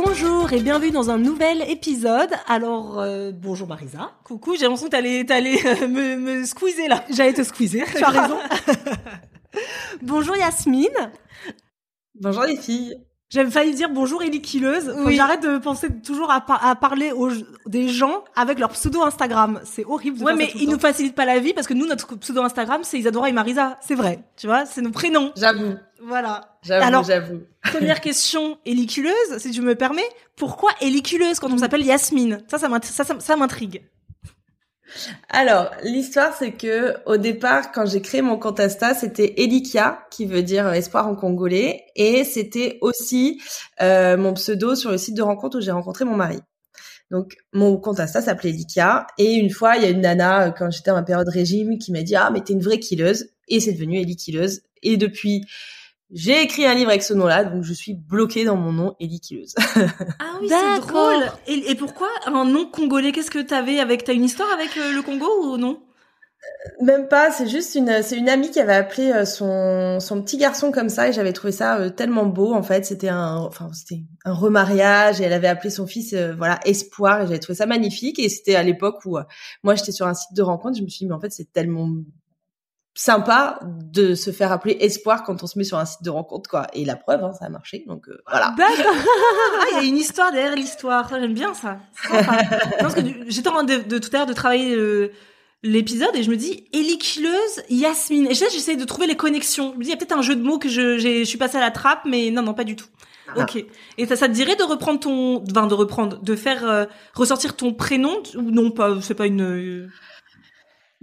Bonjour 0.00 0.52
et 0.52 0.60
bienvenue 0.60 0.90
dans 0.90 1.08
un 1.08 1.16
nouvel 1.16 1.62
épisode. 1.70 2.28
Alors, 2.48 3.00
euh, 3.00 3.32
bonjour 3.34 3.66
Marisa. 3.66 4.10
Coucou, 4.24 4.54
j'ai 4.54 4.64
l'impression 4.64 4.88
que 4.88 4.90
t'allais, 4.90 5.24
t'allais 5.24 5.58
euh, 5.64 5.88
me, 5.88 6.16
me 6.16 6.44
squeezer 6.44 6.86
là. 6.86 7.02
J'allais 7.08 7.32
te 7.32 7.42
squeezer, 7.42 7.86
tu 7.96 8.04
as 8.04 8.08
raison. 8.10 8.36
bonjour 10.02 10.36
Yasmine. 10.36 10.90
Bonjour 12.20 12.42
les 12.42 12.58
filles. 12.58 12.94
J'avais 13.30 13.50
failli 13.50 13.74
dire 13.74 13.88
bonjour 13.88 14.22
Ellie 14.22 14.42
Killeuse. 14.42 14.84
Faut 14.84 15.02
que 15.04 15.06
Oui. 15.06 15.16
J'arrête 15.16 15.42
de 15.42 15.56
penser 15.56 15.88
toujours 16.04 16.30
à, 16.30 16.42
par- 16.42 16.62
à 16.62 16.76
parler 16.76 17.12
aux, 17.12 17.30
des 17.64 17.88
gens 17.88 18.22
avec 18.36 18.58
leur 18.58 18.68
pseudo 18.68 19.02
Instagram. 19.02 19.60
C'est 19.64 19.86
horrible. 19.86 20.18
De 20.18 20.24
Ouais, 20.24 20.34
mais 20.36 20.50
ils 20.56 20.68
nous 20.68 20.78
facilitent 20.78 21.14
pas 21.16 21.24
la 21.24 21.38
vie 21.38 21.54
parce 21.54 21.66
que 21.66 21.74
nous, 21.74 21.86
notre 21.86 22.16
pseudo 22.16 22.42
Instagram, 22.42 22.82
c'est 22.84 22.98
Isadora 22.98 23.30
et 23.30 23.32
Marisa. 23.32 23.78
C'est 23.80 23.94
vrai. 23.94 24.24
Tu 24.36 24.46
vois, 24.46 24.66
c'est 24.66 24.82
nos 24.82 24.90
prénoms. 24.90 25.32
J'avoue, 25.38 25.74
Voilà. 26.02 26.58
j'avoue. 27.02 27.42
Première 27.62 28.00
question, 28.00 28.58
héliculeuse, 28.64 29.38
si 29.38 29.50
tu 29.50 29.60
me 29.62 29.74
permets. 29.74 30.08
Pourquoi 30.36 30.70
héliculeuse 30.80 31.40
quand 31.40 31.52
on 31.52 31.58
s'appelle 31.58 31.84
Yasmine? 31.84 32.42
Ça, 32.48 32.58
ça 32.58 32.68
m'int- 32.68 32.84
ça, 32.84 33.04
ça, 33.04 33.16
ça 33.18 33.36
m'intrigue. 33.36 33.82
Alors, 35.30 35.70
l'histoire, 35.82 36.32
c'est 36.38 36.52
que 36.52 36.94
au 37.06 37.16
départ, 37.16 37.72
quand 37.72 37.86
j'ai 37.86 38.00
créé 38.00 38.22
mon 38.22 38.38
compte 38.38 38.60
Insta, 38.60 38.94
c'était 38.94 39.34
Elikia, 39.38 40.06
qui 40.10 40.26
veut 40.26 40.42
dire 40.42 40.66
euh, 40.68 40.72
espoir 40.72 41.08
en 41.08 41.16
congolais, 41.16 41.84
et 41.96 42.22
c'était 42.24 42.78
aussi 42.82 43.40
euh, 43.82 44.16
mon 44.16 44.32
pseudo 44.34 44.76
sur 44.76 44.92
le 44.92 44.98
site 44.98 45.16
de 45.16 45.22
rencontre 45.22 45.58
où 45.58 45.60
j'ai 45.60 45.72
rencontré 45.72 46.04
mon 46.04 46.14
mari. 46.14 46.38
Donc, 47.10 47.36
mon 47.52 47.76
compte 47.78 47.98
Insta 47.98 48.22
s'appelait 48.22 48.50
Elikia, 48.50 49.06
et 49.18 49.34
une 49.34 49.50
fois, 49.50 49.76
il 49.76 49.82
y 49.82 49.86
a 49.86 49.90
une 49.90 50.02
nana, 50.02 50.46
euh, 50.46 50.50
quand 50.52 50.70
j'étais 50.70 50.92
en 50.92 51.02
période 51.02 51.28
régime, 51.28 51.78
qui 51.78 51.90
m'a 51.90 52.02
dit 52.02 52.14
«Ah, 52.16 52.30
mais 52.32 52.40
t'es 52.42 52.52
une 52.52 52.62
vraie 52.62 52.78
killeuse», 52.78 53.30
et 53.48 53.58
c'est 53.60 53.72
devenu 53.72 53.98
Eli 54.00 54.16
Killeuse. 54.16 54.62
Et 54.82 54.96
depuis, 54.96 55.44
j'ai 56.10 56.42
écrit 56.42 56.66
un 56.66 56.74
livre 56.74 56.90
avec 56.90 57.02
ce 57.02 57.14
nom-là, 57.14 57.44
donc 57.44 57.64
je 57.64 57.72
suis 57.72 57.94
bloquée 57.94 58.44
dans 58.44 58.56
mon 58.56 58.72
nom 58.72 58.94
Eli 59.00 59.20
Killeuse. 59.20 59.54
Ah 60.18 60.38
oui, 60.40 60.48
c'est 60.48 60.80
drôle. 60.80 61.24
Et, 61.46 61.70
et 61.70 61.74
pourquoi 61.74 62.08
un 62.26 62.44
nom 62.44 62.66
congolais 62.66 63.12
Qu'est-ce 63.12 63.30
que 63.30 63.38
t'avais 63.40 63.80
avec 63.80 64.04
T'as 64.04 64.12
une 64.12 64.24
histoire 64.24 64.50
avec 64.52 64.76
euh, 64.76 64.92
le 64.92 65.02
Congo 65.02 65.26
ou 65.42 65.56
non? 65.56 65.80
Même 66.82 67.08
pas, 67.08 67.30
c'est 67.30 67.48
juste 67.48 67.74
une, 67.74 68.02
c'est 68.02 68.16
une 68.16 68.28
amie 68.28 68.50
qui 68.50 68.60
avait 68.60 68.74
appelé 68.74 69.10
euh, 69.10 69.24
son, 69.24 69.98
son 70.00 70.22
petit 70.22 70.36
garçon 70.36 70.72
comme 70.72 70.88
ça 70.88 71.08
et 71.08 71.12
j'avais 71.12 71.32
trouvé 71.32 71.52
ça 71.52 71.78
euh, 71.78 71.90
tellement 71.90 72.26
beau 72.26 72.52
en 72.54 72.62
fait. 72.62 72.84
C'était 72.84 73.08
un, 73.08 73.36
enfin 73.36 73.70
c'était 73.72 74.02
un 74.24 74.32
remariage 74.32 75.20
et 75.20 75.24
elle 75.24 75.32
avait 75.32 75.48
appelé 75.48 75.70
son 75.70 75.86
fils, 75.86 76.12
euh, 76.12 76.34
voilà, 76.36 76.60
Espoir 76.64 77.22
et 77.22 77.26
j'avais 77.26 77.38
trouvé 77.38 77.56
ça 77.56 77.66
magnifique 77.66 78.18
et 78.18 78.28
c'était 78.28 78.56
à 78.56 78.62
l'époque 78.62 79.04
où 79.06 79.16
euh, 79.16 79.22
moi 79.62 79.74
j'étais 79.74 79.92
sur 79.92 80.06
un 80.06 80.14
site 80.14 80.34
de 80.34 80.42
rencontre, 80.42 80.76
je 80.76 80.82
me 80.82 80.88
suis 80.88 81.04
dit 81.04 81.06
mais 81.06 81.14
en 81.14 81.20
fait 81.20 81.32
c'est 81.32 81.50
tellement 81.52 81.88
sympa 82.96 83.60
de 83.62 84.14
se 84.14 84.30
faire 84.30 84.50
appeler 84.50 84.78
Espoir 84.80 85.22
quand 85.22 85.42
on 85.42 85.46
se 85.46 85.58
met 85.58 85.64
sur 85.64 85.78
un 85.78 85.84
site 85.84 86.02
de 86.02 86.08
rencontre 86.08 86.48
quoi. 86.48 86.66
Et 86.72 86.84
la 86.86 86.96
preuve, 86.96 87.22
hein, 87.22 87.32
ça 87.38 87.44
a 87.44 87.48
marché 87.50 87.84
donc 87.86 88.08
euh, 88.08 88.22
voilà. 88.28 88.54
Ah, 88.58 89.66
il 89.72 89.76
y 89.76 89.80
a 89.80 89.84
une 89.84 89.98
histoire 89.98 90.32
derrière 90.32 90.56
l'histoire. 90.56 91.08
Ça, 91.08 91.20
J'aime 91.20 91.34
bien 91.34 91.52
ça. 91.52 91.78
J'étais 93.28 93.48
en 93.48 93.52
train 93.52 93.64
de, 93.64 93.76
de 93.76 93.98
tout 93.98 94.08
à 94.14 94.18
l'heure 94.18 94.26
de 94.26 94.32
travailler 94.32 94.74
euh, 94.74 95.12
l'épisode 95.62 96.14
et 96.14 96.22
je 96.22 96.30
me 96.30 96.36
dis 96.36 96.68
héliculeuse 96.72 97.62
Yasmine. 97.68 98.26
Et 98.26 98.30
je 98.30 98.38
sais, 98.38 98.50
j'essaie 98.50 98.76
de 98.76 98.84
trouver 98.84 99.06
les 99.06 99.16
connexions. 99.16 99.72
Je 99.74 99.78
me 99.78 99.82
dis 99.82 99.88
il 99.88 99.92
y 99.92 99.94
a 99.94 99.98
peut-être 99.98 100.16
un 100.16 100.22
jeu 100.22 100.34
de 100.34 100.42
mots 100.42 100.58
que 100.58 100.70
je, 100.70 100.96
je 100.96 101.24
suis 101.24 101.38
passée 101.38 101.58
à 101.58 101.60
la 101.60 101.70
trappe, 101.70 102.00
mais 102.06 102.30
non, 102.30 102.42
non, 102.42 102.54
pas 102.54 102.64
du 102.64 102.76
tout. 102.76 102.86
Ah. 103.28 103.42
Ok. 103.42 103.62
Et 103.98 104.06
ça, 104.06 104.16
ça 104.16 104.28
te 104.28 104.32
dirait 104.32 104.56
de 104.56 104.62
reprendre 104.62 105.00
ton, 105.00 105.44
enfin 105.50 105.66
de 105.66 105.74
reprendre, 105.74 106.18
de 106.22 106.36
faire 106.36 106.64
euh, 106.64 106.86
ressortir 107.14 107.56
ton 107.56 107.74
prénom 107.74 108.22
ou 108.36 108.50
non 108.50 108.70
pas? 108.70 109.00
C'est 109.02 109.14
pas 109.14 109.26
une. 109.26 109.90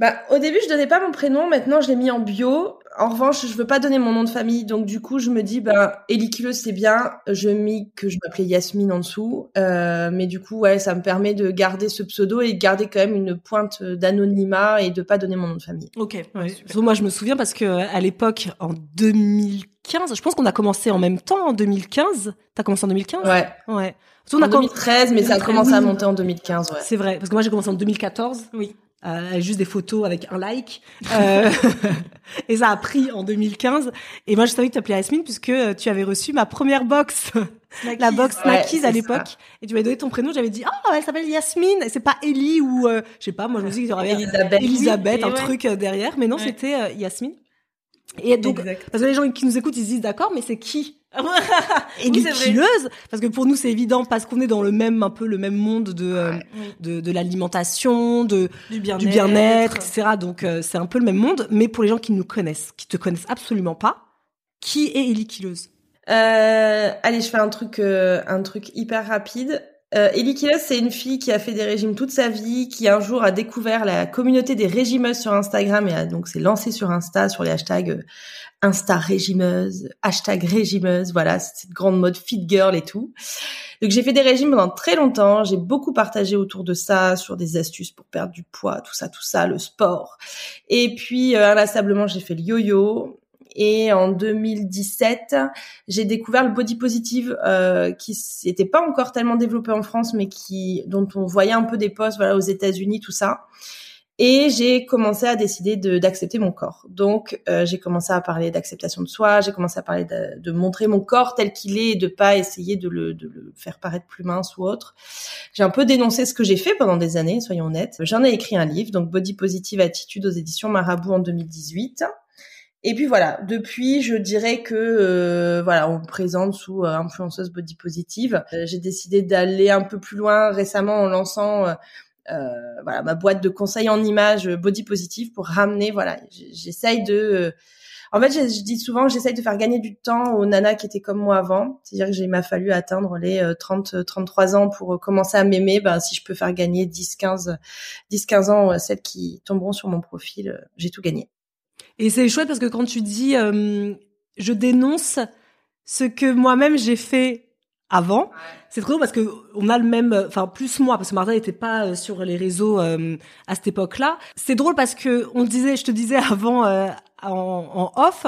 Euh, 0.01 0.05
Bah, 0.05 0.13
au 0.31 0.39
début, 0.39 0.57
je 0.63 0.69
donnais 0.69 0.87
pas 0.87 0.99
mon 0.99 1.11
prénom. 1.11 1.47
Maintenant, 1.49 1.81
je 1.81 1.87
l'ai 1.87 1.95
mis 1.95 2.09
en 2.11 2.19
bio. 2.19 2.79
En 2.99 3.09
revanche, 3.09 3.45
je 3.47 3.53
veux 3.55 3.65
pas 3.65 3.79
donner 3.79 3.97
mon 3.97 4.11
nom 4.11 4.23
de 4.23 4.29
famille. 4.29 4.65
Donc, 4.65 4.85
du 4.85 5.01
coup, 5.01 5.17
je 5.19 5.29
me 5.31 5.41
dis, 5.43 5.61
bah, 5.61 6.03
Eliculeuse, 6.09 6.57
c'est 6.57 6.71
bien. 6.71 7.11
Je 7.27 7.49
mis 7.49 7.91
que 7.95 8.07
je 8.09 8.17
m'appelais 8.23 8.43
Yasmine 8.45 8.91
en 8.91 8.99
dessous. 8.99 9.49
Euh, 9.57 10.09
mais 10.11 10.27
du 10.27 10.39
coup, 10.39 10.59
ouais, 10.59 10.77
ça 10.79 10.93
me 10.93 11.01
permet 11.01 11.33
de 11.33 11.49
garder 11.51 11.89
ce 11.89 12.03
pseudo 12.03 12.41
et 12.41 12.53
de 12.53 12.59
garder 12.59 12.87
quand 12.87 12.99
même 12.99 13.15
une 13.15 13.37
pointe 13.37 13.81
d'anonymat 13.83 14.81
et 14.81 14.91
de 14.91 15.01
pas 15.01 15.17
donner 15.17 15.35
mon 15.35 15.47
nom 15.47 15.55
de 15.55 15.61
famille. 15.63 15.89
Ok. 15.95 16.17
Ouais. 16.35 16.47
Moi, 16.75 16.93
je 16.93 17.03
me 17.03 17.09
souviens 17.09 17.35
parce 17.35 17.53
que 17.53 17.65
à 17.65 17.99
l'époque, 17.99 18.49
en 18.59 18.69
2015, 18.95 20.13
je 20.15 20.21
pense 20.21 20.35
qu'on 20.35 20.45
a 20.45 20.51
commencé 20.51 20.91
en 20.91 20.99
même 20.99 21.19
temps 21.19 21.47
en 21.47 21.53
2015. 21.53 22.33
T'as 22.55 22.63
commencé 22.63 22.85
en 22.85 22.89
2015 22.89 23.27
Ouais. 23.27 23.47
Ouais. 23.67 23.95
En 24.31 24.41
a 24.41 24.47
comm- 24.47 24.51
2013, 24.61 25.11
mais 25.11 25.23
ça 25.23 25.33
a 25.33 25.39
2013, 25.39 25.45
commencé 25.45 25.73
à 25.73 25.81
monter 25.81 26.05
en 26.05 26.13
2015, 26.13 26.71
ouais. 26.71 26.77
C'est 26.81 26.95
vrai, 26.95 27.17
parce 27.17 27.29
que 27.29 27.35
moi 27.35 27.41
j'ai 27.41 27.49
commencé 27.49 27.67
en 27.69 27.73
2014. 27.73 28.45
Oui. 28.53 28.75
Euh, 29.05 29.41
juste 29.41 29.57
des 29.57 29.65
photos 29.65 30.05
avec 30.05 30.27
un 30.31 30.37
like. 30.37 30.81
Euh, 31.13 31.51
et 32.47 32.57
ça 32.57 32.69
a 32.69 32.77
pris 32.77 33.11
en 33.11 33.23
2015. 33.23 33.91
Et 34.27 34.35
moi, 34.37 34.45
je 34.45 34.51
savais 34.53 34.69
que 34.69 34.73
tu 34.73 34.79
appelais 34.79 34.95
Yasmine 34.95 35.23
puisque 35.23 35.49
euh, 35.49 35.73
tu 35.73 35.89
avais 35.89 36.03
reçu 36.05 36.31
ma 36.31 36.45
première 36.45 36.85
box, 36.85 37.31
la 37.99 38.11
box 38.11 38.37
Snackies 38.41 38.85
à 38.85 38.91
l'époque. 38.91 39.37
Et 39.61 39.67
tu 39.67 39.73
m'avais 39.73 39.83
donné 39.83 39.97
ton 39.97 40.09
prénom. 40.09 40.31
J'avais 40.33 40.49
dit, 40.49 40.63
ah, 40.65 40.93
elle 40.95 41.03
s'appelle 41.03 41.27
Yasmine. 41.27 41.83
Et 41.83 41.89
c'est 41.89 41.99
pas 41.99 42.15
Ellie 42.23 42.61
ou, 42.61 42.87
euh, 42.87 43.01
je 43.19 43.25
sais 43.25 43.31
pas, 43.33 43.49
moi 43.49 43.59
je 43.59 43.65
me 43.65 43.71
suis 43.71 43.81
dit 43.81 43.87
qu'il 43.87 43.91
y 43.91 43.93
aurait 43.93 44.11
Elisabeth. 44.11 44.61
Elisabeth, 44.61 45.19
Et 45.19 45.23
un 45.25 45.27
ouais. 45.27 45.33
truc 45.33 45.67
derrière. 45.67 46.13
Mais 46.17 46.27
non, 46.27 46.37
Ouais. 46.37 46.43
c'était 46.43 46.95
Yasmine. 46.95 47.33
Et 48.21 48.37
donc, 48.37 48.59
Exact. 48.59 48.89
parce 48.91 49.01
que 49.03 49.07
les 49.07 49.13
gens 49.13 49.29
qui 49.31 49.45
nous 49.45 49.57
écoutent, 49.57 49.75
ils 49.77 49.83
se 49.83 49.89
disent, 49.89 50.01
d'accord, 50.01 50.31
mais 50.35 50.41
c'est 50.41 50.57
qui 50.57 50.97
oui, 52.03 52.21
vrai. 52.21 52.31
Killeuse 52.31 52.89
Parce 53.11 53.21
que 53.21 53.27
pour 53.27 53.45
nous, 53.45 53.55
c'est 53.55 53.71
évident 53.71 54.03
parce 54.03 54.25
qu'on 54.25 54.41
est 54.41 54.47
dans 54.47 54.63
le 54.63 54.71
même, 54.71 55.03
un 55.03 55.11
peu 55.11 55.27
le 55.27 55.37
même 55.37 55.55
monde 55.55 55.89
de, 55.91 56.11
euh, 56.11 56.31
Oui. 56.59 56.73
de, 56.79 57.01
de 57.01 57.11
l'alimentation, 57.11 58.25
de, 58.25 58.49
Du 58.71 58.79
bien-être. 58.79 59.05
bien-être, 59.07 59.75
etc. 59.75 60.03
Donc 60.19 60.43
euh, 60.43 60.63
c'est 60.63 60.79
un 60.79 60.87
peu 60.87 60.97
le 60.97 61.05
même 61.05 61.15
monde, 61.17 61.47
mais 61.51 61.67
pour 61.67 61.83
les 61.83 61.89
gens 61.89 61.99
qui 61.99 62.13
nous 62.13 62.23
connaissent, 62.23 62.71
qui 62.77 62.87
te 62.87 62.97
connaissent 62.97 63.27
absolument 63.29 63.75
pas, 63.75 64.05
qui 64.59 64.87
est 64.87 65.07
Ellie 65.11 65.27
Killeuse 65.27 65.69
Euh, 66.09 66.89
allez, 67.03 67.21
je 67.21 67.29
fais 67.29 67.37
un 67.37 67.49
truc, 67.49 67.77
euh, 67.77 68.23
un 68.27 68.41
truc 68.41 68.71
hyper 68.75 69.05
rapide. 69.07 69.63
Euh, 69.95 70.09
Ellie 70.13 70.33
Killeuse, 70.33 70.61
c'est 70.61 70.79
une 70.79 70.91
fille 70.91 71.19
qui 71.19 71.31
a 71.31 71.37
fait 71.37 71.53
des 71.53 71.63
régimes 71.63 71.93
toute 71.93 72.09
sa 72.09 72.29
vie, 72.29 72.67
qui 72.67 72.87
un 72.87 72.99
jour 72.99 73.23
a 73.23 73.31
découvert 73.31 73.85
la 73.85 74.07
communauté 74.07 74.55
des 74.55 74.65
régimeuses 74.65 75.19
sur 75.19 75.33
Instagram 75.33 75.87
et 75.87 75.93
a 75.93 76.05
donc 76.05 76.27
s'est 76.27 76.39
lancée 76.39 76.71
sur 76.71 76.89
Insta 76.89 77.29
sur 77.29 77.43
les 77.43 77.51
hashtags 77.51 77.91
euh, 77.91 78.03
Insta 78.63 78.97
régimeuse, 78.97 79.89
hashtag 80.01 80.45
régimeuse, 80.45 81.11
voilà, 81.11 81.37
cette 81.37 81.69
grande 81.71 81.99
mode 81.99 82.15
fit 82.15 82.45
girl 82.47 82.75
et 82.75 82.81
tout. 82.81 83.13
Donc 83.81 83.91
j'ai 83.91 84.01
fait 84.01 84.13
des 84.13 84.21
régimes 84.21 84.51
pendant 84.51 84.69
très 84.69 84.95
longtemps, 84.95 85.43
j'ai 85.43 85.57
beaucoup 85.57 85.91
partagé 85.91 86.37
autour 86.37 86.63
de 86.63 86.73
ça, 86.73 87.17
sur 87.17 87.35
des 87.35 87.57
astuces 87.57 87.91
pour 87.91 88.05
perdre 88.05 88.31
du 88.31 88.43
poids, 88.43 88.79
tout 88.79 88.93
ça, 88.93 89.09
tout 89.09 89.21
ça, 89.21 89.47
le 89.47 89.59
sport. 89.59 90.17
Et 90.69 90.95
puis 90.95 91.35
euh, 91.35 91.51
inlassablement 91.51 92.07
j'ai 92.07 92.21
fait 92.21 92.35
le 92.35 92.41
yo-yo. 92.41 93.19
Et 93.55 93.93
en 93.93 94.09
2017, 94.09 95.35
j'ai 95.87 96.05
découvert 96.05 96.43
le 96.43 96.51
body 96.51 96.75
positive 96.75 97.37
euh, 97.45 97.91
qui 97.91 98.17
n'était 98.45 98.65
pas 98.65 98.81
encore 98.81 99.11
tellement 99.11 99.35
développé 99.35 99.71
en 99.71 99.83
France, 99.83 100.13
mais 100.13 100.27
qui 100.27 100.83
dont 100.87 101.07
on 101.15 101.25
voyait 101.25 101.51
un 101.51 101.63
peu 101.63 101.77
des 101.77 101.89
posts 101.89 102.17
voilà 102.17 102.35
aux 102.35 102.41
États-Unis 102.41 102.99
tout 102.99 103.11
ça. 103.11 103.45
Et 104.19 104.51
j'ai 104.51 104.85
commencé 104.85 105.25
à 105.25 105.35
décider 105.35 105.75
d'accepter 105.75 106.37
mon 106.37 106.51
corps. 106.51 106.85
Donc, 106.87 107.41
euh, 107.49 107.65
j'ai 107.65 107.79
commencé 107.79 108.13
à 108.13 108.21
parler 108.21 108.51
d'acceptation 108.51 109.01
de 109.01 109.07
soi, 109.07 109.41
j'ai 109.41 109.51
commencé 109.51 109.79
à 109.79 109.81
parler 109.81 110.05
de, 110.05 110.39
de, 110.39 110.51
montrer 110.51 110.85
mon 110.85 110.99
corps 110.99 111.33
tel 111.33 111.51
qu'il 111.51 111.79
est 111.79 111.89
et 111.91 111.95
de 111.95 112.05
pas 112.05 112.37
essayer 112.37 112.75
de 112.75 112.89
le, 112.89 113.15
de 113.15 113.27
le, 113.27 113.51
faire 113.55 113.79
paraître 113.79 114.05
plus 114.05 114.23
mince 114.23 114.55
ou 114.57 114.65
autre. 114.65 114.93
J'ai 115.53 115.63
un 115.63 115.71
peu 115.71 115.83
dénoncé 115.83 116.27
ce 116.27 116.35
que 116.35 116.43
j'ai 116.43 116.57
fait 116.57 116.75
pendant 116.75 116.97
des 116.97 117.17
années, 117.17 117.41
soyons 117.41 117.65
honnêtes. 117.65 117.97
J'en 118.01 118.23
ai 118.23 118.29
écrit 118.29 118.55
un 118.55 118.65
livre, 118.65 118.91
donc 118.91 119.09
Body 119.09 119.33
Positive 119.33 119.81
Attitude 119.81 120.27
aux 120.27 120.31
éditions 120.31 120.69
Marabout 120.69 121.13
en 121.13 121.19
2018. 121.19 122.03
Et 122.85 122.95
puis 122.95 123.05
voilà, 123.05 123.39
depuis, 123.47 124.01
je 124.01 124.15
dirais 124.15 124.61
que 124.61 124.75
euh, 124.75 125.63
voilà, 125.63 125.89
on 125.89 125.99
me 125.99 126.05
présente 126.05 126.53
sous 126.53 126.83
euh, 126.83 126.97
influenceuse 126.97 127.49
body 127.49 127.75
positive. 127.75 128.43
Euh, 128.51 128.65
j'ai 128.65 128.79
décidé 128.79 129.21
d'aller 129.21 129.69
un 129.69 129.81
peu 129.81 129.99
plus 129.99 130.17
loin 130.17 130.51
récemment 130.51 130.95
en 130.95 131.07
lançant 131.07 131.65
euh, 132.31 132.35
voilà 132.83 133.01
ma 133.03 133.15
boîte 133.15 133.41
de 133.41 133.49
conseils 133.49 133.89
en 133.89 134.03
images 134.03 134.47
body 134.49 134.83
positive 134.83 135.33
pour 135.33 135.45
ramener 135.45 135.91
voilà 135.91 136.17
j'essaye 136.31 137.03
de 137.03 137.53
en 138.13 138.21
fait 138.21 138.31
je, 138.31 138.63
dis 138.63 138.79
souvent 138.79 139.09
j'essaye 139.09 139.33
de 139.33 139.41
faire 139.41 139.57
gagner 139.57 139.79
du 139.79 139.97
temps 139.97 140.33
aux 140.35 140.45
nanas 140.45 140.75
qui 140.75 140.85
étaient 140.85 141.01
comme 141.01 141.19
moi 141.19 141.37
avant. 141.37 141.81
C'est-à-dire 141.83 142.07
que 142.07 142.13
j'ai 142.13 142.27
m'a 142.27 142.43
fallu 142.43 142.71
atteindre 142.71 143.17
les 143.17 143.53
30 143.59 144.05
33 144.05 144.55
ans 144.55 144.69
pour 144.69 144.99
commencer 144.99 145.37
à 145.37 145.43
m'aimer. 145.43 145.81
Ben 145.81 145.99
si 145.99 146.15
je 146.15 146.23
peux 146.23 146.33
faire 146.33 146.53
gagner 146.53 146.85
10 146.85 147.15
15 147.17 147.57
10 148.09 148.25
15 148.25 148.49
ans 148.49 148.79
celles 148.79 149.01
qui 149.01 149.41
tomberont 149.45 149.73
sur 149.73 149.89
mon 149.89 150.01
profil 150.01 150.65
j'ai 150.77 150.89
tout 150.91 151.01
gagné 151.01 151.29
et 151.99 152.09
c'est 152.09 152.27
chouette 152.29 152.47
parce 152.47 152.59
que 152.59 152.65
quand 152.65 152.85
tu 152.85 153.01
dis 153.01 153.35
je 154.37 154.53
dénonce 154.53 155.19
ce 155.85 156.03
que 156.05 156.31
moi-même 156.31 156.77
j'ai 156.77 156.95
fait 156.95 157.53
avant. 157.93 158.31
C'est 158.69 158.81
trop 158.81 158.93
drôle 158.93 159.01
parce 159.01 159.11
que 159.11 159.29
on 159.53 159.69
a 159.69 159.77
le 159.77 159.83
même, 159.83 160.25
enfin 160.27 160.47
plus 160.47 160.79
moi 160.79 160.97
parce 160.97 161.11
que 161.11 161.15
Martha 161.15 161.31
n'était 161.31 161.51
pas 161.51 161.85
euh, 161.85 161.95
sur 161.95 162.25
les 162.25 162.37
réseaux 162.37 162.79
euh, 162.79 163.17
à 163.47 163.53
cette 163.55 163.67
époque-là. 163.67 164.17
C'est 164.35 164.55
drôle 164.55 164.73
parce 164.73 164.95
que 164.95 165.29
on 165.35 165.43
disait, 165.43 165.75
je 165.77 165.83
te 165.83 165.91
disais 165.91 166.15
avant 166.15 166.65
euh, 166.65 166.87
en, 167.21 167.91
en, 167.95 168.01
off 168.01 168.25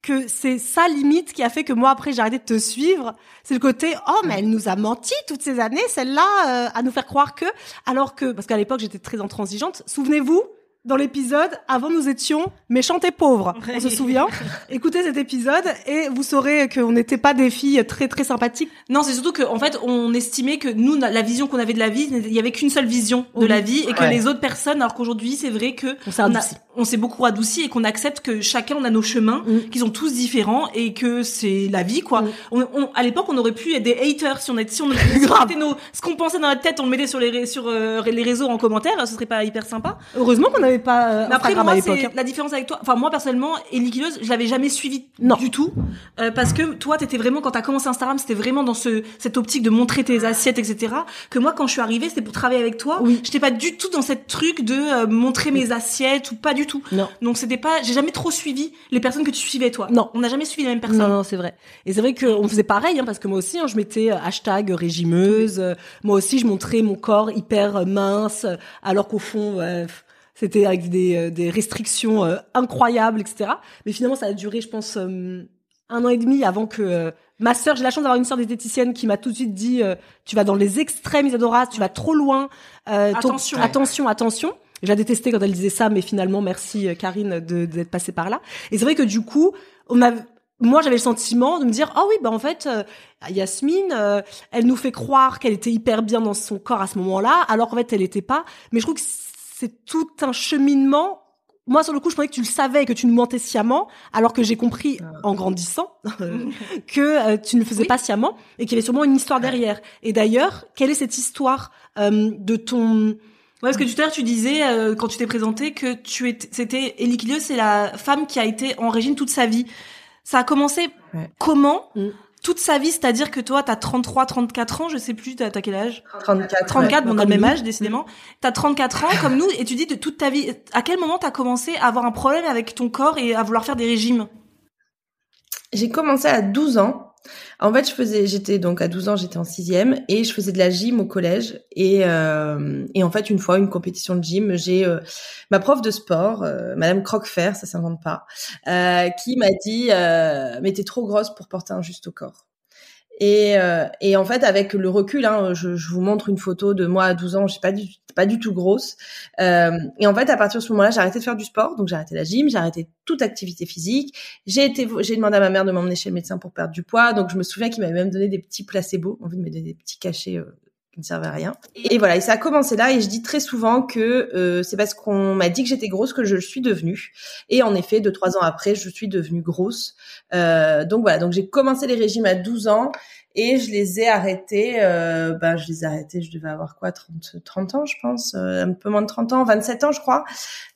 que 0.00 0.26
c'est 0.26 0.58
ça 0.58 0.88
limite 0.88 1.32
qui 1.32 1.42
a 1.42 1.50
fait 1.50 1.64
que 1.64 1.72
moi 1.74 1.90
après 1.90 2.12
j'ai 2.12 2.20
arrêté 2.20 2.38
de 2.38 2.44
te 2.44 2.58
suivre. 2.58 3.14
C'est 3.42 3.54
le 3.54 3.60
côté 3.60 3.94
oh 4.08 4.20
mais 4.26 4.36
elle 4.38 4.48
nous 4.48 4.68
a 4.68 4.76
menti 4.76 5.14
toutes 5.28 5.42
ces 5.42 5.60
années 5.60 5.86
celle-là 5.88 6.70
à 6.74 6.82
nous 6.82 6.90
faire 6.90 7.06
croire 7.06 7.34
que 7.34 7.46
alors 7.86 8.14
que 8.14 8.32
parce 8.32 8.46
qu'à 8.46 8.56
l'époque 8.56 8.80
j'étais 8.80 8.98
très 8.98 9.20
intransigeante. 9.20 9.82
Souvenez-vous 9.86 10.42
dans 10.84 10.96
l'épisode, 10.96 11.50
avant 11.66 11.88
nous 11.88 12.08
étions 12.08 12.44
méchantes 12.68 13.04
et 13.04 13.10
pauvres. 13.10 13.54
On 13.74 13.80
se 13.80 13.88
souvient 13.88 14.26
Écoutez 14.70 15.02
cet 15.02 15.16
épisode 15.16 15.64
et 15.86 16.08
vous 16.14 16.22
saurez 16.22 16.68
qu'on 16.68 16.92
n'était 16.92 17.16
pas 17.16 17.32
des 17.32 17.48
filles 17.48 17.84
très 17.86 18.06
très 18.06 18.24
sympathiques. 18.24 18.70
Non, 18.90 19.02
c'est 19.02 19.14
surtout 19.14 19.32
qu'en 19.32 19.54
en 19.54 19.58
fait, 19.58 19.78
on 19.82 20.12
estimait 20.12 20.58
que 20.58 20.68
nous, 20.68 20.96
la 20.96 21.22
vision 21.22 21.46
qu'on 21.46 21.58
avait 21.58 21.72
de 21.72 21.78
la 21.78 21.88
vie, 21.88 22.08
il 22.10 22.32
y 22.32 22.38
avait 22.38 22.52
qu'une 22.52 22.70
seule 22.70 22.86
vision 22.86 23.24
de 23.36 23.46
la 23.46 23.60
vie 23.60 23.84
et 23.88 23.94
que 23.94 24.04
les 24.04 24.26
autres 24.26 24.40
personnes, 24.40 24.82
alors 24.82 24.94
qu'aujourd'hui, 24.94 25.32
c'est 25.32 25.50
vrai 25.50 25.74
que 25.74 25.96
on 26.76 26.84
s'est 26.84 26.96
beaucoup 26.96 27.24
adouci 27.24 27.62
et 27.62 27.68
qu'on 27.68 27.84
accepte 27.84 28.20
que 28.20 28.40
chacun 28.40 28.76
on 28.78 28.84
a 28.84 28.90
nos 28.90 29.02
chemins, 29.02 29.44
mm. 29.46 29.70
qu'ils 29.70 29.80
sont 29.80 29.90
tous 29.90 30.12
différents 30.12 30.68
et 30.74 30.92
que 30.92 31.22
c'est 31.22 31.68
la 31.70 31.82
vie 31.82 32.00
quoi. 32.00 32.22
Mm. 32.22 32.28
On, 32.50 32.90
à 32.94 33.02
l'époque, 33.02 33.26
on 33.28 33.36
aurait 33.38 33.52
pu 33.52 33.74
être 33.74 33.82
des 33.82 33.96
haters 33.96 34.42
si 34.42 34.50
on 34.50 34.58
était 34.58 34.72
si 34.72 34.82
on 34.82 34.90
était 35.44 35.56
nos, 35.56 35.74
ce 35.92 36.00
qu'on 36.00 36.16
pensait 36.16 36.38
dans 36.38 36.48
la 36.48 36.56
tête, 36.56 36.80
on 36.80 36.84
le 36.84 36.90
mettait 36.90 37.06
sur 37.06 37.20
les 37.20 37.46
sur 37.46 37.68
euh, 37.68 38.02
les 38.02 38.22
réseaux 38.22 38.48
en 38.48 38.58
commentaire, 38.58 38.94
ce 39.06 39.14
serait 39.14 39.26
pas 39.26 39.44
hyper 39.44 39.64
sympa. 39.64 39.98
Heureusement 40.16 40.48
qu'on 40.50 40.62
avait 40.62 40.73
pas. 40.78 41.08
Euh, 41.08 41.26
mais 41.28 41.34
après, 41.34 41.54
moi, 41.54 41.80
c'est 41.80 42.06
hein. 42.06 42.10
la 42.14 42.24
différence 42.24 42.52
avec 42.52 42.66
toi. 42.66 42.78
Enfin, 42.80 42.94
moi, 42.96 43.10
personnellement, 43.10 43.54
Ellie 43.72 43.90
Kileuse, 43.90 44.18
je 44.22 44.28
l'avais 44.28 44.46
jamais 44.46 44.68
suivi 44.68 45.04
non. 45.20 45.36
du 45.36 45.50
tout. 45.50 45.72
Euh, 46.20 46.30
parce 46.30 46.52
que 46.52 46.74
toi, 46.74 46.96
t'étais 46.96 47.16
vraiment, 47.16 47.40
quand 47.40 47.52
t'as 47.52 47.62
commencé 47.62 47.88
Instagram, 47.88 48.18
c'était 48.18 48.34
vraiment 48.34 48.62
dans 48.62 48.74
ce, 48.74 49.02
cette 49.18 49.36
optique 49.36 49.62
de 49.62 49.70
montrer 49.70 50.04
tes 50.04 50.24
assiettes, 50.24 50.58
etc. 50.58 50.94
Que 51.30 51.38
moi, 51.38 51.52
quand 51.52 51.66
je 51.66 51.72
suis 51.72 51.80
arrivée, 51.80 52.08
c'était 52.08 52.22
pour 52.22 52.32
travailler 52.32 52.60
avec 52.60 52.76
toi. 52.76 52.98
Oui. 53.02 53.20
J'étais 53.22 53.40
pas 53.40 53.50
du 53.50 53.76
tout 53.76 53.88
dans 53.90 54.02
cette 54.02 54.26
truc 54.26 54.64
de 54.64 54.74
euh, 54.74 55.06
montrer 55.06 55.50
mes 55.50 55.72
assiettes 55.72 56.30
ou 56.30 56.36
pas 56.36 56.54
du 56.54 56.66
tout. 56.66 56.82
Non. 56.92 57.08
Donc, 57.22 57.36
c'était 57.38 57.56
pas, 57.56 57.82
j'ai 57.82 57.94
jamais 57.94 58.12
trop 58.12 58.30
suivi 58.30 58.72
les 58.90 59.00
personnes 59.00 59.24
que 59.24 59.30
tu 59.30 59.46
suivais, 59.46 59.70
toi. 59.70 59.88
Non. 59.90 60.10
On 60.14 60.20
n'a 60.20 60.28
jamais 60.28 60.44
suivi 60.44 60.62
les 60.62 60.70
mêmes 60.70 60.80
personnes. 60.80 60.98
Non, 60.98 61.08
non, 61.08 61.22
c'est 61.22 61.36
vrai. 61.36 61.56
Et 61.86 61.92
c'est 61.92 62.00
vrai 62.00 62.14
qu'on 62.14 62.48
faisait 62.48 62.62
pareil, 62.62 62.98
hein, 62.98 63.04
parce 63.04 63.18
que 63.18 63.28
moi 63.28 63.38
aussi, 63.38 63.58
hein, 63.58 63.66
je 63.66 63.76
mettais 63.76 64.12
euh, 64.12 64.16
hashtag 64.24 64.70
régimeuse. 64.70 65.62
moi 66.02 66.16
aussi, 66.16 66.38
je 66.38 66.46
montrais 66.46 66.82
mon 66.82 66.94
corps 66.94 67.30
hyper 67.30 67.86
mince, 67.86 68.46
alors 68.82 69.08
qu'au 69.08 69.18
fond, 69.18 69.60
c'était 70.34 70.66
avec 70.66 70.88
des, 70.88 71.16
euh, 71.16 71.30
des 71.30 71.48
restrictions 71.50 72.24
euh, 72.24 72.36
incroyables, 72.54 73.20
etc. 73.20 73.50
Mais 73.86 73.92
finalement, 73.92 74.16
ça 74.16 74.26
a 74.26 74.32
duré, 74.32 74.60
je 74.60 74.68
pense, 74.68 74.96
euh, 74.96 75.48
un 75.88 76.04
an 76.04 76.08
et 76.08 76.16
demi 76.16 76.44
avant 76.44 76.66
que 76.66 77.12
ma 77.38 77.54
sœur, 77.54 77.76
j'ai 77.76 77.82
la 77.82 77.90
chance 77.90 78.02
d'avoir 78.02 78.16
une 78.16 78.24
sœur 78.24 78.38
diététicienne 78.38 78.94
qui 78.94 79.06
m'a 79.06 79.16
tout 79.16 79.30
de 79.30 79.34
suite 79.34 79.54
dit 79.54 79.82
tu 80.24 80.34
vas 80.34 80.42
dans 80.42 80.54
les 80.54 80.80
extrêmes, 80.80 81.26
Isadora, 81.26 81.66
tu 81.66 81.78
vas 81.78 81.90
trop 81.90 82.14
loin. 82.14 82.48
attention, 82.86 83.60
attention, 83.60 84.08
attention. 84.08 84.54
Je 84.82 84.88
la 84.88 84.96
détestais 84.96 85.30
quand 85.30 85.40
elle 85.40 85.52
disait 85.52 85.68
ça, 85.68 85.90
mais 85.90 86.00
finalement, 86.00 86.40
merci 86.40 86.88
Karine 86.96 87.38
de 87.38 87.66
d'être 87.66 87.90
passée 87.90 88.12
par 88.12 88.30
là. 88.30 88.40
Et 88.70 88.78
c'est 88.78 88.84
vrai 88.84 88.94
que 88.94 89.02
du 89.02 89.20
coup, 89.20 89.52
on 89.90 90.00
a 90.00 90.12
moi 90.58 90.80
j'avais 90.80 90.96
le 90.96 91.02
sentiment 91.02 91.58
de 91.58 91.66
me 91.66 91.70
dire 91.70 91.92
ah 91.96 92.04
oui 92.08 92.14
bah 92.22 92.30
en 92.30 92.38
fait 92.38 92.66
Yasmine 93.28 94.22
elle 94.52 94.66
nous 94.66 94.76
fait 94.76 94.92
croire 94.92 95.38
qu'elle 95.38 95.52
était 95.52 95.70
hyper 95.70 96.02
bien 96.02 96.22
dans 96.22 96.32
son 96.32 96.58
corps 96.58 96.80
à 96.80 96.86
ce 96.86 96.96
moment-là 96.98 97.44
alors 97.48 97.68
qu'en 97.68 97.76
fait 97.76 97.92
elle 97.92 98.02
était 98.02 98.22
pas 98.22 98.44
mais 98.72 98.80
je 98.80 98.86
trouve 98.86 98.94
que 98.94 99.00
c'est 99.64 99.84
tout 99.86 100.10
un 100.20 100.32
cheminement. 100.32 101.22
Moi, 101.66 101.82
sur 101.82 101.94
le 101.94 102.00
coup, 102.00 102.10
je 102.10 102.16
pensais 102.16 102.28
que 102.28 102.34
tu 102.34 102.42
le 102.42 102.46
savais 102.46 102.82
et 102.82 102.84
que 102.84 102.92
tu 102.92 103.06
nous 103.06 103.14
mentais 103.14 103.38
sciemment, 103.38 103.88
alors 104.12 104.34
que 104.34 104.42
j'ai 104.42 104.56
compris, 104.56 104.98
ah. 105.02 105.20
en 105.22 105.34
grandissant, 105.34 105.94
que 106.86 107.00
euh, 107.00 107.36
tu 107.38 107.56
ne 107.56 107.64
faisais 107.64 107.86
pas 107.86 107.96
sciemment 107.96 108.36
et 108.58 108.66
qu'il 108.66 108.72
y 108.72 108.74
avait 108.74 108.84
sûrement 108.84 109.04
une 109.04 109.16
histoire 109.16 109.40
derrière. 109.40 109.80
Et 110.02 110.12
d'ailleurs, 110.12 110.66
quelle 110.76 110.90
est 110.90 110.94
cette 110.94 111.16
histoire 111.16 111.72
euh, 111.98 112.30
de 112.38 112.56
ton... 112.56 113.16
Ouais, 113.62 113.70
parce 113.70 113.78
que 113.78 113.84
tout 113.84 113.98
à 113.98 114.02
l'heure, 114.02 114.12
tu 114.12 114.22
disais, 114.22 114.62
euh, 114.66 114.94
quand 114.94 115.08
tu 115.08 115.16
t'es 115.16 115.26
présenté, 115.26 115.72
que 115.72 115.94
tu 115.94 116.28
étais, 116.28 116.48
c'était, 116.52 116.96
Elie 116.98 117.40
c'est 117.40 117.56
la 117.56 117.96
femme 117.96 118.26
qui 118.26 118.38
a 118.38 118.44
été 118.44 118.78
en 118.78 118.90
régime 118.90 119.14
toute 119.14 119.30
sa 119.30 119.46
vie. 119.46 119.64
Ça 120.22 120.40
a 120.40 120.44
commencé 120.44 120.90
comment 121.38 121.90
mm 121.94 122.10
toute 122.44 122.58
sa 122.58 122.78
vie, 122.78 122.92
c'est-à-dire 122.92 123.30
que 123.30 123.40
toi, 123.40 123.62
t'as 123.62 123.74
33, 123.74 124.26
34 124.26 124.80
ans, 124.82 124.88
je 124.88 124.98
sais 124.98 125.14
plus, 125.14 125.34
t'as, 125.34 125.50
quel 125.50 125.74
âge? 125.74 126.04
34. 126.20 126.66
34, 126.66 127.04
bon, 127.06 127.14
on 127.14 127.18
a 127.18 127.24
le 127.24 127.30
même 127.30 127.42
âge, 127.42 127.62
décidément. 127.62 128.04
T'as 128.42 128.52
34 128.52 129.04
ans, 129.04 129.08
comme 129.20 129.36
nous, 129.36 129.48
et 129.58 129.64
tu 129.64 129.74
dis 129.74 129.86
de 129.86 129.94
toute 129.94 130.18
ta 130.18 130.30
vie, 130.30 130.52
à 130.72 130.82
quel 130.82 131.00
moment 131.00 131.18
t'as 131.18 131.30
commencé 131.30 131.74
à 131.76 131.86
avoir 131.86 132.04
un 132.04 132.12
problème 132.12 132.44
avec 132.44 132.74
ton 132.74 132.90
corps 132.90 133.18
et 133.18 133.34
à 133.34 133.42
vouloir 133.42 133.64
faire 133.64 133.76
des 133.76 133.86
régimes? 133.86 134.28
J'ai 135.72 135.88
commencé 135.88 136.28
à 136.28 136.42
12 136.42 136.78
ans. 136.78 137.13
En 137.60 137.72
fait, 137.72 137.88
je 137.88 137.94
faisais, 137.94 138.26
j'étais 138.26 138.58
donc 138.58 138.82
à 138.82 138.88
12 138.88 139.08
ans, 139.08 139.16
j'étais 139.16 139.38
en 139.38 139.44
sixième 139.44 140.04
et 140.08 140.24
je 140.24 140.32
faisais 140.32 140.52
de 140.52 140.58
la 140.58 140.70
gym 140.70 141.00
au 141.00 141.06
collège. 141.06 141.60
Et, 141.72 142.04
euh, 142.04 142.86
et 142.94 143.02
en 143.02 143.10
fait, 143.10 143.30
une 143.30 143.38
fois, 143.38 143.58
une 143.58 143.70
compétition 143.70 144.16
de 144.16 144.22
gym, 144.22 144.56
j'ai 144.56 144.84
euh, 144.84 145.00
ma 145.50 145.60
prof 145.60 145.80
de 145.80 145.90
sport, 145.90 146.42
euh, 146.42 146.74
Madame 146.76 147.02
Croquefer, 147.02 147.52
ça 147.54 147.66
s'invente 147.66 148.02
pas, 148.02 148.26
qui 149.22 149.36
m'a 149.36 149.50
dit, 149.64 149.88
mais 150.62 150.72
t'es 150.72 150.84
trop 150.84 151.06
grosse 151.06 151.34
pour 151.34 151.48
porter 151.48 151.72
un 151.72 151.82
juste 151.82 152.06
au 152.06 152.12
corps. 152.12 152.46
Et, 153.20 153.58
euh, 153.58 153.86
et 154.00 154.16
en 154.16 154.24
fait, 154.24 154.42
avec 154.42 154.72
le 154.72 154.88
recul, 154.88 155.24
hein, 155.24 155.54
je, 155.54 155.76
je, 155.76 155.90
vous 155.90 156.00
montre 156.00 156.28
une 156.28 156.38
photo 156.38 156.74
de 156.74 156.86
moi 156.86 157.04
à 157.04 157.14
12 157.14 157.36
ans, 157.36 157.46
je 157.46 157.52
suis 157.52 157.60
pas 157.60 157.70
du, 157.70 157.84
pas 158.14 158.26
du 158.26 158.38
tout 158.38 158.52
grosse. 158.52 158.96
Euh, 159.40 159.78
et 159.98 160.06
en 160.06 160.14
fait, 160.14 160.28
à 160.30 160.36
partir 160.36 160.60
de 160.60 160.64
ce 160.64 160.72
moment-là, 160.72 160.90
j'ai 160.90 161.00
arrêté 161.00 161.18
de 161.18 161.24
faire 161.24 161.36
du 161.36 161.44
sport, 161.44 161.76
donc 161.76 161.88
j'ai 161.88 161.94
arrêté 161.94 162.14
la 162.14 162.24
gym, 162.24 162.48
j'ai 162.48 162.56
arrêté 162.56 162.88
toute 163.04 163.22
activité 163.22 163.66
physique. 163.66 164.16
J'ai 164.46 164.64
été, 164.64 164.88
j'ai 165.00 165.16
demandé 165.16 165.36
à 165.36 165.40
ma 165.40 165.50
mère 165.50 165.64
de 165.64 165.72
m'emmener 165.72 165.96
chez 165.96 166.10
le 166.10 166.14
médecin 166.14 166.38
pour 166.38 166.52
perdre 166.52 166.72
du 166.72 166.82
poids, 166.82 167.12
donc 167.12 167.30
je 167.30 167.36
me 167.36 167.42
souviens 167.42 167.70
qu'il 167.70 167.82
m'avait 167.82 167.94
même 167.94 168.10
donné 168.10 168.28
des 168.28 168.38
petits 168.38 168.64
placebos, 168.64 169.18
envie 169.22 169.36
de 169.36 169.42
me 169.42 169.50
donner 169.50 169.62
des 169.62 169.74
petits 169.74 169.98
cachets 169.98 170.38
euh, 170.38 170.56
qui 170.94 171.00
ne 171.00 171.04
servait 171.04 171.26
à 171.26 171.32
rien. 171.32 171.54
Et 171.74 171.98
voilà, 171.98 172.16
et 172.16 172.20
ça 172.20 172.32
a 172.32 172.36
commencé 172.36 172.76
là. 172.76 172.92
Et 172.92 173.00
je 173.00 173.08
dis 173.08 173.20
très 173.20 173.40
souvent 173.40 173.82
que 173.82 174.30
euh, 174.34 174.62
c'est 174.62 174.76
parce 174.76 174.94
qu'on 174.94 175.34
m'a 175.34 175.48
dit 175.48 175.64
que 175.64 175.68
j'étais 175.68 175.88
grosse 175.88 176.12
que 176.12 176.24
je 176.24 176.36
le 176.36 176.40
suis 176.40 176.60
devenue. 176.60 177.12
Et 177.48 177.62
en 177.62 177.74
effet, 177.74 178.00
deux 178.00 178.12
trois 178.12 178.36
ans 178.36 178.42
après, 178.42 178.74
je 178.74 178.88
suis 178.88 179.08
devenue 179.08 179.42
grosse. 179.42 179.96
Euh, 180.32 180.84
donc 180.84 181.02
voilà, 181.02 181.18
donc 181.18 181.32
j'ai 181.32 181.48
commencé 181.48 181.86
les 181.86 181.96
régimes 181.96 182.26
à 182.26 182.34
12 182.34 182.68
ans 182.68 182.92
et 183.34 183.58
je 183.58 183.70
les 183.70 184.00
ai 184.00 184.08
arrêtés. 184.08 184.76
Euh, 184.82 185.32
ben 185.32 185.56
je 185.56 185.66
les 185.66 185.82
ai 185.82 185.86
arrêtés. 185.86 186.22
Je 186.22 186.30
devais 186.30 186.48
avoir 186.48 186.76
quoi, 186.76 186.92
30 186.92 187.36
30 187.44 187.74
ans, 187.74 187.86
je 187.86 187.96
pense, 188.00 188.34
euh, 188.34 188.64
un 188.64 188.72
peu 188.72 188.88
moins 188.88 189.02
de 189.02 189.08
30 189.08 189.32
ans, 189.32 189.44
27 189.44 189.84
ans, 189.84 189.92
je 189.92 190.00
crois. 190.00 190.24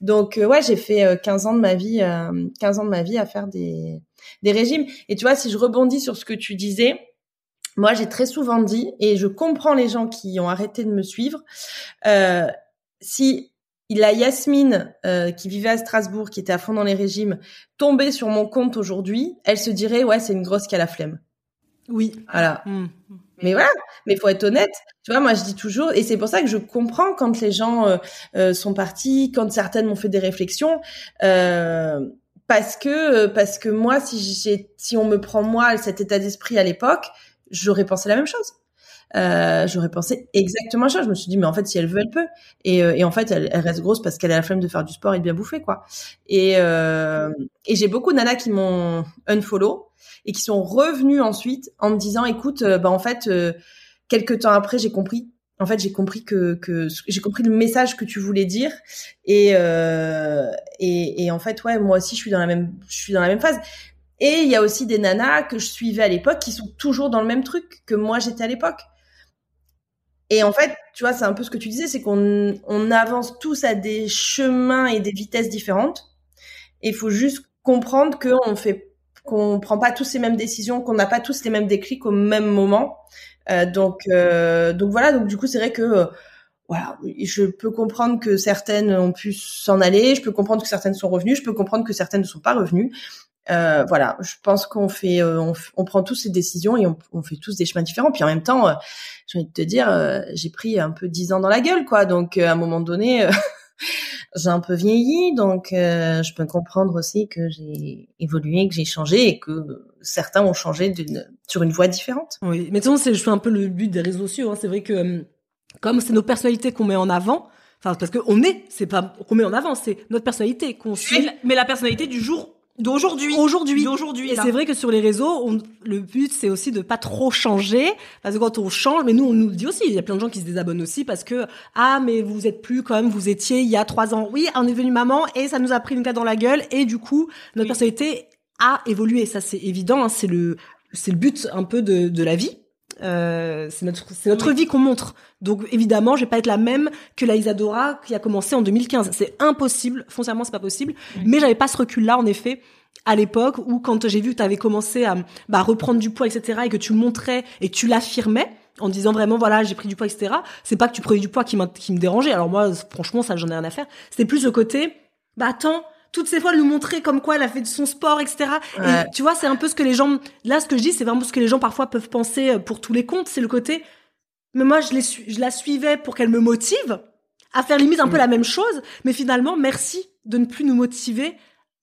Donc 0.01 0.37
euh, 0.37 0.47
ouais, 0.47 0.63
j'ai 0.63 0.77
fait 0.77 1.21
15 1.23 1.47
ans 1.47 1.55
de 1.55 1.61
ma 1.61 1.75
vie, 1.75 2.03
15 2.61 2.81
ans 2.81 2.85
de 2.85 2.91
ma 2.91 3.03
vie 3.03 3.19
à 3.19 3.27
faire 3.27 3.47
des 3.47 4.03
des 4.43 4.53
régimes. 4.53 4.85
Et 5.09 5.15
tu 5.15 5.25
vois, 5.25 5.37
si 5.37 5.51
je 5.51 5.57
rebondis 5.57 6.01
sur 6.01 6.17
ce 6.17 6.25
que 6.25 6.35
tu 6.35 6.57
disais 6.57 6.99
moi, 7.79 7.95
j'ai 7.95 8.09
très 8.09 8.27
souvent 8.27 8.61
dit, 8.61 8.93
et 8.99 9.17
je 9.17 9.29
comprends 9.29 9.73
les 9.73 9.89
gens 9.89 10.09
qui 10.09 10.41
ont 10.41 10.49
arrêté 10.49 10.85
de 10.85 10.91
me 10.91 11.03
suivre, 11.03 11.45
euh, 12.07 12.49
si 13.01 13.53
il 13.89 14.03
a 14.03 14.13
Yasmine 14.13 14.93
euh, 15.07 15.31
qui 15.31 15.49
vivait 15.49 15.69
à 15.69 15.79
Strasbourg, 15.79 16.29
qui 16.29 16.41
était 16.41 16.53
à 16.53 16.59
fond 16.59 16.75
dans 16.75 16.83
les 16.83 16.95
régimes, 16.95 17.39
tombée 17.79 18.11
sur 18.11 18.27
mon 18.29 18.47
compte 18.47 18.77
aujourd'hui, 18.77 19.37
elle 19.45 19.59
se 19.59 19.71
dirait 19.71 20.03
ouais 20.03 20.19
c'est 20.19 20.33
une 20.33 20.43
grosse 20.43 20.67
qui 20.67 20.75
a 20.75 20.79
la 20.79 20.89
flemme. 20.89 21.21
Oui. 21.89 22.13
Voilà. 22.33 22.63
Mmh. 22.67 22.87
Mais 23.43 23.53
voilà, 23.53 23.71
mais 24.07 24.17
faut 24.17 24.27
être 24.27 24.43
honnête. 24.43 24.75
Tu 25.05 25.13
vois, 25.13 25.21
moi 25.21 25.35
je 25.35 25.45
dis 25.45 25.55
toujours, 25.55 25.93
et 25.93 26.03
c'est 26.03 26.17
pour 26.17 26.29
ça 26.29 26.41
que 26.41 26.49
je 26.49 26.57
comprends 26.57 27.15
quand 27.15 27.41
les 27.41 27.53
gens 27.53 27.87
euh, 27.87 27.97
euh 28.35 28.55
sont 28.55 28.75
partis, 28.75 29.31
quand 29.33 29.51
certaines 29.53 29.87
m'ont 29.87 29.95
fait 29.95 30.09
des 30.09 30.19
réflexions. 30.19 30.81
Euh, 31.23 32.01
parce 32.49 32.77
que 32.77 33.27
parce 33.27 33.59
que 33.59 33.69
moi 33.69 34.01
si 34.01 34.19
j'ai 34.19 34.73
si 34.77 34.97
on 34.97 35.05
me 35.05 35.21
prend 35.21 35.45
moi 35.45 35.77
cet 35.77 36.01
état 36.01 36.19
d'esprit 36.19 36.59
à 36.59 36.65
l'époque 36.65 37.07
j'aurais 37.51 37.85
pensé 37.85 38.09
la 38.09 38.17
même 38.17 38.27
chose. 38.27 38.53
Euh, 39.17 39.67
j'aurais 39.67 39.91
pensé 39.91 40.29
exactement 40.35 40.89
chose. 40.89 41.05
Je 41.05 41.09
me 41.09 41.15
suis 41.15 41.29
dit 41.29 41.39
mais 41.39 41.47
en 41.47 41.53
fait 41.55 41.67
si 41.67 41.79
elle 41.79 41.87
veut 41.87 42.01
elle 42.01 42.11
peut 42.11 42.27
et, 42.65 42.83
euh, 42.83 42.95
et 42.95 43.05
en 43.05 43.11
fait 43.11 43.31
elle, 43.31 43.49
elle, 43.53 43.61
reste 43.61 43.81
grosse 43.81 44.03
parce 44.03 44.19
qu'elle 44.19 44.33
a 44.33 44.37
la 44.37 44.43
flemme 44.43 44.61
de 44.61 44.69
faire 44.69 44.85
du 44.85 44.93
sport 44.93 45.15
et 45.15 45.19
de 45.19 45.25
bien 45.25 45.33
bouffer 45.33 45.63
quoi. 45.63 45.85
Et 46.27 46.57
euh, 46.59 47.31
et 47.65 47.75
j'ai 47.75 47.89
beaucoup 47.89 48.13
de 48.13 48.17
nanas 48.17 48.35
qui 48.35 48.51
m'ont 48.51 49.05
unfollow 49.27 49.89
et 50.27 50.33
qui 50.33 50.43
sont 50.43 50.63
revenues 50.63 51.23
ensuite 51.23 51.71
en 51.79 51.91
me 51.91 51.97
disant 51.97 52.27
écoute 52.27 52.63
euh, 52.63 52.77
bah 52.77 52.91
en 52.91 52.99
fait 52.99 53.29
euh, 53.29 53.55
quelques 54.09 54.41
temps 54.41 54.53
après 54.53 54.79
j'ai 54.79 54.93
compris. 54.93 55.31
En 55.61 55.67
fait, 55.67 55.81
j'ai 55.81 55.91
compris 55.91 56.25
que, 56.25 56.55
que 56.55 56.87
j'ai 57.09 57.21
compris 57.21 57.43
le 57.43 57.51
message 57.51 57.97
que 57.97 58.05
tu 58.05 58.21
voulais 58.21 58.45
dire. 58.45 58.71
Et, 59.25 59.57
euh, 59.57 60.49
et, 60.79 61.25
et 61.25 61.31
en 61.33 61.41
fait, 61.41 61.65
ouais, 61.65 61.81
moi 61.81 61.97
aussi, 61.97 62.15
je 62.15 62.21
suis 62.21 62.31
dans 62.31 62.39
la 62.39 62.47
même, 62.47 62.73
je 62.89 62.97
suis 62.97 63.13
dans 63.13 63.21
la 63.21 63.27
même 63.27 63.41
phase. 63.41 63.59
Et 64.21 64.43
il 64.43 64.49
y 64.49 64.57
a 64.57 64.63
aussi 64.63 64.87
des 64.87 64.99
nanas 64.99 65.45
que 65.45 65.59
je 65.59 65.67
suivais 65.67 66.03
à 66.03 66.09
l'époque 66.09 66.41
qui 66.41 66.53
sont 66.53 66.69
toujours 66.79 67.11
dans 67.11 67.21
le 67.21 67.27
même 67.27 67.45
truc 67.45 67.83
que 67.87 67.95
moi 67.95 68.19
j'étais 68.19 68.45
à 68.45 68.49
l'époque. 68.49 68.81
Et 70.31 70.43
en 70.43 70.53
fait, 70.53 70.77
tu 70.95 71.05
vois, 71.05 71.13
c'est 71.13 71.25
un 71.25 71.33
peu 71.33 71.43
ce 71.43 71.51
que 71.51 71.57
tu 71.57 71.69
disais, 71.69 71.87
c'est 71.87 72.03
qu'on 72.03 72.61
on 72.67 72.91
avance 72.91 73.39
tous 73.39 73.65
à 73.65 73.75
des 73.75 74.09
chemins 74.09 74.87
et 74.87 75.01
des 75.01 75.13
vitesses 75.13 75.49
différentes. 75.49 76.05
Et 76.83 76.91
il 76.91 76.95
faut 76.95 77.11
juste 77.11 77.47
comprendre 77.63 78.19
qu'on 78.19 78.57
fait, 78.57 78.93
qu'on 79.25 79.61
prend 79.61 79.79
pas 79.79 79.93
tous 79.93 80.13
les 80.15 80.21
mêmes 80.21 80.37
décisions, 80.37 80.83
qu'on 80.83 80.95
n'a 80.95 81.07
pas 81.07 81.21
tous 81.21 81.45
les 81.45 81.51
mêmes 81.51 81.67
déclics 81.67 82.05
au 82.07 82.11
même 82.11 82.47
moment. 82.47 82.99
Euh, 83.51 83.65
donc, 83.67 84.01
euh, 84.09 84.73
donc 84.75 84.91
voilà. 84.91 85.13
Donc 85.13 85.27
du 85.29 85.37
coup, 85.39 85.47
c'est 85.47 85.59
vrai 85.59 85.73
que 85.73 85.83
euh, 85.83 86.07
voilà, 86.69 86.99
je 87.23 87.45
peux 87.45 87.71
comprendre 87.71 88.21
que 88.21 88.37
certaines 88.37 88.93
ont 88.93 89.13
pu 89.13 89.33
s'en 89.33 89.81
aller, 89.81 90.15
je 90.15 90.23
peux 90.23 90.33
comprendre 90.33 90.63
que 90.63 90.69
certaines 90.69 90.95
sont 90.95 91.09
revenues, 91.09 91.35
je 91.35 91.43
peux 91.43 91.55
comprendre 91.55 91.85
que 91.85 91.95
certaines 91.95 92.21
ne 92.21 92.27
sont 92.27 92.41
pas 92.41 92.55
revenues. 92.55 92.93
Euh, 93.51 93.85
voilà, 93.89 94.17
je 94.21 94.35
pense 94.43 94.67
qu'on 94.67 94.89
fait, 94.89 95.23
on, 95.23 95.53
on, 95.77 95.85
prend 95.85 96.03
tous 96.03 96.15
ces 96.15 96.31
décisions 96.31 96.77
et 96.77 96.87
on, 96.87 96.99
on, 97.13 97.23
fait 97.23 97.37
tous 97.37 97.57
des 97.57 97.65
chemins 97.65 97.83
différents. 97.83 98.13
Puis 98.13 98.23
en 98.25 98.27
même 98.27 98.43
temps, 98.43 98.77
j'ai 99.27 99.39
envie 99.39 99.49
de 99.49 99.53
te 99.53 99.63
dire, 99.63 99.89
j'ai 100.35 100.51
pris 100.51 100.79
un 100.79 100.91
peu 100.91 101.09
dix 101.09 101.33
ans 101.33 101.41
dans 101.41 101.49
la 101.49 101.61
gueule, 101.61 101.85
quoi. 101.85 102.05
Donc 102.05 102.37
à 102.37 102.53
un 102.53 102.57
moment 102.57 102.81
donné, 102.81 103.27
j'ai 104.37 104.49
un 104.49 104.61
peu 104.61 104.75
vieilli, 104.75 105.35
donc 105.35 105.69
je 105.71 106.35
peux 106.35 106.45
comprendre 106.45 106.95
aussi 106.95 107.29
que 107.29 107.49
j'ai 107.49 108.11
évolué, 108.21 108.69
que 108.69 108.75
j'ai 108.75 108.85
changé 108.85 109.29
et 109.29 109.39
que 109.39 109.89
certains 110.03 110.43
ont 110.43 110.53
changé 110.53 110.95
sur 111.47 111.63
une 111.63 111.73
voie 111.73 111.89
différente. 111.89 112.39
Oui, 112.43 112.69
mais 112.71 112.81
de 112.81 112.85
toute 112.85 112.99
façon, 112.99 113.13
je 113.13 113.23
fais 113.23 113.31
un 113.31 113.39
peu 113.39 113.51
le 113.51 113.69
but 113.69 113.89
des 113.89 114.01
réseaux 114.01 114.27
sociaux. 114.27 114.51
Hein. 114.51 114.59
C'est 114.61 114.69
vrai 114.69 114.83
que 114.83 114.93
euh, 114.93 115.23
comme 115.81 116.01
c'est 116.01 116.13
nos 116.13 116.23
personnalités 116.23 116.73
qu'on 116.73 116.85
met 116.85 116.97
en 116.97 117.11
avant, 117.11 117.49
enfin 117.81 117.95
parce 117.95 118.11
qu'on 118.11 118.43
est, 118.43 118.65
c'est 118.69 118.87
pas 118.87 119.15
qu'on 119.27 119.35
met 119.35 119.45
en 119.45 119.53
avant, 119.53 119.75
c'est 119.75 119.99
notre 120.11 120.25
personnalité 120.25 120.75
qu'on 120.75 120.95
suit. 120.95 121.29
Mais 121.45 121.55
la 121.55 121.65
personnalité 121.65 122.07
du 122.07 122.21
jour 122.21 122.55
d'aujourd'hui 122.79 123.35
aujourd'hui 123.37 123.85
d'aujourd'hui 123.85 124.31
et 124.31 124.37
c'est 124.37 124.51
vrai 124.51 124.65
que 124.65 124.75
sur 124.75 124.91
les 124.91 125.01
réseaux 125.01 125.43
on, 125.45 125.59
le 125.85 126.01
but 126.01 126.33
c'est 126.33 126.49
aussi 126.49 126.71
de 126.71 126.81
pas 126.81 126.97
trop 126.97 127.31
changer 127.31 127.91
parce 128.23 128.35
que 128.35 128.41
quand 128.41 128.59
on 128.59 128.69
change 128.69 129.05
mais 129.05 129.13
nous 129.13 129.25
on 129.25 129.33
nous 129.33 129.49
le 129.49 129.57
dit 129.57 129.67
aussi 129.67 129.83
il 129.87 129.93
y 129.93 129.99
a 129.99 130.03
plein 130.03 130.15
de 130.15 130.21
gens 130.21 130.29
qui 130.29 130.41
se 130.41 130.45
désabonnent 130.45 130.83
aussi 130.83 131.05
parce 131.05 131.25
que 131.25 131.47
ah 131.75 132.01
mais 132.01 132.23
vous 132.23 132.47
êtes 132.47 132.63
plus 132.63 132.83
comme 132.83 133.09
vous 133.09 133.29
étiez 133.29 133.61
il 133.61 133.69
y 133.69 133.77
a 133.77 133.85
trois 133.85 134.15
ans 134.15 134.29
oui 134.33 134.47
on 134.55 134.67
est 134.67 134.73
devenu 134.73 134.93
maman 134.93 135.27
et 135.35 135.49
ça 135.49 135.59
nous 135.59 135.73
a 135.73 135.81
pris 135.81 135.95
une 135.95 136.03
claque 136.03 136.15
dans 136.15 136.25
la 136.25 136.37
gueule 136.37 136.63
et 136.71 136.85
du 136.85 136.99
coup 136.99 137.29
notre 137.57 137.65
oui. 137.65 137.67
personnalité 137.69 138.29
a 138.59 138.81
évolué. 138.87 139.27
Ça, 139.27 139.41
c'est 139.41 139.59
évident. 139.59 140.05
Hein, 140.05 140.09
c'est 140.09 140.27
le, 140.27 140.57
c'est 140.93 141.11
le 141.11 141.17
but 141.17 141.49
un 141.53 141.65
peu 141.65 141.83
de, 141.83 142.09
de 142.09 142.23
la 142.23 142.37
vie. 142.37 142.59
Euh, 143.03 143.69
c'est 143.71 143.87
notre, 143.87 144.13
c'est 144.13 144.31
notre 144.31 144.49
oui. 144.49 144.57
vie 144.57 144.67
qu'on 144.67 144.79
montre. 144.79 145.15
Donc 145.41 145.67
évidemment, 145.73 146.17
je 146.17 146.25
vais 146.25 146.31
pas 146.31 146.39
être 146.39 146.47
la 146.47 146.57
même 146.57 146.91
que 147.17 147.25
la 147.25 147.37
Isadora 147.37 148.01
qui 148.07 148.15
a 148.15 148.19
commencé 148.19 148.55
en 148.55 148.63
2015. 148.63 149.11
C'est 149.13 149.37
impossible. 149.41 150.05
Foncièrement, 150.09 150.45
c'est 150.45 150.53
pas 150.53 150.59
possible. 150.59 150.95
Oui. 151.17 151.23
Mais 151.27 151.41
j'avais 151.41 151.55
pas 151.55 151.69
ce 151.69 151.77
recul-là, 151.77 152.19
en 152.19 152.27
effet, 152.27 152.61
à 153.05 153.17
l'époque 153.17 153.59
où 153.59 153.79
quand 153.79 154.09
j'ai 154.09 154.21
vu 154.21 154.31
que 154.31 154.37
tu 154.37 154.43
avais 154.43 154.57
commencé 154.57 155.05
à 155.05 155.17
bah, 155.49 155.63
reprendre 155.63 156.01
du 156.01 156.11
poids, 156.11 156.27
etc., 156.27 156.61
et 156.65 156.69
que 156.69 156.77
tu 156.77 156.93
montrais 156.93 157.45
et 157.61 157.71
que 157.71 157.75
tu 157.75 157.87
l'affirmais 157.87 158.51
en 158.81 158.89
disant 158.89 159.13
vraiment 159.13 159.39
voilà 159.39 159.65
j'ai 159.65 159.75
pris 159.75 159.89
du 159.89 159.97
poids 159.97 160.07
etc 160.07 160.37
c'est 160.63 160.77
pas 160.77 160.87
que 160.87 160.93
tu 160.93 161.01
prenais 161.01 161.19
du 161.19 161.29
poids 161.29 161.43
qui, 161.43 161.59
qui 161.75 161.93
me 161.93 161.99
dérangeait 161.99 162.33
alors 162.33 162.49
moi 162.49 162.73
franchement 162.91 163.23
ça 163.23 163.35
j'en 163.35 163.49
ai 163.49 163.53
rien 163.53 163.65
à 163.65 163.71
faire 163.71 163.87
c'était 164.09 164.25
plus 164.25 164.45
le 164.45 164.53
côté 164.53 164.93
bah 165.37 165.47
attends 165.49 165.83
toutes 166.13 166.29
ces 166.29 166.41
fois 166.41 166.55
nous 166.55 166.65
montrer 166.65 167.03
comme 167.03 167.21
quoi 167.21 167.37
elle 167.37 167.43
a 167.43 167.49
fait 167.49 167.61
de 167.61 167.67
son 167.67 167.87
sport, 167.87 168.21
etc. 168.21 168.51
Ouais. 168.79 169.03
Et 169.03 169.11
tu 169.15 169.23
vois, 169.23 169.35
c'est 169.35 169.47
un 169.47 169.57
peu 169.57 169.69
ce 169.69 169.75
que 169.75 169.83
les 169.83 169.95
gens, 169.95 170.19
là, 170.45 170.61
ce 170.61 170.67
que 170.67 170.77
je 170.77 170.83
dis, 170.83 170.93
c'est 170.93 171.05
vraiment 171.05 171.23
ce 171.23 171.33
que 171.33 171.41
les 171.41 171.49
gens 171.49 171.59
parfois 171.59 171.89
peuvent 171.89 172.09
penser 172.09 172.51
euh, 172.51 172.59
pour 172.59 172.81
tous 172.81 172.93
les 172.93 173.07
comptes, 173.07 173.29
c'est 173.29 173.41
le 173.41 173.49
côté, 173.49 173.85
mais 174.55 174.65
moi, 174.65 174.81
je, 174.81 174.93
les, 174.93 175.03
je 175.03 175.41
la 175.41 175.51
suivais 175.51 175.97
pour 175.97 176.15
qu'elle 176.15 176.29
me 176.29 176.41
motive 176.41 177.01
à 177.53 177.63
faire 177.63 177.79
limite 177.79 178.01
un 178.01 178.07
mmh. 178.07 178.11
peu 178.11 178.17
la 178.17 178.27
même 178.27 178.45
chose, 178.45 178.83
mais 179.05 179.13
finalement, 179.13 179.57
merci 179.57 180.09
de 180.25 180.39
ne 180.39 180.45
plus 180.45 180.65
nous 180.65 180.75
motiver 180.75 181.37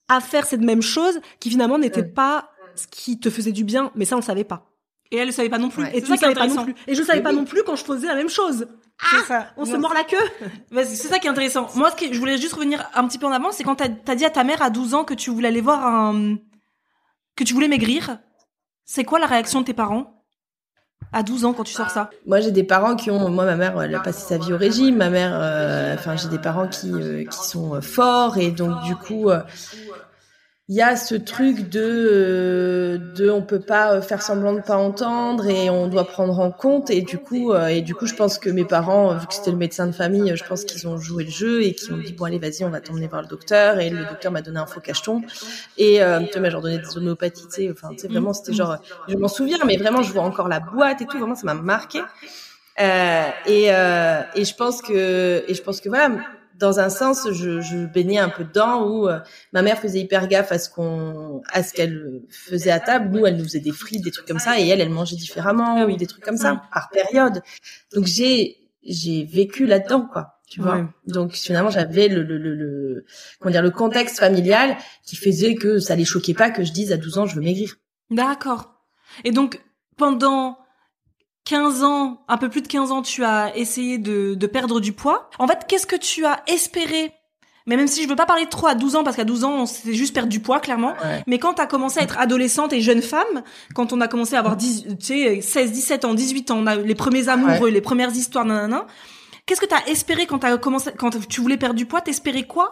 à 0.08 0.22
faire 0.22 0.46
cette 0.46 0.62
même 0.62 0.82
chose 0.82 1.20
qui 1.40 1.50
finalement 1.50 1.80
n'était 1.80 2.04
mmh. 2.04 2.14
pas 2.14 2.52
ce 2.76 2.88
qui 2.88 3.20
te 3.20 3.30
faisait 3.30 3.52
du 3.52 3.64
bien, 3.64 3.92
mais 3.96 4.06
ça, 4.06 4.16
on 4.16 4.20
le 4.20 4.26
savait 4.26 4.44
pas. 4.44 4.72
Et 5.12 5.18
elle 5.18 5.28
ne 5.28 5.34
savait 5.34 5.50
pas 5.50 5.58
non 5.58 5.70
plus. 5.70 5.84
Ouais. 5.84 5.98
Et 5.98 6.02
ça, 6.02 6.18
savait 6.18 6.34
pas 6.34 6.48
non 6.48 6.64
plus. 6.64 6.76
Et 6.88 6.96
je 6.96 7.04
savais 7.04 7.22
pas 7.22 7.32
non 7.32 7.46
plus 7.46 7.64
quand 7.64 7.76
je 7.76 7.84
faisais 7.84 8.08
la 8.08 8.16
même 8.16 8.30
chose. 8.30 8.68
Ah, 9.02 9.22
ça. 9.28 9.48
on 9.58 9.66
se 9.66 9.76
mord 9.76 9.94
la 9.94 10.04
queue. 10.04 10.18
c'est 10.86 11.08
ça 11.08 11.20
qui 11.20 11.28
est 11.28 11.30
intéressant. 11.30 11.68
Moi, 11.76 11.92
ce 11.92 11.96
que 11.96 12.14
je 12.14 12.20
voulais 12.20 12.38
juste 12.38 12.54
revenir 12.54 12.90
un 12.94 13.08
petit 13.08 13.18
peu 13.18 13.26
en 13.26 13.32
avant, 13.32 13.52
c'est 13.52 13.64
quand 13.64 13.76
t'as 13.76 13.90
as 14.08 14.16
dit 14.16 14.26
à 14.26 14.30
ta 14.30 14.44
mère 14.44 14.62
à 14.62 14.70
12 14.70 14.94
ans 14.94 15.04
que 15.04 15.14
tu 15.14 15.30
voulais 15.30 15.50
aller 15.50 15.62
voir 15.62 15.86
un, 15.86 16.38
que 17.36 17.44
tu 17.44 17.54
voulais 17.54 17.68
maigrir. 17.68 18.20
C'est 18.86 19.04
quoi 19.04 19.20
la 19.20 19.26
réaction 19.26 19.62
de 19.62 19.66
tes 19.66 19.74
parents 19.74 20.24
à 21.12 21.24
12 21.24 21.46
ans 21.46 21.54
quand 21.54 21.64
tu 21.64 21.74
sors 21.74 21.90
ça? 21.90 22.10
Moi, 22.26 22.40
j'ai 22.40 22.52
des 22.52 22.64
parents 22.64 22.96
qui 22.96 23.12
ont. 23.12 23.30
Moi, 23.30 23.46
ma 23.46 23.56
mère, 23.56 23.82
elle 23.82 23.96
a 23.96 24.00
passé 24.00 24.26
sa 24.28 24.38
vie 24.38 24.54
au 24.54 24.58
régime. 24.58 24.98
Ma 24.98 25.10
mère, 25.10 25.32
euh, 25.34 25.96
enfin, 25.96 26.16
j'ai 26.16 26.30
des 26.30 26.40
parents 26.40 26.68
qui 26.68 26.92
euh, 26.92 27.26
qui 27.26 27.48
sont 27.48 27.82
forts 27.82 28.38
et 28.38 28.52
donc 28.52 28.84
du 28.84 28.96
coup. 28.96 29.30
Euh, 29.30 29.42
il 30.68 30.76
y 30.76 30.82
a 30.82 30.96
ce 30.96 31.14
truc 31.14 31.70
de 31.70 31.80
euh, 31.80 32.98
de 33.16 33.30
on 33.30 33.44
peut 33.44 33.60
pas 33.60 34.02
faire 34.02 34.24
semblant 34.24 34.54
de 34.54 34.62
pas 34.62 34.78
entendre 34.78 35.48
et 35.48 35.70
on 35.70 35.88
doit 35.88 36.06
prendre 36.06 36.40
en 36.40 36.50
compte. 36.50 36.90
Et 36.90 37.02
du 37.04 37.20
coup 37.20 37.52
euh, 37.52 37.68
et 37.68 37.82
du 37.84 37.94
coup 37.94 38.08
je 38.08 38.16
pense 38.16 38.40
que 38.40 38.50
mes 38.50 38.66
parents 38.66 39.16
vu 39.16 39.28
que 39.28 39.34
c'était 39.36 39.52
le 39.52 39.58
médecin 39.58 39.86
de 39.86 39.92
famille 39.92 40.36
je 40.36 40.44
pense 40.44 40.66
qu'ils 40.66 40.88
ont 40.88 40.98
joué 40.98 41.26
le 41.26 41.30
jeu 41.30 41.62
et 41.64 41.74
qu'ils 41.76 41.94
ont 41.94 41.98
dit 41.98 42.14
bon 42.14 42.26
allez 42.26 42.40
vas-y 42.40 42.64
on 42.64 42.70
va 42.70 42.82
t'emmener 42.82 43.08
voir 43.08 43.22
le 43.22 43.28
docteur. 43.28 43.80
Et 43.80 43.92
le 43.92 44.06
docteur 44.06 44.32
m'a 44.32 44.42
donné 44.42 44.58
un 44.58 44.66
faux 44.66 44.80
cacheton. 44.80 45.22
Et 45.78 46.02
euh, 46.02 46.22
tu 46.32 46.40
m'as 46.40 46.50
genre 46.50 46.62
donné 46.62 46.80
des 46.80 46.98
homéopathies 46.98 47.48
tu 47.48 47.56
sais. 47.56 47.72
Enfin 47.72 47.90
tu 47.92 48.00
sais 48.00 48.08
vraiment 48.08 48.34
c'était 48.34 48.54
genre 48.54 48.78
je 49.08 49.16
m'en 49.18 49.28
souviens 49.28 49.60
mais 49.68 49.78
vraiment 49.78 50.02
je 50.02 50.12
vois 50.12 50.24
encore 50.24 50.48
la 50.48 50.60
boîte 50.62 51.00
et 51.02 51.06
tout. 51.06 51.20
Vraiment 51.20 51.36
ça 51.36 51.46
m'a 51.46 51.54
marqué. 51.54 52.00
Euh, 52.82 53.30
et 53.46 53.68
euh, 53.70 54.22
et 54.36 54.44
je 54.44 54.56
pense 54.56 54.82
que 54.82 55.46
et 55.48 55.54
je 55.54 55.62
pense 55.62 55.80
que 55.80 55.90
voilà 55.90 56.10
dans 56.58 56.80
un 56.80 56.90
sens, 56.90 57.28
je, 57.32 57.62
je 57.62 57.86
baignais 57.86 58.20
un 58.20 58.30
peu 58.30 58.44
dedans 58.44 58.88
où 58.88 59.08
euh, 59.08 59.20
ma 59.54 59.62
mère 59.62 59.78
faisait 59.78 60.00
hyper 60.00 60.28
gaffe 60.28 60.52
à 60.52 60.60
ce 60.60 60.70
qu'on, 60.70 61.42
à 61.50 61.64
ce 61.64 61.74
qu'elle 61.74 62.22
faisait 62.30 62.72
à 62.72 62.80
table. 62.80 63.16
Nous, 63.16 63.26
elle 63.26 63.38
nous 63.38 63.44
faisait 63.44 63.60
des 63.60 63.72
frites, 63.72 64.04
des 64.04 64.12
trucs 64.12 64.28
comme 64.28 64.40
ça, 64.40 64.60
et 64.60 64.68
elle, 64.68 64.82
elle 64.82 64.90
mangeait 64.90 65.16
différemment 65.16 65.84
ou 65.84 65.96
des 65.96 66.08
trucs 66.08 66.24
comme 66.24 66.38
ça 66.38 66.62
par 66.74 66.90
période. 66.90 67.42
Donc 67.94 68.06
j'ai, 68.06 68.58
j'ai 68.84 69.26
vécu 69.26 69.66
là-dedans, 69.66 70.08
quoi. 70.12 70.32
Tu 70.48 70.62
vois. 70.62 70.76
Ouais. 70.76 70.86
Donc 71.08 71.34
finalement, 71.34 71.72
j'avais 71.72 72.08
le, 72.08 72.22
le, 72.24 72.38
le, 72.38 72.54
le, 72.54 73.06
comment 73.40 73.52
dire, 73.52 73.64
le 73.64 73.72
contexte 73.72 74.20
familial 74.20 74.78
qui 75.04 75.16
faisait 75.16 75.56
que 75.56 75.80
ça 75.80 75.96
les 75.96 76.06
choquait 76.06 76.36
pas 76.36 76.52
que 76.52 76.64
je 76.64 76.72
dise 76.72 76.92
à 76.92 76.98
12 76.98 77.18
ans, 77.18 77.26
je 77.26 77.36
veux 77.36 77.42
maigrir. 77.42 77.76
D'accord. 78.12 78.76
Et 79.24 79.32
donc 79.32 79.60
pendant 79.98 80.58
15 81.46 81.84
ans, 81.84 82.24
un 82.28 82.38
peu 82.38 82.50
plus 82.50 82.62
de 82.62 82.68
15 82.68 82.92
ans, 82.92 83.02
tu 83.02 83.24
as 83.24 83.56
essayé 83.56 83.98
de, 83.98 84.34
de 84.34 84.48
perdre 84.48 84.80
du 84.80 84.94
poids. 84.94 85.30
En 85.40 85.48
fait, 85.48 85.66
qu'est-ce 85.68 85.88
que 85.88 85.96
tu 85.96 86.26
as 86.26 86.42
espéré? 86.48 87.14
Mais 87.68 87.78
même 87.78 87.88
si 87.88 88.04
je 88.04 88.08
veux 88.08 88.16
pas 88.16 88.28
parler 88.28 88.46
trop 88.48 88.68
à 88.68 88.76
12 88.76 88.96
ans, 88.96 89.04
parce 89.04 89.16
qu'à 89.16 89.24
12 89.24 89.44
ans, 89.44 89.66
c'est 89.66 89.94
juste 89.94 90.14
perdre 90.14 90.30
du 90.30 90.40
poids, 90.40 90.60
clairement. 90.60 90.94
Ouais. 91.04 91.24
Mais 91.26 91.40
quand 91.40 91.56
tu 91.56 91.62
as 91.62 91.66
commencé 91.66 92.00
à 92.00 92.04
être 92.04 92.20
adolescente 92.20 92.74
et 92.74 92.82
jeune 92.82 93.02
femme, 93.02 93.44
quand 93.74 93.92
on 93.92 94.02
a 94.02 94.08
commencé 94.08 94.36
à 94.36 94.40
avoir 94.40 94.56
10, 94.56 94.86
tu 95.00 95.06
sais, 95.06 95.42
16, 95.42 95.72
17 95.72 96.06
ans, 96.06 96.14
18 96.14 96.52
ans, 96.52 96.58
on 96.60 96.68
a 96.68 96.76
les 96.76 96.96
premiers 96.96 97.28
amoureux, 97.28 97.66
ouais. 97.66 97.72
les 97.72 97.82
premières 97.82 98.12
histoires, 98.12 98.46
nanana. 98.46 98.86
Qu'est-ce 99.46 99.62
que 99.62 99.66
tu 99.66 99.76
as 99.76 99.88
espéré 99.88 100.26
quand 100.28 100.40
commencé, 100.60 100.92
quand 100.98 101.28
tu 101.28 101.42
voulais 101.42 101.58
perdre 101.58 101.76
du 101.76 101.86
poids? 101.86 102.02
T'espérais 102.02 102.44
quoi, 102.44 102.70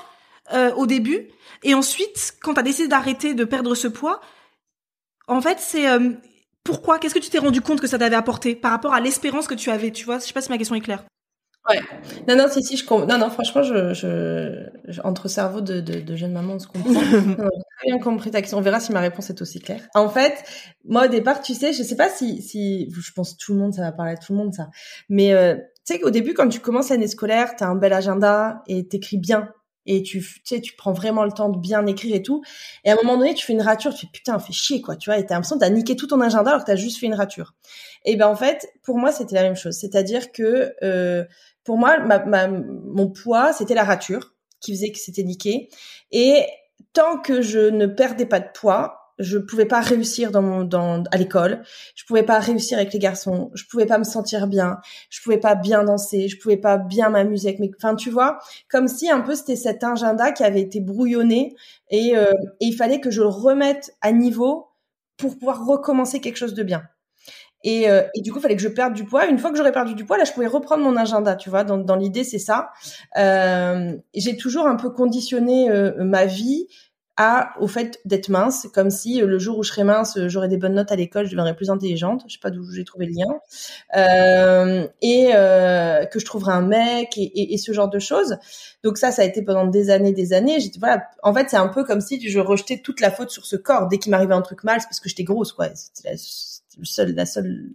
euh, 0.54 0.72
au 0.76 0.86
début? 0.86 1.28
Et 1.64 1.74
ensuite, 1.74 2.36
quand 2.42 2.56
tu 2.56 2.60
as 2.60 2.64
décidé 2.64 2.88
d'arrêter 2.88 3.34
de 3.34 3.46
perdre 3.46 3.74
ce 3.74 3.88
poids, 3.88 4.22
en 5.28 5.42
fait, 5.42 5.58
c'est, 5.60 5.88
euh, 5.88 6.12
pourquoi 6.64 7.00
Qu'est-ce 7.00 7.14
que 7.14 7.20
tu 7.20 7.30
t'es 7.30 7.40
rendu 7.40 7.62
compte 7.62 7.82
que 7.82 7.88
ça 7.88 7.98
t'avait 7.98 8.16
apporté 8.16 8.56
par 8.56 8.72
rapport 8.72 8.94
à 8.94 9.02
l'espérance 9.02 9.48
que 9.48 9.54
tu 9.54 9.70
avais 9.70 9.92
Tu 9.92 10.06
vois, 10.06 10.20
je 10.20 10.26
sais 10.26 10.34
pas 10.34 10.42
si 10.42 10.50
ma 10.50 10.58
question 10.58 10.76
est 10.76 10.82
claire. 10.82 11.04
Ouais. 11.70 11.80
Non, 12.28 12.36
non, 12.36 12.48
si, 12.50 12.62
si, 12.62 12.76
je 12.76 12.86
comprends. 12.86 13.08
Non, 13.08 13.18
non, 13.18 13.30
franchement, 13.30 13.64
je, 13.64 13.94
je, 13.94 14.66
je, 14.88 15.02
entre 15.02 15.30
cerveau 15.30 15.62
de, 15.62 15.80
de, 15.80 16.02
de 16.02 16.16
jeune 16.16 16.34
maman, 16.34 16.56
on 16.56 16.60
se 16.60 16.68
comprend. 16.68 16.94
j'ai 16.94 17.36
très 17.36 17.88
bien 17.88 18.00
compris 18.00 18.32
ta 18.32 18.42
question. 18.42 18.58
On 18.58 18.62
verra 18.62 18.82
si 18.82 18.92
ma 18.92 19.00
réponse 19.00 19.30
est 19.30 19.42
aussi 19.42 19.62
claire. 19.62 19.82
En 19.94 20.10
fait, 20.10 20.44
moi, 20.84 21.06
au 21.06 21.08
départ, 21.08 21.42
tu 21.42 21.54
sais, 21.54 21.72
je 21.72 21.82
sais 21.82 21.96
pas 21.96 22.10
si, 22.10 22.42
si, 22.42 22.92
je 22.92 23.12
pense 23.14 23.38
tout 23.38 23.54
le 23.54 23.60
monde, 23.60 23.74
ça 23.74 23.82
va 23.82 23.94
parler 23.94 24.12
à 24.12 24.18
tout 24.18 24.34
le 24.34 24.40
monde, 24.40 24.54
ça. 24.54 24.70
Mais, 25.08 25.34
euh, 25.34 25.56
tu 25.56 25.94
sais 25.94 26.00
qu'au 26.00 26.10
début, 26.10 26.34
quand 26.34 26.50
tu 26.50 26.60
commences 26.60 26.90
l'année 26.90 27.08
scolaire, 27.08 27.56
t'as 27.56 27.68
un 27.68 27.76
bel 27.76 27.94
agenda 27.94 28.62
et 28.68 28.86
t'écris 28.88 29.18
bien 29.18 29.50
et 29.86 30.04
tu, 30.04 30.20
tu 30.20 30.42
sais, 30.44 30.62
tu 30.62 30.76
prends 30.76 30.94
vraiment 30.94 31.24
le 31.24 31.32
temps 31.32 31.50
de 31.50 31.58
bien 31.58 31.86
écrire 31.86 32.16
et 32.16 32.22
tout. 32.22 32.44
Et 32.84 32.92
à 32.92 32.94
un 32.94 32.96
moment 32.98 33.18
donné, 33.18 33.34
tu 33.34 33.46
fais 33.46 33.54
une 33.54 33.62
rature, 33.62 33.94
tu 33.94 34.06
fais 34.06 34.12
putain, 34.12 34.40
fais 34.40 34.54
chier, 34.54 34.82
quoi, 34.82 34.96
tu 34.96 35.10
vois, 35.10 35.20
et 35.20 35.26
t'as 35.26 35.36
l'impression 35.36 35.58
t'as 35.58 35.70
niqué 35.70 35.96
tout 35.96 36.08
ton 36.08 36.22
agenda 36.22 36.52
alors 36.52 36.64
que 36.64 36.68
t'as 36.68 36.76
juste 36.76 37.00
fait 37.00 37.06
une 37.06 37.14
rature. 37.14 37.54
Et 38.06 38.16
ben, 38.16 38.28
en 38.28 38.36
fait, 38.36 38.68
pour 38.84 38.98
moi, 38.98 39.12
c'était 39.12 39.36
la 39.36 39.44
même 39.44 39.56
chose. 39.56 39.76
C'est-à-dire 39.76 40.32
que, 40.32 40.74
euh, 40.84 41.26
pour 41.64 41.78
moi, 41.78 42.00
ma, 42.00 42.20
ma, 42.20 42.48
mon 42.48 43.10
poids, 43.10 43.54
c'était 43.54 43.76
la 43.76 43.84
rature 43.84 44.34
qui 44.60 44.74
faisait 44.74 44.92
que 44.92 45.00
c'était 45.00 45.24
niqué. 45.24 45.70
Et 46.12 46.46
tant 46.94 47.20
que 47.20 47.42
je 47.42 47.60
ne 47.60 47.86
perdais 47.86 48.26
pas 48.26 48.40
de 48.40 48.48
poids, 48.54 49.03
je 49.20 49.38
pouvais 49.38 49.66
pas 49.66 49.82
réussir 49.82 50.32
dans 50.32 50.42
mon 50.42 50.64
dans 50.64 51.04
à 51.12 51.18
l'école, 51.18 51.64
je 51.96 52.04
pouvais 52.06 52.24
pas 52.24 52.40
réussir 52.40 52.78
avec 52.78 52.94
les 52.94 53.00
garçons, 53.00 53.52
je 53.54 53.64
pouvais 53.70 53.86
pas 53.86 53.98
me 53.98 54.04
sentir 54.04 54.48
bien, 54.48 54.80
je 55.10 55.22
pouvais 55.22 55.40
pas 55.40 55.56
bien 55.56 55.84
danser, 55.84 56.28
je 56.28 56.40
pouvais 56.40 56.58
pas 56.58 56.78
bien 56.78 57.10
m'amuser 57.10 57.50
avec 57.50 57.60
mes 57.60 57.72
enfin 57.78 57.96
tu 57.96 58.10
vois, 58.10 58.40
comme 58.70 58.88
si 58.88 59.10
un 59.10 59.22
peu 59.22 59.36
c'était 59.36 59.56
cet 59.56 59.84
agenda 59.84 60.32
qui 60.32 60.44
avait 60.44 60.62
été 60.62 60.80
brouillonné 60.80 61.56
et, 61.90 62.18
euh, 62.18 62.32
et 62.60 62.66
il 62.66 62.74
fallait 62.76 63.00
que 63.00 63.12
je 63.12 63.22
le 63.22 63.28
remette 63.28 63.96
à 64.02 64.12
niveau 64.12 64.68
pour 65.18 65.38
pouvoir 65.38 65.66
recommencer 65.66 66.20
quelque 66.20 66.38
chose 66.38 66.54
de 66.54 66.64
bien. 66.64 66.84
Et, 67.64 67.90
euh, 67.90 68.04
et, 68.14 68.22
du 68.22 68.32
coup, 68.32 68.40
il 68.40 68.42
fallait 68.42 68.56
que 68.56 68.62
je 68.62 68.68
perde 68.68 68.94
du 68.94 69.06
poids. 69.06 69.26
Une 69.28 69.40
fois 69.40 69.50
que 69.50 69.58
j'aurais 69.58 69.72
perdu 69.72 69.96
du 69.96 70.06
poids, 70.06 70.18
là, 70.18 70.26
je 70.26 70.34
pouvais 70.34 70.48
reprendre 70.48 70.84
mon 70.84 70.98
agenda, 70.98 71.36
tu 71.36 71.50
vois. 71.50 71.64
Dans, 71.64 71.78
dans 71.78 71.96
l'idée, 71.96 72.24
c'est 72.24 72.40
ça. 72.40 72.72
Euh, 73.18 73.94
j'ai 74.14 74.36
toujours 74.36 74.68
un 74.68 74.76
peu 74.76 74.90
conditionné 74.90 75.70
euh, 75.70 76.04
ma 76.04 76.26
vie 76.26 76.68
à 77.16 77.54
au 77.60 77.68
fait 77.68 78.00
d'être 78.06 78.30
mince, 78.30 78.68
comme 78.74 78.90
si 78.90 79.22
euh, 79.22 79.28
le 79.28 79.38
jour 79.38 79.60
où 79.60 79.64
je 79.64 79.70
serais 79.70 79.84
mince, 79.84 80.18
j'aurais 80.28 80.48
des 80.48 80.58
bonnes 80.58 80.74
notes 80.74 80.92
à 80.92 80.96
l'école, 80.96 81.26
je 81.26 81.32
deviendrais 81.32 81.56
plus 81.56 81.70
intelligente. 81.70 82.24
Je 82.28 82.34
sais 82.34 82.40
pas 82.40 82.50
d'où 82.50 82.64
j'ai 82.72 82.84
trouvé 82.84 83.06
le 83.06 83.14
lien. 83.14 83.40
Euh, 83.96 84.88
et 85.02 85.32
que 86.12 86.20
je 86.20 86.26
trouverais 86.26 86.54
un 86.54 86.62
mec 86.62 87.18
et, 87.18 87.22
et, 87.22 87.54
et, 87.54 87.58
ce 87.58 87.72
genre 87.72 87.90
de 87.90 88.00
choses. 88.00 88.38
Donc 88.84 88.98
ça, 88.98 89.12
ça 89.12 89.22
a 89.22 89.26
été 89.26 89.42
pendant 89.44 89.68
des 89.68 89.90
années, 89.90 90.14
des 90.14 90.34
années. 90.34 90.60
J'étais 90.60 90.80
voilà. 90.80 91.04
En 91.22 91.34
fait, 91.34 91.50
c'est 91.50 91.58
un 91.58 91.68
peu 91.68 91.84
comme 91.84 92.02
si 92.02 92.20
je 92.28 92.40
rejetais 92.40 92.78
toute 92.78 93.00
la 93.00 93.12
faute 93.12 93.30
sur 93.30 93.46
ce 93.46 93.56
corps. 93.56 93.88
Dès 93.88 94.00
qu'il 94.00 94.12
m'arrivait 94.12 94.34
un 94.34 94.42
truc 94.42 94.64
mal, 94.64 94.80
c'est 94.82 94.88
parce 94.88 95.00
que 95.00 95.10
j'étais 95.10 95.24
grosse, 95.24 95.54
quoi. 95.54 95.68
C'était 95.76 96.10
la 96.10 96.18
seul, 96.84 97.14
la 97.14 97.26
seule, 97.26 97.70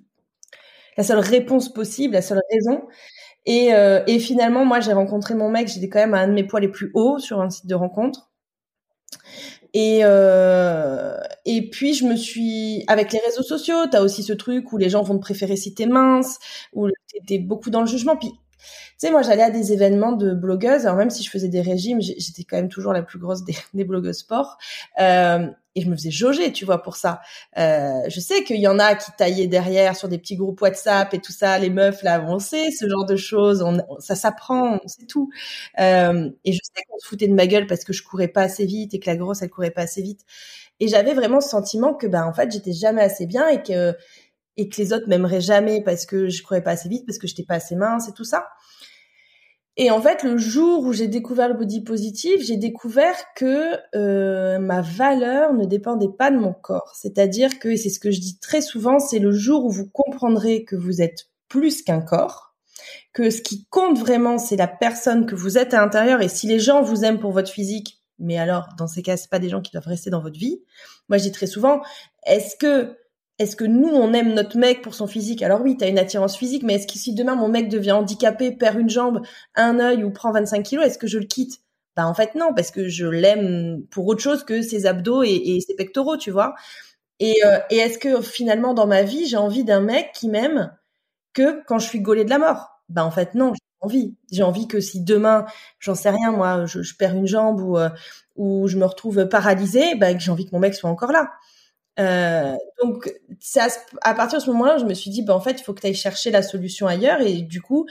la 0.97 1.04
seule 1.04 1.18
réponse 1.21 1.73
possible, 1.73 2.14
la 2.14 2.23
seule 2.23 2.40
raison. 2.50 2.83
Et, 3.47 3.73
euh, 3.73 4.02
et 4.07 4.18
finalement, 4.18 4.64
moi, 4.64 4.80
j'ai 4.80 4.92
rencontré 4.92 5.35
mon 5.35 5.49
mec. 5.49 5.68
J'étais 5.68 5.88
quand 5.88 6.00
même 6.00 6.14
à 6.14 6.18
un 6.21 6.28
de 6.28 6.35
mes 6.35 6.45
poids 6.45 6.61
les 6.61 6.68
plus 6.68 6.90
hauts 6.95 7.18
sur 7.18 7.40
un 7.40 7.50
site 7.50 7.66
de 7.66 7.75
rencontre. 7.75 8.27
Et 9.75 10.00
euh, 10.02 11.16
et 11.44 11.68
puis 11.70 11.94
je 11.94 12.04
me 12.04 12.16
suis 12.16 12.85
avec 12.88 13.12
les 13.12 13.18
réseaux 13.20 13.42
sociaux, 13.42 13.87
tu 13.90 13.97
as 13.97 14.02
aussi 14.02 14.23
ce 14.23 14.32
truc 14.32 14.73
où 14.73 14.78
les 14.78 14.88
gens 14.88 15.02
vont 15.02 15.16
te 15.16 15.20
préférer 15.23 15.56
si 15.56 15.75
t'es 15.75 15.87
mince, 15.87 16.38
où 16.73 16.88
t'es 17.26 17.38
beaucoup 17.38 17.70
dans 17.70 17.80
le 17.80 17.87
jugement. 17.87 18.16
Puis 18.16 18.32
tu 18.59 19.07
sais, 19.07 19.11
moi, 19.11 19.23
j'allais 19.23 19.43
à 19.43 19.50
des 19.50 19.73
événements 19.73 20.12
de 20.12 20.35
blogueuses. 20.35 20.87
Alors 20.87 20.97
même 20.97 21.11
si 21.11 21.23
je 21.23 21.31
faisais 21.31 21.49
des 21.49 21.61
régimes, 21.61 22.00
j'étais 22.00 22.45
quand 22.45 22.57
même 22.57 22.69
toujours 22.69 22.93
la 22.93 23.03
plus 23.03 23.19
grosse 23.19 23.43
des, 23.75 23.85
blogueuses 23.85 24.19
sport. 24.19 24.59
Euh, 25.00 25.47
et 25.75 25.83
je 25.83 25.88
me 25.88 25.95
faisais 25.95 26.11
jauger, 26.11 26.53
tu 26.53 26.65
vois, 26.65 26.83
pour 26.83 26.97
ça. 26.97 27.21
Euh, 27.57 28.00
je 28.09 28.19
sais 28.19 28.43
qu'il 28.43 28.61
y 28.61 28.67
en 28.67 28.81
a 28.81 28.97
qui 28.97 29.12
taillaient 29.17 29.47
derrière 29.47 29.97
sur 29.97 30.09
des 30.09 30.19
petits 30.19 30.35
groupes 30.35 30.61
WhatsApp 30.61 31.15
et 31.15 31.21
tout 31.21 31.31
ça. 31.31 31.57
Les 31.59 31.71
meufs, 31.71 32.03
là, 32.03 32.25
on 32.27 32.41
sait 32.41 32.73
ce 32.73 32.88
genre 32.88 33.07
de 33.07 33.15
choses. 33.15 33.65
Ça 34.00 34.17
s'apprend, 34.17 34.81
on 34.83 34.88
sait 34.88 35.07
tout. 35.07 35.31
Euh, 35.79 36.31
et 36.45 36.53
je 36.53 36.59
sais 36.59 36.83
qu'on 36.88 36.99
se 36.99 37.07
foutait 37.07 37.29
de 37.29 37.35
ma 37.35 37.47
gueule 37.47 37.69
parce 37.69 37.85
que 37.85 37.93
je 37.93 38.03
courais 38.03 38.29
pas 38.29 38.43
assez 38.43 38.67
vite 38.67 38.95
et 38.95 38.99
que 38.99 39.09
la 39.09 39.17
grosse, 39.17 39.43
elle 39.43 39.50
courait 39.50 39.71
pas 39.71 39.83
assez 39.83 40.03
vite. 40.03 40.23
Et 40.81 40.88
j'avais 40.88 41.15
vraiment 41.15 41.41
ce 41.41 41.49
sentiment 41.49 41.95
que, 41.95 42.07
ben, 42.07 42.25
en 42.25 42.33
fait, 42.33 42.50
j'étais 42.50 42.73
jamais 42.73 43.03
assez 43.03 43.27
bien 43.27 43.49
et 43.49 43.62
que 43.62 43.95
et 44.59 44.69
que 44.69 44.77
les 44.77 44.93
autres 44.93 45.09
m'aimeraient 45.09 45.41
jamais 45.41 45.83
parce 45.83 46.05
que 46.05 46.29
je 46.29 46.43
courais 46.43 46.62
pas 46.62 46.73
assez 46.73 46.88
vite, 46.88 47.07
parce 47.07 47.19
que 47.19 47.27
j'étais 47.27 47.45
pas 47.45 47.55
assez 47.55 47.77
mince 47.77 48.09
et 48.09 48.12
tout 48.12 48.25
ça. 48.25 48.49
Et 49.81 49.93
en 49.93 50.03
fait, 50.03 50.25
le 50.25 50.37
jour 50.37 50.83
où 50.83 50.93
j'ai 50.93 51.07
découvert 51.07 51.49
le 51.49 51.55
body 51.55 51.85
positive, 51.85 52.43
j'ai 52.43 52.57
découvert 52.57 53.15
que 53.37 53.77
euh, 53.95 54.59
ma 54.59 54.81
valeur 54.81 55.55
ne 55.55 55.65
dépendait 55.65 56.11
pas 56.19 56.33
de 56.33 56.37
mon 56.37 56.53
corps. 56.53 56.93
C'est-à-dire 56.97 57.61
que, 57.61 57.69
et 57.69 57.77
c'est 57.77 57.88
ce 57.88 58.00
que 58.00 58.11
je 58.11 58.19
dis 58.19 58.41
très 58.41 58.61
souvent, 58.61 58.99
c'est 58.99 59.21
le 59.21 59.31
jour 59.31 59.65
où 59.65 59.71
vous 59.71 59.88
comprendrez 59.88 60.65
que 60.65 60.75
vous 60.75 61.00
êtes 61.00 61.31
plus 61.47 61.83
qu'un 61.83 62.00
corps, 62.00 62.57
que 63.12 63.31
ce 63.31 63.41
qui 63.41 63.67
compte 63.71 63.97
vraiment, 63.97 64.38
c'est 64.38 64.57
la 64.57 64.67
personne 64.67 65.27
que 65.27 65.37
vous 65.37 65.59
êtes 65.59 65.73
à 65.73 65.81
l'intérieur. 65.81 66.23
Et 66.23 66.29
si 66.29 66.49
les 66.49 66.59
gens 66.59 66.83
vous 66.83 67.05
aiment 67.05 67.21
pour 67.21 67.31
votre 67.31 67.50
physique, 67.50 68.03
mais 68.19 68.37
alors, 68.37 68.71
dans 68.77 68.88
ces 68.88 69.03
cas, 69.03 69.17
c'est 69.17 69.31
pas 69.31 69.38
des 69.38 69.49
gens 69.49 69.61
qui 69.61 69.71
doivent 69.71 69.87
rester 69.87 70.11
dans 70.11 70.21
votre 70.21 70.41
vie. 70.41 70.61
Moi, 71.09 71.19
je 71.19 71.23
dis 71.23 71.33
très 71.33 71.47
souvent, 71.47 71.83
est-ce 72.27 72.57
que 72.57 72.97
est-ce 73.38 73.54
que 73.57 73.64
nous, 73.64 73.88
on 73.88 74.12
aime 74.12 74.35
notre 74.35 74.59
mec 74.59 74.83
pour 74.83 74.95
son 74.95 75.07
physique? 75.07 75.42
Alors 75.42 75.61
oui, 75.62 75.76
tu 75.76 75.87
une 75.87 75.99
attirance 75.99 76.37
physique, 76.37 76.64
mais 76.64 76.75
est-ce 76.75 76.87
que 76.87 76.99
si 76.99 77.14
demain 77.14 77.37
mon 77.37 77.49
mec 77.49 77.68
devient 77.68 77.92
handicapé, 77.92 78.52
perd 78.52 78.78
une 78.78 78.90
jambe, 78.90 79.23
un 79.54 79.78
œil 79.78 80.02
ou 80.04 80.11
prend 80.11 80.33
25 80.33 80.63
kilos, 80.65 80.84
est-ce 80.84 80.99
que 80.99 81.06
je 81.06 81.19
le 81.19 81.25
quitte? 81.26 81.60
Bah 81.97 82.06
en 82.06 82.15
fait 82.15 82.34
non, 82.34 82.52
parce 82.54 82.71
que 82.71 82.89
je 82.89 83.06
l'aime 83.06 83.82
pour 83.91 84.06
autre 84.06 84.21
chose 84.21 84.45
que 84.45 84.63
ses 84.63 84.86
abdos 84.86 85.23
et, 85.23 85.58
ses 85.67 85.75
pectoraux, 85.76 86.17
tu 86.17 86.30
vois? 86.30 86.54
Et, 87.21 87.36
euh, 87.47 87.58
et 87.71 87.78
est-ce 87.78 87.99
que 87.99 88.21
finalement 88.23 88.75
dans 88.75 88.86
ma 88.86 89.02
vie, 89.02 89.26
j'ai 89.26 89.36
envie 89.36 89.65
d'un 89.65 89.80
mec 89.80 90.13
qui 90.15 90.28
m'aime 90.28 90.76
que 91.34 91.63
quand 91.67 91.78
je 91.78 91.89
suis 91.89 92.00
gaulée 92.00 92.25
de 92.25 92.30
la 92.30 92.39
mort? 92.39 92.82
Bah 92.89 93.04
en 93.04 93.10
fait 93.10 93.34
non, 93.34 93.52
j'ai 93.54 93.60
envie. 93.80 94.17
J'ai 94.32 94.43
envie 94.43 94.69
que 94.69 94.80
si 94.80 95.02
demain, 95.02 95.47
j'en 95.80 95.95
sais 95.95 96.10
rien, 96.10 96.32
moi, 96.32 96.67
je, 96.67 96.80
perds 96.97 97.15
une 97.17 97.26
jambe 97.26 97.60
ou, 97.60 97.78
euh, 97.78 97.91
ou 98.36 98.69
je 98.69 98.78
me 98.78 98.84
retrouve 98.84 99.28
paralysée, 99.28 99.95
bah, 99.97 100.17
j'ai 100.19 100.30
envie 100.30 100.47
que 100.47 100.52
mon 100.52 100.60
mec 100.60 100.75
soit 100.75 100.91
encore 100.91 101.13
là. 101.13 101.30
Euh, 101.99 102.54
donc, 102.82 103.13
c'est 103.41 103.61
à, 104.02 104.15
partir 104.15 104.39
de 104.39 104.45
ce 104.45 104.50
moment-là, 104.50 104.78
je 104.78 104.84
me 104.84 104.95
suis 104.95 105.11
dit, 105.11 105.23
bah, 105.23 105.34
en 105.34 105.41
fait, 105.41 105.61
il 105.61 105.65
faut 105.65 105.75
que 105.75 105.80
tu 105.80 105.87
ailles 105.87 105.95
chercher 105.95 106.30
la 106.30 106.43
solution 106.43 106.87
ailleurs. 106.87 107.21
Et 107.21 107.43
du 107.43 107.61
coup, 107.61 107.87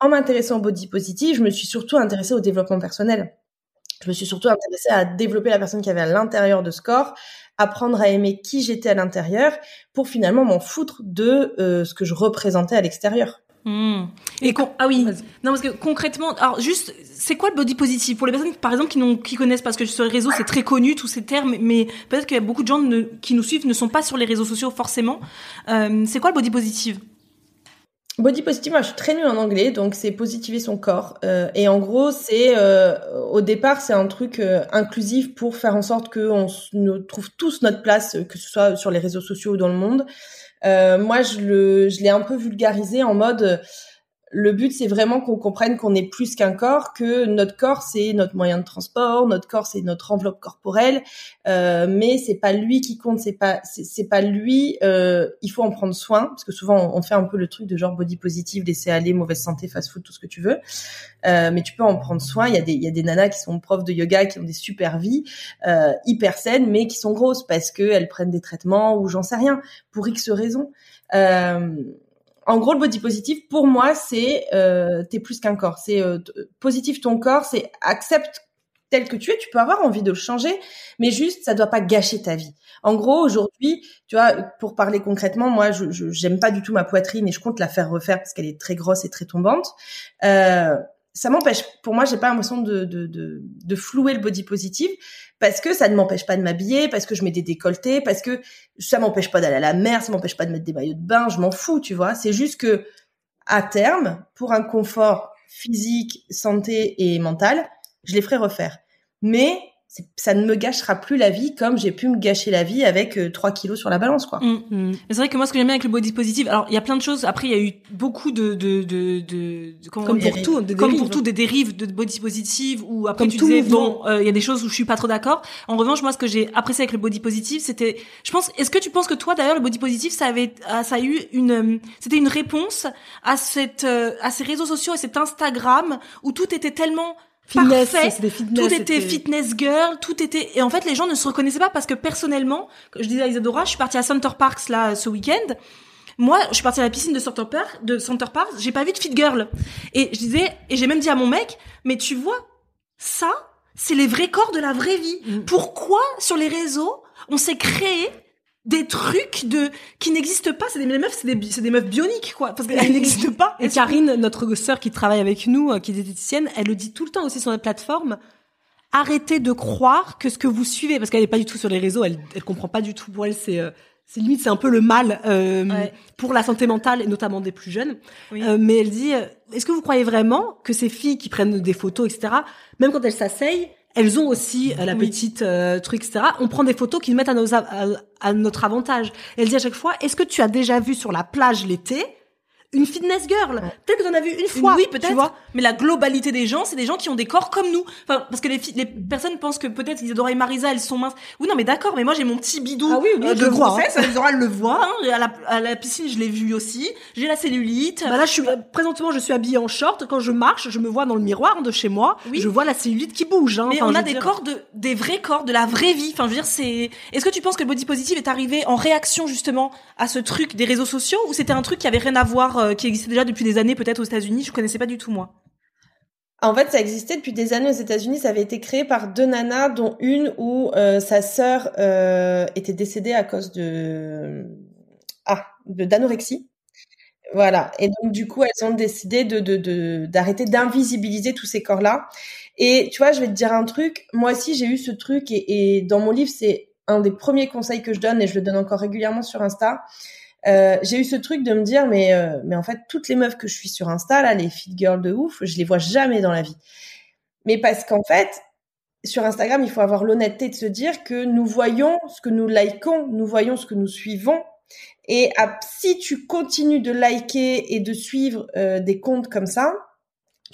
en 0.00 0.08
m'intéressant 0.08 0.56
au 0.58 0.60
body 0.60 0.88
positive, 0.88 1.36
je 1.36 1.42
me 1.42 1.50
suis 1.50 1.66
surtout 1.66 1.96
intéressée 1.96 2.34
au 2.34 2.40
développement 2.40 2.78
personnel. 2.78 3.34
Je 4.02 4.08
me 4.08 4.12
suis 4.12 4.26
surtout 4.26 4.48
intéressée 4.48 4.90
à 4.90 5.04
développer 5.04 5.50
la 5.50 5.58
personne 5.58 5.80
qui 5.80 5.90
avait 5.90 6.02
à 6.02 6.06
l'intérieur 6.06 6.62
de 6.62 6.70
ce 6.70 6.82
corps, 6.82 7.14
apprendre 7.56 8.00
à 8.00 8.08
aimer 8.08 8.40
qui 8.42 8.62
j'étais 8.62 8.90
à 8.90 8.94
l'intérieur, 8.94 9.56
pour 9.94 10.08
finalement 10.08 10.44
m'en 10.44 10.60
foutre 10.60 11.00
de 11.02 11.54
euh, 11.58 11.84
ce 11.84 11.94
que 11.94 12.04
je 12.04 12.12
représentais 12.12 12.76
à 12.76 12.82
l'extérieur. 12.82 13.40
Et 14.42 14.54
ah 14.78 14.86
oui, 14.86 15.04
non 15.42 15.50
parce 15.50 15.60
que 15.60 15.68
concrètement, 15.68 16.34
alors 16.34 16.60
juste, 16.60 16.94
c'est 17.02 17.36
quoi 17.36 17.50
le 17.50 17.56
body 17.56 17.74
positive 17.74 18.16
pour 18.16 18.26
les 18.26 18.32
personnes 18.32 18.54
par 18.54 18.72
exemple 18.72 18.90
qui 18.90 18.98
n'ont 18.98 19.16
qui 19.16 19.34
connaissent 19.34 19.62
parce 19.62 19.76
que 19.76 19.86
sur 19.86 20.04
les 20.04 20.10
réseaux 20.10 20.30
c'est 20.36 20.44
très 20.44 20.62
connu 20.62 20.94
tous 20.94 21.08
ces 21.08 21.24
termes, 21.24 21.56
mais 21.60 21.88
peut-être 22.08 22.26
qu'il 22.26 22.36
y 22.36 22.38
a 22.38 22.42
beaucoup 22.42 22.62
de 22.62 22.68
gens 22.68 22.82
qui 23.20 23.34
nous 23.34 23.42
suivent 23.42 23.66
ne 23.66 23.72
sont 23.72 23.88
pas 23.88 24.02
sur 24.02 24.16
les 24.16 24.24
réseaux 24.24 24.44
sociaux 24.44 24.70
forcément. 24.70 25.18
Euh, 25.68 26.04
c'est 26.06 26.20
quoi 26.20 26.30
le 26.30 26.34
body 26.34 26.50
positive? 26.50 27.00
Body 28.18 28.40
positive, 28.40 28.72
moi 28.72 28.80
je 28.80 28.86
suis 28.86 28.96
très 28.96 29.14
nulle 29.14 29.26
en 29.26 29.36
anglais, 29.36 29.72
donc 29.72 29.94
c'est 29.94 30.10
positiver 30.10 30.58
son 30.58 30.78
corps. 30.78 31.18
Euh, 31.22 31.50
et 31.54 31.68
en 31.68 31.78
gros, 31.78 32.10
c'est 32.10 32.56
euh, 32.56 32.96
au 33.30 33.42
départ 33.42 33.82
c'est 33.82 33.92
un 33.92 34.06
truc 34.06 34.38
euh, 34.38 34.64
inclusif 34.72 35.34
pour 35.34 35.54
faire 35.54 35.76
en 35.76 35.82
sorte 35.82 36.10
qu'on 36.10 36.46
trouve 37.08 37.28
tous 37.36 37.60
notre 37.60 37.82
place, 37.82 38.16
que 38.26 38.38
ce 38.38 38.48
soit 38.48 38.76
sur 38.76 38.90
les 38.90 39.00
réseaux 39.00 39.20
sociaux 39.20 39.52
ou 39.52 39.56
dans 39.58 39.68
le 39.68 39.74
monde. 39.74 40.06
Euh, 40.64 40.98
moi, 40.98 41.22
je 41.22 41.40
le, 41.40 41.88
je 41.88 42.00
l'ai 42.00 42.08
un 42.08 42.20
peu 42.20 42.36
vulgarisé 42.36 43.02
en 43.02 43.14
mode 43.14 43.62
le 44.38 44.52
but, 44.52 44.70
c'est 44.70 44.86
vraiment 44.86 45.22
qu'on 45.22 45.38
comprenne 45.38 45.78
qu'on 45.78 45.94
est 45.94 46.10
plus 46.10 46.34
qu'un 46.34 46.52
corps, 46.52 46.92
que 46.92 47.24
notre 47.24 47.56
corps, 47.56 47.80
c'est 47.80 48.12
notre 48.12 48.36
moyen 48.36 48.58
de 48.58 48.64
transport, 48.64 49.26
notre 49.26 49.48
corps, 49.48 49.66
c'est 49.66 49.80
notre 49.80 50.12
enveloppe 50.12 50.40
corporelle, 50.40 51.02
euh, 51.48 51.86
mais 51.88 52.18
c'est 52.18 52.34
pas 52.34 52.52
lui 52.52 52.82
qui 52.82 52.98
compte, 52.98 53.18
c'est 53.18 53.32
pas, 53.32 53.62
c'est 53.64 54.08
pas 54.08 54.20
lui. 54.20 54.76
Euh, 54.82 55.30
il 55.40 55.48
faut 55.48 55.62
en 55.62 55.70
prendre 55.70 55.94
soin, 55.94 56.26
parce 56.26 56.44
que 56.44 56.52
souvent 56.52 56.94
on 56.94 57.00
fait 57.00 57.14
un 57.14 57.24
peu 57.24 57.38
le 57.38 57.48
truc 57.48 57.66
de 57.66 57.78
genre 57.78 57.96
body 57.96 58.18
positive, 58.18 58.64
laisser 58.64 58.90
aller, 58.90 59.14
mauvaise 59.14 59.42
santé, 59.42 59.68
fast 59.68 59.90
food, 59.90 60.02
tout 60.02 60.12
ce 60.12 60.20
que 60.20 60.26
tu 60.26 60.42
veux. 60.42 60.58
Euh, 61.24 61.50
mais 61.50 61.62
tu 61.62 61.74
peux 61.74 61.82
en 61.82 61.96
prendre 61.96 62.20
soin. 62.20 62.46
Il 62.48 62.54
y 62.54 62.58
a 62.58 62.62
des, 62.62 62.72
il 62.72 62.82
y 62.82 62.88
a 62.88 62.90
des 62.90 63.02
nanas 63.02 63.30
qui 63.30 63.40
sont 63.40 63.58
profs 63.58 63.84
de 63.84 63.92
yoga, 63.94 64.26
qui 64.26 64.38
ont 64.38 64.44
des 64.44 64.52
super 64.52 64.98
vies, 64.98 65.24
euh, 65.66 65.94
hyper 66.04 66.36
saines, 66.36 66.70
mais 66.70 66.86
qui 66.86 66.98
sont 66.98 67.12
grosses 67.12 67.46
parce 67.46 67.72
que 67.72 67.84
elles 67.84 68.08
prennent 68.08 68.30
des 68.30 68.42
traitements 68.42 68.98
ou 68.98 69.08
j'en 69.08 69.22
sais 69.22 69.36
rien 69.36 69.62
pour 69.92 70.06
X 70.06 70.28
raisons. 70.28 70.72
Euh, 71.14 71.74
en 72.46 72.58
gros, 72.58 72.72
le 72.72 72.78
body 72.78 73.00
positif, 73.00 73.48
pour 73.48 73.66
moi, 73.66 73.94
c'est 73.94 74.46
euh, 74.54 75.02
t'es 75.10 75.20
plus 75.20 75.40
qu'un 75.40 75.56
corps. 75.56 75.78
C'est 75.78 76.00
euh, 76.00 76.18
positif 76.60 77.00
ton 77.00 77.18
corps, 77.18 77.44
c'est 77.44 77.70
accepte 77.80 78.40
tel 78.88 79.08
que 79.08 79.16
tu 79.16 79.32
es. 79.32 79.38
Tu 79.38 79.48
peux 79.52 79.58
avoir 79.58 79.84
envie 79.84 80.02
de 80.02 80.10
le 80.10 80.16
changer, 80.16 80.54
mais 80.98 81.10
juste 81.10 81.44
ça 81.44 81.54
doit 81.54 81.66
pas 81.66 81.80
gâcher 81.80 82.22
ta 82.22 82.36
vie. 82.36 82.54
En 82.84 82.94
gros, 82.94 83.18
aujourd'hui, 83.18 83.84
tu 84.06 84.16
vois, 84.16 84.32
pour 84.60 84.76
parler 84.76 85.00
concrètement, 85.00 85.50
moi, 85.50 85.72
je 85.72 85.90
j'aime 86.10 86.38
pas 86.38 86.52
du 86.52 86.62
tout 86.62 86.72
ma 86.72 86.84
poitrine 86.84 87.26
et 87.28 87.32
je 87.32 87.40
compte 87.40 87.58
la 87.58 87.68
faire 87.68 87.90
refaire 87.90 88.18
parce 88.18 88.32
qu'elle 88.32 88.46
est 88.46 88.60
très 88.60 88.76
grosse 88.76 89.04
et 89.04 89.10
très 89.10 89.24
tombante. 89.24 89.66
Euh, 90.24 90.76
ça 91.16 91.30
m'empêche. 91.30 91.64
Pour 91.82 91.94
moi, 91.94 92.04
j'ai 92.04 92.18
pas 92.18 92.28
l'impression 92.28 92.60
de, 92.60 92.84
de, 92.84 93.06
de, 93.06 93.40
de, 93.42 93.76
flouer 93.76 94.12
le 94.12 94.20
body 94.20 94.42
positive 94.42 94.90
parce 95.38 95.62
que 95.62 95.72
ça 95.72 95.88
ne 95.88 95.96
m'empêche 95.96 96.26
pas 96.26 96.36
de 96.36 96.42
m'habiller, 96.42 96.88
parce 96.88 97.06
que 97.06 97.14
je 97.14 97.24
mets 97.24 97.30
des 97.30 97.42
décolletés, 97.42 98.02
parce 98.02 98.20
que 98.20 98.42
ça 98.78 98.98
m'empêche 98.98 99.30
pas 99.30 99.40
d'aller 99.40 99.56
à 99.56 99.60
la 99.60 99.72
mer, 99.72 100.02
ça 100.02 100.12
m'empêche 100.12 100.36
pas 100.36 100.44
de 100.44 100.52
mettre 100.52 100.64
des 100.64 100.74
maillots 100.74 100.92
de 100.92 101.00
bain. 101.00 101.28
Je 101.30 101.40
m'en 101.40 101.50
fous, 101.50 101.80
tu 101.80 101.94
vois. 101.94 102.14
C'est 102.14 102.34
juste 102.34 102.60
que 102.60 102.84
à 103.46 103.62
terme, 103.62 104.24
pour 104.34 104.52
un 104.52 104.62
confort 104.62 105.32
physique, 105.48 106.26
santé 106.28 106.94
et 106.98 107.18
mental, 107.18 107.66
je 108.04 108.12
les 108.12 108.20
ferai 108.20 108.36
refaire. 108.36 108.76
Mais 109.22 109.58
ça 110.16 110.34
ne 110.34 110.44
me 110.44 110.54
gâchera 110.54 110.96
plus 110.96 111.16
la 111.16 111.30
vie 111.30 111.54
comme 111.54 111.78
j'ai 111.78 111.92
pu 111.92 112.08
me 112.08 112.16
gâcher 112.16 112.50
la 112.50 112.64
vie 112.64 112.84
avec 112.84 113.18
3 113.32 113.50
euh, 113.50 113.52
kilos 113.52 113.78
sur 113.78 113.90
la 113.90 113.98
balance 113.98 114.26
quoi. 114.26 114.40
Mm, 114.40 114.62
mm. 114.70 114.92
C'est 115.10 115.16
vrai 115.16 115.28
que 115.28 115.36
moi 115.36 115.46
ce 115.46 115.52
que 115.52 115.58
j'aime 115.58 115.66
bien 115.66 115.74
avec 115.74 115.84
le 115.84 115.90
body 115.90 116.12
positive, 116.12 116.48
alors 116.48 116.66
il 116.68 116.74
y 116.74 116.76
a 116.76 116.80
plein 116.80 116.96
de 116.96 117.02
choses. 117.02 117.24
Après 117.24 117.48
il 117.48 117.50
y 117.50 117.54
a 117.54 117.60
eu 117.60 117.72
beaucoup 117.90 118.30
de 118.30 118.54
de 118.54 118.82
de, 118.82 119.20
de, 119.20 119.74
comme 119.90 120.18
pour 120.18 120.42
tout, 120.42 120.64
comme 120.76 120.96
pour 120.96 121.10
tout 121.10 121.22
des 121.22 121.32
dérives 121.32 121.76
de 121.76 121.86
body 121.86 122.20
positive 122.20 122.82
ou 122.86 123.08
après 123.08 123.28
tu 123.28 123.38
disais 123.38 123.62
bon 123.62 124.02
euh, 124.06 124.20
il 124.20 124.26
y 124.26 124.28
a 124.28 124.32
des 124.32 124.40
choses 124.40 124.64
où 124.64 124.68
je 124.68 124.74
suis 124.74 124.84
pas 124.84 124.96
trop 124.96 125.08
d'accord. 125.08 125.42
En 125.68 125.76
revanche 125.76 126.02
moi 126.02 126.12
ce 126.12 126.18
que 126.18 126.26
j'ai 126.26 126.50
apprécié 126.54 126.82
avec 126.82 126.92
le 126.92 126.98
body 126.98 127.20
positive 127.20 127.60
c'était, 127.60 127.96
je 128.24 128.32
pense, 128.32 128.50
est-ce 128.56 128.70
que 128.70 128.78
tu 128.78 128.90
penses 128.90 129.06
que 129.06 129.14
toi 129.14 129.34
d'ailleurs 129.34 129.54
le 129.54 129.60
body 129.60 129.78
positive 129.78 130.12
ça 130.12 130.26
avait 130.26 130.54
ça 130.82 130.96
a 130.96 131.00
eu 131.00 131.20
une 131.32 131.50
euh, 131.50 131.78
c'était 132.00 132.18
une 132.18 132.28
réponse 132.28 132.86
à 133.22 133.36
cette 133.36 133.84
à 133.84 134.30
ces 134.30 134.44
réseaux 134.44 134.66
sociaux 134.66 134.94
et 134.94 134.98
cet 134.98 135.16
Instagram 135.16 135.98
où 136.22 136.32
tout 136.32 136.54
était 136.54 136.70
tellement 136.70 137.16
Fitness, 137.46 137.92
parfait. 137.92 138.10
c'est 138.10 138.22
des 138.22 138.30
fitness, 138.30 138.68
tout 138.68 138.74
était 138.74 139.00
fitness 139.00 139.54
girl, 139.56 139.98
tout 140.00 140.20
était 140.20 140.50
et 140.56 140.62
en 140.62 140.70
fait 140.70 140.84
les 140.84 140.96
gens 140.96 141.06
ne 141.06 141.14
se 141.14 141.28
reconnaissaient 141.28 141.60
pas 141.60 141.70
parce 141.70 141.86
que 141.86 141.94
personnellement, 141.94 142.68
je 142.98 143.06
disais 143.06 143.22
à 143.22 143.28
Isadora, 143.28 143.64
je 143.64 143.70
suis 143.70 143.78
partie 143.78 143.96
à 143.98 144.02
Center 144.02 144.30
Parks 144.36 144.68
là 144.68 144.96
ce 144.96 145.08
week-end. 145.08 145.54
Moi, 146.18 146.40
je 146.48 146.54
suis 146.54 146.62
partie 146.62 146.80
à 146.80 146.82
la 146.82 146.90
piscine 146.90 147.12
de 147.12 147.18
Center 147.18 147.44
Park, 147.48 147.84
de 147.84 147.98
Center 147.98 148.26
Parks, 148.32 148.58
j'ai 148.58 148.72
pas 148.72 148.84
vu 148.84 148.92
de 148.92 148.98
fit 148.98 149.14
girl. 149.14 149.48
Et 149.92 150.08
je 150.12 150.18
disais 150.18 150.56
et 150.68 150.76
j'ai 150.76 150.86
même 150.86 150.98
dit 150.98 151.10
à 151.10 151.14
mon 151.14 151.26
mec, 151.26 151.58
mais 151.84 151.96
tu 151.96 152.14
vois, 152.14 152.46
ça, 152.98 153.30
c'est 153.74 153.94
les 153.94 154.06
vrais 154.06 154.28
corps 154.28 154.50
de 154.52 154.58
la 154.58 154.72
vraie 154.72 154.96
vie. 154.96 155.20
Mm. 155.26 155.40
Pourquoi 155.44 156.00
sur 156.18 156.36
les 156.36 156.48
réseaux, 156.48 157.02
on 157.28 157.36
s'est 157.36 157.56
créé 157.58 158.08
des 158.66 158.86
trucs 158.86 159.46
de 159.46 159.70
qui 159.98 160.10
n'existent 160.10 160.52
pas, 160.52 160.66
c'est 160.70 160.84
des 160.84 160.98
meufs, 160.98 161.16
c'est 161.22 161.34
des, 161.34 161.50
c'est 161.50 161.60
des 161.62 161.70
meufs 161.70 161.86
bioniques 161.86 162.34
quoi 162.36 162.52
parce 162.52 162.68
qu'elles 162.68 162.92
n'existent 162.92 163.32
pas. 163.32 163.56
Et 163.60 163.68
Karine, 163.68 164.14
notre 164.16 164.54
sœur 164.54 164.80
qui 164.80 164.90
travaille 164.90 165.20
avec 165.20 165.46
nous, 165.46 165.70
euh, 165.70 165.78
qui 165.78 165.92
est 165.92 165.94
diététicienne, 165.94 166.48
elle 166.56 166.66
le 166.66 166.74
dit 166.74 166.92
tout 166.92 167.04
le 167.04 167.10
temps 167.10 167.24
aussi 167.24 167.40
sur 167.40 167.50
notre 167.50 167.62
plateforme. 167.62 168.18
Arrêtez 168.92 169.40
de 169.40 169.52
croire 169.52 170.18
que 170.18 170.28
ce 170.28 170.38
que 170.38 170.46
vous 170.46 170.64
suivez, 170.64 170.98
parce 170.98 171.10
qu'elle 171.10 171.22
est 171.22 171.26
pas 171.26 171.38
du 171.38 171.44
tout 171.44 171.58
sur 171.58 171.68
les 171.68 171.78
réseaux, 171.78 172.04
elle, 172.04 172.18
elle 172.34 172.44
comprend 172.44 172.68
pas 172.68 172.80
du 172.80 172.94
tout. 172.94 173.10
Pour 173.10 173.26
elle, 173.26 173.34
c'est, 173.34 173.58
euh, 173.60 173.70
c'est 174.06 174.20
limite, 174.20 174.40
c'est 174.40 174.48
un 174.48 174.56
peu 174.56 174.70
le 174.70 174.80
mal 174.80 175.20
euh, 175.26 175.64
Ouais. 175.68 175.92
pour 176.16 176.32
la 176.32 176.42
santé 176.42 176.66
mentale 176.66 177.02
et 177.02 177.06
notamment 177.06 177.40
des 177.40 177.52
plus 177.52 177.70
jeunes. 177.70 177.96
Oui. 178.32 178.42
Euh, 178.42 178.56
mais 178.58 178.78
elle 178.78 178.90
dit, 178.90 179.12
euh, 179.12 179.26
est-ce 179.52 179.66
que 179.66 179.72
vous 179.72 179.82
croyez 179.82 180.04
vraiment 180.04 180.56
que 180.64 180.72
ces 180.72 180.88
filles 180.88 181.18
qui 181.18 181.28
prennent 181.28 181.60
des 181.60 181.72
photos, 181.72 182.06
etc., 182.12 182.34
même 182.78 182.92
quand 182.92 183.04
elles 183.04 183.12
s'asseyent, 183.12 183.68
elles 183.96 184.18
ont 184.20 184.28
aussi 184.28 184.72
euh, 184.78 184.84
la 184.84 184.92
Oui. 184.94 185.08
petite 185.08 185.42
euh, 185.42 185.80
truc, 185.80 186.04
etc. 186.04 186.26
On 186.38 186.48
prend 186.48 186.62
des 186.64 186.74
photos 186.74 187.00
qui 187.00 187.10
nous 187.10 187.16
mettent 187.16 187.28
à, 187.28 187.34
nos, 187.34 187.54
a- 187.54 187.58
à, 187.68 187.86
à 188.20 188.32
notre 188.32 188.64
avantage. 188.64 189.08
Et 189.36 189.42
elle 189.42 189.48
dit 189.48 189.56
à 189.56 189.58
chaque 189.58 189.74
fois, 189.74 189.94
est-ce 190.00 190.14
que 190.14 190.22
tu 190.22 190.42
as 190.42 190.48
déjà 190.48 190.78
vu 190.80 190.94
sur 190.94 191.10
la 191.12 191.24
plage 191.24 191.66
l'été 191.66 192.04
une 192.72 192.86
fitness 192.86 193.26
girl 193.28 193.60
Peut-être 193.86 193.98
que 193.98 194.02
tu 194.02 194.08
en 194.08 194.14
as 194.14 194.20
vu 194.20 194.30
une 194.30 194.48
fois. 194.48 194.74
oui, 194.76 194.86
peut-être. 194.90 195.32
Mais 195.54 195.62
la 195.62 195.72
globalité 195.72 196.32
des 196.32 196.46
gens, 196.46 196.64
c'est 196.64 196.76
des 196.76 196.86
gens 196.86 196.96
qui 196.96 197.08
ont 197.08 197.14
des 197.14 197.24
corps 197.26 197.50
comme 197.50 197.70
nous. 197.72 197.84
Enfin, 198.08 198.26
parce 198.28 198.40
que 198.40 198.48
les, 198.48 198.60
les 198.74 198.84
personnes 198.86 199.38
pensent 199.38 199.58
que 199.58 199.66
peut-être 199.66 200.02
Isadora 200.02 200.30
et 200.30 200.34
Marisa, 200.34 200.70
elles 200.70 200.80
sont 200.80 200.98
minces. 200.98 201.14
Oui, 201.40 201.48
non, 201.48 201.54
mais 201.54 201.64
d'accord. 201.64 201.94
Mais 201.96 202.04
moi, 202.04 202.14
j'ai 202.14 202.24
mon 202.24 202.36
petit 202.36 202.60
bidou 202.60 202.90
Ah 202.92 202.98
oui, 203.00 203.08
oui, 203.18 203.26
euh, 203.26 203.34
je 203.34 203.40
de 203.40 203.44
le 203.46 203.50
vois, 203.50 203.68
grossesse. 203.68 203.96
Isadora, 203.98 204.30
elle 204.30 204.38
le 204.38 204.46
voit. 204.48 204.80
Hein. 204.84 205.10
À, 205.12 205.18
la, 205.18 205.32
à 205.46 205.60
la 205.60 205.76
piscine, 205.76 206.08
je 206.08 206.18
l'ai 206.18 206.28
vu 206.28 206.52
aussi. 206.54 206.88
J'ai 207.16 207.26
la 207.26 207.36
cellulite. 207.36 208.04
Bah 208.08 208.16
là, 208.16 208.26
je 208.26 208.32
suis, 208.32 208.42
euh, 208.48 208.56
présentement, 208.72 209.10
je 209.12 209.18
suis 209.18 209.32
habillée 209.32 209.58
en 209.58 209.68
short. 209.68 210.06
Quand 210.06 210.20
je 210.20 210.32
marche, 210.32 210.68
je 210.68 210.78
me 210.78 210.88
vois 210.88 211.06
dans 211.06 211.14
le 211.14 211.20
miroir 211.22 211.62
de 211.62 211.70
chez 211.70 211.88
moi. 211.88 212.16
Oui. 212.30 212.40
Je 212.40 212.48
vois 212.48 212.64
la 212.64 212.74
cellulite 212.74 213.12
qui 213.12 213.24
bouge. 213.24 213.58
Hein. 213.58 213.68
mais 213.70 213.80
Enfin, 213.82 213.90
on 213.92 213.94
a 213.94 214.02
des 214.02 214.12
dire- 214.12 214.22
corps 214.22 214.42
de, 214.42 214.62
des 214.74 214.94
vrais 214.94 215.20
corps 215.20 215.44
de 215.44 215.52
la 215.52 215.66
vraie 215.66 215.92
vie. 215.94 216.10
Enfin, 216.12 216.24
je 216.24 216.28
veux 216.30 216.34
dire, 216.36 216.44
c'est. 216.46 216.90
Est-ce 217.12 217.24
que 217.24 217.30
tu 217.30 217.40
penses 217.40 217.56
que 217.56 217.62
le 217.62 217.68
body 217.68 217.84
positive 217.86 218.18
est 218.18 218.28
arrivé 218.28 218.64
en 218.66 218.76
réaction 218.76 219.26
justement 219.26 219.70
à 219.96 220.08
ce 220.08 220.18
truc 220.18 220.56
des 220.56 220.64
réseaux 220.64 220.84
sociaux 220.86 221.18
ou 221.28 221.32
c'était 221.32 221.52
un 221.52 221.62
truc 221.62 221.78
qui 221.78 221.86
avait 221.86 221.98
rien 221.98 222.16
à 222.16 222.24
voir, 222.24 222.55
euh, 222.58 222.74
qui 222.74 222.86
existait 222.86 223.10
déjà 223.10 223.24
depuis 223.24 223.44
des 223.44 223.58
années 223.58 223.74
peut-être 223.74 224.00
aux 224.00 224.04
États-Unis 224.04 224.44
Je 224.44 224.52
connaissais 224.52 224.78
pas 224.78 224.86
du 224.86 224.98
tout 224.98 225.10
moi. 225.10 225.34
En 226.42 226.54
fait, 226.54 226.70
ça 226.70 226.80
existait 226.80 227.16
depuis 227.16 227.32
des 227.32 227.52
années 227.54 227.70
aux 227.70 227.72
États-Unis. 227.72 228.18
Ça 228.18 228.28
avait 228.28 228.42
été 228.42 228.60
créé 228.60 228.84
par 228.84 229.12
deux 229.12 229.26
nanas, 229.26 229.70
dont 229.70 229.96
une 230.00 230.34
où 230.38 230.70
euh, 230.76 231.00
sa 231.00 231.22
sœur 231.22 231.70
euh, 231.78 232.46
était 232.54 232.74
décédée 232.74 233.14
à 233.14 233.24
cause 233.24 233.52
de 233.52 234.44
ah 235.26 235.46
de 235.66 235.84
d'anorexie. 235.84 236.48
Voilà. 237.34 237.72
Et 237.78 237.88
donc 238.02 238.12
du 238.12 238.28
coup, 238.28 238.44
elles 238.44 238.66
ont 238.66 238.72
décidé 238.74 239.24
de 239.24 239.40
de 239.40 239.56
de- 239.56 240.06
d'arrêter 240.08 240.44
d'invisibiliser 240.46 241.34
tous 241.34 241.46
ces 241.46 241.62
corps-là. 241.62 242.08
Et 242.58 242.90
tu 242.92 242.98
vois, 242.98 243.12
je 243.12 243.20
vais 243.20 243.26
te 243.28 243.32
dire 243.32 243.52
un 243.52 243.64
truc. 243.64 244.06
Moi 244.12 244.32
aussi, 244.32 244.54
j'ai 244.54 244.66
eu 244.66 244.78
ce 244.78 244.92
truc 244.92 245.26
et 245.30 245.82
dans 245.82 246.00
mon 246.00 246.12
livre, 246.12 246.30
c'est 246.34 246.70
un 246.88 247.00
des 247.00 247.10
premiers 247.12 247.48
conseils 247.48 247.82
que 247.82 247.92
je 247.94 248.00
donne 248.00 248.22
et 248.22 248.26
je 248.28 248.34
le 248.36 248.42
donne 248.42 248.56
encore 248.56 248.80
régulièrement 248.80 249.22
sur 249.22 249.42
Insta. 249.42 249.82
Euh, 250.46 250.78
j'ai 250.82 251.00
eu 251.00 251.04
ce 251.04 251.16
truc 251.16 251.42
de 251.42 251.52
me 251.52 251.62
dire 251.62 251.86
mais 251.86 252.12
euh, 252.14 252.40
mais 252.44 252.54
en 252.54 252.62
fait 252.62 252.78
toutes 252.88 253.08
les 253.08 253.16
meufs 253.16 253.36
que 253.36 253.48
je 253.48 253.54
suis 253.54 253.68
sur 253.68 253.88
Insta 253.88 254.22
là 254.22 254.34
les 254.34 254.48
fit 254.48 254.72
girls 254.76 255.02
de 255.02 255.12
ouf 255.12 255.38
je 255.42 255.56
les 255.56 255.64
vois 255.64 255.78
jamais 255.78 256.20
dans 256.20 256.30
la 256.30 256.42
vie. 256.42 256.56
Mais 257.44 257.58
parce 257.58 257.84
qu'en 257.84 258.02
fait 258.04 258.28
sur 259.04 259.24
Instagram 259.24 259.64
il 259.64 259.70
faut 259.70 259.80
avoir 259.80 260.04
l'honnêteté 260.04 260.48
de 260.48 260.54
se 260.54 260.66
dire 260.66 261.02
que 261.02 261.24
nous 261.24 261.46
voyons 261.46 261.98
ce 262.08 262.20
que 262.20 262.28
nous 262.28 262.46
likons 262.46 263.08
nous 263.08 263.26
voyons 263.26 263.56
ce 263.56 263.66
que 263.66 263.74
nous 263.74 263.88
suivons. 263.88 264.42
Et 265.08 265.32
si 265.62 265.98
tu 265.98 266.26
continues 266.26 266.80
de 266.80 266.90
liker 266.90 267.74
et 267.74 267.80
de 267.80 267.92
suivre 267.92 268.48
euh, 268.56 268.80
des 268.80 269.00
comptes 269.00 269.28
comme 269.28 269.46
ça 269.46 269.72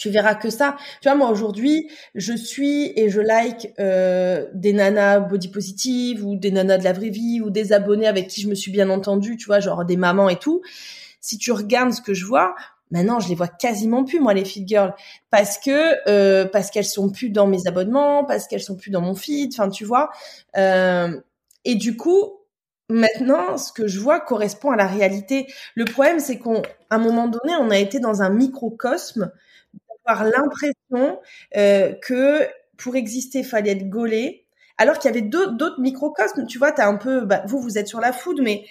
tu 0.03 0.11
verras 0.11 0.35
que 0.35 0.51
ça. 0.51 0.77
Tu 1.01 1.09
vois, 1.09 1.17
moi 1.17 1.31
aujourd'hui, 1.31 1.89
je 2.17 2.33
suis 2.33 2.93
et 2.97 3.09
je 3.09 3.21
like 3.21 3.73
euh, 3.79 4.47
des 4.53 4.73
nanas 4.73 5.21
body 5.21 5.47
positive 5.47 6.27
ou 6.27 6.35
des 6.35 6.51
nanas 6.51 6.79
de 6.79 6.85
la 6.85 6.93
vraie 6.93 7.11
vie 7.11 7.41
ou 7.41 7.51
des 7.51 7.73
abonnés 7.73 8.09
avec 8.09 8.27
qui 8.27 8.41
je 8.41 8.49
me 8.49 8.57
suis 8.57 8.73
bien 8.73 8.91
entendue, 8.91 9.37
tu 9.37 9.47
vois, 9.47 9.61
genre 9.61 9.85
des 9.85 9.97
mamans 9.97 10.29
et 10.29 10.37
tout. 10.37 10.61
Si 11.21 11.39
tu 11.39 11.53
regardes 11.53 11.93
ce 11.93 12.01
que 12.01 12.15
je 12.15 12.25
vois, 12.25 12.57
maintenant 12.91 13.21
je 13.21 13.29
les 13.29 13.37
vois 13.37 13.47
quasiment 13.47 14.03
plus 14.05 14.19
moi 14.19 14.35
les 14.35 14.45
fit 14.45 14.67
girls 14.67 14.93
parce 15.31 15.57
que 15.57 16.09
euh, 16.09 16.47
parce 16.47 16.71
qu'elles 16.71 16.85
sont 16.85 17.09
plus 17.09 17.31
dans 17.31 17.47
mes 17.47 17.69
abonnements, 17.69 18.25
parce 18.25 18.49
qu'elles 18.49 18.61
sont 18.61 18.77
plus 18.77 18.91
dans 18.91 19.03
mon 19.03 19.15
feed, 19.15 19.53
enfin 19.55 19.69
tu 19.69 19.85
vois. 19.85 20.11
Euh, 20.57 21.17
et 21.65 21.77
du 21.77 21.97
coup, 21.97 22.41
maintenant, 22.89 23.57
ce 23.57 23.73
que 23.73 23.87
je 23.87 24.01
vois 24.01 24.19
correspond 24.19 24.73
à 24.73 24.77
la 24.77 24.89
réalité. 24.89 25.47
Le 25.77 25.85
problème, 25.85 26.19
c'est 26.19 26.39
qu'on, 26.39 26.61
à 26.91 26.97
un 26.97 26.99
moment 26.99 27.29
donné, 27.29 27.55
on 27.61 27.71
a 27.71 27.79
été 27.79 28.01
dans 28.01 28.21
un 28.21 28.31
microcosme 28.31 29.31
avoir 30.05 30.25
l'impression 30.25 31.21
euh, 31.57 31.93
que 32.03 32.47
pour 32.77 32.97
exister, 32.97 33.43
fallait 33.43 33.73
être 33.73 33.89
gaulé, 33.89 34.47
alors 34.79 34.99
qu'il 34.99 35.11
y 35.11 35.15
avait 35.15 35.23
d'autres 35.23 35.81
microcosmes. 35.81 36.47
Tu 36.47 36.59
vois, 36.59 36.73
t'as 36.73 36.89
un 36.89 36.97
peu, 36.97 37.25
bah, 37.25 37.43
vous, 37.47 37.61
vous 37.61 37.79
êtes 37.79 37.89
sur 37.89 38.01
la 38.01 38.13
food, 38.13 38.41
mais 38.43 38.65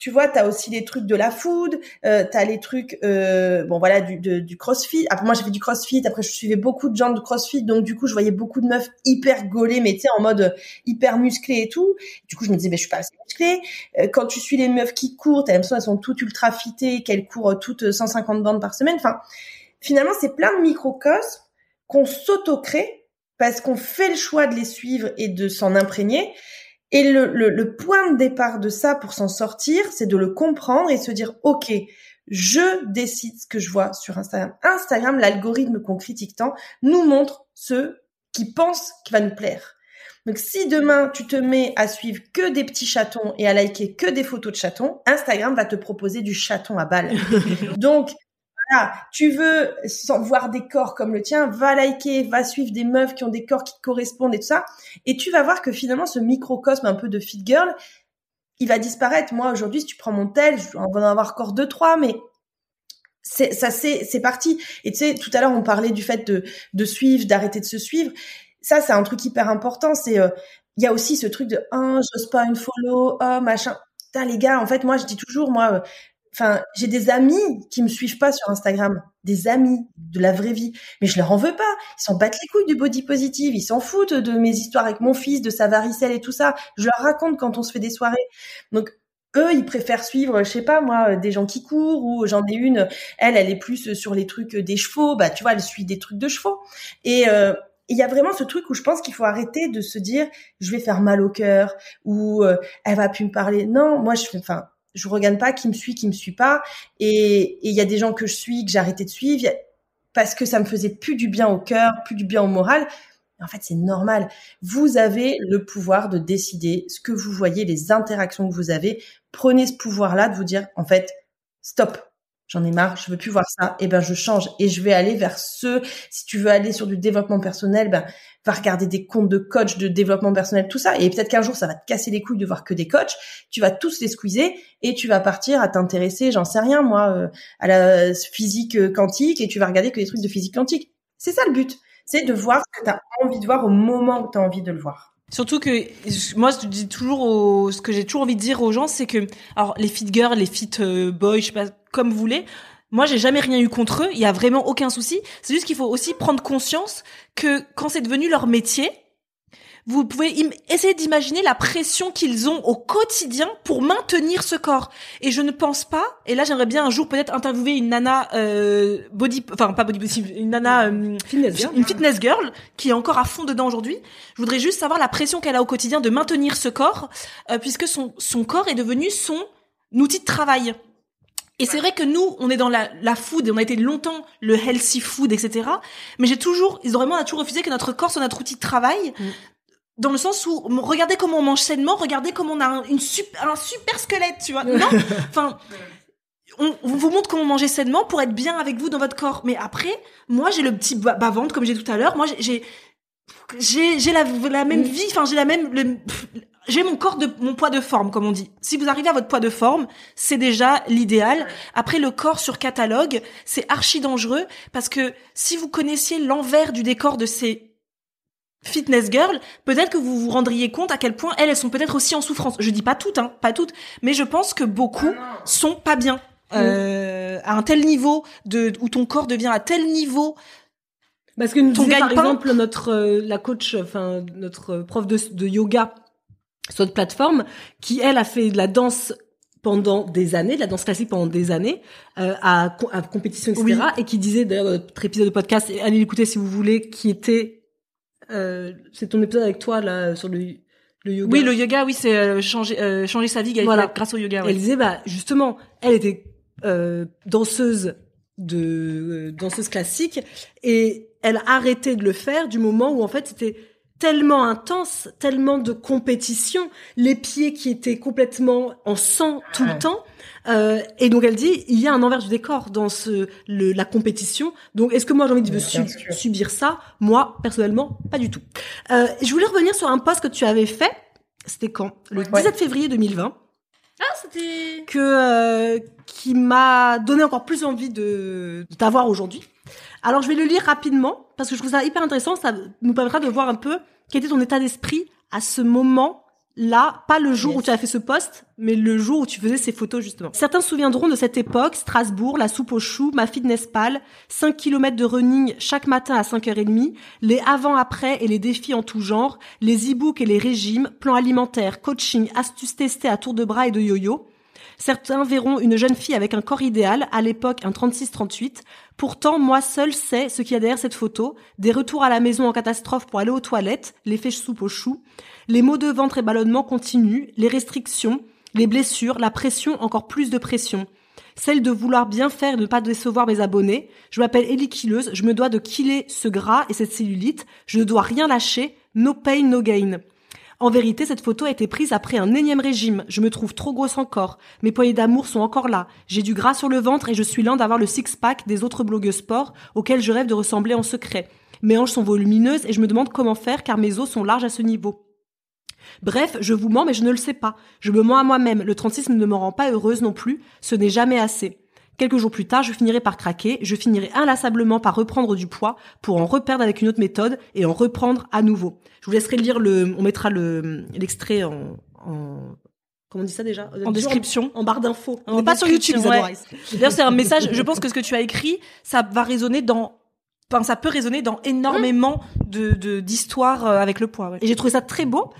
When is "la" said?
1.14-1.30, 80.20-80.32, 137.68-138.14, 161.42-161.54, 174.98-175.08, 182.70-182.88, 183.02-183.14, 204.12-204.24, 204.24-204.64, 205.36-205.44, 233.24-233.38, 238.56-238.66, 240.60-240.66, 273.72-273.84, 302.36-302.48, 322.10-322.20, 329.18-329.30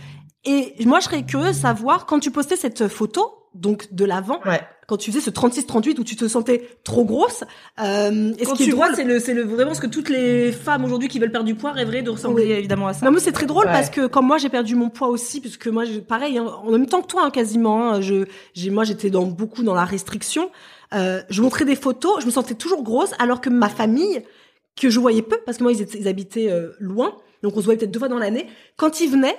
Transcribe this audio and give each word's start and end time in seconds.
Et 0.44 0.74
moi, 0.84 1.00
je 1.00 1.06
serais 1.06 1.22
curieuse 1.22 1.56
de 1.56 1.62
savoir, 1.62 2.04
quand 2.04 2.20
tu 2.20 2.30
postais 2.30 2.56
cette 2.56 2.86
photo, 2.86 3.39
donc 3.54 3.92
de 3.92 4.04
l'avant, 4.04 4.40
quand 4.86 4.96
tu 4.96 5.12
faisais 5.12 5.22
ce 5.22 5.30
36-38 5.30 6.00
où 6.00 6.04
tu 6.04 6.16
te 6.16 6.26
sentais 6.26 6.68
trop 6.82 7.04
grosse, 7.04 7.44
euh, 7.80 8.32
est-ce 8.38 8.50
que 8.50 8.64
tu 8.64 8.72
vois, 8.72 8.94
c'est 8.94 9.04
le, 9.04 9.20
c'est 9.20 9.34
le, 9.34 9.42
vraiment 9.42 9.74
ce 9.74 9.80
que 9.80 9.86
toutes 9.86 10.08
les 10.08 10.50
femmes 10.50 10.84
aujourd'hui 10.84 11.08
qui 11.08 11.18
veulent 11.18 11.30
perdre 11.30 11.46
du 11.46 11.54
poids 11.54 11.72
rêveraient 11.72 12.02
de 12.02 12.10
ressembler 12.10 12.46
évidemment 12.46 12.88
à 12.88 12.92
ça. 12.92 13.06
Non, 13.06 13.12
mais 13.12 13.20
c'est 13.20 13.32
très 13.32 13.46
drôle 13.46 13.66
parce 13.66 13.90
que 13.90 14.06
comme 14.06 14.26
moi, 14.26 14.38
j'ai 14.38 14.48
perdu 14.48 14.74
mon 14.74 14.88
poids 14.88 15.08
aussi, 15.08 15.40
puisque 15.40 15.68
moi, 15.68 15.84
pareil, 16.08 16.38
hein, 16.38 16.46
en 16.46 16.70
même 16.70 16.86
temps 16.86 17.02
que 17.02 17.06
toi, 17.06 17.22
hein, 17.24 17.30
quasiment, 17.30 17.90
hein, 17.90 18.00
je, 18.00 18.24
j'ai, 18.54 18.70
moi, 18.70 18.84
j'étais 18.84 19.10
dans 19.10 19.26
beaucoup 19.26 19.62
dans 19.62 19.74
la 19.74 19.84
restriction. 19.84 20.50
Euh, 20.92 21.22
je 21.30 21.40
montrais 21.40 21.64
des 21.64 21.76
photos, 21.76 22.20
je 22.20 22.26
me 22.26 22.32
sentais 22.32 22.54
toujours 22.54 22.82
grosse, 22.82 23.12
alors 23.20 23.40
que 23.40 23.48
ma 23.48 23.68
famille, 23.68 24.22
que 24.80 24.90
je 24.90 24.98
voyais 24.98 25.22
peu, 25.22 25.38
parce 25.46 25.58
que 25.58 25.62
moi, 25.62 25.72
ils, 25.72 25.82
étaient, 25.82 25.98
ils 25.98 26.08
habitaient 26.08 26.50
euh, 26.50 26.72
loin, 26.80 27.16
donc 27.42 27.56
on 27.56 27.60
se 27.60 27.64
voyait 27.64 27.78
peut-être 27.78 27.92
deux 27.92 28.00
fois 28.00 28.08
dans 28.08 28.18
l'année. 28.18 28.48
Quand 28.76 29.00
ils 29.00 29.08
venaient, 29.08 29.36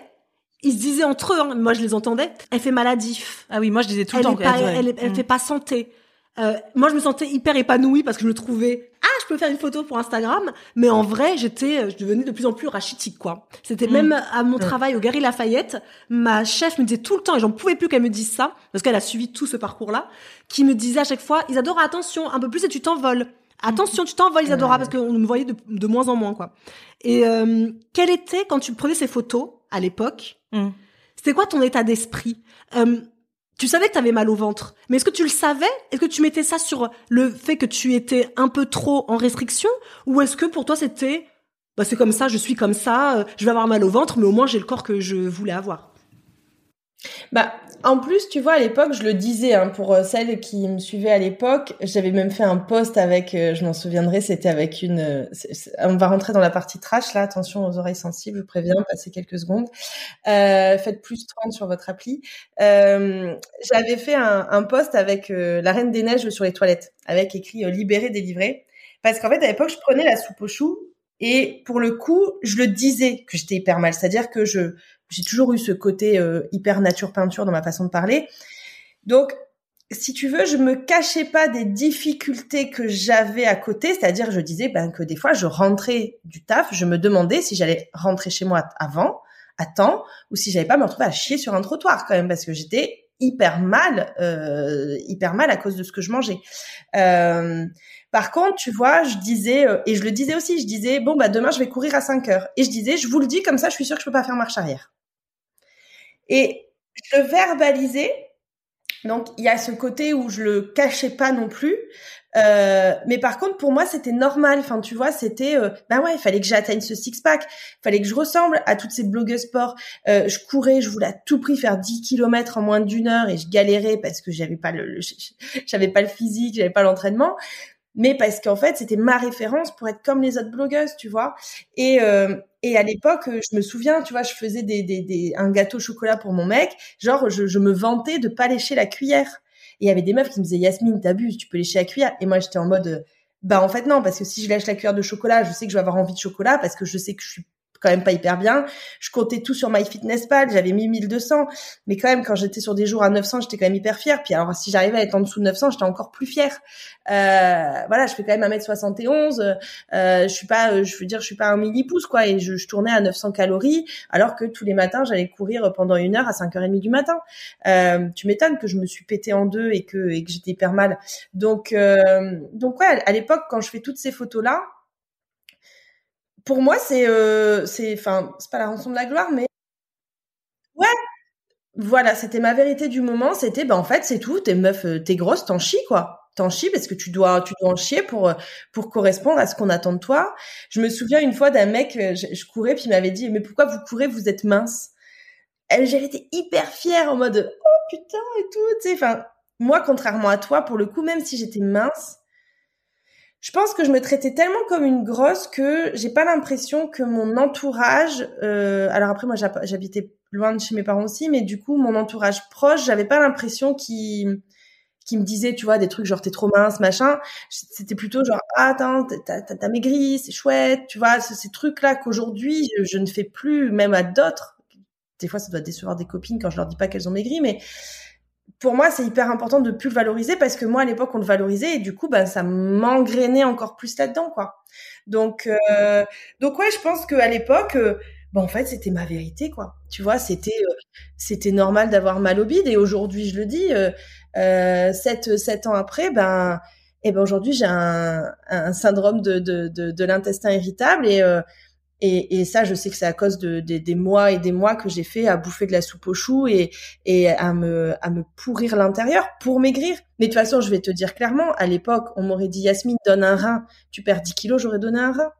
ils 0.63 0.74
se 0.74 0.78
disaient 0.78 1.04
entre 1.04 1.34
eux, 1.34 1.39
hein, 1.39 1.56
moi 1.56 1.74
je 1.74 1.82
les 1.82 1.93
entendais, 1.93 2.32
elle 2.52 2.60
fait 2.60 2.71
maladif. 2.71 3.45
Ah 3.50 3.60
oui, 3.60 3.71
moi 3.71 3.82
je 3.82 3.88
disais 3.88 4.06
tout 4.06 4.17
le 4.17 4.24
temps. 4.24 4.38
elle, 4.39 4.88
elle, 4.88 4.95
elle, 4.97 5.12
mm. 5.12 5.15
fait 5.15 5.24
pas 5.24 5.39
santé. 5.39 5.91
Euh, 6.39 6.54
moi, 6.76 6.88
je 6.89 6.95
me 6.95 7.02
sentais 7.02 7.28
hyper 7.28 7.58
épanouie 7.58 8.04
parce 8.04 8.15
que 8.15 8.24
je 8.24 8.28
me 8.28 8.34
trouvais 8.34 8.91
ah, 9.04 9.08
je 9.21 9.28
peux 9.28 9.38
faire 9.38 9.50
une 9.50 9.58
photo 9.58 9.84
pour 9.84 9.97
Instagram, 9.97 10.52
mais 10.76 10.89
en 10.89 11.02
vrai, 11.02 11.36
j'étais, 11.36 11.89
je 11.89 11.97
devenais 11.97 12.24
de 12.24 12.32
plus 12.32 12.45
en 12.45 12.54
plus 12.54 12.67
rachitique, 12.67 13.17
quoi. 13.17 13.47
C'était 13.63 13.88
Mm. 13.88 13.91
même 13.91 14.24
à 14.32 14.43
mon 14.43 14.60
travail 14.60 14.95
au 14.95 15.00
Gary 15.00 15.19
Lafayette, 15.19 15.82
ma 16.10 16.45
chef 16.45 16.78
me 16.78 16.84
disait 16.86 17.02
tout 17.02 17.15
le 17.17 17.24
temps, 17.24 17.36
et 17.36 17.39
j'en 17.39 17.50
pouvais 17.50 17.76
plus 17.76 17.88
qu'elle 17.88 18.04
me 18.04 18.10
dise 18.10 18.32
ça, 18.32 18.54
parce 18.71 18.84
qu'elle 18.84 18.95
a 18.95 19.02
suivi 19.02 19.32
tout 19.32 19.47
ce 19.47 19.58
parcours-là, 19.58 20.08
qui 20.47 20.63
me 20.63 20.76
disait 20.76 21.00
à 21.00 21.04
chaque 21.04 21.19
fois, 21.19 21.43
Isadora, 21.50 21.82
attention, 21.82 22.30
un 22.32 22.39
peu 22.39 22.50
plus 22.50 22.63
et 22.63 22.67
tu 22.67 22.80
t'envoles. 22.80 23.26
Attention, 23.63 24.06
tu 24.06 24.13
t'envoles, 24.13 24.43
Isadora, 24.43 24.78
parce 24.78 24.89
qu'on 24.89 25.12
me 25.13 25.26
voyait 25.26 25.45
de, 25.45 25.56
de 25.67 25.88
moins 25.88 26.08
en 26.08 26.15
moins, 26.15 26.36
quoi. 26.36 26.54
Et 27.02 27.26
euh, 27.28 27.71
quel 27.93 28.12
était, 28.12 28.45
quand 28.47 28.60
tu 28.60 28.74
prenais 28.74 28.95
ces 28.95 29.08
photos, 29.08 29.50
à 29.71 29.80
l'époque, 29.80 30.40
Mm. 30.51 30.69
c'était 31.15 31.33
quoi 31.33 31.45
ton 31.45 31.61
état 31.61 31.83
d'esprit? 31.83 32.41
Euh, 32.75 33.01
tu 33.57 33.67
savais 33.67 33.87
que 33.87 33.93
tu 33.93 33.97
avais 33.99 34.11
mal 34.11 34.29
au 34.29 34.35
ventre, 34.35 34.73
mais 34.89 34.97
est-ce 34.97 35.05
que 35.05 35.11
tu 35.11 35.23
le 35.23 35.29
savais? 35.29 35.69
Est-ce 35.91 36.01
que 36.01 36.05
tu 36.07 36.21
mettais 36.21 36.43
ça 36.43 36.57
sur 36.57 36.89
le 37.09 37.29
fait 37.29 37.57
que 37.57 37.65
tu 37.65 37.93
étais 37.93 38.33
un 38.35 38.47
peu 38.47 38.65
trop 38.65 39.05
en 39.07 39.17
restriction? 39.17 39.69
Ou 40.07 40.21
est-ce 40.21 40.35
que 40.35 40.45
pour 40.45 40.65
toi 40.65 40.75
c'était 40.75 41.27
bah 41.77 41.85
c'est 41.85 41.95
comme 41.95 42.11
ça, 42.11 42.27
je 42.27 42.37
suis 42.37 42.55
comme 42.55 42.73
ça, 42.73 43.19
euh, 43.19 43.23
je 43.37 43.45
vais 43.45 43.51
avoir 43.51 43.67
mal 43.67 43.83
au 43.83 43.89
ventre 43.89 44.17
mais 44.17 44.25
au 44.25 44.31
moins 44.31 44.47
j'ai 44.47 44.59
le 44.59 44.65
corps 44.65 44.83
que 44.83 44.99
je 44.99 45.15
voulais 45.15 45.53
avoir? 45.53 45.90
Bah, 47.31 47.53
en 47.83 47.97
plus, 47.97 48.29
tu 48.29 48.39
vois, 48.41 48.53
à 48.53 48.59
l'époque, 48.59 48.93
je 48.93 49.03
le 49.03 49.13
disais, 49.13 49.53
hein, 49.53 49.69
pour 49.69 49.93
euh, 49.93 50.03
celles 50.03 50.39
qui 50.39 50.67
me 50.67 50.77
suivaient 50.77 51.11
à 51.11 51.17
l'époque, 51.17 51.73
j'avais 51.81 52.11
même 52.11 52.29
fait 52.29 52.43
un 52.43 52.57
post 52.57 52.97
avec, 52.97 53.33
euh, 53.33 53.55
je 53.55 53.65
m'en 53.65 53.73
souviendrai, 53.73 54.21
c'était 54.21 54.49
avec 54.49 54.83
une, 54.83 54.99
euh, 54.99 55.25
on 55.79 55.97
va 55.97 56.07
rentrer 56.07 56.31
dans 56.33 56.39
la 56.39 56.51
partie 56.51 56.79
trash, 56.79 57.13
là, 57.13 57.21
attention 57.23 57.65
aux 57.65 57.77
oreilles 57.79 57.95
sensibles, 57.95 58.39
je 58.39 58.43
préviens, 58.43 58.75
passez 58.89 59.09
quelques 59.09 59.39
secondes. 59.39 59.67
Faites 60.25 61.01
plus 61.01 61.25
30 61.25 61.53
sur 61.53 61.67
votre 61.67 61.89
appli. 61.89 62.21
J'avais 62.59 63.97
fait 63.97 64.15
un, 64.15 64.47
un 64.49 64.63
post 64.63 64.95
avec 64.95 65.29
la 65.29 65.71
Reine 65.71 65.91
des 65.91 66.03
Neiges 66.03 66.29
sur 66.29 66.43
les 66.43 66.53
toilettes, 66.53 66.93
avec 67.05 67.35
écrit 67.35 67.69
libéré, 67.71 68.09
délivré. 68.09 68.65
Parce 69.01 69.19
qu'en 69.19 69.29
fait, 69.29 69.43
à 69.43 69.47
l'époque, 69.47 69.69
je 69.69 69.77
prenais 69.77 70.03
la 70.03 70.15
soupe 70.17 70.39
aux 70.41 70.47
choux, 70.47 70.77
et 71.19 71.61
pour 71.65 71.79
le 71.79 71.91
coup, 71.91 72.31
je 72.41 72.57
le 72.57 72.67
disais 72.67 73.23
que 73.27 73.37
j'étais 73.37 73.55
hyper 73.55 73.79
mal. 73.79 73.93
C'est-à-dire 73.93 74.29
que 74.29 74.43
je, 74.45 74.75
j'ai 75.12 75.24
toujours 75.24 75.54
eu 75.54 75.60
ce 75.60 75.71
côté 75.71 76.17
euh, 76.17 76.41
hyper 76.52 76.82
nature 76.82 77.13
peinture 77.13 77.45
dans 77.45 77.52
ma 77.52 77.62
façon 77.62 77.86
de 77.86 77.89
parler. 77.89 78.28
Donc, 79.06 79.36
si 79.91 80.13
tu 80.13 80.30
veux, 80.30 80.45
je 80.45 80.56
me 80.56 80.76
cachais 80.76 81.26
pas 81.26 81.50
des 81.50 81.65
difficultés 81.65 82.69
que 82.69 82.88
j'avais 82.88 83.45
à 83.45 83.56
côté, 83.56 83.93
c'est-à-dire 83.93 84.32
je 84.32 84.39
disais 84.39 84.69
ben 84.69 84.89
que 84.89 85.04
des 85.04 85.17
fois 85.17 85.34
je 85.34 85.45
rentrais 85.45 86.19
du 86.24 86.43
taf, 86.45 86.74
je 86.74 86.86
me 86.86 86.97
demandais 86.97 87.41
si 87.41 87.56
j'allais 87.56 87.89
rentrer 87.93 88.30
chez 88.30 88.45
moi 88.45 88.69
avant, 88.80 89.21
à 89.58 89.65
temps, 89.65 90.04
ou 90.32 90.38
si 90.38 90.50
j'allais 90.52 90.65
pas 90.65 90.78
me 90.78 90.84
retrouver 90.84 91.06
à 91.06 91.12
chier 91.12 91.38
sur 91.38 91.54
un 91.54 91.62
trottoir 91.62 92.06
quand 92.06 92.15
même 92.15 92.30
parce 92.30 92.45
que 92.45 92.54
j'étais 92.54 93.02
hyper 93.19 93.60
mal, 93.60 94.13
euh, 94.19 94.97
hyper 95.08 95.34
mal 95.34 95.52
à 95.52 95.58
cause 95.58 95.76
de 95.76 95.84
ce 95.84 95.91
que 95.91 96.02
je 96.02 96.12
mangeais. 96.12 96.39
Euh, 96.95 97.65
par 98.12 98.32
contre, 98.32 98.56
tu 98.56 98.71
vois, 98.71 99.04
je 99.04 99.17
disais 99.17 99.67
euh, 99.67 99.80
et 99.86 99.95
je 99.95 100.04
le 100.04 100.12
disais 100.12 100.36
aussi, 100.36 100.60
je 100.60 100.65
disais 100.65 101.02
bon 101.02 101.15
bah 101.17 101.28
demain 101.28 101.52
je 101.52 101.60
vais 101.60 101.69
courir 101.69 101.95
à 101.95 102.02
5 102.02 102.30
heures 102.30 102.47
et 102.56 102.63
je 102.63 102.69
disais 102.69 102.95
je 102.95 103.08
vous 103.08 103.19
le 103.19 103.28
dis 103.28 103.43
comme 103.43 103.58
ça, 103.58 103.69
je 103.69 103.76
suis 103.76 103.86
sûre 103.86 103.97
que 103.97 104.02
je 104.02 104.06
peux 104.06 104.12
pas 104.12 104.24
faire 104.24 104.36
marche 104.36 104.58
arrière. 104.58 104.91
Et 106.29 106.67
je 107.12 107.17
le 107.17 107.23
verbalisais. 107.23 108.12
Donc 109.03 109.27
il 109.38 109.45
y 109.45 109.49
a 109.49 109.57
ce 109.57 109.71
côté 109.71 110.13
où 110.13 110.29
je 110.29 110.43
le 110.43 110.62
cachais 110.75 111.10
pas 111.10 111.31
non 111.31 111.49
plus. 111.49 111.75
Euh, 112.38 112.93
mais 113.07 113.17
par 113.17 113.39
contre 113.39 113.57
pour 113.57 113.71
moi 113.71 113.86
c'était 113.86 114.12
normal. 114.12 114.60
Enfin 114.60 114.79
tu 114.79 114.95
vois 114.95 115.12
c'était 115.12 115.55
ben 115.89 116.01
ouais 116.01 116.13
il 116.15 116.19
fallait 116.19 116.39
que 116.39 116.45
j'atteigne 116.45 116.81
ce 116.81 116.95
six 116.95 117.19
pack, 117.21 117.45
fallait 117.84 117.99
que 118.01 118.07
je 118.07 118.13
ressemble 118.15 118.62
à 118.67 118.75
toutes 118.75 118.91
ces 118.91 119.03
blogueuses 119.03 119.41
sport. 119.43 119.75
Euh, 120.07 120.27
je 120.29 120.39
courais, 120.49 120.81
je 120.81 120.89
voulais 120.89 121.07
à 121.07 121.13
tout 121.13 121.39
prix 121.39 121.57
faire 121.57 121.77
10 121.77 122.01
kilomètres 122.01 122.57
en 122.57 122.62
moins 122.62 122.79
d'une 122.79 123.07
heure 123.07 123.27
et 123.29 123.38
je 123.38 123.49
galérais 123.49 123.97
parce 123.97 124.21
que 124.21 124.31
j'avais 124.31 124.57
pas 124.57 124.71
le, 124.71 124.86
le- 124.86 125.01
j'avais 125.65 125.88
pas 125.89 126.01
le 126.01 126.07
physique, 126.07 126.55
j'avais 126.55 126.69
pas 126.69 126.84
l'entraînement. 126.84 127.36
Mais 127.95 128.15
parce 128.15 128.39
qu'en 128.39 128.55
fait 128.55 128.77
c'était 128.77 128.95
ma 128.97 129.17
référence 129.17 129.75
pour 129.75 129.88
être 129.89 130.01
comme 130.03 130.21
les 130.21 130.38
autres 130.38 130.51
blogueuses, 130.51 130.95
tu 130.97 131.10
vois. 131.10 131.36
Et 131.77 132.01
euh, 132.01 132.36
et 132.63 132.78
à 132.78 132.84
l'époque, 132.84 133.28
euh, 133.28 133.39
je 133.50 133.56
me 133.56 133.62
souviens, 133.62 134.02
tu 134.04 134.13
vois, 134.13 134.24
je 134.24 134.34
faisais 134.34 134.63
des, 134.63 134.84
des, 134.84 135.02
des, 135.02 135.34
un 135.38 135.50
gâteau 135.52 135.78
au 135.78 135.80
chocolat 135.80 136.17
pour 136.17 136.34
mon 136.34 136.45
mec. 136.45 136.71
Genre, 137.00 137.30
je, 137.30 137.47
je 137.47 137.60
me 137.60 137.71
vantais 137.71 138.19
de 138.19 138.28
pas 138.30 138.47
lécher 138.47 138.76
la 138.76 138.86
cuillère. 138.86 139.41
Et 139.80 139.86
il 139.86 139.88
y 139.88 139.91
avait 139.91 140.04
des 140.04 140.13
meufs 140.13 140.30
qui 140.30 140.39
me 140.39 140.43
disaient, 140.43 140.58
Yasmine, 140.60 141.02
t'abuses, 141.02 141.38
tu 141.38 141.47
peux 141.47 141.58
lécher 141.58 141.80
la 141.80 141.86
cuillère. 141.86 142.13
Et 142.21 142.26
moi, 142.28 142.39
j'étais 142.39 142.60
en 142.60 142.67
mode, 142.67 142.88
euh, 142.88 143.00
bah, 143.41 143.63
en 143.63 143.69
fait, 143.69 143.86
non, 143.88 144.02
parce 144.04 144.19
que 144.19 144.26
si 144.26 144.43
je 144.43 144.50
lèche 144.50 144.67
la 144.67 144.76
cuillère 144.76 144.93
de 144.93 145.02
chocolat, 145.02 145.43
je 145.43 145.52
sais 145.54 145.65
que 145.65 145.71
je 145.71 145.78
vais 145.78 145.82
avoir 145.82 145.97
envie 145.97 146.13
de 146.13 146.19
chocolat 146.19 146.58
parce 146.60 146.76
que 146.76 146.86
je 146.86 146.97
sais 146.97 147.15
que 147.15 147.24
je 147.24 147.30
suis 147.32 147.45
quand 147.82 147.89
même 147.89 148.04
pas 148.04 148.12
hyper 148.12 148.38
bien. 148.38 148.65
Je 149.00 149.10
comptais 149.12 149.41
tout 149.41 149.54
sur 149.54 149.70
MyFitnessPal, 149.70 150.52
j'avais 150.52 150.72
mis 150.72 150.88
1200. 150.88 151.48
Mais 151.88 151.98
quand 151.98 152.10
même, 152.10 152.24
quand 152.24 152.36
j'étais 152.36 152.62
sur 152.62 152.76
des 152.76 152.86
jours 152.86 153.04
à 153.04 153.10
900, 153.10 153.41
j'étais 153.41 153.58
quand 153.58 153.65
même 153.65 153.76
hyper 153.76 153.98
fière. 153.98 154.24
Puis 154.24 154.34
alors, 154.34 154.56
si 154.56 154.72
j'arrivais 154.72 155.00
à 155.00 155.02
être 155.02 155.15
en 155.15 155.22
dessous 155.22 155.39
de 155.39 155.46
900, 155.46 155.72
j'étais 155.72 155.84
encore 155.84 156.12
plus 156.12 156.26
fière. 156.26 156.60
Euh, 157.10 157.84
voilà, 157.88 158.06
je 158.08 158.13
fais 158.13 158.24
quand 158.24 158.38
même 158.38 158.50
1m71. 158.50 159.58
Euh, 159.94 160.24
je 160.24 160.28
suis 160.28 160.48
pas, 160.48 160.72
euh, 160.72 160.84
je 160.84 160.96
veux 160.98 161.06
dire, 161.06 161.20
je 161.20 161.26
suis 161.26 161.36
pas 161.36 161.48
un 161.48 161.58
millipouce, 161.58 162.08
quoi. 162.08 162.28
Et 162.28 162.39
je, 162.39 162.56
je 162.56 162.67
tournais 162.67 162.91
à 162.91 163.02
900 163.02 163.32
calories, 163.32 163.86
alors 164.10 164.36
que 164.36 164.46
tous 164.46 164.65
les 164.65 164.74
matins, 164.74 165.04
j'allais 165.04 165.30
courir 165.30 165.74
pendant 165.74 165.96
une 165.96 166.15
heure 166.15 166.28
à 166.28 166.32
5h30 166.32 166.80
du 166.80 166.89
matin. 166.89 167.20
Euh, 167.67 168.10
tu 168.15 168.28
m'étonnes 168.28 168.58
que 168.58 168.67
je 168.67 168.78
me 168.78 168.86
suis 168.86 169.06
pété 169.06 169.34
en 169.34 169.46
deux 169.46 169.72
et 169.72 169.84
que, 169.84 170.10
et 170.10 170.24
que 170.24 170.32
j'étais 170.32 170.52
hyper 170.52 170.74
mal. 170.74 170.98
Donc, 171.34 171.74
euh, 171.74 172.39
donc 172.54 172.80
ouais, 172.80 173.02
à 173.06 173.12
l'époque, 173.12 173.41
quand 173.50 173.62
je 173.62 173.70
fais 173.70 173.80
toutes 173.80 173.98
ces 173.98 174.12
photos-là, 174.12 174.62
pour 176.45 176.62
moi, 176.62 176.77
c'est, 176.80 177.08
euh, 177.08 177.65
c'est, 177.65 177.93
enfin, 177.93 178.34
c'est 178.39 178.51
pas 178.51 178.60
la 178.60 178.67
rançon 178.67 178.89
de 178.89 178.95
la 178.95 179.06
gloire, 179.06 179.32
mais 179.32 179.45
ouais, 180.75 180.88
voilà, 181.75 182.15
c'était 182.15 182.39
ma 182.39 182.54
vérité 182.54 182.88
du 182.89 183.01
moment. 183.01 183.34
C'était, 183.34 183.65
ben 183.65 183.75
en 183.75 183.84
fait, 183.84 184.04
c'est 184.06 184.19
tout. 184.19 184.39
T'es 184.41 184.56
meuf, 184.56 184.86
euh, 184.86 184.99
t'es 185.04 185.15
grosse, 185.15 185.45
t'en 185.45 185.60
chies 185.60 185.84
quoi. 185.88 186.19
T'en 186.36 186.49
chies 186.49 186.69
parce 186.71 186.88
que 186.88 186.95
tu 186.95 187.12
dois, 187.12 187.41
tu 187.41 187.54
dois 187.62 187.71
en 187.71 187.75
chier 187.75 188.04
pour 188.04 188.30
euh, 188.30 188.34
pour 188.73 188.89
correspondre 188.89 189.39
à 189.39 189.47
ce 189.47 189.56
qu'on 189.56 189.69
attend 189.69 189.93
de 189.93 189.99
toi. 189.99 190.36
Je 190.69 190.82
me 190.82 190.89
souviens 190.89 191.19
une 191.21 191.34
fois 191.34 191.51
d'un 191.51 191.65
mec, 191.67 191.95
euh, 191.97 192.15
je, 192.15 192.27
je 192.36 192.45
courais 192.45 192.75
puis 192.75 192.86
il 192.86 192.89
m'avait 192.91 193.12
dit, 193.12 193.30
mais 193.30 193.41
pourquoi 193.41 193.65
vous 193.65 193.80
courez, 193.88 194.08
vous 194.08 194.30
êtes 194.30 194.43
mince? 194.45 194.91
J'ai 195.84 196.04
été 196.04 196.27
hyper 196.34 196.67
fière 196.69 197.12
en 197.12 197.15
mode, 197.15 197.51
oh 197.51 197.80
putain 197.89 198.17
et 198.39 198.43
tout. 198.51 198.89
Enfin, 198.93 199.25
moi, 199.60 199.82
contrairement 199.82 200.30
à 200.30 200.38
toi, 200.38 200.63
pour 200.63 200.77
le 200.77 200.86
coup, 200.86 201.01
même 201.04 201.23
si 201.25 201.38
j'étais 201.38 201.62
mince, 201.62 202.17
je 203.41 203.51
pense 203.51 203.73
que 203.73 203.84
je 203.84 203.91
me 203.91 203.99
traitais 204.01 204.34
tellement 204.34 204.60
comme 204.69 204.86
une 204.86 205.04
grosse 205.04 205.47
que 205.47 205.91
j'ai 205.95 206.10
pas 206.10 206.25
l'impression 206.25 206.88
que 206.88 207.04
mon 207.04 207.38
entourage, 207.38 208.27
euh, 208.43 208.88
alors 208.91 209.10
après 209.10 209.27
moi 209.27 209.36
j'hab- 209.36 209.60
j'habitais 209.63 210.12
loin 210.32 210.54
de 210.54 210.60
chez 210.62 210.75
mes 210.75 210.84
parents 210.84 211.04
aussi, 211.04 211.30
mais 211.30 211.41
du 211.41 211.60
coup 211.60 211.75
mon 211.77 211.95
entourage 211.95 212.47
proche, 212.49 212.86
j'avais 212.86 213.06
pas 213.06 213.19
l'impression 213.19 213.73
qu'il 213.73 214.41
qui 215.06 215.17
me 215.17 215.23
disait, 215.23 215.56
tu 215.56 215.65
vois, 215.65 215.77
des 215.80 215.88
trucs 215.89 216.06
genre 216.06 216.21
t'es 216.21 216.32
trop 216.32 216.49
mince, 216.56 216.80
machin. 216.80 217.19
C'était 217.49 217.95
plutôt 217.95 218.23
genre 218.25 218.39
ah, 218.56 218.69
attends, 218.69 219.06
t'as 219.25 219.69
maigri, 219.69 220.19
c'est 220.19 220.32
chouette, 220.32 220.82
tu 220.88 220.99
vois, 220.99 221.19
ces, 221.19 221.36
ces 221.36 221.49
trucs-là 221.51 221.95
qu'aujourd'hui 221.95 222.69
je, 222.80 222.84
je 222.86 222.97
ne 222.99 223.06
fais 223.08 223.23
plus, 223.25 223.71
même 223.71 223.93
à 223.95 224.04
d'autres. 224.04 224.58
Des 225.19 225.27
fois 225.27 225.39
ça 225.39 225.51
doit 225.51 225.62
décevoir 225.62 225.95
des 225.95 226.06
copines 226.06 226.39
quand 226.41 226.49
je 226.49 226.58
leur 226.58 226.67
dis 226.67 226.75
pas 226.77 226.88
qu'elles 226.88 227.08
ont 227.10 227.12
maigri, 227.12 227.41
mais 227.41 227.60
pour 228.59 228.75
moi, 228.75 228.91
c'est 228.91 229.03
hyper 229.03 229.29
important 229.31 229.59
de 229.59 229.71
plus 229.71 229.89
le 229.89 229.95
valoriser 229.95 230.35
parce 230.35 230.55
que 230.55 230.65
moi, 230.65 230.81
à 230.81 230.85
l'époque, 230.85 231.11
on 231.13 231.17
le 231.19 231.25
valorisait 231.25 231.75
et 231.75 231.79
du 231.79 231.95
coup, 231.95 232.07
ben, 232.09 232.25
ça 232.25 232.43
m'engrainait 232.43 233.43
encore 233.43 233.75
plus 233.75 233.97
là-dedans, 233.97 234.29
quoi. 234.31 234.55
Donc, 235.07 235.47
euh, 235.71 236.05
donc 236.39 236.57
ouais, 236.59 236.69
je 236.73 236.79
pense 236.81 237.05
qu'à 237.05 237.27
l'époque, 237.27 237.75
euh, 237.75 237.95
ben, 238.33 238.41
en 238.41 238.47
fait, 238.47 238.65
c'était 238.65 238.91
ma 238.91 239.05
vérité, 239.05 239.49
quoi. 239.49 239.75
Tu 239.89 240.03
vois, 240.03 240.19
c'était, 240.19 240.51
euh, 240.61 240.73
c'était 241.17 241.51
normal 241.51 241.89
d'avoir 241.89 242.19
mal 242.19 242.39
au 242.39 242.45
bide 242.45 242.67
et 242.67 242.77
aujourd'hui, 242.77 243.29
je 243.29 243.37
le 243.37 243.45
dis, 243.45 243.73
euh, 243.73 243.91
euh, 244.37 244.93
sept, 244.93 245.37
sept 245.37 245.67
ans 245.67 245.73
après, 245.73 246.11
ben, 246.11 246.59
et 247.03 247.11
ben 247.11 247.21
aujourd'hui, 247.21 247.53
j'ai 247.53 247.65
un, 247.65 248.25
un 248.49 248.73
syndrome 248.73 249.21
de, 249.21 249.39
de, 249.39 249.67
de, 249.67 249.91
de 249.91 250.03
l'intestin 250.05 250.51
irritable 250.51 251.07
et 251.07 251.21
euh, 251.21 251.41
et, 252.01 252.39
et 252.39 252.45
ça, 252.45 252.63
je 252.63 252.73
sais 252.75 252.89
que 252.89 252.95
c'est 252.95 253.05
à 253.05 253.13
cause 253.13 253.37
de, 253.37 253.59
de- 253.59 253.77
des 253.77 253.95
mois 253.95 254.31
et 254.31 254.39
des 254.39 254.51
mois 254.51 254.75
que 254.75 254.89
j'ai 254.89 255.03
fait 255.03 255.27
à 255.27 255.37
bouffer 255.37 255.67
de 255.67 255.71
la 255.71 255.81
soupe 255.81 256.07
aux 256.07 256.13
choux 256.13 256.47
et, 256.47 256.71
et 257.05 257.29
à 257.29 257.53
me, 257.53 257.95
à 258.01 258.09
me 258.09 258.23
pourrir 258.35 258.75
l'intérieur 258.75 259.27
pour 259.39 259.59
maigrir. 259.59 259.97
Mais 260.19 260.27
de 260.27 260.31
toute 260.33 260.39
façon, 260.39 260.61
je 260.61 260.69
vais 260.69 260.79
te 260.79 260.91
dire 260.91 261.13
clairement, 261.15 261.51
à 261.53 261.67
l'époque, 261.67 262.09
on 262.15 262.23
m'aurait 262.23 262.47
dit, 262.47 262.61
Yasmine, 262.61 262.97
donne 263.05 263.23
un 263.23 263.35
rein, 263.35 263.65
tu 263.91 264.03
perds 264.03 264.21
10 264.21 264.33
kilos, 264.33 264.61
j'aurais 264.61 264.79
donné 264.79 264.99
un 264.99 265.11
rein. 265.13 265.31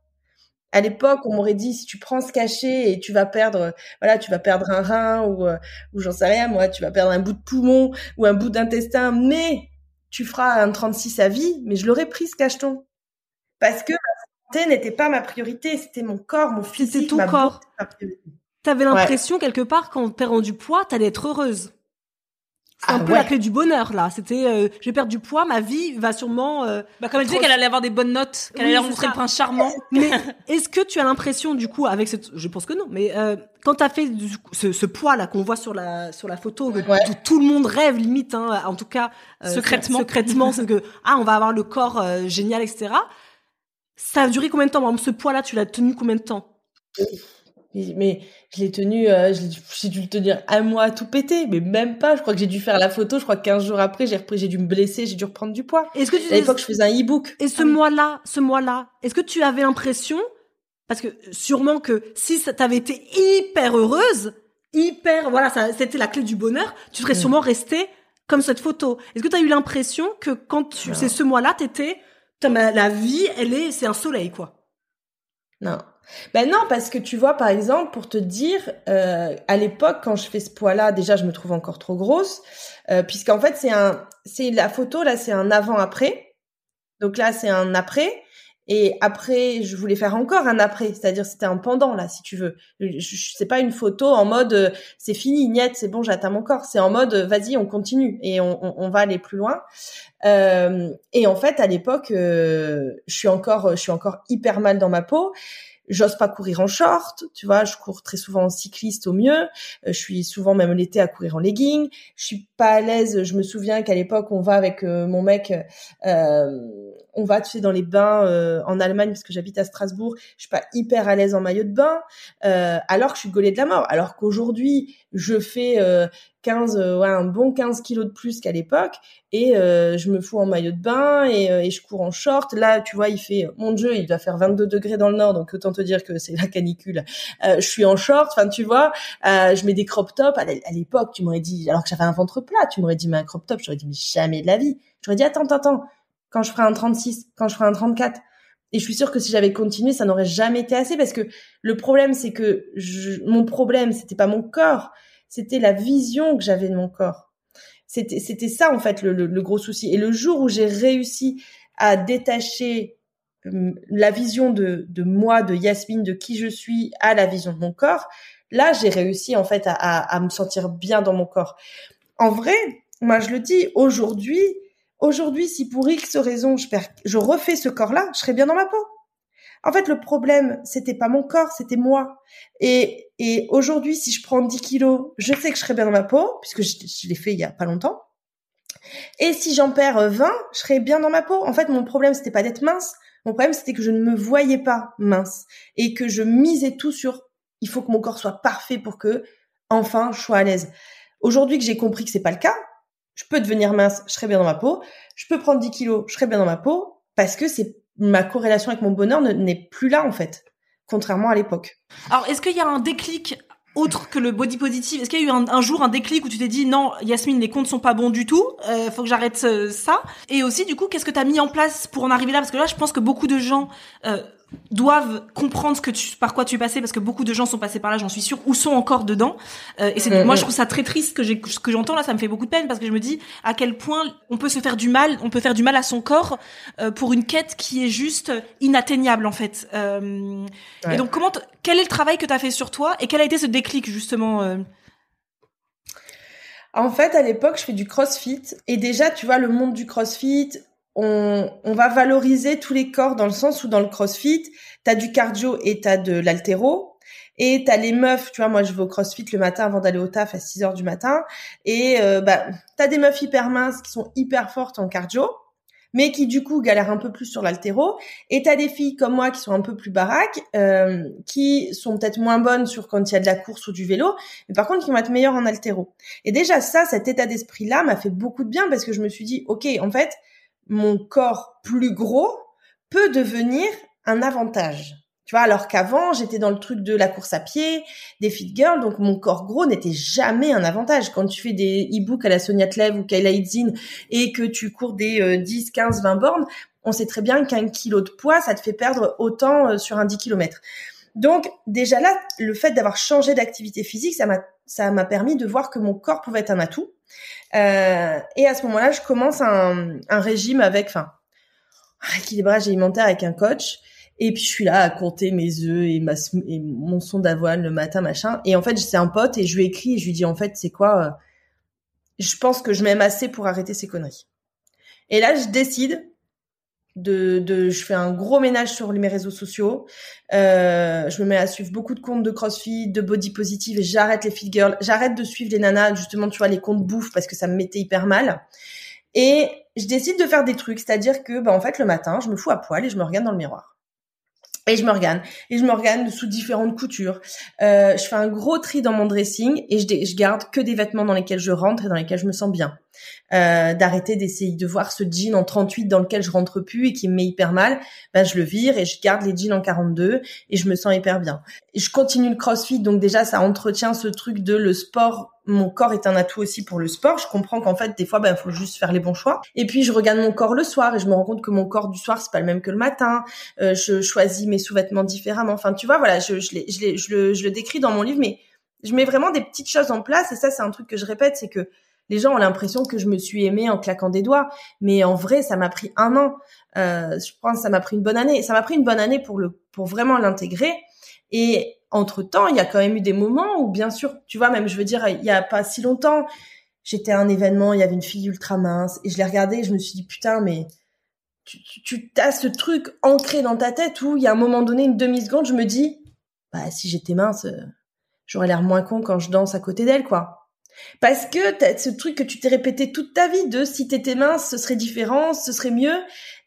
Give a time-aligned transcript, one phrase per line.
[0.74, 4.17] À l'époque, on m'aurait dit, si tu prends ce cachet et tu vas perdre, voilà,
[4.17, 5.58] tu vas perdre un rein ou, euh,
[5.93, 8.49] ou j'en sais rien, moi, tu vas perdre un bout de poumon ou un bout
[8.49, 9.70] d'intestin, mais
[10.09, 12.86] tu feras un 36 à vie, mais je l'aurais pris ce cacheton.
[13.59, 13.93] Parce que
[14.68, 17.60] n'était pas ma priorité, c'était mon corps, mon physique, ton ma corps.
[18.64, 21.74] T'avais l'impression quelque part quand t'es rendu poids, t'allais être heureuse.
[22.84, 23.18] C'est un Ah peu ouais.
[23.20, 24.10] la clé du bonheur là.
[24.10, 26.64] C'était, euh, je vais perdre du poids, ma vie va sûrement.
[26.66, 29.06] euh, Bah, comme elle disait qu'elle allait avoir des bonnes notes, qu'elle Oui, allait rencontrer
[29.08, 29.72] le prince charmant.
[29.91, 30.10] Mais
[30.47, 33.36] est-ce que tu as l'impression du coup avec cette, je pense que non, mais euh,
[33.64, 36.72] quand t'as fait du ce, ce poids là qu'on voit sur la sur la photo,
[36.72, 36.97] que Ouais.
[37.06, 39.12] tout, tout le monde rêve limite, hein, en tout cas
[39.43, 39.99] euh, Secrètement.
[39.99, 42.93] secrètement, c'est que ah on va avoir le corps euh, génial, etc.
[44.04, 46.16] Ça a duré combien de temps Par exemple, ce poids là, tu l'as tenu combien
[46.16, 46.58] de temps?
[47.74, 48.22] Mais, mais
[48.54, 51.97] je l'ai tenu, euh, j'ai dû le tenir un mois à tout péter, mais même
[51.97, 52.16] pas.
[52.16, 53.20] Je crois que j'ai dû faire la photo.
[53.20, 55.54] Je crois que 15 jours après, j'ai repris, j'ai dû me blesser, j'ai dû reprendre
[55.54, 55.89] du poids.
[55.95, 57.36] Est-ce que tu À l'époque, je faisais un e-book.
[57.39, 60.20] Et ce mois-là, ce mois-là, est-ce que tu avais l'impression,
[60.88, 64.34] parce que sûrement que si t'avais été hyper heureuse,
[64.74, 67.88] hyper, voilà, c'était la clé du bonheur, tu serais sûrement restée
[68.28, 68.97] comme cette photo.
[69.16, 71.97] Est-ce que tu as eu l'impression que quand tu, c'est ce mois-là, t'étais,
[72.42, 74.54] putain, ma- la vie, elle est, c'est un soleil, quoi.
[75.62, 75.78] Non.
[76.34, 80.16] Ben non, parce que tu vois, par exemple, pour te dire, euh, à l'époque, quand
[80.16, 82.42] je fais ce poids-là, déjà, je me trouve encore trop grosse,
[82.89, 86.34] euh, puisqu'en fait, c'est un, c'est la photo là, c'est un avant-après.
[87.02, 88.24] Donc là, c'est un après.
[88.74, 92.38] Et après, je voulais faire encore un après, c'est-à-dire c'était un pendant là, si tu
[92.38, 92.55] veux.
[93.36, 96.63] C'est pas une photo en mode euh, c'est fini, niette, c'est bon, j'atteins mon corps.
[96.63, 99.59] C'est en mode euh, vas-y, on continue et on, on, on va aller plus loin.
[100.24, 104.80] Euh, et en fait, à l'époque, euh, je suis encore, je suis encore hyper mal
[104.80, 105.34] dans ma peau.
[105.89, 107.65] J'ose pas courir en short, tu vois.
[107.65, 109.34] Je cours très souvent en cycliste au mieux.
[109.34, 109.47] Euh,
[109.88, 111.89] je suis souvent même l'été à courir en legging.
[112.15, 113.24] Je suis pas à l'aise.
[113.24, 115.51] Je me souviens qu'à l'époque, on va avec mon mec,
[116.05, 116.59] euh,
[117.14, 120.16] on va tu sais dans les bains euh, en Allemagne parce que j'habite à Strasbourg.
[120.38, 122.01] Je suis pas hyper à l'aise en maillot de bain,
[122.45, 123.86] euh, alors que je suis gaulée de la mort.
[123.89, 126.07] Alors qu'aujourd'hui, je fais euh,
[126.43, 128.95] 15, euh, ouais, un bon 15 kilos de plus qu'à l'époque
[129.32, 132.12] et euh, je me fous en maillot de bain et, euh, et je cours en
[132.12, 132.53] short.
[132.53, 135.34] Là, tu vois, il fait, mon Dieu, il va faire 22 degrés dans le nord,
[135.34, 137.03] donc autant te dire que c'est la canicule.
[137.45, 138.91] Euh, je suis en short, enfin, tu vois,
[139.26, 140.38] euh, je mets des crop tops.
[140.38, 143.18] À l'époque, tu m'aurais dit, alors que j'avais un ventre plat, tu m'aurais dit, mais
[143.18, 144.78] un crop top, j'aurais dit, mais jamais de la vie.
[145.03, 145.84] J'aurais dit, attends, attends, attends,
[146.32, 148.20] quand je ferai un 36, quand je ferai un 34.
[148.74, 151.28] Et je suis sûre que si j'avais continué, ça n'aurait jamais été assez parce que
[151.62, 154.92] le problème, c'est que je, mon problème, c'était pas mon corps,
[155.28, 157.32] c'était la vision que j'avais de mon corps.
[157.86, 159.94] C'était, c'était ça, en fait, le, le, le gros souci.
[159.94, 161.44] Et le jour où j'ai réussi
[161.78, 162.98] à détacher
[163.46, 167.52] hum, la vision de, de moi, de Yasmine, de qui je suis, à la vision
[167.52, 168.08] de mon corps,
[168.52, 171.58] là, j'ai réussi, en fait, à, à, à me sentir bien dans mon corps.
[172.18, 172.56] En vrai,
[173.02, 174.42] moi, je le dis, aujourd'hui,
[175.02, 176.68] aujourd'hui, si pour X raison, je
[177.06, 178.86] je refais ce corps-là, je serais bien dans ma peau.
[179.64, 182.22] En fait, le problème, c'était pas mon corps, c'était moi.
[182.60, 185.91] Et, et aujourd'hui, si je prends 10 kilos, je sais que je serai bien dans
[185.91, 188.02] ma peau, puisque je, je l'ai fait il y a pas longtemps.
[189.20, 191.45] Et si j'en perds euh, 20, je serai bien dans ma peau.
[191.45, 192.95] En fait, mon problème, c'était pas d'être mince.
[193.26, 195.45] Mon problème, c'était que je ne me voyais pas mince.
[195.78, 197.22] Et que je misais tout sur,
[197.62, 199.24] il faut que mon corps soit parfait pour que,
[199.70, 200.72] enfin, je sois à l'aise.
[201.22, 202.56] Aujourd'hui que j'ai compris que c'est pas le cas,
[203.22, 204.82] je peux devenir mince, je serai bien dans ma peau.
[205.15, 206.97] Je peux prendre 10 kilos, je serai bien dans ma peau.
[207.15, 210.43] Parce que c'est, ma corrélation avec mon bonheur ne- n'est plus là, en fait.
[210.88, 211.78] Contrairement à l'époque.
[212.09, 213.38] Alors, est-ce qu'il y a un déclic
[213.76, 215.01] autre que le body positive?
[215.01, 217.39] Est-ce qu'il y a eu un, jour un déclic où tu t'es dit non, Yasmine,
[217.39, 220.01] les comptes sont pas bons du tout, euh, faut que j'arrête euh, ça?
[220.30, 222.39] Et aussi, du coup, qu'est-ce que tu mis en place pour en arriver là?
[222.39, 223.69] Parce que là, je pense que beaucoup de gens
[224.05, 224.22] euh,
[224.70, 227.45] doivent comprendre ce que tu, par quoi tu es passé, parce que beaucoup de gens
[227.45, 229.38] sont passés par là, j'en suis sûre, ou sont encore dedans.
[229.80, 232.04] Euh, et c'est, moi, je trouve ça très triste que j'ai, ce que j'entends là,
[232.04, 234.38] ça me fait beaucoup de peine parce que je me dis à quel point on
[234.38, 236.39] peut se faire du mal, on peut faire du mal à son corps
[236.80, 239.68] euh, pour une quête qui est juste inatteignable en fait.
[239.74, 240.45] Euh,
[240.86, 240.95] Ouais.
[240.95, 241.32] Et donc, comment,
[241.62, 243.45] quel est le travail que tu as fait sur toi et quel a été ce
[243.45, 244.58] déclic justement
[246.74, 248.41] En fait, à l'époque, je fais du crossfit.
[248.68, 250.52] Et déjà, tu vois, le monde du crossfit,
[250.96, 254.44] on, on va valoriser tous les corps dans le sens où dans le crossfit,
[254.84, 256.92] t'as du cardio et t'as de l'altéro.
[257.38, 259.98] Et t'as les meufs, tu vois, moi je vais au crossfit le matin avant d'aller
[259.98, 261.24] au taf à 6 heures du matin.
[261.66, 262.46] Et euh, bah,
[262.78, 265.28] t'as des meufs hyper minces qui sont hyper fortes en cardio,
[265.94, 267.98] mais qui du coup galèrent un peu plus sur l'altéro.
[268.30, 271.98] Et t'as des filles comme moi qui sont un peu plus baraques, euh, qui sont
[271.98, 274.14] peut-être moins bonnes sur quand il y a de la course ou du vélo,
[274.48, 275.94] mais par contre qui vont être meilleures en altéro.
[276.26, 279.10] Et déjà ça, cet état d'esprit-là m'a fait beaucoup de bien parce que je me
[279.10, 280.12] suis dit, ok, en fait,
[280.72, 282.32] mon corps plus gros
[282.89, 283.67] peut devenir
[284.05, 284.95] un avantage.
[285.26, 287.84] Tu vois, alors qu'avant, j'étais dans le truc de la course à pied,
[288.22, 291.11] des fit girls, donc mon corps gros n'était jamais un avantage.
[291.11, 293.74] Quand tu fais des e-books à la Sonia Tlev ou Kayla Itzin
[294.09, 296.45] et que tu cours des euh, 10, 15, 20 bornes,
[296.84, 299.99] on sait très bien qu'un kilo de poids, ça te fait perdre autant euh, sur
[299.99, 300.61] un 10 km.
[301.15, 305.45] Donc, déjà là, le fait d'avoir changé d'activité physique, ça m'a, ça m'a permis de
[305.45, 306.91] voir que mon corps pouvait être un atout.
[307.53, 311.12] Euh, et à ce moment-là, je commence un, un régime avec, enfin,
[312.18, 313.80] équilibrage alimentaire avec un coach.
[314.20, 317.72] Et puis je suis là à compter mes œufs et, ma, mon son d'avoine le
[317.72, 318.39] matin, machin.
[318.45, 320.36] Et en fait, c'est un pote et je lui écris et je lui dis en
[320.36, 321.09] fait, c'est quoi euh,
[322.20, 324.28] je pense que je m'aime assez pour arrêter ces conneries.
[325.09, 326.07] Et là, je décide
[326.96, 329.88] de, de, je fais un gros ménage sur mes réseaux sociaux.
[330.34, 333.84] Euh, je me mets à suivre beaucoup de comptes de CrossFit, de body positive et
[333.84, 334.78] j'arrête les fit girls.
[334.82, 337.56] J'arrête de suivre les nanas, justement, tu vois, les comptes bouffe parce que ça me
[337.56, 338.42] mettait hyper mal.
[339.14, 342.30] Et je décide de faire des trucs, c'est-à-dire que, bah, en fait, le matin, je
[342.30, 343.78] me fous à poil et je me regarde dans le miroir.
[344.68, 345.22] Et je me regarde.
[345.50, 347.20] Et je me regarde sous différentes coutures.
[347.62, 350.76] Euh, je fais un gros tri dans mon dressing et je, je, garde que des
[350.76, 352.78] vêtements dans lesquels je rentre et dans lesquels je me sens bien.
[353.34, 356.94] Euh, d'arrêter d'essayer de voir ce jean en 38 dans lequel je rentre plus et
[356.94, 357.80] qui me met hyper mal,
[358.14, 360.94] ben je le vire et je garde les jeans en 42 et je me sens
[360.94, 361.42] hyper bien.
[361.74, 365.94] Je continue le crossfit, donc déjà ça entretient ce truc de le sport mon corps
[365.94, 367.18] est un atout aussi pour le sport.
[367.18, 369.42] Je comprends qu'en fait, des fois, ben, faut juste faire les bons choix.
[369.56, 371.66] Et puis, je regarde mon corps le soir et je me rends compte que mon
[371.66, 373.24] corps du soir, c'est pas le même que le matin.
[373.60, 375.54] Euh, je choisis mes sous-vêtements différemment.
[375.54, 378.39] Enfin, tu vois, voilà, je, je, je, je le décris dans mon livre, mais
[378.84, 380.32] je mets vraiment des petites choses en place.
[380.32, 381.70] Et ça, c'est un truc que je répète, c'est que
[382.12, 384.49] les gens ont l'impression que je me suis aimée en claquant des doigts,
[384.82, 386.36] mais en vrai, ça m'a pris un an.
[386.76, 388.43] Euh, je pense que ça m'a pris une bonne année.
[388.43, 390.74] Ça m'a pris une bonne année pour le, pour vraiment l'intégrer.
[391.32, 394.38] Et entre temps, il y a quand même eu des moments où, bien sûr, tu
[394.38, 396.26] vois, même, je veux dire, il y a pas si longtemps,
[396.84, 399.59] j'étais à un événement, il y avait une fille ultra mince, et je l'ai regardée,
[399.59, 400.68] et je me suis dit, putain, mais
[401.45, 404.64] tu, tu, as ce truc ancré dans ta tête où, il y a un moment
[404.64, 406.03] donné, une demi-seconde, je me dis,
[406.51, 407.62] bah, si j'étais mince, euh,
[408.26, 410.41] j'aurais l'air moins con quand je danse à côté d'elle, quoi.
[410.99, 414.15] Parce que t'as ce truc que tu t'es répété toute ta vie de si t'étais
[414.15, 415.97] mince, ce serait différent, ce serait mieux.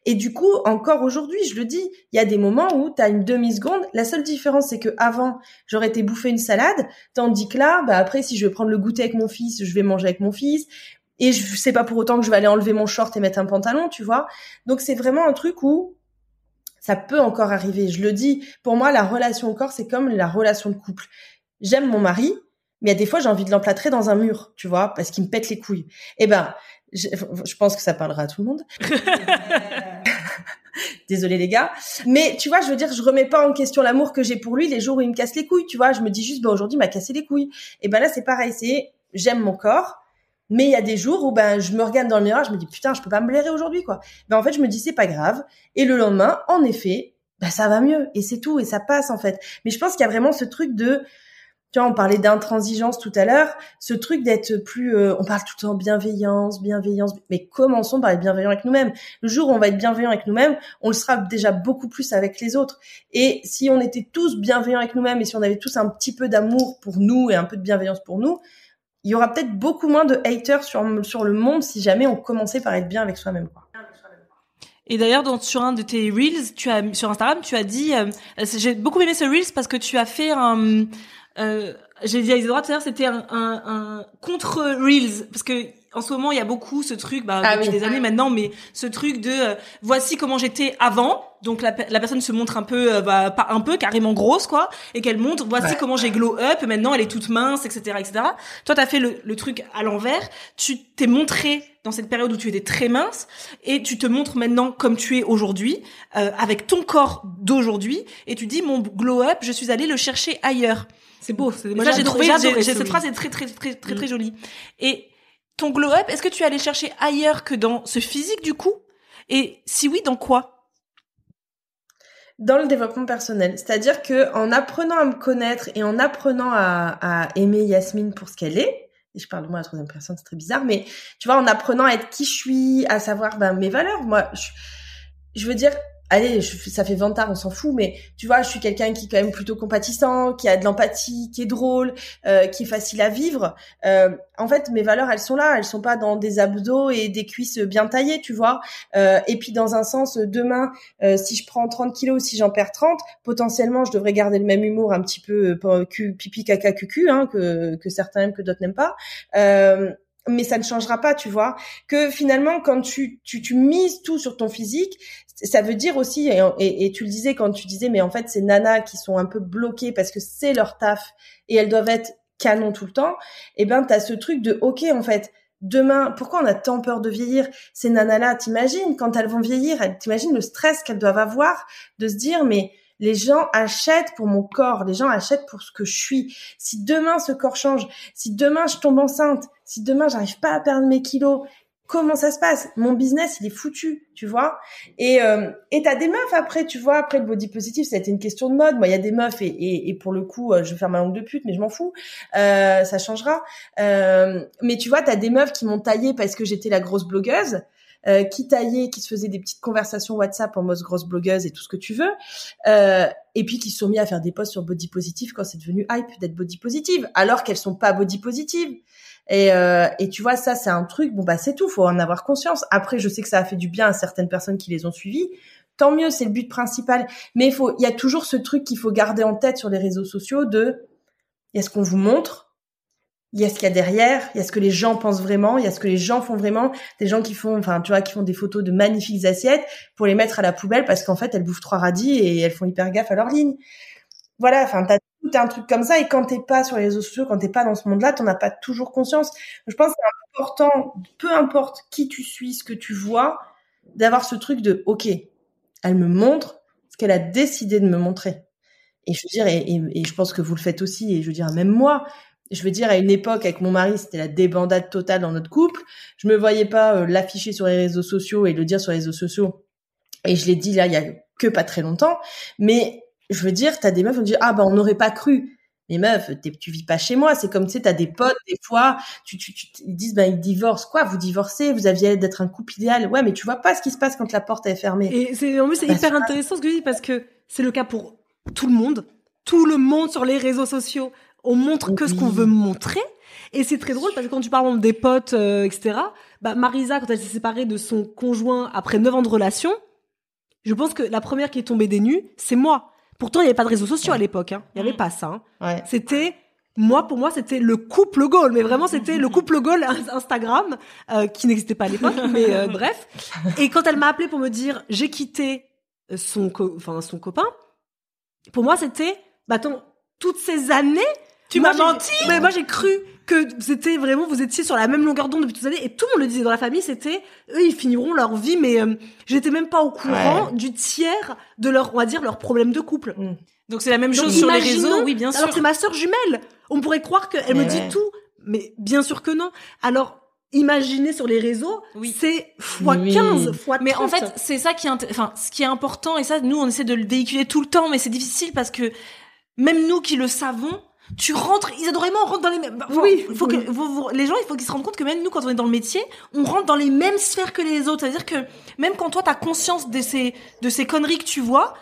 [0.07, 3.01] Et du coup, encore aujourd'hui, je le dis, il y a des moments où tu
[3.01, 3.81] as une demi-seconde.
[3.95, 7.97] La seule différence, c'est que avant, j'aurais été bouffer une salade, tandis que là, bah
[7.97, 10.33] après, si je vais prendre le goûter avec mon fils, je vais manger avec mon
[10.33, 10.67] fils.
[11.19, 13.39] Et je sais pas pour autant que je vais aller enlever mon short et mettre
[13.39, 14.27] un pantalon, tu vois.
[14.67, 15.97] Donc c'est vraiment un truc où
[16.81, 17.89] ça peut encore arriver.
[17.89, 21.07] Je le dis, pour moi, la relation au corps, c'est comme la relation de couple.
[21.63, 22.35] J'aime mon mari,
[22.83, 24.95] mais il y a des fois, j'ai envie de l'emplâtrer dans un mur, tu vois,
[24.95, 25.87] parce qu'il me pète les couilles.
[26.19, 26.55] Eh ben,
[26.93, 27.09] je,
[27.45, 28.63] je, pense que ça parlera à tout le monde.
[31.09, 31.71] Désolée les gars,
[32.07, 34.57] mais tu vois, je veux dire, je remets pas en question l'amour que j'ai pour
[34.57, 35.93] lui les jours où il me casse les couilles, tu vois.
[35.93, 37.51] Je me dis juste, ben aujourd'hui, il m'a cassé les couilles.
[37.83, 39.97] Et ben là, c'est pareil, c'est j'aime mon corps,
[40.51, 42.53] mais il y a des jours où ben je me regarde dans le miroir, je
[42.53, 44.01] me dis putain, je peux pas me blairer aujourd'hui quoi.
[44.29, 45.45] Ben en fait, je me dis c'est pas grave.
[45.77, 49.11] Et le lendemain, en effet, ben ça va mieux et c'est tout et ça passe
[49.11, 49.39] en fait.
[49.65, 51.03] Mais je pense qu'il y a vraiment ce truc de
[51.75, 53.49] tu vois, on parlait d'intransigeance tout à l'heure,
[53.81, 58.11] ce truc d'être plus, euh, on parle tout le temps bienveillance, bienveillance, mais commençons par
[58.11, 58.93] être bienveillant avec nous-mêmes.
[59.23, 62.13] Le jour où on va être bienveillant avec nous-mêmes, on le sera déjà beaucoup plus
[62.13, 62.79] avec les autres.
[63.11, 66.15] Et si on était tous bienveillants avec nous-mêmes et si on avait tous un petit
[66.15, 68.39] peu d'amour pour nous et un peu de bienveillance pour nous,
[69.03, 72.15] il y aura peut-être beaucoup moins de haters sur, sur le monde si jamais on
[72.15, 73.64] commençait par être bien avec soi-même, quoi.
[74.87, 78.11] Et d'ailleurs, sur un de tes reels, tu as sur Instagram, tu as dit, euh,
[78.57, 80.87] j'ai beaucoup aimé ce reels parce que tu as fait un,
[81.39, 81.73] euh,
[82.03, 86.01] j'ai dit à Isadora tout à c'était un, un, un, contre Reels parce que en
[86.01, 88.51] ce moment il y a beaucoup ce truc, bah ah depuis des années maintenant, mais
[88.73, 91.25] ce truc de euh, voici comment j'étais avant.
[91.43, 94.47] Donc la, la, personne se montre un peu, euh, bah, pas un peu, carrément grosse
[94.47, 96.63] quoi, et qu'elle montre voici comment j'ai glow up.
[96.67, 98.25] Maintenant elle est toute mince, etc., etc.
[98.65, 100.29] Toi t'as fait le, le truc à l'envers.
[100.57, 103.29] Tu t'es montré dans cette période où tu étais très mince
[103.63, 105.83] et tu te montres maintenant comme tu es aujourd'hui
[106.17, 109.99] euh, avec ton corps d'aujourd'hui et tu dis mon glow up je suis allée le
[109.99, 110.87] chercher ailleurs
[111.25, 111.53] c'est beau.
[111.75, 112.27] Moi, j'ai trouvé,
[112.63, 114.09] cette phrase est très, très, très, très, très, mm.
[114.09, 114.35] jolie.
[114.79, 115.09] Et
[115.57, 118.55] ton glow up, est-ce que tu es allé chercher ailleurs que dans ce physique, du
[118.55, 118.75] coup?
[119.29, 120.69] Et si oui, dans quoi?
[122.39, 123.59] Dans le développement personnel.
[123.59, 128.37] C'est-à-dire que en apprenant à me connaître et en apprenant à, aimer Yasmine pour ce
[128.37, 130.85] qu'elle est, et je parle de moi à la troisième personne, c'est très bizarre, mais
[131.21, 134.29] tu vois, en apprenant à être qui je suis, à savoir ben, mes valeurs, moi,
[135.37, 135.73] je veux dire,
[136.15, 139.07] allez, ça fait 20 ans, on s'en fout, mais tu vois, je suis quelqu'un qui
[139.07, 141.95] est quand même plutôt compatissant, qui a de l'empathie, qui est drôle,
[142.27, 143.55] euh, qui est facile à vivre.
[143.85, 147.09] Euh, en fait, mes valeurs, elles sont là, elles sont pas dans des abdos et
[147.09, 148.61] des cuisses bien taillées, tu vois.
[148.97, 150.73] Euh, et puis dans un sens, demain,
[151.17, 154.65] si je prends 30 kilos, si j'en perds 30, potentiellement, je devrais garder le même
[154.65, 155.59] humour un petit peu
[156.19, 158.97] pipi caca cucu, hein, que, que certains aiment, que d'autres n'aiment pas
[160.29, 161.57] mais ça ne changera pas, tu vois.
[161.89, 164.99] Que finalement, quand tu, tu, tu mises tout sur ton physique,
[165.43, 168.29] ça veut dire aussi, et, et, tu le disais quand tu disais, mais en fait,
[168.29, 171.13] ces nanas qui sont un peu bloquées parce que c'est leur taf
[171.49, 173.15] et elles doivent être canon tout le temps,
[173.57, 177.01] eh ben, t'as ce truc de, ok, en fait, demain, pourquoi on a tant peur
[177.01, 181.67] de vieillir Ces nanas-là, t'imagines, quand elles vont vieillir, t'imagines le stress qu'elles doivent avoir
[181.99, 185.73] de se dire, mais les gens achètent pour mon corps, les gens achètent pour ce
[185.73, 186.37] que je suis.
[186.59, 190.61] Si demain ce corps change, si demain je tombe enceinte, si demain j'arrive pas à
[190.61, 191.43] perdre mes kilos,
[191.87, 192.69] comment ça se passe?
[192.77, 194.59] Mon business, il est foutu, tu vois?
[194.99, 196.97] Et euh, et t'as des meufs après, tu vois.
[196.97, 198.77] Après le body positive, ça a été une question de mode.
[198.77, 200.79] Moi, il y a des meufs et, et, et pour le coup, euh, je vais
[200.79, 201.93] faire ma langue de pute, mais je m'en fous.
[202.37, 203.43] Euh, ça changera.
[203.81, 207.07] Euh, mais tu vois, t'as des meufs qui m'ont taillé parce que j'étais la grosse
[207.07, 207.61] blogueuse.
[208.07, 211.51] Euh, qui taillaient, qui se faisaient des petites conversations WhatsApp en mode grosse blogueuse et
[211.51, 212.11] tout ce que tu veux,
[212.67, 215.45] euh, et puis qui se sont mis à faire des posts sur body positive quand
[215.45, 218.77] c'est devenu hype d'être body positive, alors qu'elles sont pas body positive.
[219.31, 221.99] Et, euh, et tu vois, ça, c'est un truc, bon, bah, c'est tout, faut en
[221.99, 222.67] avoir conscience.
[222.71, 224.93] Après, je sais que ça a fait du bien à certaines personnes qui les ont
[224.93, 225.31] suivies.
[225.79, 227.07] Tant mieux, c'est le but principal.
[227.35, 229.71] Mais il faut, il y a toujours ce truc qu'il faut garder en tête sur
[229.71, 230.87] les réseaux sociaux de,
[231.55, 232.44] il y a ce qu'on vous montre,
[233.35, 234.97] il y a ce qu'il y a derrière, il y a ce que les gens
[234.97, 236.71] pensent vraiment, il y a ce que les gens font vraiment,
[237.01, 239.65] des gens qui font, enfin, tu vois, qui font des photos de magnifiques assiettes
[239.97, 242.53] pour les mettre à la poubelle parce qu'en fait, elles bouffent trois radis et elles
[242.53, 243.57] font hyper gaffe à leur ligne.
[244.39, 247.03] Voilà, enfin, t'as tout un truc comme ça et quand t'es pas sur les réseaux
[247.03, 249.33] sociaux, quand t'es pas dans ce monde-là, t'en as pas toujours conscience.
[249.67, 253.41] Je pense que c'est important, peu importe qui tu suis, ce que tu vois,
[253.97, 255.09] d'avoir ce truc de, ok,
[255.83, 258.45] elle me montre ce qu'elle a décidé de me montrer.
[259.09, 261.23] Et je veux dire, et, et, et, je pense que vous le faites aussi, et
[261.23, 262.07] je veux dire, même moi,
[262.51, 265.51] je veux dire, à une époque, avec mon mari, c'était la débandade totale dans notre
[265.51, 265.81] couple.
[266.19, 268.99] Je me voyais pas euh, l'afficher sur les réseaux sociaux et le dire sur les
[268.99, 269.67] réseaux sociaux.
[270.25, 271.05] Et je l'ai dit là, il y a
[271.39, 272.19] que pas très longtemps.
[272.59, 275.11] Mais je veux dire, t'as des meufs qui me disent, ah bah on n'aurait pas
[275.11, 275.59] cru.
[275.91, 276.31] Mais meuf,
[276.61, 277.35] tu vis pas chez moi.
[277.35, 280.33] C'est comme tu sais, t'as des potes des fois, tu, tu, tu ils disent ben
[280.33, 280.89] ils divorcent.
[280.91, 281.73] Quoi, vous divorcez?
[281.73, 283.07] Vous aviez d'être un couple idéal.
[283.09, 285.15] Ouais, mais tu vois pas ce qui se passe quand la porte est fermée.
[285.15, 287.63] Et c'est en plus c'est bah, hyper intéressant ce que tu dis parce que c'est
[287.63, 288.17] le cas pour
[288.55, 289.07] tout le monde.
[289.45, 291.13] Tout le monde sur les réseaux sociaux,
[291.45, 293.01] on montre que ce qu'on veut montrer.
[293.53, 295.97] Et c'est très drôle parce que quand tu parles des potes, euh, etc.
[296.43, 299.73] Bah Marisa, quand elle s'est séparée de son conjoint après 9 ans de relation,
[300.65, 302.91] je pense que la première qui est tombée des nues, c'est moi.
[303.19, 304.53] Pourtant, il n'y avait pas de réseaux sociaux à l'époque.
[304.53, 304.65] Hein.
[304.75, 305.27] Il n'y avait pas ça.
[305.27, 305.43] Hein.
[305.61, 305.83] Ouais.
[305.87, 306.35] C'était
[306.77, 310.77] moi, pour moi, c'était le couple goal, mais vraiment, c'était le couple goal Instagram
[311.13, 312.15] euh, qui n'existait pas à l'époque.
[312.31, 313.07] mais euh, bref.
[313.59, 315.65] Et quand elle m'a appelé pour me dire j'ai quitté
[316.17, 317.47] son, enfin son copain,
[318.53, 319.17] pour moi, c'était
[319.47, 319.83] bah attends,
[320.19, 321.01] toutes ces années,
[321.55, 322.13] tu m'as menti.
[322.29, 322.89] Mais moi, j'ai cru
[323.27, 325.97] que c'était vraiment vous étiez sur la même longueur d'onde depuis toutes ces années et
[325.97, 327.23] tout le monde le disait dans la famille c'était
[327.55, 330.53] eux ils finiront leur vie mais euh, j'étais même pas au courant Ouais.
[330.53, 333.15] du tiers de leur on va dire leur problème de couple.
[333.17, 333.37] Mm.
[333.71, 335.41] Donc c'est la même Donc, chose sur les réseaux, oui, bien sûr.
[335.41, 336.43] Alors c'est ma sœur jumelle.
[336.69, 337.89] On pourrait croire qu'elle me dit ouais.
[337.89, 338.11] tout,
[338.45, 339.51] mais bien sûr que non.
[339.81, 340.19] Alors
[340.53, 342.15] imaginez sur les réseaux, Oui.
[342.17, 343.15] c'est fois Oui.
[343.15, 343.85] 15, fois 30.
[343.87, 346.59] Mais en fait, c'est ça qui est, enfin, ce qui est important, et ça, nous,
[346.59, 348.93] on essaie de le véhiculer tout le temps, mais c'est difficile parce que
[349.57, 350.81] même nous qui le savons,
[351.19, 352.79] tu rentres, Isadora vraiment, on rentre dans les mêmes.
[352.89, 353.65] enfin, Oui, il faut oui.
[353.65, 355.45] que vous- vous- les gens, il faut qu'ils se rendent compte que même nous, quand
[355.45, 356.03] on est dans le métier,
[356.35, 358.01] on rentre dans les mêmes sphères que les autres.
[358.01, 358.37] C'est-à-dire que
[358.79, 361.75] même quand toi, t'as conscience de ces, de ces conneries que tu vois,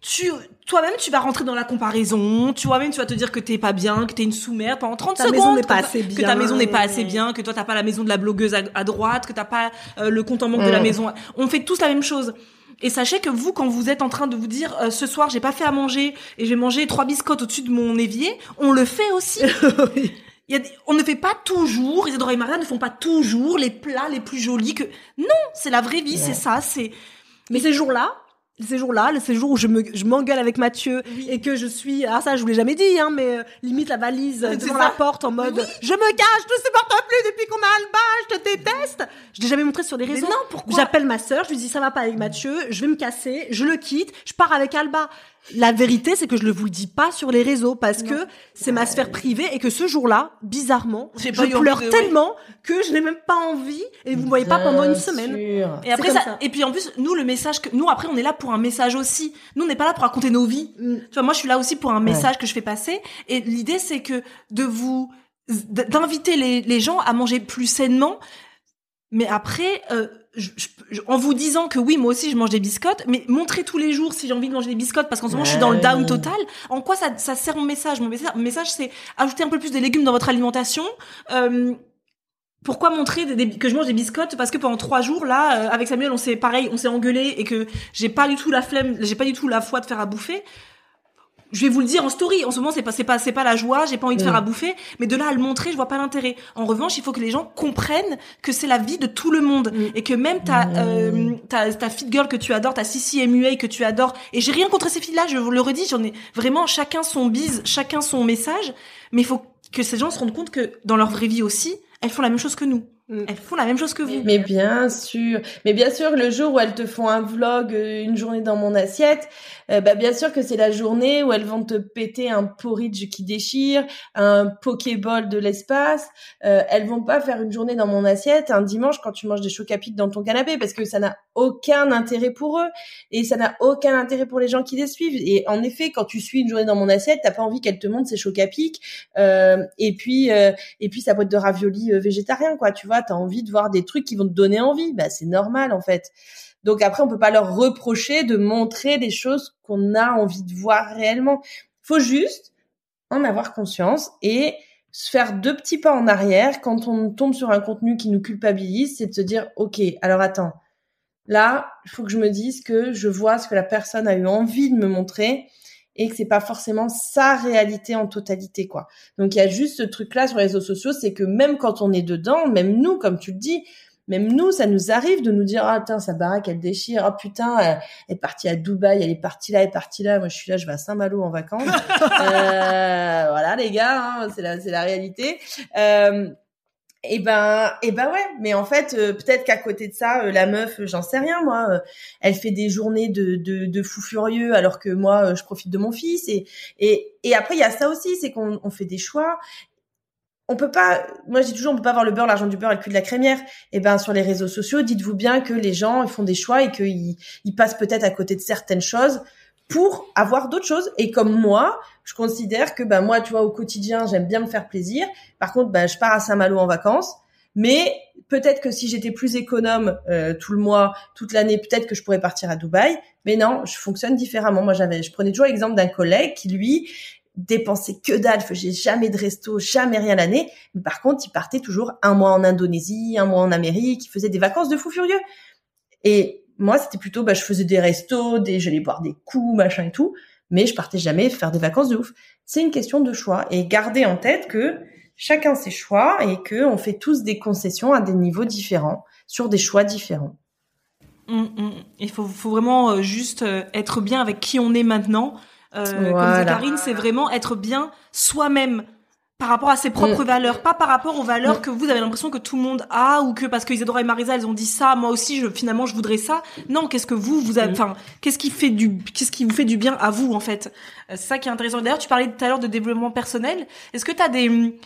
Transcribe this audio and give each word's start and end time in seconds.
tu, 0.00 0.32
toi-même, 0.66 0.94
tu 0.98 1.10
vas 1.12 1.20
rentrer 1.20 1.44
dans 1.44 1.54
la 1.54 1.62
comparaison. 1.64 2.52
Tu 2.52 2.66
vois 2.66 2.78
même, 2.78 2.90
tu 2.90 2.98
vas 2.98 3.06
te 3.06 3.14
dire 3.14 3.30
que 3.30 3.38
t'es 3.40 3.58
pas 3.58 3.72
bien, 3.72 4.04
que 4.06 4.12
t'es 4.12 4.24
une 4.24 4.32
sous-merde 4.32 4.78
pendant 4.80 4.96
30 4.96 5.16
Ta 5.16 5.24
secondes. 5.24 5.34
maison 5.36 5.54
n'est 5.54 5.62
pas 5.62 5.80
que- 5.80 5.86
assez 5.86 6.00
Que 6.02 6.06
bien. 6.14 6.26
ta 6.28 6.34
maison 6.34 6.56
n'est 6.56 6.66
pas 6.66 6.80
assez 6.80 7.04
bien, 7.04 7.32
que 7.32 7.40
toi, 7.42 7.54
t'as 7.54 7.64
pas 7.64 7.74
la 7.74 7.82
maison 7.84 8.02
de 8.02 8.08
la 8.08 8.16
blogueuse 8.16 8.54
à, 8.54 8.62
à 8.74 8.84
droite, 8.84 9.26
que 9.26 9.32
t'as 9.32 9.44
pas 9.44 9.70
euh, 9.98 10.10
le 10.10 10.22
compte 10.24 10.42
en 10.42 10.48
banque 10.48 10.64
de 10.64 10.70
la 10.70 10.80
maison. 10.80 11.12
On 11.36 11.46
fait 11.46 11.64
tous 11.64 11.80
la 11.80 11.88
même 11.88 12.02
chose. 12.02 12.34
Et 12.82 12.90
sachez 12.90 13.20
que 13.20 13.30
vous, 13.30 13.52
quand 13.52 13.68
vous 13.68 13.88
êtes 13.90 14.02
en 14.02 14.08
train 14.08 14.26
de 14.26 14.36
vous 14.36 14.46
dire 14.48 14.76
euh, 14.80 14.90
ce 14.90 15.06
soir 15.06 15.30
j'ai 15.30 15.40
pas 15.40 15.52
fait 15.52 15.64
à 15.64 15.70
manger 15.72 16.14
et 16.38 16.44
je 16.44 16.50
vais 16.50 16.56
manger 16.56 16.86
trois 16.86 17.04
biscottes 17.04 17.42
au-dessus 17.42 17.62
de 17.62 17.70
mon 17.70 17.96
évier, 17.96 18.36
on 18.58 18.72
le 18.72 18.84
fait 18.84 19.10
aussi. 19.12 19.40
Il 20.48 20.52
y 20.52 20.56
a 20.56 20.58
des- 20.58 20.70
on 20.88 20.94
ne 20.94 21.02
fait 21.02 21.14
pas 21.14 21.34
toujours, 21.44 22.08
Isadora 22.08 22.32
et 22.32 22.36
Maria 22.36 22.58
ne 22.58 22.64
font 22.64 22.78
pas 22.78 22.90
toujours 22.90 23.56
les 23.58 23.70
plats 23.70 24.08
les 24.10 24.20
plus 24.20 24.38
jolis 24.40 24.74
que. 24.74 24.82
Non, 25.16 25.26
c'est 25.54 25.70
la 25.70 25.80
vraie 25.80 26.00
vie, 26.00 26.18
c'est 26.18 26.34
ça, 26.34 26.60
c'est. 26.60 26.90
Mais 27.50 27.60
ces 27.60 27.72
jours-là, 27.72 28.12
ces 28.60 28.78
jours-là, 28.78 29.10
ces 29.24 29.34
jours 29.34 29.50
où 29.50 29.56
je 29.56 29.66
me, 29.66 29.82
je 29.94 30.04
m'engueule 30.04 30.38
avec 30.38 30.58
Mathieu 30.58 31.02
et 31.28 31.40
que 31.40 31.56
je 31.56 31.66
suis, 31.66 32.04
ah 32.06 32.20
ça 32.20 32.36
je 32.36 32.42
vous 32.42 32.48
l'ai 32.48 32.54
jamais 32.54 32.74
dit, 32.74 32.98
hein, 33.00 33.08
mais 33.10 33.38
euh, 33.38 33.42
limite 33.62 33.88
la 33.88 33.96
valise 33.96 34.44
euh, 34.44 34.56
devant 34.56 34.74
la 34.78 34.90
porte 34.90 35.24
en 35.24 35.30
mode, 35.30 35.66
je 35.82 35.92
me 35.92 36.16
cache, 36.16 36.42
je 36.42 36.54
te 36.54 36.66
supporte 36.66 36.92
plus 37.08 37.30
depuis 37.30 37.46
qu'on 37.46 37.56
a 37.56 37.76
Alba, 37.76 37.98
je 38.30 38.36
te 38.36 38.44
déteste. 38.56 39.08
Je 39.34 39.42
l'ai 39.42 39.48
jamais 39.48 39.64
montré 39.64 39.82
sur 39.82 39.96
les 39.96 40.06
Mais 40.06 40.14
réseaux. 40.14 40.26
non, 40.26 40.36
pourquoi? 40.50 40.74
J'appelle 40.76 41.06
ma 41.06 41.18
sœur, 41.18 41.44
je 41.44 41.50
lui 41.50 41.56
dis 41.56 41.68
ça 41.68 41.80
va 41.80 41.90
pas 41.90 42.00
avec 42.02 42.16
Mathieu, 42.16 42.54
je 42.70 42.80
vais 42.82 42.86
me 42.88 42.96
casser, 42.96 43.46
je 43.50 43.64
le 43.64 43.76
quitte, 43.76 44.12
je 44.26 44.32
pars 44.34 44.52
avec 44.52 44.74
Alba. 44.74 45.08
La 45.56 45.72
vérité, 45.72 46.14
c'est 46.14 46.28
que 46.28 46.36
je 46.36 46.44
le 46.44 46.52
vous 46.52 46.64
le 46.64 46.70
dis 46.70 46.86
pas 46.86 47.10
sur 47.10 47.30
les 47.32 47.42
réseaux 47.42 47.74
parce 47.74 48.02
que 48.02 48.26
c'est 48.54 48.70
ma 48.70 48.86
sphère 48.86 49.10
privée 49.10 49.46
et 49.52 49.58
que 49.58 49.70
ce 49.70 49.88
jour-là, 49.88 50.32
bizarrement, 50.42 51.10
je 51.16 51.28
envie 51.40 51.50
pleure 51.50 51.80
ouais. 51.80 51.88
tellement 51.88 52.36
que 52.62 52.74
je 52.84 52.92
n'ai 52.92 53.00
même 53.00 53.18
pas 53.26 53.34
envie 53.34 53.82
et 54.04 54.14
vous 54.14 54.22
me 54.22 54.28
voyez 54.28 54.44
pas 54.44 54.60
pendant 54.60 54.84
une 54.84 54.94
semaine. 54.94 55.30
sûr. 55.30 55.80
Et 55.84 55.92
après 55.92 56.08
comme 56.08 56.16
ça, 56.16 56.24
ça. 56.24 56.38
et 56.40 56.48
puis 56.48 56.62
en 56.62 56.70
plus, 56.70 56.92
nous 56.96 57.14
le 57.14 57.24
message 57.24 57.60
que 57.60 57.68
nous 57.72 57.88
après 57.88 58.08
on 58.08 58.16
est 58.16 58.22
là 58.22 58.32
pour 58.32 58.52
un 58.52 58.58
message 58.58 58.94
aussi. 58.94 59.34
Nous 59.56 59.64
on 59.64 59.66
n'est 59.66 59.74
pas 59.74 59.84
là 59.84 59.94
pour 59.94 60.04
raconter 60.04 60.30
nos 60.30 60.46
vies. 60.46 60.72
Mm. 60.78 60.96
Tu 60.98 61.14
vois, 61.14 61.22
moi 61.24 61.32
je 61.32 61.40
suis 61.40 61.48
là 61.48 61.58
aussi 61.58 61.74
pour 61.74 61.90
un 61.90 62.00
message 62.00 62.38
que 62.38 62.46
je 62.46 62.52
fais 62.52 62.60
passer. 62.60 63.00
Et 63.28 63.40
l'idée 63.40 63.80
c'est 63.80 64.00
que 64.00 64.22
de 64.50 64.62
vous 64.62 65.10
d'inviter 65.48 66.36
les, 66.36 66.62
les 66.62 66.80
gens 66.80 67.00
à 67.00 67.12
manger 67.12 67.40
plus 67.40 67.66
sainement. 67.66 68.20
Mais 69.12 69.26
après, 69.28 69.82
euh, 69.92 70.08
je- 70.34 70.50
je- 70.90 71.00
en 71.06 71.18
vous 71.18 71.34
disant 71.34 71.68
que 71.68 71.78
oui, 71.78 71.98
moi 71.98 72.10
aussi 72.10 72.30
je 72.30 72.36
mange 72.36 72.50
des 72.50 72.58
biscottes, 72.60 73.04
mais 73.06 73.24
montrer 73.28 73.62
tous 73.62 73.78
les 73.78 73.92
jours 73.92 74.14
si 74.14 74.26
j'ai 74.26 74.32
envie 74.32 74.48
de 74.48 74.54
manger 74.54 74.70
des 74.70 74.74
biscottes 74.74 75.08
parce 75.08 75.20
qu'en 75.20 75.28
ce 75.28 75.32
moment 75.34 75.44
je 75.44 75.50
suis 75.50 75.60
dans 75.60 75.70
le 75.70 75.78
down 75.78 76.06
total. 76.06 76.32
En 76.70 76.80
quoi 76.80 76.96
ça, 76.96 77.16
ça 77.18 77.34
sert 77.34 77.54
mon 77.56 77.62
message 77.64 78.00
Mon 78.00 78.08
message, 78.36 78.70
c'est 78.70 78.90
ajouter 79.18 79.42
un 79.44 79.48
peu 79.48 79.58
plus 79.58 79.70
de 79.70 79.78
légumes 79.78 80.04
dans 80.04 80.12
votre 80.12 80.28
alimentation. 80.30 80.84
Euh, 81.30 81.74
pourquoi 82.64 82.90
montrer 82.90 83.26
des- 83.26 83.34
des- 83.36 83.58
que 83.58 83.68
je 83.68 83.74
mange 83.74 83.86
des 83.86 83.92
biscottes? 83.92 84.36
Parce 84.36 84.50
que 84.50 84.56
pendant 84.58 84.76
trois 84.76 85.02
jours 85.02 85.26
là 85.26 85.64
euh, 85.66 85.68
avec 85.70 85.88
Samuel 85.88 86.12
on 86.12 86.16
s'est 86.16 86.36
pareil 86.36 86.68
on 86.72 86.76
s'est 86.76 86.88
engueulé 86.88 87.34
et 87.36 87.44
que 87.44 87.66
j'ai 87.92 88.08
pas 88.08 88.28
du 88.28 88.36
tout 88.36 88.50
la 88.50 88.62
flemme 88.62 88.96
j'ai 89.00 89.14
pas 89.16 89.24
du 89.24 89.32
tout 89.34 89.48
la 89.48 89.60
foi 89.60 89.80
de 89.80 89.86
faire 89.86 90.00
à 90.00 90.06
bouffer 90.06 90.42
je 91.52 91.60
vais 91.60 91.68
vous 91.68 91.80
le 91.80 91.86
dire 91.86 92.04
en 92.04 92.08
story 92.08 92.44
en 92.44 92.50
ce 92.50 92.58
moment 92.60 92.72
c'est 92.72 92.82
pas 92.82 92.92
c'est 92.92 93.04
pas 93.04 93.18
c'est 93.18 93.32
pas 93.32 93.44
la 93.44 93.56
joie 93.56 93.84
j'ai 93.86 93.98
pas 93.98 94.06
envie 94.06 94.16
de 94.16 94.22
faire 94.22 94.32
Mm. 94.32 94.36
à 94.36 94.40
bouffer 94.40 94.74
mais 94.98 95.06
de 95.06 95.14
là 95.16 95.28
à 95.28 95.32
le 95.32 95.38
montrer 95.40 95.70
je 95.70 95.76
vois 95.76 95.88
pas 95.88 95.98
l'intérêt 95.98 96.34
en 96.54 96.64
revanche 96.64 96.96
il 96.98 97.04
faut 97.04 97.12
que 97.12 97.20
les 97.20 97.30
gens 97.30 97.44
comprennent 97.54 98.18
que 98.42 98.52
c'est 98.52 98.66
la 98.66 98.78
vie 98.78 98.98
de 98.98 99.06
tout 99.06 99.30
le 99.30 99.40
monde 99.40 99.70
Mm. 99.74 99.84
et 99.94 100.02
que 100.02 100.14
même 100.14 100.42
ta 100.42 100.68
euh, 100.76 101.30
ta 101.48 101.72
ta 101.72 101.90
fit 101.90 102.06
girl 102.10 102.26
que 102.28 102.36
tu 102.36 102.52
adores 102.54 102.74
ta 102.74 102.84
Sissi 102.84 103.26
MUA 103.26 103.56
que 103.56 103.66
tu 103.66 103.84
adores 103.84 104.14
et 104.32 104.40
j'ai 104.40 104.52
rien 104.52 104.68
contre 104.68 104.88
ces 104.90 105.00
filles 105.00 105.14
là 105.14 105.26
je 105.28 105.36
vous 105.36 105.50
le 105.50 105.60
redis 105.60 105.86
j'en 105.88 106.02
ai 106.02 106.12
vraiment 106.34 106.66
chacun 106.66 107.02
son 107.02 107.26
bise 107.26 107.62
chacun 107.64 108.00
son 108.00 108.24
message 108.24 108.72
mais 109.12 109.22
il 109.22 109.26
faut 109.26 109.42
que 109.72 109.82
ces 109.82 109.96
gens 109.98 110.10
se 110.10 110.18
rendent 110.18 110.34
compte 110.34 110.50
que 110.50 110.72
dans 110.84 110.96
leur 110.96 111.10
vraie 111.10 111.26
vie 111.28 111.42
aussi 111.42 111.76
elles 112.00 112.10
font 112.10 112.22
la 112.22 112.28
même 112.30 112.38
chose 112.38 112.54
que 112.56 112.64
nous 112.64 112.84
elles 113.28 113.36
font 113.36 113.56
la 113.56 113.66
même 113.66 113.76
chose 113.76 113.92
que 113.92 114.02
vous. 114.02 114.22
Mais 114.24 114.38
bien 114.38 114.88
sûr, 114.88 115.40
mais 115.66 115.74
bien 115.74 115.90
sûr, 115.90 116.12
le 116.12 116.30
jour 116.30 116.54
où 116.54 116.58
elles 116.58 116.74
te 116.74 116.86
font 116.86 117.08
un 117.08 117.20
vlog, 117.20 117.74
euh, 117.74 118.02
une 118.02 118.16
journée 118.16 118.40
dans 118.40 118.56
mon 118.56 118.74
assiette, 118.74 119.28
euh, 119.70 119.80
bah 119.80 119.94
bien 119.94 120.12
sûr 120.12 120.32
que 120.32 120.42
c'est 120.42 120.56
la 120.56 120.70
journée 120.70 121.22
où 121.22 121.32
elles 121.32 121.44
vont 121.44 121.64
te 121.64 121.74
péter 121.74 122.30
un 122.30 122.44
porridge 122.44 123.08
qui 123.10 123.24
déchire, 123.24 123.86
un 124.14 124.46
pokéball 124.46 125.28
de 125.28 125.38
l'espace. 125.38 126.08
Euh, 126.44 126.62
elles 126.68 126.86
vont 126.86 127.02
pas 127.02 127.20
faire 127.20 127.40
une 127.42 127.52
journée 127.52 127.74
dans 127.74 127.86
mon 127.86 128.04
assiette 128.04 128.50
un 128.50 128.62
dimanche 128.62 129.00
quand 129.02 129.12
tu 129.12 129.26
manges 129.26 129.40
des 129.40 129.48
chocs 129.48 129.70
à 129.70 129.78
dans 129.94 130.08
ton 130.08 130.22
canapé 130.22 130.58
parce 130.58 130.72
que 130.72 130.84
ça 130.84 131.00
n'a 131.00 131.16
aucun 131.34 131.90
intérêt 131.90 132.30
pour 132.30 132.60
eux 132.60 132.68
et 133.10 133.24
ça 133.24 133.36
n'a 133.36 133.56
aucun 133.60 133.98
intérêt 133.98 134.26
pour 134.26 134.38
les 134.38 134.48
gens 134.48 134.62
qui 134.62 134.76
les 134.76 134.86
suivent. 134.86 135.20
Et 135.20 135.44
en 135.48 135.62
effet, 135.62 135.90
quand 135.90 136.04
tu 136.04 136.20
suis 136.20 136.40
une 136.40 136.48
journée 136.48 136.64
dans 136.64 136.76
mon 136.76 136.88
assiette, 136.88 137.20
t'as 137.22 137.30
pas 137.30 137.42
envie 137.42 137.60
qu'elle 137.60 137.78
te 137.78 137.86
montre 137.86 138.08
ses 138.08 138.16
chocs 138.16 138.38
à 138.38 138.46
euh, 139.18 139.64
et 139.78 139.94
puis 139.94 140.30
euh, 140.30 140.52
et 140.80 140.88
puis 140.88 141.00
sa 141.00 141.14
boîte 141.14 141.30
de 141.30 141.36
raviolis 141.36 141.92
euh, 141.92 142.00
végétarien 142.00 142.56
quoi. 142.56 142.72
Tu 142.72 142.86
vois, 142.86 143.02
t'as 143.02 143.14
envie 143.14 143.42
de 143.42 143.50
voir 143.50 143.70
des 143.70 143.84
trucs 143.84 144.04
qui 144.04 144.16
vont 144.16 144.28
te 144.28 144.34
donner 144.34 144.60
envie. 144.60 144.92
Bah 144.92 145.10
c'est 145.10 145.26
normal 145.26 145.72
en 145.72 145.80
fait. 145.80 146.10
Donc 146.64 146.82
après, 146.82 147.02
on 147.02 147.08
peut 147.08 147.18
pas 147.18 147.30
leur 147.30 147.56
reprocher 147.56 148.24
de 148.24 148.36
montrer 148.36 148.98
des 148.98 149.10
choses 149.10 149.56
qu'on 149.62 149.94
a 149.94 150.12
envie 150.12 150.42
de 150.42 150.54
voir 150.54 150.94
réellement. 150.94 151.42
Faut 151.82 151.98
juste 152.00 152.52
en 153.10 153.24
avoir 153.24 153.52
conscience 153.52 154.10
et 154.22 154.54
se 154.92 155.10
faire 155.10 155.40
deux 155.40 155.56
petits 155.56 155.78
pas 155.78 155.94
en 155.94 156.06
arrière 156.06 156.60
quand 156.60 156.86
on 156.86 157.10
tombe 157.10 157.34
sur 157.34 157.50
un 157.50 157.60
contenu 157.60 157.96
qui 157.96 158.10
nous 158.10 158.20
culpabilise, 158.20 158.98
c'est 158.98 159.06
de 159.06 159.14
se 159.14 159.22
dire, 159.22 159.48
OK, 159.56 159.80
alors 160.02 160.20
attends, 160.20 160.52
là, 161.26 161.72
il 161.84 161.90
faut 161.90 162.04
que 162.04 162.10
je 162.10 162.18
me 162.18 162.28
dise 162.28 162.62
que 162.62 162.92
je 162.92 163.08
vois 163.08 163.38
ce 163.38 163.48
que 163.48 163.54
la 163.54 163.62
personne 163.62 164.06
a 164.06 164.14
eu 164.14 164.26
envie 164.26 164.70
de 164.70 164.76
me 164.76 164.86
montrer 164.86 165.46
et 165.96 166.08
que 166.08 166.16
c'est 166.16 166.26
pas 166.26 166.40
forcément 166.40 166.88
sa 166.88 167.36
réalité 167.36 167.94
en 167.94 168.06
totalité, 168.06 168.66
quoi. 168.66 168.86
Donc, 169.18 169.34
il 169.34 169.38
y 169.38 169.42
a 169.42 169.48
juste 169.48 169.76
ce 169.76 169.82
truc-là 169.82 170.26
sur 170.26 170.38
les 170.38 170.44
réseaux 170.44 170.60
sociaux, 170.60 170.92
c'est 170.92 171.12
que 171.12 171.24
même 171.24 171.58
quand 171.58 171.82
on 171.82 171.92
est 171.92 172.02
dedans, 172.02 172.48
même 172.48 172.78
nous, 172.78 172.98
comme 172.98 173.18
tu 173.18 173.32
le 173.32 173.38
dis, 173.38 173.64
même 174.08 174.32
nous, 174.32 174.52
ça 174.52 174.66
nous 174.66 174.90
arrive 174.90 175.22
de 175.22 175.30
nous 175.30 175.44
dire 175.44 175.64
ah 175.64 175.80
putain 175.80 175.98
sa 175.98 176.12
baraque 176.12 176.48
elle 176.48 176.58
déchire, 176.58 177.04
ah 177.04 177.12
putain 177.12 177.58
elle 177.58 177.80
est 178.08 178.18
partie 178.18 178.48
à 178.48 178.56
Dubaï, 178.56 179.02
elle 179.02 179.10
est 179.10 179.20
partie 179.20 179.52
là, 179.52 179.60
elle 179.62 179.68
est 179.68 179.72
partie 179.72 180.02
là, 180.02 180.18
moi 180.18 180.28
je 180.28 180.36
suis 180.36 180.50
là, 180.50 180.56
je 180.56 180.66
vais 180.66 180.72
à 180.72 180.78
Saint-Malo 180.78 181.22
en 181.22 181.30
vacances. 181.30 181.62
euh, 182.02 183.26
voilà 183.30 183.56
les 183.56 183.70
gars, 183.70 184.00
hein, 184.00 184.28
c'est 184.34 184.42
la 184.42 184.60
c'est 184.60 184.70
la 184.70 184.82
réalité. 184.82 185.38
Euh, 185.76 186.30
et 187.04 187.18
ben 187.18 187.72
et 187.82 187.90
ben 187.90 188.12
ouais, 188.12 188.24
mais 188.40 188.54
en 188.54 188.64
fait 188.64 188.94
euh, 188.94 189.12
peut-être 189.12 189.42
qu'à 189.44 189.56
côté 189.56 189.88
de 189.88 189.92
ça, 189.92 190.24
euh, 190.24 190.30
la 190.30 190.46
meuf, 190.46 190.80
j'en 190.84 191.02
sais 191.02 191.18
rien 191.18 191.42
moi, 191.42 191.66
euh, 191.68 191.78
elle 192.20 192.34
fait 192.34 192.52
des 192.52 192.68
journées 192.68 193.08
de 193.08 193.34
de, 193.34 193.66
de 193.66 193.82
fou 193.82 194.00
furieux 194.00 194.54
alors 194.54 194.78
que 194.78 194.88
moi 194.88 195.34
je 195.34 195.42
profite 195.42 195.68
de 195.70 195.78
mon 195.78 195.90
fils 195.90 196.28
et 196.28 196.46
et 196.78 197.12
et 197.24 197.34
après 197.34 197.56
il 197.56 197.58
y 197.58 197.64
a 197.64 197.72
ça 197.72 197.88
aussi, 197.88 198.16
c'est 198.20 198.30
qu'on 198.30 198.60
on 198.62 198.70
fait 198.70 198.84
des 198.84 198.98
choix 198.98 199.40
on 200.48 200.56
peut 200.56 200.70
pas, 200.70 201.06
moi 201.28 201.40
j'ai 201.40 201.52
toujours, 201.52 201.72
on 201.72 201.76
peut 201.76 201.82
pas 201.82 201.90
avoir 201.90 202.04
le 202.04 202.10
beurre, 202.10 202.26
l'argent 202.26 202.46
du 202.46 202.56
beurre 202.56 202.72
et 202.72 202.76
le 202.76 202.80
cul 202.80 202.90
de 202.90 202.94
la 202.94 203.00
crémière. 203.00 203.38
Et 203.72 203.80
ben 203.80 203.98
sur 203.98 204.12
les 204.12 204.22
réseaux 204.22 204.48
sociaux, 204.48 204.82
dites-vous 204.82 205.14
bien 205.14 205.40
que 205.40 205.54
les 205.54 205.72
gens 205.72 206.02
ils 206.02 206.08
font 206.08 206.24
des 206.24 206.34
choix 206.34 206.62
et 206.62 206.70
qu'ils 206.70 207.16
ils 207.44 207.54
passent 207.54 207.76
peut-être 207.76 208.04
à 208.04 208.10
côté 208.10 208.36
de 208.36 208.40
certaines 208.40 208.80
choses 208.80 209.22
pour 209.68 210.12
avoir 210.14 210.48
d'autres 210.48 210.66
choses. 210.66 210.92
Et 210.98 211.10
comme 211.10 211.32
moi, 211.32 211.80
je 212.04 212.14
considère 212.14 212.74
que 212.74 212.82
ben 212.82 213.00
moi, 213.00 213.20
tu 213.20 213.30
vois, 213.30 213.42
au 213.42 213.50
quotidien, 213.50 214.06
j'aime 214.06 214.26
bien 214.26 214.40
me 214.40 214.46
faire 214.46 214.68
plaisir. 214.68 215.06
Par 215.38 215.52
contre, 215.52 215.70
ben 215.70 215.88
je 215.88 215.96
pars 215.98 216.12
à 216.12 216.20
Saint-Malo 216.20 216.58
en 216.58 216.66
vacances. 216.66 217.14
Mais 217.54 217.94
peut-être 218.28 218.60
que 218.60 218.70
si 218.70 218.88
j'étais 218.88 219.10
plus 219.10 219.36
économe 219.36 219.98
euh, 220.08 220.34
tout 220.34 220.52
le 220.52 220.58
mois, 220.58 220.94
toute 221.14 221.32
l'année, 221.32 221.58
peut-être 221.58 221.86
que 221.86 221.94
je 221.94 222.02
pourrais 222.02 222.20
partir 222.20 222.50
à 222.50 222.56
Dubaï. 222.56 222.98
Mais 223.24 223.36
non, 223.36 223.64
je 223.66 223.76
fonctionne 223.78 224.16
différemment. 224.16 224.62
Moi, 224.62 224.72
j'avais, 224.72 225.02
je 225.02 225.12
prenais 225.12 225.32
toujours 225.32 225.46
l'exemple 225.46 225.74
d'un 225.74 225.88
collègue 225.88 226.34
qui 226.34 226.48
lui 226.48 226.90
dépensait 227.36 227.98
que 228.04 228.12
dalle, 228.12 228.40
faisait 228.40 228.72
jamais 228.72 229.08
de 229.08 229.16
resto, 229.16 229.58
jamais 229.58 229.98
rien 229.98 230.14
l'année. 230.14 230.50
Mais 230.74 230.82
par 230.82 231.00
contre, 231.00 231.24
il 231.26 231.30
partait 231.30 231.60
toujours 231.60 231.92
un 232.02 232.14
mois 232.14 232.32
en 232.32 232.44
Indonésie, 232.44 233.16
un 233.18 233.26
mois 233.26 233.40
en 233.40 233.52
Amérique, 233.52 234.06
il 234.06 234.08
faisait 234.08 234.28
des 234.28 234.38
vacances 234.38 234.68
de 234.68 234.76
fou 234.76 234.90
furieux. 234.90 235.20
Et 236.04 236.44
moi, 236.58 236.78
c'était 236.78 236.98
plutôt, 236.98 237.22
bah, 237.22 237.34
je 237.34 237.42
faisais 237.42 237.64
des 237.64 237.80
restos, 237.80 238.38
des, 238.38 238.60
j'allais 238.60 238.80
boire 238.80 239.00
des 239.00 239.14
coups, 239.24 239.56
machin 239.56 239.84
et 239.84 239.92
tout, 239.92 240.14
mais 240.50 240.66
je 240.66 240.74
partais 240.74 240.98
jamais 240.98 241.30
faire 241.30 241.50
des 241.50 241.58
vacances 241.58 241.88
de 241.88 241.96
ouf. 241.96 242.12
C'est 242.44 242.62
une 242.62 242.70
question 242.70 243.00
de 243.00 243.12
choix 243.12 243.46
et 243.50 243.66
garder 243.66 244.04
en 244.04 244.16
tête 244.16 244.48
que 244.48 244.78
chacun 245.16 245.54
ses 245.54 245.70
choix 245.70 246.18
et 246.24 246.42
que 246.42 246.64
on 246.64 246.76
fait 246.76 246.98
tous 246.98 247.22
des 247.22 247.38
concessions 247.38 247.92
à 247.92 248.00
des 248.00 248.14
niveaux 248.14 248.44
différents 248.44 249.04
sur 249.26 249.48
des 249.48 249.58
choix 249.58 249.84
différents. 249.84 250.36
Hum, 251.28 251.50
hum. 251.56 251.72
Il 251.98 252.10
faut, 252.10 252.26
faut 252.26 252.50
vraiment 252.50 252.90
euh, 252.90 253.02
juste 253.02 253.42
euh, 253.42 253.62
être 253.72 254.00
bien 254.00 254.20
avec 254.20 254.40
qui 254.40 254.58
on 254.58 254.74
est 254.74 254.82
maintenant 254.82 255.34
euh, 255.74 255.84
Comme 256.12 256.40
dit 256.40 256.46
Karine, 256.46 256.76
c'est 256.76 256.92
vraiment 256.92 257.30
être 257.30 257.56
bien 257.56 257.90
soi-même 258.12 258.84
par 259.38 259.48
rapport 259.48 259.70
à 259.70 259.76
ses 259.76 259.90
propres 259.90 260.22
mm. 260.22 260.26
valeurs, 260.26 260.62
pas 260.62 260.72
par 260.72 260.86
rapport 260.86 261.18
aux 261.18 261.24
valeurs 261.24 261.60
que 261.60 261.68
vous 261.68 261.90
avez 261.90 261.98
l'impression 261.98 262.30
que 262.30 262.38
tout 262.38 262.54
le 262.54 262.62
monde 262.62 262.86
a 262.90 263.22
ou 263.22 263.34
que 263.34 263.46
parce 263.46 263.64
que 263.64 263.74
Isadora 263.74 264.00
et 264.00 264.04
Marisa 264.04 264.36
elles 264.36 264.46
ont 264.46 264.52
dit 264.52 264.66
ça, 264.66 264.94
moi 264.94 265.10
aussi 265.10 265.40
je 265.40 265.48
finalement 265.50 265.84
je 265.84 265.96
voudrais 265.96 266.16
ça. 266.16 266.44
Non, 266.68 266.86
qu'est-ce 266.86 267.08
que 267.08 267.14
vous 267.14 267.40
vous 267.40 267.54
mm. 267.54 267.70
enfin 267.72 267.94
qu'est-ce 268.20 268.38
qui 268.38 268.50
fait 268.50 268.70
du 268.70 268.98
qu'est-ce 268.98 269.32
qui 269.32 269.44
vous 269.44 269.52
fait 269.52 269.64
du 269.64 269.76
bien 269.76 269.96
à 270.00 270.10
vous 270.10 270.32
en 270.32 270.38
fait? 270.38 270.72
Euh, 271.10 271.14
C'est 271.16 271.26
ça 271.26 271.38
qui 271.38 271.48
est 271.48 271.52
intéressant. 271.52 271.80
D'ailleurs, 271.80 271.98
tu 271.98 272.08
parlais 272.08 272.30
tout 272.30 272.44
à 272.44 272.46
l'heure 272.46 272.60
de 272.60 272.68
développement 272.68 273.10
personnel. 273.10 273.66
Est-ce 273.92 274.04
que 274.04 274.12
tu 274.12 274.22
as 274.22 274.28
des 274.28 274.78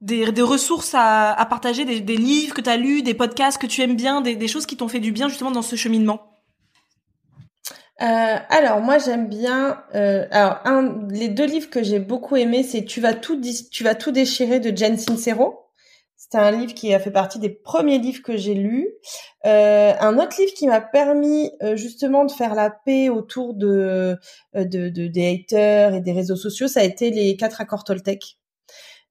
des, 0.00 0.30
des 0.30 0.42
ressources 0.42 0.94
à, 0.94 1.32
à 1.32 1.46
partager, 1.46 1.84
des, 1.84 2.00
des 2.00 2.16
livres 2.16 2.54
que 2.54 2.60
tu 2.60 2.70
as 2.70 2.76
lus, 2.76 3.02
des 3.02 3.14
podcasts 3.14 3.60
que 3.60 3.66
tu 3.66 3.80
aimes 3.82 3.96
bien, 3.96 4.20
des, 4.20 4.36
des 4.36 4.48
choses 4.48 4.66
qui 4.66 4.76
t'ont 4.76 4.88
fait 4.88 5.00
du 5.00 5.10
bien 5.10 5.28
justement 5.28 5.50
dans 5.50 5.62
ce 5.62 5.74
cheminement? 5.74 6.33
Euh, 8.02 8.36
alors 8.48 8.80
moi 8.80 8.98
j'aime 8.98 9.28
bien. 9.28 9.82
Euh, 9.94 10.26
alors 10.30 10.60
un, 10.64 11.06
les 11.10 11.28
deux 11.28 11.46
livres 11.46 11.70
que 11.70 11.82
j'ai 11.82 12.00
beaucoup 12.00 12.36
aimé, 12.36 12.62
c'est 12.62 12.84
Tu 12.84 13.00
vas 13.00 13.14
tout 13.14 13.40
tu 13.70 13.84
vas 13.84 13.94
tout 13.94 14.10
déchirer 14.10 14.60
de 14.60 14.76
Jen 14.76 14.98
Sincero. 14.98 15.64
C'était 16.16 16.38
un 16.38 16.50
livre 16.50 16.74
qui 16.74 16.92
a 16.94 16.98
fait 16.98 17.10
partie 17.10 17.38
des 17.38 17.50
premiers 17.50 17.98
livres 17.98 18.22
que 18.22 18.36
j'ai 18.36 18.54
lus. 18.54 18.88
Euh, 19.46 19.92
un 20.00 20.18
autre 20.18 20.40
livre 20.40 20.54
qui 20.54 20.66
m'a 20.66 20.80
permis 20.80 21.50
euh, 21.62 21.76
justement 21.76 22.24
de 22.24 22.32
faire 22.32 22.54
la 22.54 22.70
paix 22.70 23.10
autour 23.10 23.54
de, 23.54 24.16
euh, 24.56 24.64
de, 24.64 24.88
de, 24.88 25.06
des 25.06 25.28
haters 25.28 25.94
et 25.94 26.00
des 26.00 26.12
réseaux 26.12 26.36
sociaux, 26.36 26.66
ça 26.66 26.80
a 26.80 26.84
été 26.84 27.10
les 27.10 27.36
quatre 27.36 27.60
accords 27.60 27.84
Toltec. 27.84 28.38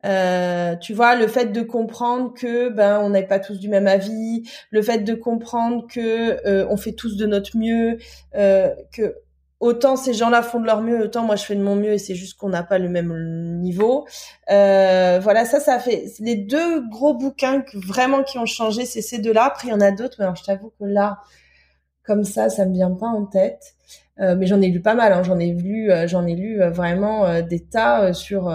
Euh, 0.06 0.76
tu 0.76 0.94
vois, 0.94 1.16
le 1.16 1.28
fait 1.28 1.48
de 1.48 1.62
comprendre 1.62 2.34
que 2.34 2.70
ben 2.70 3.00
on 3.02 3.12
n'est 3.12 3.26
pas 3.26 3.40
tous 3.40 3.60
du 3.60 3.70
même 3.70 3.88
avis, 3.88 4.44
le 4.70 4.82
fait 4.82 5.00
de 5.00 5.14
comprendre 5.14 5.88
que 5.88 6.46
euh, 6.46 6.68
on 6.70 6.78
fait 6.78 6.92
tous 6.94 7.16
de 7.18 7.26
notre 7.26 7.58
mieux, 7.58 7.98
euh, 8.36 8.70
que 8.92 9.16
autant 9.60 9.96
ces 9.96 10.14
gens-là 10.14 10.42
font 10.42 10.60
de 10.60 10.66
leur 10.66 10.82
mieux, 10.82 11.04
autant 11.04 11.24
moi 11.24 11.38
je 11.38 11.46
fais 11.46 11.56
de 11.56 11.62
mon 11.64 11.76
mieux 11.78 11.94
et 11.94 11.98
c'est 11.98 12.16
juste 12.16 12.38
qu'on 12.38 12.50
n'a 12.50 12.64
pas 12.64 12.80
le 12.80 12.90
même 12.90 13.60
niveau. 13.62 14.06
Euh, 14.52 15.20
voilà, 15.22 15.46
ça, 15.46 15.60
ça 15.62 15.80
fait 15.80 16.06
les 16.20 16.36
deux 16.36 16.86
gros 16.90 17.14
bouquins 17.14 17.62
que, 17.62 17.78
vraiment 17.88 18.24
qui 18.24 18.38
ont 18.38 18.46
changé, 18.46 18.86
c'est 18.86 19.02
ces 19.02 19.20
deux-là. 19.20 19.46
Après, 19.46 19.70
il 19.70 19.72
y 19.72 19.74
en 19.74 19.82
a 19.82 19.92
d'autres, 19.92 20.18
mais 20.20 20.26
alors 20.26 20.36
je 20.36 20.44
t'avoue 20.44 20.74
que 20.80 20.86
là, 20.86 21.20
comme 22.04 22.26
ça, 22.26 22.50
ça 22.50 22.66
me 22.66 22.74
vient 22.74 22.92
pas 22.92 23.08
en 23.08 23.26
tête. 23.26 23.76
mais 24.18 24.46
j'en 24.48 24.62
ai 24.62 24.68
lu 24.68 24.82
pas 24.82 24.96
mal. 24.96 25.14
Hein. 25.14 25.24
J'en 25.24 25.40
ai 25.40 25.52
lu, 25.54 25.90
j'en 26.08 26.28
ai 26.28 26.36
lu 26.36 26.60
vraiment 26.70 27.42
des 27.42 27.62
tas 27.62 28.14
sur 28.14 28.52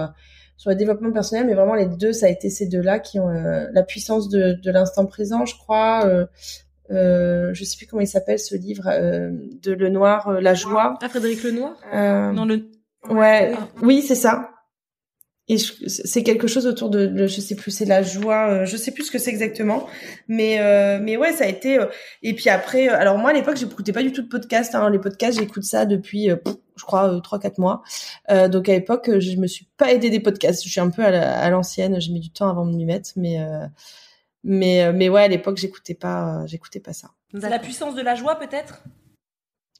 sur 0.58 0.70
le 0.70 0.76
développement 0.76 1.12
personnel, 1.12 1.46
mais 1.46 1.54
vraiment 1.54 1.74
les 1.74 1.86
deux, 1.86 2.12
ça 2.12 2.26
a 2.26 2.28
été 2.28 2.50
ces 2.50 2.66
deux-là 2.66 2.98
qui 2.98 3.18
ont 3.20 3.30
euh, 3.30 3.66
la 3.72 3.82
puissance 3.84 4.28
de, 4.28 4.58
de 4.60 4.70
l'instant 4.70 5.06
présent, 5.06 5.46
je 5.46 5.56
crois. 5.56 6.04
Euh, 6.04 6.26
euh, 6.90 7.50
je 7.54 7.64
sais 7.64 7.76
plus 7.76 7.86
comment 7.86 8.02
il 8.02 8.08
s'appelle 8.08 8.40
ce 8.40 8.56
livre 8.56 8.88
euh, 8.88 9.30
de 9.62 9.72
Lenoir, 9.72 10.40
La 10.40 10.54
joie. 10.54 10.98
Ah, 11.00 11.08
Frédéric 11.08 11.44
Lenoir? 11.44 11.76
non 12.32 12.44
le. 12.44 12.68
Ouais, 13.08 13.54
oui, 13.82 14.02
c'est 14.02 14.16
ça. 14.16 14.50
Et 15.48 15.56
c'est 15.58 16.22
quelque 16.22 16.46
chose 16.46 16.66
autour 16.66 16.90
de, 16.90 17.06
de, 17.06 17.26
je 17.26 17.40
sais 17.40 17.54
plus, 17.54 17.70
c'est 17.70 17.86
la 17.86 18.02
joie, 18.02 18.64
je 18.64 18.76
sais 18.76 18.90
plus 18.92 19.04
ce 19.04 19.10
que 19.10 19.18
c'est 19.18 19.30
exactement, 19.30 19.86
mais 20.28 20.58
mais 21.00 21.16
ouais, 21.16 21.32
ça 21.32 21.44
a 21.44 21.46
été. 21.46 21.78
et 22.22 22.34
puis 22.34 22.50
après, 22.50 22.88
alors 22.88 23.16
moi 23.16 23.30
à 23.30 23.32
l'époque, 23.32 23.56
j'écoutais 23.56 23.92
pas 23.92 24.02
du 24.02 24.12
tout 24.12 24.22
de 24.22 24.28
podcast. 24.28 24.74
Hein. 24.74 24.90
Les 24.90 24.98
podcasts, 24.98 25.38
j'écoute 25.38 25.64
ça 25.64 25.86
depuis 25.86 26.30
je 26.78 26.84
crois, 26.84 27.12
euh, 27.12 27.20
trois 27.20 27.38
quatre 27.38 27.58
mois. 27.58 27.82
Euh, 28.30 28.48
donc 28.48 28.68
à 28.68 28.72
l'époque, 28.72 29.10
je 29.18 29.36
me 29.36 29.46
suis 29.46 29.68
pas 29.76 29.92
aidé 29.92 30.08
des 30.10 30.20
podcasts. 30.20 30.64
Je 30.64 30.70
suis 30.70 30.80
un 30.80 30.90
peu 30.90 31.04
à 31.04 31.50
l'ancienne. 31.50 32.00
J'ai 32.00 32.12
mis 32.12 32.20
du 32.20 32.30
temps 32.30 32.48
avant 32.48 32.64
de 32.64 32.74
m'y 32.74 32.84
mettre, 32.84 33.10
mais 33.16 33.40
euh, 33.40 33.66
mais 34.44 34.92
mais 34.92 35.08
ouais, 35.08 35.24
à 35.24 35.28
l'époque, 35.28 35.58
j'écoutais 35.58 35.94
pas, 35.94 36.46
j'écoutais 36.46 36.80
pas 36.80 36.92
ça. 36.92 37.08
La 37.32 37.58
puissance 37.58 37.94
de 37.94 38.02
la 38.02 38.14
joie, 38.14 38.36
peut-être? 38.36 38.82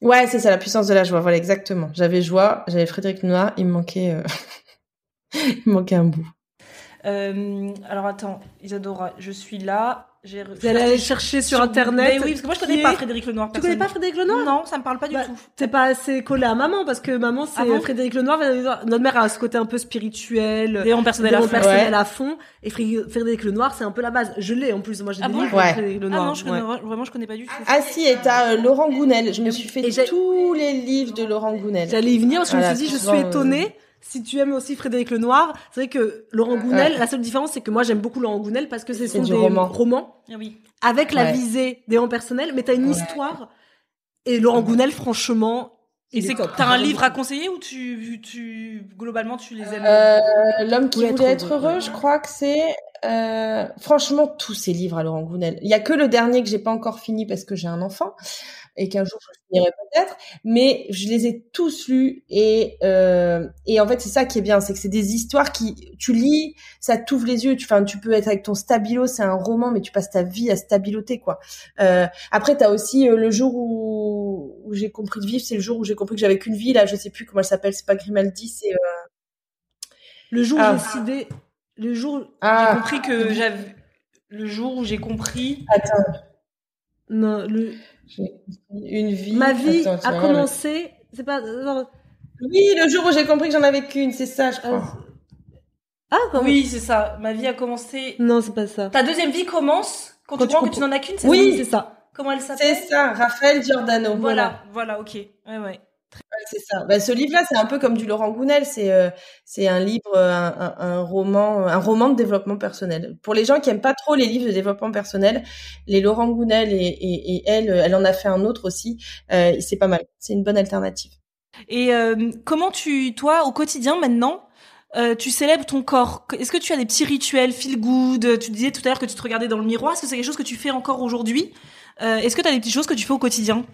Ouais, 0.01 0.27
c'est 0.27 0.39
ça, 0.39 0.49
la 0.49 0.57
puissance 0.57 0.87
de 0.87 0.93
la 0.93 1.03
joie. 1.03 1.19
Voilà, 1.19 1.37
exactement. 1.37 1.89
J'avais 1.93 2.21
joie, 2.21 2.63
j'avais 2.67 2.85
Frédéric 2.85 3.23
Noir, 3.23 3.53
il 3.57 3.65
me 3.65 3.71
manquait, 3.71 4.15
il 5.33 5.61
manquait 5.65 5.95
un 5.95 6.05
bout. 6.05 6.27
alors 7.03 8.05
attends, 8.05 8.39
Isadora, 8.61 9.13
je 9.17 9.31
suis 9.31 9.57
là. 9.57 10.09
Vous 10.25 10.67
allez 10.67 10.81
aller 10.81 10.97
chercher 10.97 11.41
sur, 11.41 11.61
internet. 11.61 12.19
Mais 12.19 12.25
oui, 12.25 12.31
parce 12.31 12.41
que 12.41 12.45
moi 12.47 12.55
je 12.55 12.59
connais 12.59 12.81
pas 12.81 12.93
Frédéric 12.93 13.25
Lenoir. 13.25 13.51
Tu 13.53 13.61
connais 13.61 13.77
pas 13.77 13.87
Frédéric 13.87 14.17
Lenoir? 14.17 14.43
Non, 14.43 14.65
ça 14.65 14.77
me 14.77 14.83
parle 14.83 14.99
pas 14.99 15.07
du 15.07 15.13
bah, 15.13 15.23
tout. 15.23 15.31
T'es 15.55 15.69
pas 15.69 15.83
assez 15.83 16.25
collé 16.25 16.43
à 16.43 16.55
maman 16.55 16.83
parce 16.83 16.99
que 16.99 17.15
maman 17.15 17.45
c'est 17.45 17.61
ah 17.61 17.79
Frédéric 17.79 18.15
Lenoir. 18.15 18.37
Notre 18.85 19.01
mère 19.01 19.15
a 19.15 19.29
ce 19.29 19.39
côté 19.39 19.57
un 19.57 19.65
peu 19.65 19.77
spirituel, 19.77 20.73
développement 20.73 21.03
personnel, 21.03 21.35
à, 21.35 21.47
personnel 21.47 21.93
à 21.93 22.03
fond. 22.03 22.37
Et 22.63 22.69
Frédéric 22.69 23.45
Lenoir 23.45 23.73
c'est 23.73 23.85
un 23.85 23.91
peu 23.91 24.01
la 24.01 24.11
base. 24.11 24.33
Je 24.37 24.53
l'ai 24.53 24.73
en 24.73 24.81
plus. 24.81 25.01
Moi 25.03 25.13
j'ai 25.13 25.21
ah 25.23 25.29
des 25.29 25.33
bon? 25.33 25.43
livres 25.43 25.55
ouais. 25.55 25.71
Frédéric 25.71 26.01
Lenoir. 26.01 26.21
Ah 26.21 26.27
non, 26.27 26.33
je 26.33 26.43
connais, 26.43 26.59
vraiment 26.59 27.05
je 27.05 27.11
connais 27.11 27.27
pas 27.27 27.37
du 27.37 27.45
tout. 27.45 27.53
Ah 27.65 27.79
si, 27.81 28.05
et 28.05 28.17
t'as 28.21 28.51
euh, 28.51 28.61
Laurent 28.61 28.89
Gounel. 28.89 29.33
Je 29.33 29.41
me 29.41 29.51
suis 29.51 29.69
fait 29.69 29.89
tous 30.05 30.53
les 30.53 30.73
livres 30.73 31.13
de 31.13 31.23
Laurent 31.23 31.53
Gounel. 31.53 31.87
J'allais 31.89 32.11
y 32.11 32.19
venir 32.19 32.39
parce 32.39 32.51
que 32.51 32.57
je 32.57 32.69
me 32.69 32.75
suis 32.75 32.87
dit 32.87 32.91
je 32.91 32.97
suis 32.97 33.19
étonnée 33.19 33.73
si 34.01 34.23
tu 34.23 34.37
aimes 34.39 34.53
aussi 34.53 34.75
Frédéric 34.75 35.11
Lenoir, 35.11 35.53
c'est 35.71 35.81
vrai 35.81 35.87
que 35.89 36.25
Laurent 36.31 36.57
Gounel, 36.57 36.97
la 36.97 37.07
seule 37.07 37.21
différence, 37.21 37.51
c'est 37.51 37.61
que 37.61 37.71
moi 37.71 37.83
j'aime 37.83 37.99
beaucoup 37.99 38.19
Laurent 38.19 38.39
Gounel 38.39 38.67
parce 38.69 38.83
que 38.83 38.93
c'est 38.93 39.07
son 39.07 39.23
du 39.23 39.31
des 39.31 39.37
roman. 39.37 39.67
romans 39.67 40.15
Ah 40.31 40.35
oui. 40.37 40.57
avec 40.81 41.11
la 41.13 41.31
visée 41.31 41.83
des 41.87 41.97
romans 41.97 42.09
personnels, 42.09 42.51
mais 42.55 42.63
t'as 42.63 42.75
une 42.75 42.85
Ouais. 42.85 42.91
histoire. 42.91 43.49
Et 44.25 44.39
Laurent 44.39 44.61
Gounel, 44.61 44.91
franchement, 44.91 45.73
Et 46.11 46.21
c'est 46.21 46.35
t'as 46.57 46.65
un 46.67 46.77
livre 46.77 47.03
à 47.03 47.09
conseiller 47.09 47.49
ou 47.49 47.57
tu, 47.59 48.19
tu 48.23 48.87
globalement 48.97 49.37
tu 49.37 49.53
les 49.55 49.63
aimes? 49.63 49.83
Euh, 49.85 50.19
L'homme 50.67 50.89
qui 50.89 50.99
Voulait 50.99 51.11
voulait 51.11 51.31
être 51.31 51.43
être 51.45 51.53
heureux, 51.53 51.79
je 51.79 51.91
crois 51.91 52.19
que 52.19 52.27
c'est 52.29 52.61
euh, 53.05 53.65
franchement 53.79 54.27
tous 54.27 54.53
ces 54.53 54.73
livres 54.73 54.97
à 54.97 55.03
Laurent 55.03 55.21
Gounel. 55.21 55.59
Il 55.61 55.69
y 55.69 55.73
a 55.73 55.79
que 55.79 55.93
le 55.93 56.07
dernier 56.07 56.41
que 56.43 56.49
j'ai 56.49 56.59
pas 56.59 56.71
encore 56.71 56.99
fini 56.99 57.25
parce 57.25 57.43
que 57.45 57.55
j'ai 57.55 57.67
un 57.67 57.81
enfant 57.81 58.13
et 58.81 58.87
qu'un 58.89 59.03
jour 59.03 59.19
je 59.21 59.39
finirai 59.49 59.71
peut-être, 59.71 60.15
mais 60.43 60.85
je 60.89 61.09
les 61.09 61.27
ai 61.27 61.43
tous 61.53 61.87
lus 61.89 62.23
et 62.29 62.77
euh, 62.81 63.45
et 63.67 63.79
en 63.81 63.87
fait 63.87 63.99
c'est 64.01 64.09
ça 64.09 64.25
qui 64.25 64.39
est 64.39 64.41
bien, 64.41 64.61
c'est 64.61 64.73
que 64.73 64.79
c'est 64.79 64.87
des 64.87 65.13
histoires 65.13 65.51
qui 65.51 65.75
tu 65.99 66.13
lis, 66.13 66.55
ça 66.79 66.97
t'ouvre 66.97 67.25
les 67.27 67.43
yeux. 67.45 67.55
Tu, 67.57 67.65
enfin, 67.65 67.83
tu 67.83 67.99
peux 67.99 68.13
être 68.13 68.27
avec 68.27 68.43
ton 68.43 68.53
stabilo, 68.55 69.05
c'est 69.05 69.21
un 69.23 69.33
roman, 69.35 69.69
mais 69.71 69.81
tu 69.81 69.91
passes 69.91 70.09
ta 70.09 70.23
vie 70.23 70.49
à 70.49 70.55
stabiloter 70.55 71.19
quoi. 71.19 71.39
Euh, 71.81 72.07
après 72.31 72.55
t'as 72.57 72.69
aussi 72.69 73.09
euh, 73.09 73.17
le 73.17 73.29
jour 73.31 73.53
où, 73.55 74.61
où 74.63 74.73
j'ai 74.73 74.89
compris 74.91 75.19
de 75.19 75.25
vivre, 75.27 75.43
c'est 75.45 75.55
le 75.55 75.61
jour 75.61 75.77
où 75.77 75.83
j'ai 75.83 75.95
compris 75.95 76.15
que 76.15 76.21
j'avais 76.21 76.39
qu'une 76.39 76.55
vie 76.55 76.71
là, 76.73 76.85
je 76.85 76.95
sais 76.95 77.09
plus 77.09 77.25
comment 77.25 77.41
elle 77.41 77.45
s'appelle, 77.45 77.73
c'est 77.73 77.85
pas 77.85 77.95
Grimaldi, 77.95 78.47
c'est 78.47 78.71
euh, 78.73 78.77
le 80.31 80.43
jour 80.43 80.57
où 80.59 80.61
Ah. 80.63 80.77
j'ai 80.77 80.99
décidé, 81.01 81.27
le 81.75 81.93
jour, 81.93 82.19
J'ai 82.19 82.27
ah 82.41 82.75
compris 82.77 83.01
que 83.01 83.33
j'avais 83.33 83.75
le 84.29 84.45
jour 84.45 84.77
où 84.77 84.85
j'ai 84.85 84.99
compris 84.99 85.65
attends. 85.73 86.13
non, 87.09 87.45
le, 87.47 87.71
J'ai 87.71 87.77
une 88.71 89.11
vie. 89.11 89.35
ma 89.35 89.53
vie 89.53 89.87
Attends, 89.87 90.07
a 90.07 90.19
commencé, 90.21 90.91
c'est 91.13 91.23
pas, 91.23 91.41
genre, 91.41 91.89
Oui, 92.41 92.63
le 92.77 92.89
jour 92.89 93.05
où 93.05 93.11
j'ai 93.11 93.25
compris 93.25 93.49
que 93.49 93.53
j'en 93.55 93.63
avais 93.63 93.85
qu'une, 93.85 94.11
c'est 94.11 94.25
ça, 94.25 94.51
je 94.51 94.59
crois. 94.59 94.83
ah, 96.11 96.17
comment? 96.31 96.43
Oui, 96.43 96.65
c'est 96.65 96.79
ça. 96.79 97.17
Ma 97.19 97.33
vie 97.33 97.47
a 97.47 97.53
commencé. 97.53 98.15
Non, 98.19 98.41
c'est 98.41 98.53
pas 98.53 98.67
ça. 98.67 98.89
Ta 98.89 99.03
deuxième 99.03 99.31
vie 99.31 99.45
commence 99.45 100.15
quand, 100.27 100.37
Quand 100.37 100.45
tu 100.47 100.55
crois 100.55 100.59
que 100.61 100.65
comprends. 100.73 100.85
tu 100.85 100.89
n'en 100.89 100.95
as 100.95 100.99
qu'une, 100.99 101.17
c'est 101.17 101.27
Oui. 101.27 101.53
c'est 101.57 101.63
ça. 101.65 101.69
ça 101.71 101.95
Comment 102.13 102.31
elle 102.31 102.41
s'appelle? 102.41 102.75
C'est 102.75 102.87
ça, 102.87 103.13
Raphaël 103.13 103.63
Giordano. 103.63 104.15
Voilà, 104.17 104.63
voilà, 104.73 104.99
ok. 104.99 105.15
Ouais, 105.47 105.57
ouais. 105.57 105.79
C'est 106.47 106.59
ça. 106.59 106.85
Bah, 106.87 106.99
ce 106.99 107.11
livre-là, 107.11 107.43
c'est 107.47 107.57
un 107.57 107.65
peu 107.65 107.79
comme 107.79 107.97
du 107.97 108.05
Laurent 108.05 108.29
Gounel. 108.31 108.65
C'est 108.65 108.91
euh, 108.91 109.09
un 109.59 109.79
livre, 109.79 110.15
euh, 110.15 110.51
un, 110.77 111.01
roman, 111.01 111.67
un 111.67 111.77
roman 111.77 112.09
de 112.09 112.15
développement 112.15 112.57
personnel. 112.57 113.17
Pour 113.21 113.33
les 113.33 113.45
gens 113.45 113.59
qui 113.59 113.69
aiment 113.69 113.81
pas 113.81 113.93
trop 113.93 114.15
les 114.15 114.25
livres 114.25 114.45
de 114.45 114.51
développement 114.51 114.91
personnel, 114.91 115.43
les 115.87 116.01
Laurent 116.01 116.27
Gounel 116.27 116.71
et, 116.73 116.77
et, 116.77 117.35
et 117.35 117.43
elle, 117.45 117.69
elle 117.69 117.95
en 117.95 118.05
a 118.05 118.13
fait 118.13 118.29
un 118.29 118.45
autre 118.45 118.65
aussi. 118.65 118.97
Euh, 119.31 119.53
c'est 119.59 119.77
pas 119.77 119.87
mal. 119.87 120.01
C'est 120.19 120.33
une 120.33 120.43
bonne 120.43 120.57
alternative. 120.57 121.11
Et 121.67 121.93
euh, 121.93 122.31
comment 122.45 122.71
tu, 122.71 123.13
toi, 123.15 123.45
au 123.45 123.51
quotidien 123.51 123.99
maintenant, 123.99 124.47
euh, 124.95 125.15
tu 125.15 125.29
célèbres 125.29 125.65
ton 125.65 125.83
corps? 125.83 126.25
Est-ce 126.37 126.51
que 126.51 126.57
tu 126.57 126.73
as 126.73 126.77
des 126.77 126.85
petits 126.85 127.05
rituels, 127.05 127.51
feel 127.51 127.79
good? 127.79 128.39
Tu 128.39 128.51
disais 128.51 128.71
tout 128.71 128.81
à 128.85 128.89
l'heure 128.89 128.99
que 128.99 129.05
tu 129.05 129.15
te 129.15 129.21
regardais 129.21 129.47
dans 129.47 129.57
le 129.57 129.65
miroir. 129.65 129.93
Est-ce 129.93 130.01
que 130.01 130.07
c'est 130.07 130.15
quelque 130.15 130.25
chose 130.25 130.37
que 130.37 130.43
tu 130.43 130.55
fais 130.55 130.71
encore 130.71 131.01
aujourd'hui? 131.01 131.53
Euh, 132.01 132.17
Est-ce 132.17 132.35
que 132.35 132.41
tu 132.41 132.47
as 132.47 132.51
des 132.51 132.59
petites 132.59 132.73
choses 132.73 132.87
que 132.87 132.93
tu 132.93 133.05
fais 133.05 133.13
au 133.13 133.19
quotidien? 133.19 133.65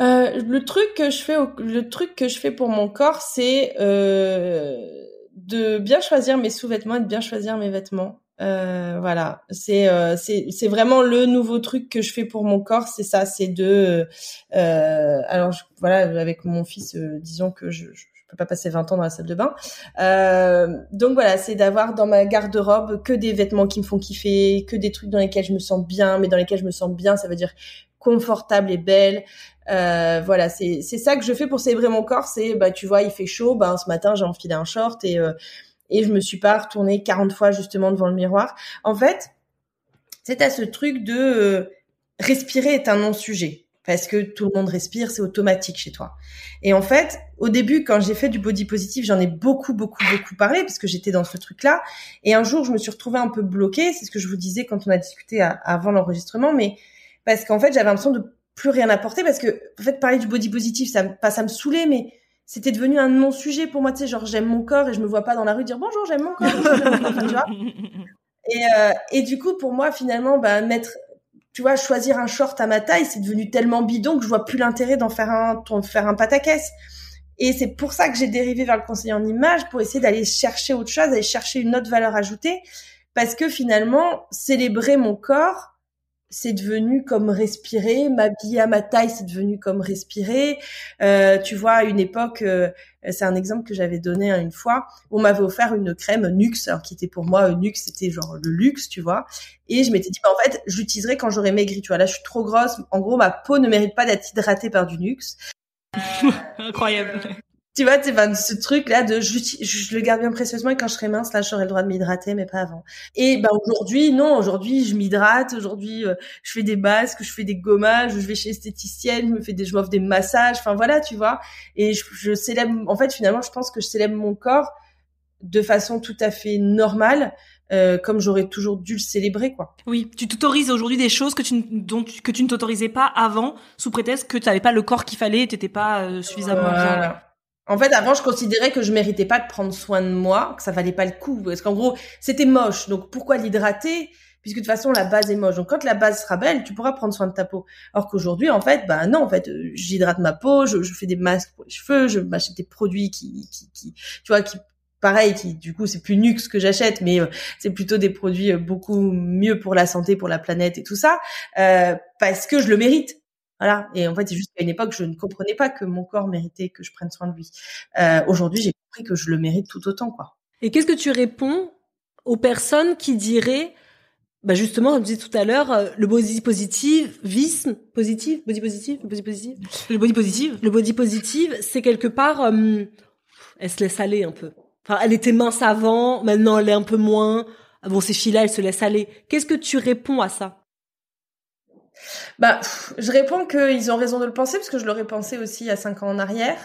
Euh, 0.00 0.40
le 0.42 0.64
truc 0.64 0.94
que 0.96 1.10
je 1.10 1.18
fais, 1.22 1.36
le 1.58 1.88
truc 1.88 2.14
que 2.14 2.28
je 2.28 2.38
fais 2.38 2.52
pour 2.52 2.68
mon 2.68 2.88
corps, 2.88 3.20
c'est 3.20 3.74
euh, 3.80 4.76
de 5.34 5.78
bien 5.78 6.00
choisir 6.00 6.38
mes 6.38 6.50
sous-vêtements 6.50 6.96
et 6.96 7.00
de 7.00 7.06
bien 7.06 7.20
choisir 7.20 7.56
mes 7.56 7.68
vêtements. 7.70 8.20
Euh, 8.40 8.98
voilà, 9.00 9.42
c'est 9.50 9.88
euh, 9.88 10.16
c'est 10.16 10.68
vraiment 10.68 11.02
le 11.02 11.26
nouveau 11.26 11.58
truc 11.58 11.88
que 11.88 12.02
je 12.02 12.12
fais 12.12 12.24
pour 12.24 12.44
mon 12.44 12.60
corps, 12.60 12.86
c'est 12.86 13.02
ça, 13.02 13.26
c'est 13.26 13.48
de 13.48 14.06
euh, 14.54 15.20
alors 15.26 15.50
je- 15.50 15.64
voilà 15.80 15.98
avec 16.20 16.44
mon 16.44 16.64
fils, 16.64 16.94
euh, 16.94 17.18
disons 17.20 17.50
que 17.50 17.70
je, 17.72 17.86
je 17.92 18.04
je 18.14 18.32
peux 18.32 18.36
pas 18.36 18.46
passer 18.46 18.68
20 18.68 18.92
ans 18.92 18.96
dans 18.98 19.02
la 19.04 19.08
salle 19.10 19.24
de 19.24 19.34
bain. 19.34 19.54
Euh, 20.00 20.68
donc 20.92 21.14
voilà, 21.14 21.38
c'est 21.38 21.54
d'avoir 21.54 21.94
dans 21.94 22.06
ma 22.06 22.26
garde-robe 22.26 23.02
que 23.02 23.14
des 23.14 23.32
vêtements 23.32 23.66
qui 23.66 23.80
me 23.80 23.84
font 23.86 23.98
kiffer, 23.98 24.66
que 24.68 24.76
des 24.76 24.92
trucs 24.92 25.08
dans 25.08 25.18
lesquels 25.18 25.44
je 25.44 25.54
me 25.54 25.58
sens 25.58 25.86
bien, 25.86 26.18
mais 26.18 26.28
dans 26.28 26.36
lesquels 26.36 26.58
je 26.58 26.64
me 26.66 26.70
sens 26.70 26.90
bien, 26.90 27.16
ça 27.16 27.26
veut 27.26 27.36
dire 27.36 27.54
confortable 27.98 28.70
et 28.70 28.78
belle. 28.78 29.24
Euh, 29.70 30.22
voilà, 30.24 30.48
c'est 30.48 30.82
c'est 30.82 30.98
ça 30.98 31.16
que 31.16 31.24
je 31.24 31.32
fais 31.34 31.46
pour 31.46 31.60
célébrer 31.60 31.88
mon 31.88 32.02
corps. 32.02 32.26
C'est 32.26 32.54
bah 32.54 32.70
tu 32.70 32.86
vois, 32.86 33.02
il 33.02 33.10
fait 33.10 33.26
chaud, 33.26 33.54
bah 33.54 33.76
ce 33.76 33.88
matin 33.88 34.14
j'ai 34.14 34.24
enfilé 34.24 34.54
un 34.54 34.64
short 34.64 35.04
et 35.04 35.18
euh, 35.18 35.32
et 35.90 36.04
je 36.04 36.12
me 36.12 36.20
suis 36.20 36.38
pas 36.38 36.58
retournée 36.58 37.02
40 37.02 37.32
fois 37.32 37.50
justement 37.50 37.90
devant 37.90 38.08
le 38.08 38.14
miroir. 38.14 38.54
En 38.84 38.94
fait, 38.94 39.30
c'est 40.22 40.42
à 40.42 40.50
ce 40.50 40.62
truc 40.62 41.04
de 41.04 41.16
euh, 41.16 41.70
respirer 42.20 42.74
est 42.74 42.88
un 42.88 42.96
non-sujet 42.96 43.64
parce 43.86 44.06
que 44.06 44.20
tout 44.20 44.44
le 44.44 44.50
monde 44.54 44.68
respire, 44.68 45.10
c'est 45.10 45.22
automatique 45.22 45.78
chez 45.78 45.92
toi. 45.92 46.14
Et 46.62 46.74
en 46.74 46.82
fait, 46.82 47.18
au 47.38 47.48
début, 47.48 47.84
quand 47.84 48.00
j'ai 48.00 48.14
fait 48.14 48.28
du 48.28 48.38
body 48.38 48.66
positif, 48.66 49.06
j'en 49.06 49.18
ai 49.18 49.26
beaucoup, 49.26 49.72
beaucoup, 49.72 50.04
beaucoup 50.10 50.34
parlé 50.34 50.60
parce 50.60 50.78
que 50.78 50.86
j'étais 50.86 51.10
dans 51.10 51.24
ce 51.24 51.38
truc-là. 51.38 51.82
Et 52.22 52.34
un 52.34 52.44
jour, 52.44 52.66
je 52.66 52.72
me 52.72 52.76
suis 52.76 52.90
retrouvée 52.90 53.18
un 53.18 53.28
peu 53.28 53.40
bloquée. 53.40 53.94
C'est 53.94 54.04
ce 54.04 54.10
que 54.10 54.18
je 54.18 54.28
vous 54.28 54.36
disais 54.36 54.66
quand 54.66 54.86
on 54.86 54.90
a 54.90 54.98
discuté 54.98 55.40
avant 55.40 55.90
l'enregistrement, 55.90 56.52
mais 56.52 56.76
parce 57.24 57.44
qu'en 57.44 57.58
fait, 57.60 57.72
j'avais 57.72 57.84
l'impression 57.86 58.10
de 58.12 58.34
plus 58.54 58.70
rien 58.70 58.88
apporter 58.88 59.22
parce 59.22 59.38
que, 59.38 59.60
en 59.78 59.82
fait, 59.82 60.00
parler 60.00 60.18
du 60.18 60.26
body 60.26 60.48
positif, 60.50 60.90
ça, 60.90 61.02
me- 61.04 61.14
pas 61.14 61.30
ça 61.30 61.42
me 61.42 61.48
saoulait, 61.48 61.86
mais 61.86 62.12
c'était 62.46 62.72
devenu 62.72 62.98
un 62.98 63.08
non-sujet 63.08 63.66
pour 63.66 63.82
moi. 63.82 63.92
Tu 63.92 63.98
sais, 63.98 64.06
genre, 64.06 64.26
j'aime 64.26 64.46
mon 64.46 64.62
corps 64.62 64.88
et 64.88 64.94
je 64.94 65.00
me 65.00 65.06
vois 65.06 65.22
pas 65.24 65.34
dans 65.34 65.44
la 65.44 65.54
rue 65.54 65.64
dire 65.64 65.78
bonjour, 65.78 66.04
j'aime 66.06 66.22
mon 66.22 66.34
corps. 66.34 66.48
tu 67.20 67.26
vois? 67.34 67.46
Et, 68.50 68.60
euh, 68.78 68.92
et 69.12 69.22
du 69.22 69.38
coup, 69.38 69.56
pour 69.58 69.72
moi, 69.72 69.92
finalement, 69.92 70.38
bah, 70.38 70.60
mettre, 70.62 70.90
tu 71.52 71.62
vois, 71.62 71.76
choisir 71.76 72.18
un 72.18 72.26
short 72.26 72.60
à 72.60 72.66
ma 72.66 72.80
taille, 72.80 73.04
c'est 73.04 73.20
devenu 73.20 73.50
tellement 73.50 73.82
bidon 73.82 74.16
que 74.16 74.22
je 74.24 74.28
vois 74.28 74.44
plus 74.44 74.58
l'intérêt 74.58 74.96
d'en 74.96 75.08
faire 75.10 75.30
un, 75.30 75.62
d'en 75.68 75.82
faire 75.82 76.06
un 76.08 76.14
pataquès. 76.14 76.70
Et 77.38 77.52
c'est 77.52 77.68
pour 77.68 77.92
ça 77.92 78.08
que 78.08 78.16
j'ai 78.16 78.26
dérivé 78.26 78.64
vers 78.64 78.76
le 78.76 78.82
conseiller 78.82 79.12
en 79.12 79.24
image, 79.24 79.68
pour 79.68 79.80
essayer 79.80 80.00
d'aller 80.00 80.24
chercher 80.24 80.74
autre 80.74 80.90
chose, 80.90 81.10
d'aller 81.10 81.22
chercher 81.22 81.60
une 81.60 81.76
autre 81.76 81.90
valeur 81.90 82.16
ajoutée. 82.16 82.60
Parce 83.14 83.34
que 83.34 83.48
finalement, 83.48 84.26
célébrer 84.30 84.96
mon 84.96 85.14
corps, 85.14 85.74
c'est 86.30 86.52
devenu 86.52 87.04
comme 87.04 87.30
respirer. 87.30 88.08
M'habiller 88.08 88.60
à 88.60 88.66
ma 88.66 88.82
taille, 88.82 89.10
c'est 89.10 89.24
devenu 89.24 89.58
comme 89.58 89.80
respirer. 89.80 90.58
Euh, 91.02 91.38
tu 91.38 91.54
vois, 91.54 91.72
à 91.72 91.84
une 91.84 92.00
époque, 92.00 92.42
euh, 92.42 92.70
c'est 93.10 93.24
un 93.24 93.34
exemple 93.34 93.66
que 93.66 93.74
j'avais 93.74 93.98
donné 93.98 94.30
une 94.32 94.52
fois. 94.52 94.86
On 95.10 95.20
m'avait 95.20 95.40
offert 95.40 95.74
une 95.74 95.94
crème 95.94 96.28
Nux, 96.28 96.68
alors 96.68 96.82
qui 96.82 96.94
était 96.94 97.08
pour 97.08 97.24
moi 97.24 97.50
Nux, 97.52 97.74
c'était 97.74 98.10
genre 98.10 98.36
le 98.42 98.50
luxe, 98.50 98.88
tu 98.88 99.00
vois. 99.00 99.26
Et 99.68 99.84
je 99.84 99.90
m'étais 99.90 100.10
dit, 100.10 100.20
bah, 100.22 100.30
en 100.32 100.42
fait, 100.42 100.62
je 100.66 100.78
l'utiliserai 100.78 101.16
quand 101.16 101.30
j'aurai 101.30 101.52
maigri. 101.52 101.80
Tu 101.80 101.88
vois, 101.88 101.98
là, 101.98 102.06
je 102.06 102.14
suis 102.14 102.22
trop 102.22 102.44
grosse. 102.44 102.80
En 102.90 103.00
gros, 103.00 103.16
ma 103.16 103.30
peau 103.30 103.58
ne 103.58 103.68
mérite 103.68 103.94
pas 103.94 104.04
d'être 104.04 104.30
hydratée 104.30 104.70
par 104.70 104.86
du 104.86 104.98
Nux. 104.98 105.36
Incroyable. 106.58 107.20
Tu 107.78 107.84
vois, 107.84 107.98
ben, 107.98 108.34
ce 108.34 108.54
truc-là 108.54 109.04
de 109.04 109.20
je, 109.20 109.38
je 109.60 109.94
le 109.94 110.00
garde 110.00 110.18
bien 110.20 110.32
précieusement 110.32 110.70
et 110.70 110.76
quand 110.76 110.88
je 110.88 110.94
serai 110.94 111.06
mince, 111.06 111.32
là, 111.32 111.42
j'aurai 111.42 111.62
le 111.62 111.68
droit 111.68 111.84
de 111.84 111.86
m'hydrater, 111.86 112.34
mais 112.34 112.44
pas 112.44 112.58
avant. 112.58 112.82
Et 113.14 113.36
ben 113.36 113.50
aujourd'hui, 113.64 114.10
non, 114.10 114.36
aujourd'hui, 114.36 114.84
je 114.84 114.96
m'hydrate. 114.96 115.52
Aujourd'hui, 115.56 116.04
euh, 116.04 116.14
je 116.42 116.50
fais 116.50 116.64
des 116.64 116.74
masques, 116.74 117.22
je 117.22 117.32
fais 117.32 117.44
des 117.44 117.54
gommages, 117.54 118.10
je 118.14 118.18
vais 118.18 118.34
chez 118.34 118.48
l'esthéticienne, 118.48 119.28
je 119.28 119.32
me 119.34 119.40
fais 119.40 119.52
des, 119.52 119.64
je 119.64 119.74
m'offre 119.76 119.90
des 119.90 120.00
massages. 120.00 120.56
Enfin 120.58 120.74
voilà, 120.74 120.98
tu 121.00 121.14
vois. 121.14 121.38
Et 121.76 121.94
je, 121.94 122.02
je 122.10 122.34
célèbre. 122.34 122.72
En 122.88 122.96
fait, 122.96 123.12
finalement, 123.14 123.42
je 123.42 123.50
pense 123.52 123.70
que 123.70 123.80
je 123.80 123.86
célèbre 123.86 124.16
mon 124.16 124.34
corps 124.34 124.72
de 125.42 125.62
façon 125.62 126.00
tout 126.00 126.16
à 126.18 126.32
fait 126.32 126.58
normale, 126.58 127.32
euh, 127.70 127.96
comme 127.96 128.18
j'aurais 128.18 128.48
toujours 128.48 128.78
dû 128.78 128.94
le 128.94 128.98
célébrer, 128.98 129.54
quoi. 129.54 129.76
Oui, 129.86 130.10
tu 130.16 130.26
t'autorises 130.26 130.72
aujourd'hui 130.72 130.96
des 130.96 131.08
choses 131.08 131.32
que 131.34 131.42
tu, 131.42 131.54
ne- 131.54 131.62
dont 131.70 132.02
tu- 132.02 132.22
que 132.22 132.32
tu 132.32 132.42
ne 132.42 132.48
t'autorisais 132.48 132.88
pas 132.88 133.06
avant, 133.06 133.54
sous 133.76 133.92
prétexte 133.92 134.26
que 134.26 134.36
tu 134.36 134.46
n'avais 134.46 134.58
pas 134.58 134.72
le 134.72 134.82
corps 134.82 135.04
qu'il 135.04 135.16
fallait 135.16 135.46
t'étais 135.46 135.68
pas 135.68 136.00
euh, 136.00 136.22
suffisamment 136.22 136.62
bien. 136.72 136.72
Voilà. 136.72 137.27
En 137.68 137.78
fait, 137.78 137.92
avant, 137.92 138.14
je 138.14 138.22
considérais 138.22 138.70
que 138.70 138.82
je 138.82 138.92
méritais 138.92 139.26
pas 139.26 139.38
de 139.38 139.46
prendre 139.46 139.72
soin 139.72 140.02
de 140.02 140.10
moi, 140.10 140.54
que 140.56 140.62
ça 140.62 140.72
valait 140.72 140.92
pas 140.92 141.04
le 141.04 141.12
coup, 141.12 141.42
parce 141.42 141.62
qu'en 141.62 141.74
gros, 141.74 141.96
c'était 142.20 142.46
moche. 142.46 142.88
Donc, 142.88 143.10
pourquoi 143.10 143.36
l'hydrater? 143.36 144.10
Puisque 144.42 144.56
de 144.56 144.60
toute 144.60 144.70
façon, 144.70 144.92
la 144.92 145.04
base 145.04 145.30
est 145.30 145.36
moche. 145.36 145.56
Donc, 145.56 145.68
quand 145.68 145.84
la 145.84 145.94
base 145.94 146.22
sera 146.22 146.36
belle, 146.36 146.64
tu 146.64 146.72
pourras 146.72 146.92
prendre 146.92 147.12
soin 147.12 147.26
de 147.26 147.32
ta 147.32 147.44
peau. 147.44 147.66
Alors 147.92 148.08
qu'aujourd'hui, 148.08 148.50
en 148.50 148.60
fait, 148.60 148.86
bah 148.86 149.06
non, 149.06 149.22
en 149.22 149.28
fait, 149.28 149.48
euh, 149.48 149.70
j'hydrate 149.74 150.18
ma 150.18 150.32
peau, 150.32 150.64
je, 150.66 150.82
fais 150.94 151.06
des 151.06 151.16
masques 151.16 151.50
pour 151.56 151.64
les 151.64 151.70
cheveux, 151.70 152.08
je 152.08 152.20
m'achète 152.20 152.56
des 152.56 152.64
produits 152.64 153.10
qui, 153.10 153.48
qui, 153.50 153.70
qui, 153.72 153.92
tu 153.92 154.28
vois, 154.28 154.42
qui 154.42 154.58
pareil, 155.00 155.34
qui 155.34 155.54
du 155.54 155.74
coup, 155.74 155.86
c'est 155.86 156.02
plus 156.02 156.16
Nux 156.16 156.48
que 156.48 156.58
j'achète, 156.58 157.00
mais 157.00 157.20
euh, 157.20 157.26
c'est 157.58 157.70
plutôt 157.70 157.98
des 157.98 158.10
produits 158.10 158.52
euh, 158.52 158.58
beaucoup 158.58 159.00
mieux 159.00 159.58
pour 159.58 159.74
la 159.74 159.86
santé, 159.86 160.16
pour 160.16 160.28
la 160.28 160.38
planète 160.38 160.78
et 160.78 160.82
tout 160.82 160.96
ça, 160.96 161.18
euh, 161.58 161.94
parce 162.18 162.46
que 162.46 162.60
je 162.60 162.68
le 162.68 162.76
mérite. 162.76 163.16
Voilà. 163.60 163.88
Et 163.94 164.06
en 164.06 164.14
fait, 164.14 164.28
c'est 164.28 164.36
juste 164.36 164.50
qu'à 164.54 164.62
une 164.62 164.68
époque, 164.68 164.92
je 164.96 165.04
ne 165.04 165.14
comprenais 165.14 165.54
pas 165.54 165.68
que 165.68 165.84
mon 165.84 166.04
corps 166.04 166.28
méritait 166.28 166.68
que 166.68 166.82
je 166.82 166.92
prenne 166.92 167.10
soin 167.10 167.26
de 167.26 167.34
lui. 167.34 167.50
Euh, 167.98 168.20
Aujourd'hui, 168.28 168.62
j'ai 168.62 168.72
compris 168.72 169.04
que 169.04 169.14
je 169.14 169.30
le 169.30 169.38
mérite 169.38 169.68
tout 169.68 169.86
autant, 169.88 170.10
quoi. 170.10 170.36
Et 170.62 170.70
qu'est-ce 170.70 170.86
que 170.86 170.92
tu 170.92 171.10
réponds 171.10 171.70
aux 172.24 172.36
personnes 172.36 172.96
qui 172.96 173.16
diraient, 173.16 173.74
bah 174.42 174.54
justement, 174.54 174.92
comme 174.92 175.00
je 175.06 175.14
disais 175.14 175.28
tout 175.28 175.36
à 175.36 175.44
l'heure, 175.44 175.72
euh, 175.72 175.88
le 175.96 176.06
body 176.06 176.40
positive, 176.40 177.18
visme 177.24 177.74
positif, 177.94 178.44
body 178.46 178.60
positif, 178.60 179.00
body 179.02 179.22
positif, 179.22 179.58
Le 179.90 179.98
body 179.98 180.12
positive 180.12 180.58
le 180.62 180.70
body 180.70 180.92
positive, 180.92 181.56
c'est 181.60 181.82
quelque 181.82 182.08
part, 182.08 182.42
euh, 182.42 182.84
elle 183.58 183.70
se 183.70 183.80
laisse 183.80 183.98
aller 184.00 184.24
un 184.24 184.32
peu. 184.32 184.52
Enfin, 184.86 185.00
elle 185.02 185.12
était 185.12 185.32
mince 185.32 185.62
avant, 185.62 186.22
maintenant 186.24 186.58
elle 186.58 186.68
est 186.68 186.72
un 186.72 186.82
peu 186.82 186.96
moins. 186.96 187.46
Ah 187.82 187.88
Bon, 187.88 188.00
ces 188.00 188.12
filles-là, 188.14 188.42
elles 188.44 188.50
se 188.50 188.60
laissent 188.60 188.82
aller. 188.82 189.08
Qu'est-ce 189.28 189.46
que 189.46 189.54
tu 189.54 189.76
réponds 189.78 190.20
à 190.20 190.28
ça? 190.28 190.64
Bah, 192.38 192.60
je 192.98 193.10
réponds 193.12 193.46
qu'ils 193.46 193.90
ont 193.90 193.96
raison 193.96 194.18
de 194.18 194.26
le 194.26 194.32
penser 194.32 194.58
parce 194.58 194.70
que 194.70 194.78
je 194.78 194.84
l'aurais 194.86 195.06
pensé 195.06 195.38
aussi 195.38 195.64
il 195.64 195.66
y 195.68 195.70
a 195.70 195.76
cinq 195.76 196.02
ans 196.02 196.08
en 196.08 196.18
arrière. 196.18 196.56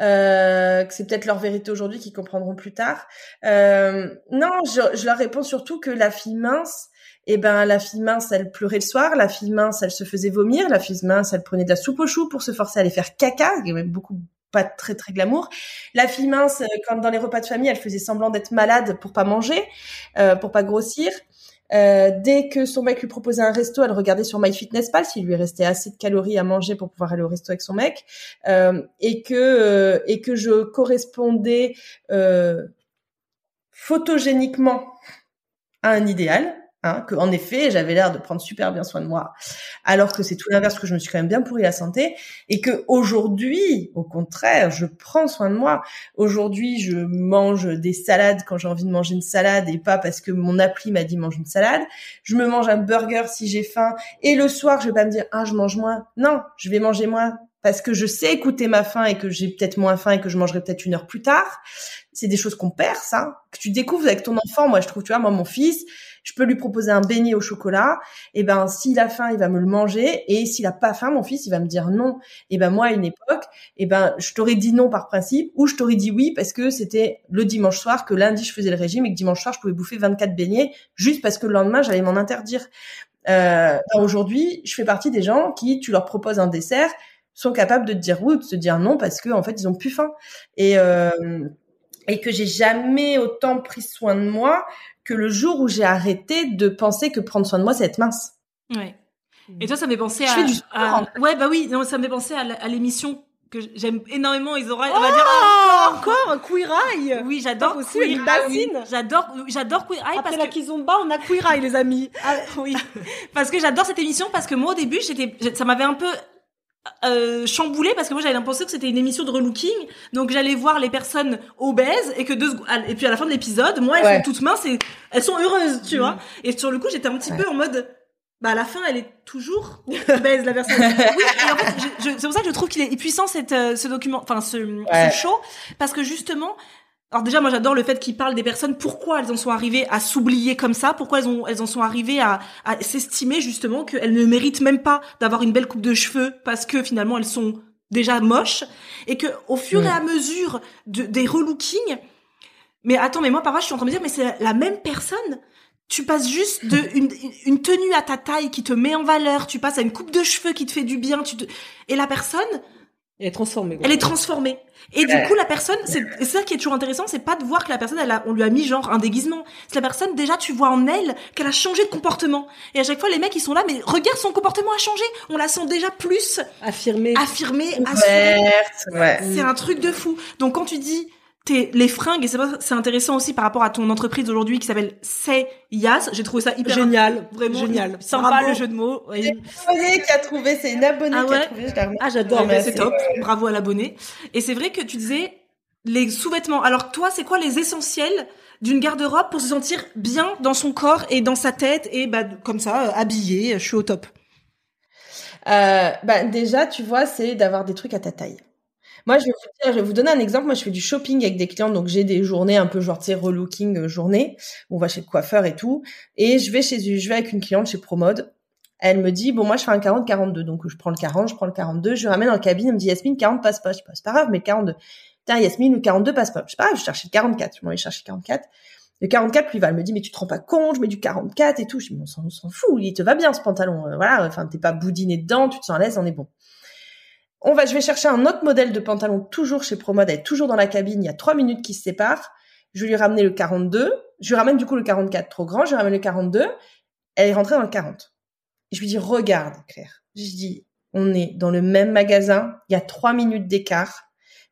Euh, 0.00 0.84
que 0.84 0.94
c'est 0.94 1.06
peut-être 1.06 1.24
leur 1.26 1.38
vérité 1.38 1.70
aujourd'hui 1.70 1.98
qu'ils 1.98 2.12
comprendront 2.12 2.54
plus 2.54 2.74
tard. 2.74 3.06
Euh, 3.44 4.14
non, 4.30 4.50
je, 4.66 4.96
je 4.96 5.06
leur 5.06 5.16
réponds 5.18 5.42
surtout 5.42 5.80
que 5.80 5.90
la 5.90 6.10
fille 6.10 6.36
mince, 6.36 6.88
eh 7.26 7.38
ben 7.38 7.64
la 7.64 7.78
fille 7.78 8.02
mince, 8.02 8.32
elle 8.32 8.50
pleurait 8.50 8.76
le 8.76 8.82
soir, 8.82 9.16
la 9.16 9.28
fille 9.28 9.52
mince, 9.52 9.82
elle 9.82 9.90
se 9.90 10.04
faisait 10.04 10.30
vomir, 10.30 10.68
la 10.68 10.78
fille 10.78 11.00
mince, 11.02 11.32
elle 11.32 11.42
prenait 11.42 11.64
de 11.64 11.70
la 11.70 11.76
soupe 11.76 12.00
au 12.00 12.06
chou 12.06 12.28
pour 12.28 12.42
se 12.42 12.52
forcer 12.52 12.78
à 12.78 12.82
aller 12.82 12.90
faire 12.90 13.16
caca, 13.16 13.52
il 13.64 13.68
y 13.68 13.70
avait 13.72 13.82
beaucoup 13.82 14.18
pas 14.52 14.62
très 14.64 14.94
très 14.94 15.12
glamour. 15.12 15.48
La 15.94 16.06
fille 16.06 16.28
mince, 16.28 16.60
euh, 16.60 16.66
quand 16.86 16.96
dans 16.96 17.10
les 17.10 17.18
repas 17.18 17.40
de 17.40 17.46
famille, 17.46 17.68
elle 17.68 17.76
faisait 17.76 17.98
semblant 17.98 18.30
d'être 18.30 18.52
malade 18.52 18.98
pour 19.00 19.12
pas 19.12 19.24
manger, 19.24 19.60
euh, 20.18 20.36
pour 20.36 20.52
pas 20.52 20.62
grossir. 20.62 21.10
Euh, 21.72 22.10
dès 22.22 22.48
que 22.48 22.66
son 22.66 22.82
mec 22.82 23.00
lui 23.00 23.08
proposait 23.08 23.42
un 23.42 23.52
resto, 23.52 23.82
elle 23.82 23.92
regardait 23.92 24.24
sur 24.24 24.38
MyFitnessPal 24.38 25.04
s'il 25.04 25.26
lui 25.26 25.34
restait 25.34 25.64
assez 25.64 25.90
de 25.90 25.96
calories 25.96 26.38
à 26.38 26.44
manger 26.44 26.76
pour 26.76 26.90
pouvoir 26.90 27.12
aller 27.12 27.22
au 27.22 27.28
resto 27.28 27.50
avec 27.50 27.62
son 27.62 27.74
mec, 27.74 28.04
euh, 28.48 28.82
et 29.00 29.22
que 29.22 29.34
euh, 29.34 29.98
et 30.06 30.20
que 30.20 30.36
je 30.36 30.64
correspondais 30.64 31.74
euh, 32.10 32.66
photogéniquement 33.70 34.92
à 35.82 35.90
un 35.90 36.06
idéal. 36.06 36.54
Hein, 36.86 37.00
que 37.08 37.14
en 37.14 37.32
effet 37.32 37.70
j'avais 37.70 37.94
l'air 37.94 38.12
de 38.12 38.18
prendre 38.18 38.42
super 38.42 38.70
bien 38.70 38.84
soin 38.84 39.00
de 39.00 39.06
moi, 39.06 39.32
alors 39.84 40.12
que 40.12 40.22
c'est 40.22 40.36
tout 40.36 40.50
l'inverse 40.50 40.78
que 40.78 40.86
je 40.86 40.92
me 40.92 40.98
suis 40.98 41.10
quand 41.10 41.16
même 41.16 41.28
bien 41.28 41.40
pourri 41.40 41.62
la 41.62 41.72
santé 41.72 42.14
et 42.50 42.60
que 42.60 42.84
aujourd'hui, 42.88 43.90
au 43.94 44.02
contraire, 44.02 44.70
je 44.70 44.84
prends 44.84 45.26
soin 45.26 45.48
de 45.48 45.54
moi. 45.54 45.82
Aujourd'hui, 46.14 46.78
je 46.78 46.98
mange 46.98 47.64
des 47.64 47.94
salades 47.94 48.42
quand 48.46 48.58
j'ai 48.58 48.68
envie 48.68 48.84
de 48.84 48.90
manger 48.90 49.14
une 49.14 49.22
salade 49.22 49.66
et 49.70 49.78
pas 49.78 49.96
parce 49.96 50.20
que 50.20 50.30
mon 50.30 50.58
appli 50.58 50.92
m'a 50.92 51.04
dit 51.04 51.16
mange 51.16 51.38
une 51.38 51.46
salade. 51.46 51.80
Je 52.22 52.36
me 52.36 52.46
mange 52.46 52.68
un 52.68 52.76
burger 52.76 53.28
si 53.28 53.48
j'ai 53.48 53.62
faim 53.62 53.94
et 54.22 54.34
le 54.34 54.46
soir 54.48 54.82
je 54.82 54.88
vais 54.88 54.92
pas 54.92 55.06
me 55.06 55.10
dire 55.10 55.24
ah 55.32 55.46
je 55.46 55.54
mange 55.54 55.78
moins. 55.78 56.06
Non, 56.18 56.42
je 56.58 56.68
vais 56.68 56.80
manger 56.80 57.06
moins 57.06 57.38
parce 57.64 57.80
que 57.80 57.94
je 57.94 58.04
sais 58.04 58.30
écouter 58.30 58.68
ma 58.68 58.84
faim 58.84 59.06
et 59.06 59.16
que 59.16 59.30
j'ai 59.30 59.48
peut-être 59.48 59.78
moins 59.78 59.96
faim 59.96 60.10
et 60.10 60.20
que 60.20 60.28
je 60.28 60.36
mangerai 60.36 60.62
peut-être 60.62 60.84
une 60.84 60.92
heure 60.94 61.06
plus 61.06 61.22
tard. 61.22 61.62
C'est 62.12 62.28
des 62.28 62.36
choses 62.36 62.54
qu'on 62.54 62.70
perd, 62.70 62.96
ça, 62.96 63.40
que 63.50 63.58
tu 63.58 63.70
découvres 63.70 64.04
avec 64.04 64.22
ton 64.22 64.36
enfant. 64.36 64.68
Moi, 64.68 64.82
je 64.82 64.86
trouve, 64.86 65.02
tu 65.02 65.12
vois, 65.12 65.18
moi, 65.18 65.30
mon 65.30 65.46
fils, 65.46 65.82
je 66.24 66.32
peux 66.32 66.44
lui 66.44 66.56
proposer 66.56 66.90
un 66.90 67.02
beignet 67.02 67.34
au 67.34 67.40
chocolat. 67.40 68.00
Et 68.32 68.42
ben, 68.42 68.66
s'il 68.66 68.98
a 68.98 69.08
faim, 69.08 69.30
il 69.30 69.38
va 69.38 69.48
me 69.48 69.60
le 69.60 69.66
manger. 69.66 70.24
Et 70.26 70.46
s'il 70.46 70.66
a 70.66 70.72
pas 70.72 70.94
faim, 70.94 71.10
mon 71.12 71.22
fils, 71.22 71.46
il 71.46 71.50
va 71.50 71.60
me 71.60 71.66
dire 71.66 71.90
non. 71.90 72.18
Et 72.50 72.58
ben, 72.58 72.70
moi, 72.70 72.86
à 72.86 72.92
une 72.92 73.04
époque, 73.04 73.44
et 73.76 73.86
ben, 73.86 74.14
je 74.18 74.34
t'aurais 74.34 74.56
dit 74.56 74.72
non 74.72 74.88
par 74.88 75.06
principe, 75.06 75.52
ou 75.54 75.66
je 75.66 75.76
t'aurais 75.76 75.96
dit 75.96 76.10
oui 76.10 76.32
parce 76.34 76.52
que 76.52 76.70
c'était 76.70 77.20
le 77.30 77.44
dimanche 77.44 77.78
soir, 77.78 78.04
que 78.04 78.14
lundi, 78.14 78.42
je 78.42 78.52
faisais 78.52 78.70
le 78.70 78.76
régime 78.76 79.06
et 79.06 79.10
que 79.10 79.16
dimanche 79.16 79.42
soir, 79.42 79.54
je 79.54 79.60
pouvais 79.60 79.72
bouffer 79.72 79.98
24 79.98 80.34
beignets 80.34 80.72
juste 80.96 81.22
parce 81.22 81.38
que 81.38 81.46
le 81.46 81.52
lendemain, 81.52 81.82
j'allais 81.82 82.02
m'en 82.02 82.16
interdire. 82.16 82.66
Euh, 83.28 83.78
Aujourd'hui, 83.94 84.62
je 84.64 84.74
fais 84.74 84.84
partie 84.84 85.10
des 85.10 85.22
gens 85.22 85.52
qui, 85.52 85.78
tu 85.78 85.90
leur 85.92 86.04
proposes 86.04 86.38
un 86.38 86.46
dessert, 86.46 86.90
sont 87.34 87.52
capables 87.52 87.84
de 87.84 87.92
te 87.92 87.98
dire 87.98 88.22
oui 88.22 88.34
ou 88.34 88.38
de 88.38 88.44
se 88.44 88.56
dire 88.56 88.78
non 88.78 88.96
parce 88.96 89.20
que 89.20 89.28
en 89.30 89.42
fait 89.42 89.60
ils 89.60 89.66
ont 89.66 89.74
plus 89.74 89.90
faim 89.90 90.12
et 90.56 90.78
euh, 90.78 91.10
et 92.06 92.20
que 92.20 92.30
j'ai 92.30 92.46
jamais 92.46 93.18
autant 93.18 93.60
pris 93.60 93.82
soin 93.82 94.14
de 94.14 94.28
moi 94.28 94.64
que 95.04 95.14
le 95.14 95.28
jour 95.28 95.60
où 95.60 95.68
j'ai 95.68 95.84
arrêté 95.84 96.46
de 96.46 96.68
penser 96.68 97.12
que 97.12 97.20
prendre 97.20 97.46
soin 97.46 97.58
de 97.58 97.64
moi 97.64 97.74
c'est 97.74 97.84
être 97.84 97.98
mince. 97.98 98.32
Ouais. 98.74 98.94
Et 99.60 99.66
toi 99.66 99.76
ça 99.76 99.86
me 99.86 99.90
fait 99.92 99.98
penser 99.98 100.24
Je 100.26 100.30
à, 100.32 100.34
fais 100.36 100.44
du 100.44 100.54
sport, 100.54 100.68
à- 100.72 101.00
en 101.16 101.20
ouais 101.20 101.36
bah 101.36 101.48
oui 101.50 101.68
non, 101.70 101.84
ça 101.84 101.98
me 101.98 102.02
fait 102.04 102.08
penser 102.08 102.34
à, 102.34 102.66
l'émission 102.68 103.22
que 103.50 103.58
j'aime 103.74 104.00
énormément 104.08 104.56
Isora 104.56 104.86
elle 104.88 104.94
Oh, 104.96 105.00
va 105.00 105.12
dire 105.12 105.24
ah, 105.28 105.92
encore 105.98 106.30
un 106.32 106.38
Queer 106.38 106.68
Eye 106.96 107.20
oui 107.26 107.40
j'adore 107.44 107.76
aussi 107.76 107.98
Queer 107.98 108.08
une 108.08 108.20
Eye. 108.20 108.24
bassine. 108.24 108.84
j'adore 108.90 109.28
j'adore 109.46 109.86
Queer 109.86 109.98
Eye 110.00 110.18
Après 110.18 110.22
parce 110.30 110.36
la 110.38 110.46
que 110.46 110.52
Kizomba, 110.52 110.94
on 111.04 111.10
a 111.10 111.18
Queer 111.18 111.44
Eye, 111.52 111.60
les 111.60 111.76
amis. 111.76 112.10
Ah, 112.24 112.36
oui, 112.56 112.74
parce 113.34 113.50
que 113.50 113.60
j'adore 113.60 113.84
cette 113.84 113.98
émission 113.98 114.26
parce 114.32 114.46
que 114.46 114.54
moi 114.54 114.72
au 114.72 114.74
début 114.74 114.98
j'étais, 115.06 115.54
ça 115.54 115.64
m'avait 115.66 115.84
un 115.84 115.94
peu 115.94 116.08
euh, 117.04 117.46
chamboulé 117.46 117.92
parce 117.94 118.08
que 118.08 118.14
moi 118.14 118.22
j'avais 118.22 118.34
l'impression 118.34 118.64
que 118.64 118.70
c'était 118.70 118.88
une 118.88 118.98
émission 118.98 119.24
de 119.24 119.30
relooking, 119.30 119.70
donc 120.12 120.30
j'allais 120.30 120.54
voir 120.54 120.78
les 120.78 120.90
personnes 120.90 121.38
obèses 121.58 122.12
et 122.16 122.24
que 122.24 122.32
deux 122.34 122.50
secondes- 122.50 122.66
et 122.88 122.94
puis 122.94 123.06
à 123.06 123.10
la 123.10 123.16
fin 123.16 123.24
de 123.24 123.30
l'épisode, 123.30 123.80
moi 123.80 123.98
elles 123.98 124.04
Ouais. 124.04 124.16
sont 124.16 124.22
toutes 124.30 124.40
minces 124.42 124.64
et 124.66 124.78
elles 125.10 125.22
sont 125.22 125.38
heureuses, 125.38 125.80
tu 125.88 125.98
vois. 125.98 126.18
Et 126.42 126.56
sur 126.56 126.70
le 126.70 126.78
coup 126.78 126.88
j'étais 126.90 127.08
un 127.08 127.16
petit 127.16 127.32
peu 127.32 127.48
en 127.48 127.54
mode 127.54 127.88
bah 128.40 128.50
à 128.50 128.54
la 128.54 128.64
fin 128.66 128.80
elle 128.86 128.98
est 128.98 129.10
toujours 129.24 129.82
obèse 130.14 130.44
la 130.44 130.52
personne. 130.52 130.76
oui, 131.16 131.24
et 131.48 131.50
en 131.52 131.56
fait 131.56 131.74
c'est 132.02 132.20
pour 132.26 132.32
ça 132.32 132.40
que 132.40 132.46
je 132.48 132.52
trouve 132.52 132.68
qu'il 132.68 132.82
est 132.82 132.96
puissant 132.96 133.26
cette 133.26 133.52
euh, 133.52 133.76
ce 133.76 133.88
document, 133.88 134.20
enfin 134.22 134.40
ce, 134.42 134.58
Ouais. 134.58 135.10
ce 135.10 135.16
show 135.16 135.34
parce 135.78 135.92
que 135.92 136.02
justement 136.02 136.54
alors 137.14 137.22
déjà, 137.22 137.40
moi 137.40 137.48
j'adore 137.48 137.76
le 137.76 137.84
fait 137.84 138.00
qu'il 138.00 138.16
parle 138.16 138.34
des 138.34 138.42
personnes, 138.42 138.76
pourquoi 138.76 139.20
elles 139.20 139.30
en 139.30 139.36
sont 139.36 139.50
arrivées 139.50 139.86
à 139.88 140.00
s'oublier 140.00 140.56
comme 140.56 140.74
ça, 140.74 140.94
pourquoi 140.94 141.20
elles, 141.20 141.28
ont, 141.28 141.46
elles 141.46 141.62
en 141.62 141.66
sont 141.66 141.80
arrivées 141.80 142.18
à, 142.18 142.40
à 142.64 142.80
s'estimer 142.80 143.40
justement 143.40 143.84
qu'elles 143.84 144.12
ne 144.12 144.24
méritent 144.24 144.60
même 144.60 144.82
pas 144.82 145.00
d'avoir 145.20 145.42
une 145.42 145.52
belle 145.52 145.68
coupe 145.68 145.80
de 145.80 145.94
cheveux 145.94 146.34
parce 146.44 146.66
que 146.66 146.82
finalement 146.82 147.16
elles 147.16 147.24
sont 147.24 147.62
déjà 147.92 148.18
moches? 148.18 148.64
Et 149.06 149.16
que 149.16 149.28
au 149.46 149.54
fur 149.54 149.84
et 149.84 149.88
à 149.88 150.00
mesure 150.00 150.60
de, 150.88 151.04
des 151.04 151.24
relookings, 151.24 151.98
mais 152.82 152.96
attends, 152.96 153.20
mais 153.20 153.30
moi 153.30 153.42
parfois 153.42 153.60
je 153.60 153.66
suis 153.66 153.74
en 153.74 153.76
train 153.76 153.86
de 153.86 153.92
me 153.92 153.96
dire, 153.96 154.02
mais 154.02 154.08
c'est 154.08 154.36
la 154.40 154.52
même 154.52 154.80
personne. 154.82 155.38
Tu 155.86 156.02
passes 156.02 156.28
juste 156.28 156.66
de 156.66 156.78
une, 156.96 157.10
une 157.46 157.62
tenue 157.62 157.94
à 157.94 158.02
ta 158.02 158.16
taille 158.16 158.50
qui 158.50 158.64
te 158.64 158.72
met 158.72 158.96
en 158.96 159.04
valeur, 159.04 159.46
tu 159.46 159.60
passes 159.60 159.78
à 159.78 159.82
une 159.82 159.92
coupe 159.92 160.10
de 160.10 160.24
cheveux 160.24 160.52
qui 160.52 160.66
te 160.66 160.72
fait 160.72 160.82
du 160.82 160.98
bien, 160.98 161.22
tu 161.22 161.36
te... 161.36 161.44
et 161.86 161.94
la 161.94 162.08
personne, 162.08 162.40
Elle 163.24 163.28
est 163.28 163.32
transformée. 163.32 163.76
quoi. 163.76 163.86
elle 163.86 163.92
est 163.92 163.98
transformée. 163.98 164.58
Et 164.92 165.06
du 165.06 165.14
coup, 165.26 165.34
la 165.34 165.46
personne, 165.46 165.78
c'est 165.86 166.04
ça 166.24 166.42
qui 166.42 166.52
est 166.54 166.56
toujours 166.58 166.74
intéressant, 166.74 167.04
c'est 167.06 167.18
pas 167.24 167.36
de 167.36 167.44
voir 167.44 167.64
que 167.64 167.70
la 167.70 167.78
personne, 167.78 167.98
elle 167.98 168.10
a, 168.10 168.22
on 168.26 168.32
lui 168.34 168.42
a 168.42 168.50
mis 168.50 168.64
genre 168.66 168.90
un 168.92 168.98
déguisement. 168.98 169.44
C'est 169.66 169.76
la 169.76 169.80
personne, 169.80 170.14
déjà, 170.14 170.36
tu 170.36 170.52
vois 170.52 170.68
en 170.68 170.86
elle 170.86 171.14
qu'elle 171.34 171.46
a 171.46 171.52
changé 171.52 171.84
de 171.84 171.88
comportement. 171.88 172.46
Et 172.74 172.80
à 172.80 172.84
chaque 172.84 173.00
fois, 173.00 173.08
les 173.08 173.18
mecs, 173.18 173.34
ils 173.34 173.40
sont 173.40 173.54
là, 173.54 173.64
mais 173.66 173.80
regarde, 173.84 174.18
son 174.18 174.32
comportement 174.32 174.72
a 174.74 174.78
changé. 174.78 175.02
On 175.30 175.38
la 175.38 175.48
sent 175.48 175.66
déjà 175.66 175.90
plus 175.90 176.40
Affirmée. 176.62 177.14
affirmée, 177.16 177.74
assurée. 177.86 178.40
Ouais. 178.92 179.18
C'est 179.34 179.40
un 179.40 179.54
truc 179.54 179.80
de 179.80 179.90
fou. 179.90 180.18
Donc 180.38 180.54
quand 180.56 180.66
tu 180.66 180.76
dis 180.78 181.08
les 181.50 181.88
fringues 181.88 182.24
et 182.24 182.28
c'est 182.28 182.38
c'est 182.60 182.74
intéressant 182.74 183.16
aussi 183.16 183.34
par 183.34 183.44
rapport 183.44 183.62
à 183.62 183.68
ton 183.70 183.90
entreprise 183.90 184.24
d'aujourd'hui 184.24 184.58
qui 184.58 184.66
s'appelle 184.66 184.96
Say 185.02 185.46
Yas. 185.70 186.08
J'ai 186.12 186.22
trouvé 186.22 186.42
ça 186.42 186.54
hyper 186.56 186.74
Génial. 186.74 187.28
vraiment 187.32 187.58
Génial. 187.58 187.98
sympa 188.00 188.28
Bravo. 188.28 188.48
le 188.48 188.54
jeu 188.54 188.66
de 188.66 188.72
mots. 188.74 189.02
Oui. 189.08 189.30
abonnée 189.68 190.00
qui 190.02 190.10
a 190.10 190.18
trouvé, 190.18 190.56
c'est 190.60 190.72
une 190.72 190.82
abonnée 190.84 191.16
Ah 191.18 191.24
qui 191.26 191.34
a 191.34 191.36
ouais? 191.38 191.46
trouvé, 191.46 191.68
je. 191.68 191.74
Ah, 192.00 192.08
j'adore. 192.08 192.46
Ben, 192.46 192.62
c'est 192.62 192.70
c'est- 192.72 192.78
top. 192.78 192.94
Bravo 193.20 193.46
à 193.46 193.50
l'abonné. 193.52 193.94
Et 194.32 194.40
c'est 194.40 194.54
vrai 194.54 194.70
que 194.70 194.80
tu 194.80 194.96
disais 194.96 195.34
les 195.84 196.08
sous-vêtements. 196.08 196.62
Alors 196.62 196.92
toi, 196.92 197.10
c'est 197.10 197.24
quoi 197.24 197.38
les 197.38 197.58
essentiels 197.58 198.26
d'une 198.62 198.80
garde-robe 198.80 199.28
pour 199.30 199.42
se 199.42 199.48
sentir 199.48 199.84
bien 199.96 200.32
dans 200.40 200.54
son 200.54 200.72
corps 200.72 201.04
et 201.10 201.20
dans 201.20 201.34
sa 201.34 201.52
tête 201.52 201.88
et 201.92 202.06
bah 202.06 202.24
comme 202.42 202.58
ça 202.60 202.86
euh, 202.86 202.90
habillé, 202.94 203.58
je 203.58 203.64
suis 203.66 203.76
au 203.76 203.82
top? 203.82 204.06
Euh, 205.46 205.90
bah, 206.04 206.24
déjà, 206.24 206.66
tu 206.66 206.82
vois, 206.82 207.04
c'est 207.04 207.34
d'avoir 207.34 207.66
des 207.66 207.74
trucs 207.74 207.92
à 207.92 207.98
ta 207.98 208.12
taille. 208.12 208.38
Moi, 209.06 209.18
je 209.18 209.24
vais 209.26 209.32
vous 209.32 209.48
dire, 209.62 209.72
je 209.72 209.78
vais 209.80 209.84
vous 209.84 209.92
donner 209.92 210.10
un 210.10 210.18
exemple. 210.18 210.46
Moi, 210.46 210.54
je 210.54 210.64
fais 210.64 210.70
du 210.70 210.80
shopping 210.80 211.22
avec 211.24 211.36
des 211.36 211.46
clients, 211.46 211.70
donc 211.70 211.88
j'ai 211.88 212.04
des 212.04 212.24
journées 212.24 212.56
un 212.56 212.66
peu 212.66 212.80
genre, 212.80 212.98
tu 212.98 213.06
sais, 213.06 213.14
relooking 213.14 213.76
euh, 213.76 213.88
journée. 213.88 214.36
On 214.70 214.78
va 214.78 214.88
chez 214.88 215.00
le 215.00 215.06
coiffeur 215.06 215.44
et 215.44 215.56
tout. 215.56 215.82
Et 216.16 216.38
je 216.38 216.50
vais 216.50 216.62
chez, 216.62 216.80
je 216.98 217.08
vais 217.08 217.14
avec 217.16 217.32
une 217.32 217.40
cliente 217.40 217.66
chez 217.66 217.78
Promode. 217.78 218.32
Elle 218.78 219.00
me 219.00 219.12
dit, 219.12 219.32
bon, 219.32 219.44
moi, 219.44 219.56
je 219.56 219.64
fais 219.64 219.70
un 219.72 219.78
40-42. 219.78 220.40
Donc, 220.40 220.68
je 220.68 220.76
prends 220.76 220.90
le 220.90 220.96
40, 220.96 221.28
je 221.28 221.34
prends 221.34 221.46
le 221.46 221.52
42, 221.52 221.94
je 221.94 222.08
ramène 222.08 222.28
dans 222.28 222.34
le 222.34 222.40
cabine. 222.40 222.68
Elle 222.68 222.74
me 222.74 222.78
dit, 222.78 222.86
Yasmine, 222.86 223.16
40 223.16 223.42
passe 223.42 223.60
pas. 223.60 223.72
Je 223.72 223.78
sais 223.78 223.84
pas, 223.84 223.92
c'est 223.94 224.04
pas 224.04 224.12
grave, 224.12 224.28
mais 224.30 224.38
le 224.38 224.44
42. 224.44 224.74
Tiens, 225.26 225.38
Yasmine, 225.38 225.74
le 225.74 225.80
42 225.80 226.14
passe 226.14 226.30
pas. 226.30 226.42
Je 226.46 226.52
sais 226.52 226.56
pas 226.56 226.66
grave, 226.66 226.78
je 226.78 226.84
cherchais 226.84 227.08
le 227.08 227.12
44. 227.12 227.58
Je 227.60 227.64
m'en 227.64 227.70
vais 227.70 227.76
chercher 227.76 228.02
le 228.04 228.06
44. 228.06 228.48
Le 229.00 229.08
44, 229.08 229.52
lui, 229.52 229.58
va, 229.58 229.68
elle 229.68 229.74
me 229.74 229.82
dit, 229.82 229.92
mais 229.92 230.00
tu 230.00 230.10
te 230.10 230.18
rends 230.18 230.26
pas 230.26 230.38
compte, 230.38 230.76
je 230.76 230.80
mets 230.80 230.88
du 230.88 231.00
44 231.00 231.60
et 231.60 231.66
tout. 231.66 231.80
Je 231.80 231.88
dis, 231.88 231.94
mais 231.94 232.02
on 232.02 232.06
s'en, 232.06 232.24
on 232.24 232.30
s'en 232.30 232.48
fout, 232.48 232.78
il 232.80 232.94
te 232.94 233.02
va 233.02 233.14
bien, 233.14 233.34
ce 233.34 233.40
pantalon. 233.40 233.86
Euh, 233.86 233.96
voilà, 233.96 234.24
enfin, 234.26 234.46
t'es 234.46 234.58
pas 234.58 234.72
boudiné 234.72 235.18
dedans, 235.18 235.48
tu 235.48 235.60
te 235.60 235.64
sens 235.66 235.76
à 235.76 235.78
l'aise, 235.78 235.98
on 235.98 236.06
est 236.06 236.12
bon. 236.12 236.26
On 237.46 237.52
va, 237.52 237.66
je 237.66 237.74
vais 237.74 237.82
chercher 237.82 238.08
un 238.08 238.24
autre 238.24 238.42
modèle 238.42 238.72
de 238.72 238.80
pantalon, 238.80 239.20
toujours 239.20 239.62
chez 239.62 239.76
Promode, 239.76 240.08
elle 240.08 240.20
est 240.20 240.22
toujours 240.22 240.48
dans 240.48 240.56
la 240.56 240.66
cabine, 240.66 241.02
il 241.02 241.06
y 241.06 241.10
a 241.10 241.14
trois 241.14 241.34
minutes 241.34 241.62
qui 241.62 241.74
se 241.74 241.82
séparent. 241.82 242.32
Je 242.72 242.86
lui 242.86 242.96
ramener 242.96 243.22
le 243.22 243.30
42. 243.30 243.92
Je 244.18 244.28
lui 244.30 244.34
ramène 244.34 244.56
du 244.56 244.64
coup 244.64 244.76
le 244.76 244.82
44 244.82 245.28
trop 245.28 245.44
grand, 245.44 245.66
je 245.66 245.72
lui 245.72 245.76
ramène 245.76 245.92
le 245.92 245.98
42. 245.98 246.46
Elle 247.16 247.28
est 247.28 247.34
rentrée 247.34 247.54
dans 247.54 247.60
le 247.60 247.68
40. 247.68 248.14
Et 248.72 248.76
je 248.76 248.80
lui 248.80 248.88
dis, 248.88 248.96
regarde, 248.96 249.54
Claire. 249.68 250.02
Je 250.16 250.22
dis, 250.22 250.66
on 250.94 251.12
est 251.12 251.34
dans 251.36 251.50
le 251.50 251.60
même 251.60 251.92
magasin, 251.92 252.56
il 252.68 252.72
y 252.72 252.76
a 252.76 252.80
trois 252.80 253.12
minutes 253.12 253.46
d'écart. 253.46 254.04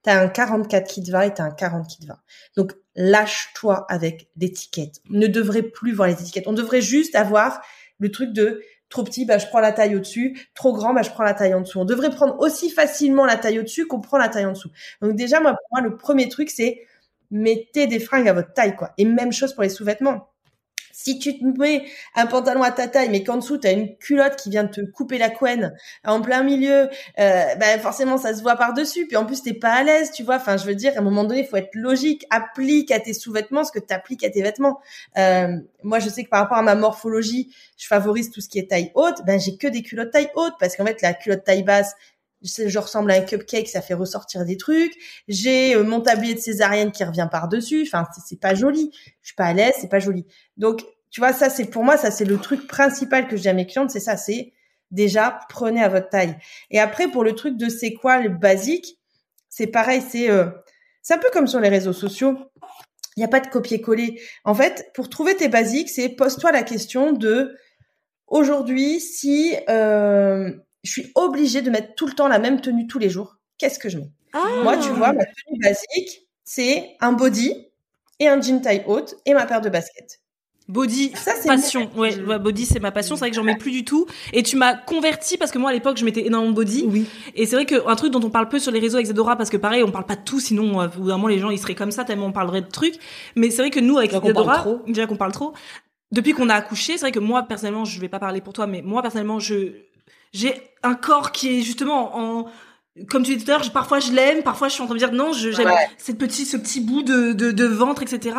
T'as 0.03 0.21
un 0.21 0.29
44 0.29 0.87
qui 0.87 1.03
te 1.03 1.11
va 1.11 1.27
et 1.27 1.33
t'as 1.33 1.45
un 1.45 1.51
40 1.51 1.87
qui 1.89 2.01
te 2.01 2.07
va. 2.07 2.21
Donc, 2.57 2.75
lâche-toi 2.95 3.87
avec 3.89 4.29
l'étiquette. 4.37 4.97
On 5.09 5.17
ne 5.17 5.29
devrait 5.29 5.63
plus 5.63 5.93
voir 5.93 6.09
les 6.09 6.15
étiquettes. 6.15 6.47
On 6.47 6.53
devrait 6.53 6.83
juste 6.83 7.15
avoir 7.15 7.63
le 7.99 8.11
truc 8.11 8.33
de 8.33 8.61
trop 8.93 9.03
petit, 9.05 9.25
bah, 9.25 9.39
je 9.39 9.47
prends 9.47 9.61
la 9.61 9.73
taille 9.73 9.97
au-dessus. 9.97 10.49
Trop 10.55 10.73
grand, 10.73 10.95
bah, 10.95 11.03
je 11.03 11.11
prends 11.11 11.25
la 11.25 11.35
taille 11.35 11.55
en 11.55 11.63
dessous. 11.63 11.81
On 11.81 11.85
devrait 11.85 12.11
prendre 12.11 12.39
aussi 12.39 12.71
facilement 12.71 13.25
la 13.27 13.37
taille 13.37 13.59
au-dessus 13.59 13.87
qu'on 13.87 14.01
prend 14.01 14.19
la 14.19 14.29
taille 14.29 14.45
en 14.45 14.53
dessous. 14.53 14.71
Donc, 15.01 15.17
déjà, 15.17 15.41
moi, 15.41 15.53
pour 15.53 15.69
moi, 15.73 15.81
le 15.81 15.97
premier 15.97 16.29
truc, 16.29 16.51
c'est 16.51 16.87
mettez 17.31 17.87
des 17.87 17.99
fringues 17.99 18.29
à 18.29 18.35
votre 18.35 18.53
taille, 18.53 18.77
quoi. 18.77 18.93
Et 18.99 19.05
même 19.05 19.33
chose 19.33 19.55
pour 19.55 19.63
les 19.63 19.71
sous-vêtements. 19.71 20.32
Si 20.93 21.19
tu 21.19 21.39
te 21.39 21.45
mets 21.45 21.85
un 22.15 22.27
pantalon 22.27 22.63
à 22.63 22.71
ta 22.71 22.89
taille, 22.89 23.11
mais 23.11 23.25
qu'en 23.25 23.37
dessous, 23.37 23.59
tu 23.59 23.67
as 23.67 23.73
une 23.73 23.97
culotte 23.97 24.37
qui 24.37 24.51
vient 24.51 24.67
te 24.67 24.81
couper 24.81 25.19
la 25.19 25.31
couenne 25.31 25.75
en 26.05 26.21
plein 26.21 26.43
milieu, 26.43 26.89
ben 27.17 27.81
forcément, 27.81 28.19
ça 28.19 28.35
se 28.35 28.43
voit 28.43 28.57
par-dessus. 28.57 29.07
Puis 29.07 29.17
en 29.17 29.27
plus, 29.27 29.43
t'es 29.43 29.55
pas 29.55 29.73
à 29.73 29.83
l'aise, 29.83 30.11
tu 30.13 30.23
vois. 30.23 30.37
Enfin, 30.37 30.57
je 30.57 30.67
veux 30.67 30.75
dire, 30.75 30.93
à 30.97 31.01
un 31.01 31.03
moment 31.03 31.25
donné, 31.25 31.41
il 31.41 31.47
faut 31.47 31.57
être 31.57 31.75
logique. 31.75 32.27
Applique 32.31 32.91
à 32.91 33.01
tes 33.01 33.15
sous-vêtements 33.15 33.65
ce 33.65 33.73
que 33.73 33.79
tu 33.79 33.93
appliques 33.93 34.25
à 34.25 34.31
tes 34.31 34.43
vêtements. 34.43 34.81
Euh, 35.19 35.57
moi, 35.83 35.99
je 35.99 36.09
sais 36.09 36.25
que 36.25 36.29
par 36.29 36.41
rapport 36.41 36.59
à 36.59 36.63
ma 36.63 36.75
morphologie, 36.75 37.55
je 37.77 37.87
favorise 37.87 38.31
tout 38.31 38.41
ce 38.41 38.49
qui 38.49 38.59
est 38.59 38.71
taille 38.71 38.91
haute. 38.95 39.25
Ben, 39.27 39.41
j'ai 39.41 39.57
que 39.57 39.67
des 39.67 39.83
culottes 39.83 40.11
taille 40.11 40.31
haute 40.35 40.55
parce 40.61 40.77
qu'en 40.77 40.87
fait, 40.87 41.03
la 41.03 41.15
culotte 41.15 41.45
taille 41.45 41.63
basse, 41.63 41.95
je 42.43 42.79
ressemble 42.79 43.11
à 43.11 43.15
un 43.15 43.21
cupcake, 43.21 43.69
ça 43.69 43.81
fait 43.81 43.95
ressortir 43.95 44.45
des 44.45 44.57
trucs. 44.57 44.93
J'ai 45.29 45.75
euh, 45.75 45.85
mon 45.85 46.01
tablier 46.01 46.35
de 46.35 46.41
césarienne 46.41 46.93
qui 46.93 47.05
revient 47.05 47.29
par 47.31 47.49
dessus. 47.49 47.85
Enfin, 47.87 48.07
c'est 48.27 48.41
pas 48.41 48.55
joli. 48.55 48.91
Je 49.23 49.29
suis 49.29 49.37
pas 49.37 49.47
à 49.47 49.53
l'aise, 49.53 49.75
c'est 49.81 49.89
pas 49.89 50.01
joli. 50.01 50.27
Donc, 50.57 50.85
tu 51.11 51.21
vois, 51.21 51.33
ça 51.33 51.51
c'est 51.51 51.67
pour 51.67 51.85
moi, 51.85 51.97
ça 51.97 52.11
c'est 52.11 52.25
le 52.25 52.39
truc 52.39 52.67
principal 52.67 53.29
que 53.29 53.37
je 53.37 53.43
dis 53.43 53.49
à 53.49 53.53
mes 53.53 53.67
clientes, 53.67 53.91
c'est 53.91 54.01
ça, 54.01 54.17
c'est 54.17 54.53
déjà 54.91 55.41
prenez 55.49 55.83
à 55.83 55.89
votre 55.89 56.09
taille. 56.09 56.37
Et 56.71 56.81
après, 56.81 57.09
pour 57.09 57.25
le 57.25 57.35
truc 57.35 57.57
de 57.57 57.69
c'est 57.69 57.93
quoi 57.93 58.21
le 58.21 58.31
basique, 58.31 58.99
c'est 59.49 59.67
pareil, 59.67 60.03
c'est 60.09 60.31
euh, 60.31 60.47
c'est 61.03 61.15
un 61.15 61.19
peu 61.19 61.29
comme 61.33 61.47
sur 61.47 61.61
les 61.61 61.69
réseaux 61.69 61.93
sociaux. 61.93 62.39
Il 63.17 63.21
n'y 63.21 63.25
a 63.25 63.29
pas 63.29 63.41
de 63.41 63.49
copier-coller. 63.49 64.23
En 64.45 64.55
fait, 64.55 64.91
pour 64.95 65.11
trouver 65.11 65.37
tes 65.37 65.49
basiques, 65.49 65.91
c'est 65.91 66.09
pose-toi 66.09 66.51
la 66.51 66.63
question 66.63 67.13
de 67.13 67.55
aujourd'hui, 68.27 69.01
si 69.01 69.55
euh, 69.69 70.51
je 70.83 70.91
suis 70.91 71.13
obligée 71.15 71.63
de 71.63 71.71
mettre 71.71 71.95
tout 71.95 72.07
le 72.07 72.13
temps 72.13 72.29
la 72.29 72.39
même 72.39 72.61
tenue 72.61 72.87
tous 72.87 72.99
les 72.99 73.11
jours. 73.11 73.37
Qu'est-ce 73.59 73.79
que 73.79 73.89
je 73.89 73.99
mets? 73.99 74.11
Ah. 74.33 74.45
Moi, 74.63 74.77
tu 74.79 74.89
vois, 74.91 75.13
ma 75.13 75.25
tenue 75.25 75.59
basique, 75.61 76.27
c'est 76.45 76.97
un 77.01 77.13
body 77.13 77.55
et 78.19 78.29
un 78.29 78.41
jean 78.41 78.61
taille 78.61 78.83
haute 78.87 79.17
et 79.27 79.35
ma 79.35 79.47
paire 79.47 79.61
de 79.61 79.69
baskets. 79.69 80.21
Body, 80.69 81.13
ça, 81.15 81.33
passion. 81.45 81.91
Ouais, 81.97 82.17
body, 82.39 82.67
c'est 82.67 82.81
ma 82.81 82.93
passion. 82.93 83.17
C'est 83.17 83.21
vrai 83.21 83.31
que 83.31 83.37
j'en 83.37 83.43
mets 83.43 83.57
plus 83.57 83.73
du 83.73 83.85
tout. 83.85 84.07
Et 84.33 84.43
tu 84.43 84.57
m'as 84.57 84.75
converti 84.75 85.37
parce 85.37 85.51
que 85.51 85.59
moi, 85.59 85.71
à 85.71 85.73
l'époque, 85.73 85.97
je 85.99 86.05
mettais 86.05 86.25
énormément 86.25 86.53
de 86.53 86.57
body. 86.57 86.85
Oui. 86.89 87.07
Et 87.35 87.47
c'est 87.47 87.57
vrai 87.57 87.67
qu'un 87.67 87.95
truc 87.97 88.13
dont 88.13 88.23
on 88.23 88.31
parle 88.31 88.49
peu 88.49 88.59
sur 88.59 88.71
les 88.71 88.79
réseaux 88.79 88.97
avec 88.97 89.07
Zedora, 89.07 89.37
parce 89.37 89.51
que 89.51 89.57
pareil, 89.57 89.83
on 89.83 89.91
parle 89.91 90.07
pas 90.07 90.17
de 90.17 90.23
tout, 90.23 90.41
sinon, 90.41 90.81
euh, 90.81 90.87
au 90.87 91.19
bout 91.19 91.29
les 91.29 91.41
gens, 91.41 91.51
ils 91.51 91.59
seraient 91.59 91.75
comme 91.75 91.91
ça, 91.91 92.05
tellement 92.05 92.27
on 92.27 92.33
parlerait 92.33 92.63
de 92.63 92.69
trucs. 92.69 92.95
Mais 93.37 93.51
c'est 93.51 93.63
vrai 93.63 93.71
que 93.71 93.81
nous, 93.81 93.99
avec 93.99 94.13
Zedora, 94.13 94.65
déjà 94.87 95.07
qu'on 95.07 95.17
parle 95.17 95.33
trop, 95.33 95.53
depuis 96.13 96.33
qu'on 96.33 96.49
a 96.49 96.55
accouché, 96.55 96.93
c'est 96.93 97.01
vrai 97.01 97.13
que 97.13 97.19
moi, 97.19 97.43
personnellement, 97.43 97.85
je 97.85 98.01
vais 98.01 98.09
pas 98.09 98.21
parler 98.21 98.41
pour 98.41 98.53
toi, 98.53 98.67
mais 98.67 98.83
moi, 98.83 99.03
personnellement, 99.03 99.41
je, 99.41 99.73
j'ai 100.33 100.55
un 100.83 100.95
corps 100.95 101.33
qui 101.33 101.59
est 101.59 101.63
justement 101.63 102.17
en 102.17 102.51
comme 103.09 103.23
tu 103.23 103.33
disais 103.33 103.47
tout 103.47 103.51
à 103.51 103.59
l'heure, 103.59 103.73
parfois 103.73 104.01
je 104.01 104.13
l'aime, 104.13 104.43
parfois 104.43 104.69
je 104.69 104.75
suis 104.75 104.83
en 104.83 104.87
train 104.87 104.95
de 104.95 104.99
dire 104.99 105.13
non, 105.13 105.33
j'aime 105.33 105.71
cette 105.97 106.19
petite, 106.19 106.47
ce 106.47 106.57
petit 106.59 106.81
bout 106.81 107.03
de, 107.03 107.33
de, 107.33 107.51
de 107.51 107.65
ventre, 107.65 108.03
etc. 108.03 108.37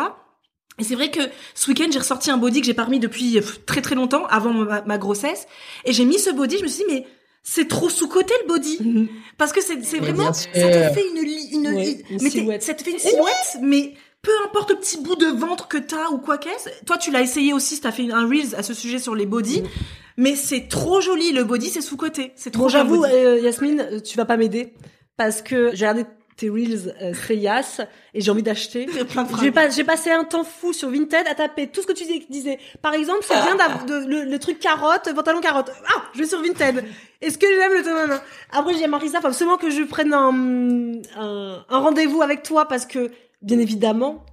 Et 0.78 0.84
c'est 0.84 0.94
vrai 0.94 1.10
que 1.10 1.20
ce 1.54 1.68
week-end, 1.68 1.86
j'ai 1.90 1.98
ressorti 1.98 2.30
un 2.30 2.36
body 2.36 2.60
que 2.60 2.66
j'ai 2.66 2.74
pas 2.74 2.84
remis 2.84 3.00
depuis 3.00 3.38
très 3.66 3.80
très 3.80 3.94
longtemps, 3.94 4.26
avant 4.26 4.52
ma, 4.52 4.98
grossesse. 4.98 5.46
Et 5.84 5.92
j'ai 5.92 6.04
mis 6.04 6.18
ce 6.18 6.30
body, 6.30 6.58
je 6.58 6.62
me 6.64 6.68
suis 6.68 6.84
dit, 6.84 6.92
mais 6.92 7.06
c'est 7.42 7.68
trop 7.68 7.88
sous-côté 7.88 8.34
le 8.42 8.48
body. 8.48 8.78
Mhm. 8.80 9.08
Parce 9.38 9.52
que 9.52 9.62
c'est, 9.62 9.84
c'est 9.84 9.98
vraiment, 9.98 10.32
ça 10.32 10.48
te 10.48 10.58
fait 10.58 11.04
une, 11.10 11.18
une, 11.18 11.98
une, 12.10 12.18
silhouette. 12.18 12.62
ça 12.62 12.74
te 12.74 12.82
fait 12.82 12.92
une 12.92 12.98
silhouette, 12.98 13.58
mais 13.60 13.94
peu 14.24 14.32
importe 14.44 14.70
le 14.70 14.76
petit 14.76 15.00
bout 15.00 15.16
de 15.16 15.26
ventre 15.26 15.68
que 15.68 15.76
t'as 15.76 16.08
ou 16.10 16.18
quoi 16.18 16.38
qu'est-ce. 16.38 16.68
Toi, 16.84 16.98
tu 16.98 17.12
l'as 17.12 17.20
essayé 17.20 17.52
aussi, 17.52 17.80
t'as 17.80 17.92
fait 17.92 18.10
un 18.10 18.26
Reels 18.26 18.54
à 18.56 18.62
ce 18.62 18.74
sujet 18.74 18.98
sur 18.98 19.14
les 19.14 19.26
body. 19.26 19.62
Mhm. 19.62 19.68
Mais 20.16 20.36
c'est 20.36 20.68
trop 20.68 21.00
joli, 21.00 21.32
le 21.32 21.44
body 21.44 21.70
c'est 21.70 21.80
sous-côté. 21.80 22.32
C'est 22.36 22.50
trop 22.50 22.64
Bon, 22.64 22.68
j'avoue, 22.68 23.04
euh, 23.04 23.38
Yasmine, 23.40 23.80
euh, 23.80 24.00
tu 24.00 24.16
vas 24.16 24.24
pas 24.24 24.36
m'aider. 24.36 24.72
Parce 25.16 25.42
que 25.42 25.70
j'ai 25.74 25.86
regardé 25.86 26.04
tes 26.36 26.50
reels 26.50 26.94
euh, 27.00 27.12
et 28.14 28.20
j'ai 28.20 28.30
envie 28.30 28.42
d'acheter. 28.42 28.86
J'ai 29.40 29.52
pas, 29.52 29.70
j'ai 29.70 29.84
passé 29.84 30.10
un 30.10 30.24
temps 30.24 30.42
fou 30.42 30.72
sur 30.72 30.90
Vinted 30.90 31.26
à 31.28 31.34
taper 31.34 31.68
tout 31.68 31.82
ce 31.82 31.86
que 31.86 31.92
tu 31.92 32.04
disais. 32.28 32.58
Par 32.82 32.94
exemple, 32.94 33.20
c'est 33.22 33.34
bien 33.34 33.54
d'avoir 33.54 33.84
le, 33.86 34.36
truc 34.38 34.58
carotte, 34.58 35.12
pantalon 35.14 35.40
carotte. 35.40 35.70
Ah, 35.94 36.02
je 36.12 36.20
vais 36.20 36.26
sur 36.26 36.42
Vinted. 36.42 36.84
Est-ce 37.20 37.38
que 37.38 37.46
j'aime 37.46 37.72
le 37.72 37.82
temps 37.84 38.20
Après, 38.50 38.72
j'ai 38.72 38.78
dit 38.78 38.84
à 38.84 38.88
Marisa, 38.88 39.20
faut 39.20 39.28
absolument 39.28 39.58
que 39.58 39.70
je 39.70 39.82
prenne 39.82 40.12
un, 40.12 40.32
un, 41.16 41.64
un 41.68 41.78
rendez-vous 41.78 42.22
avec 42.22 42.42
toi 42.42 42.66
parce 42.66 42.86
que, 42.86 43.10
bien 43.44 43.58
évidemment, 43.58 44.24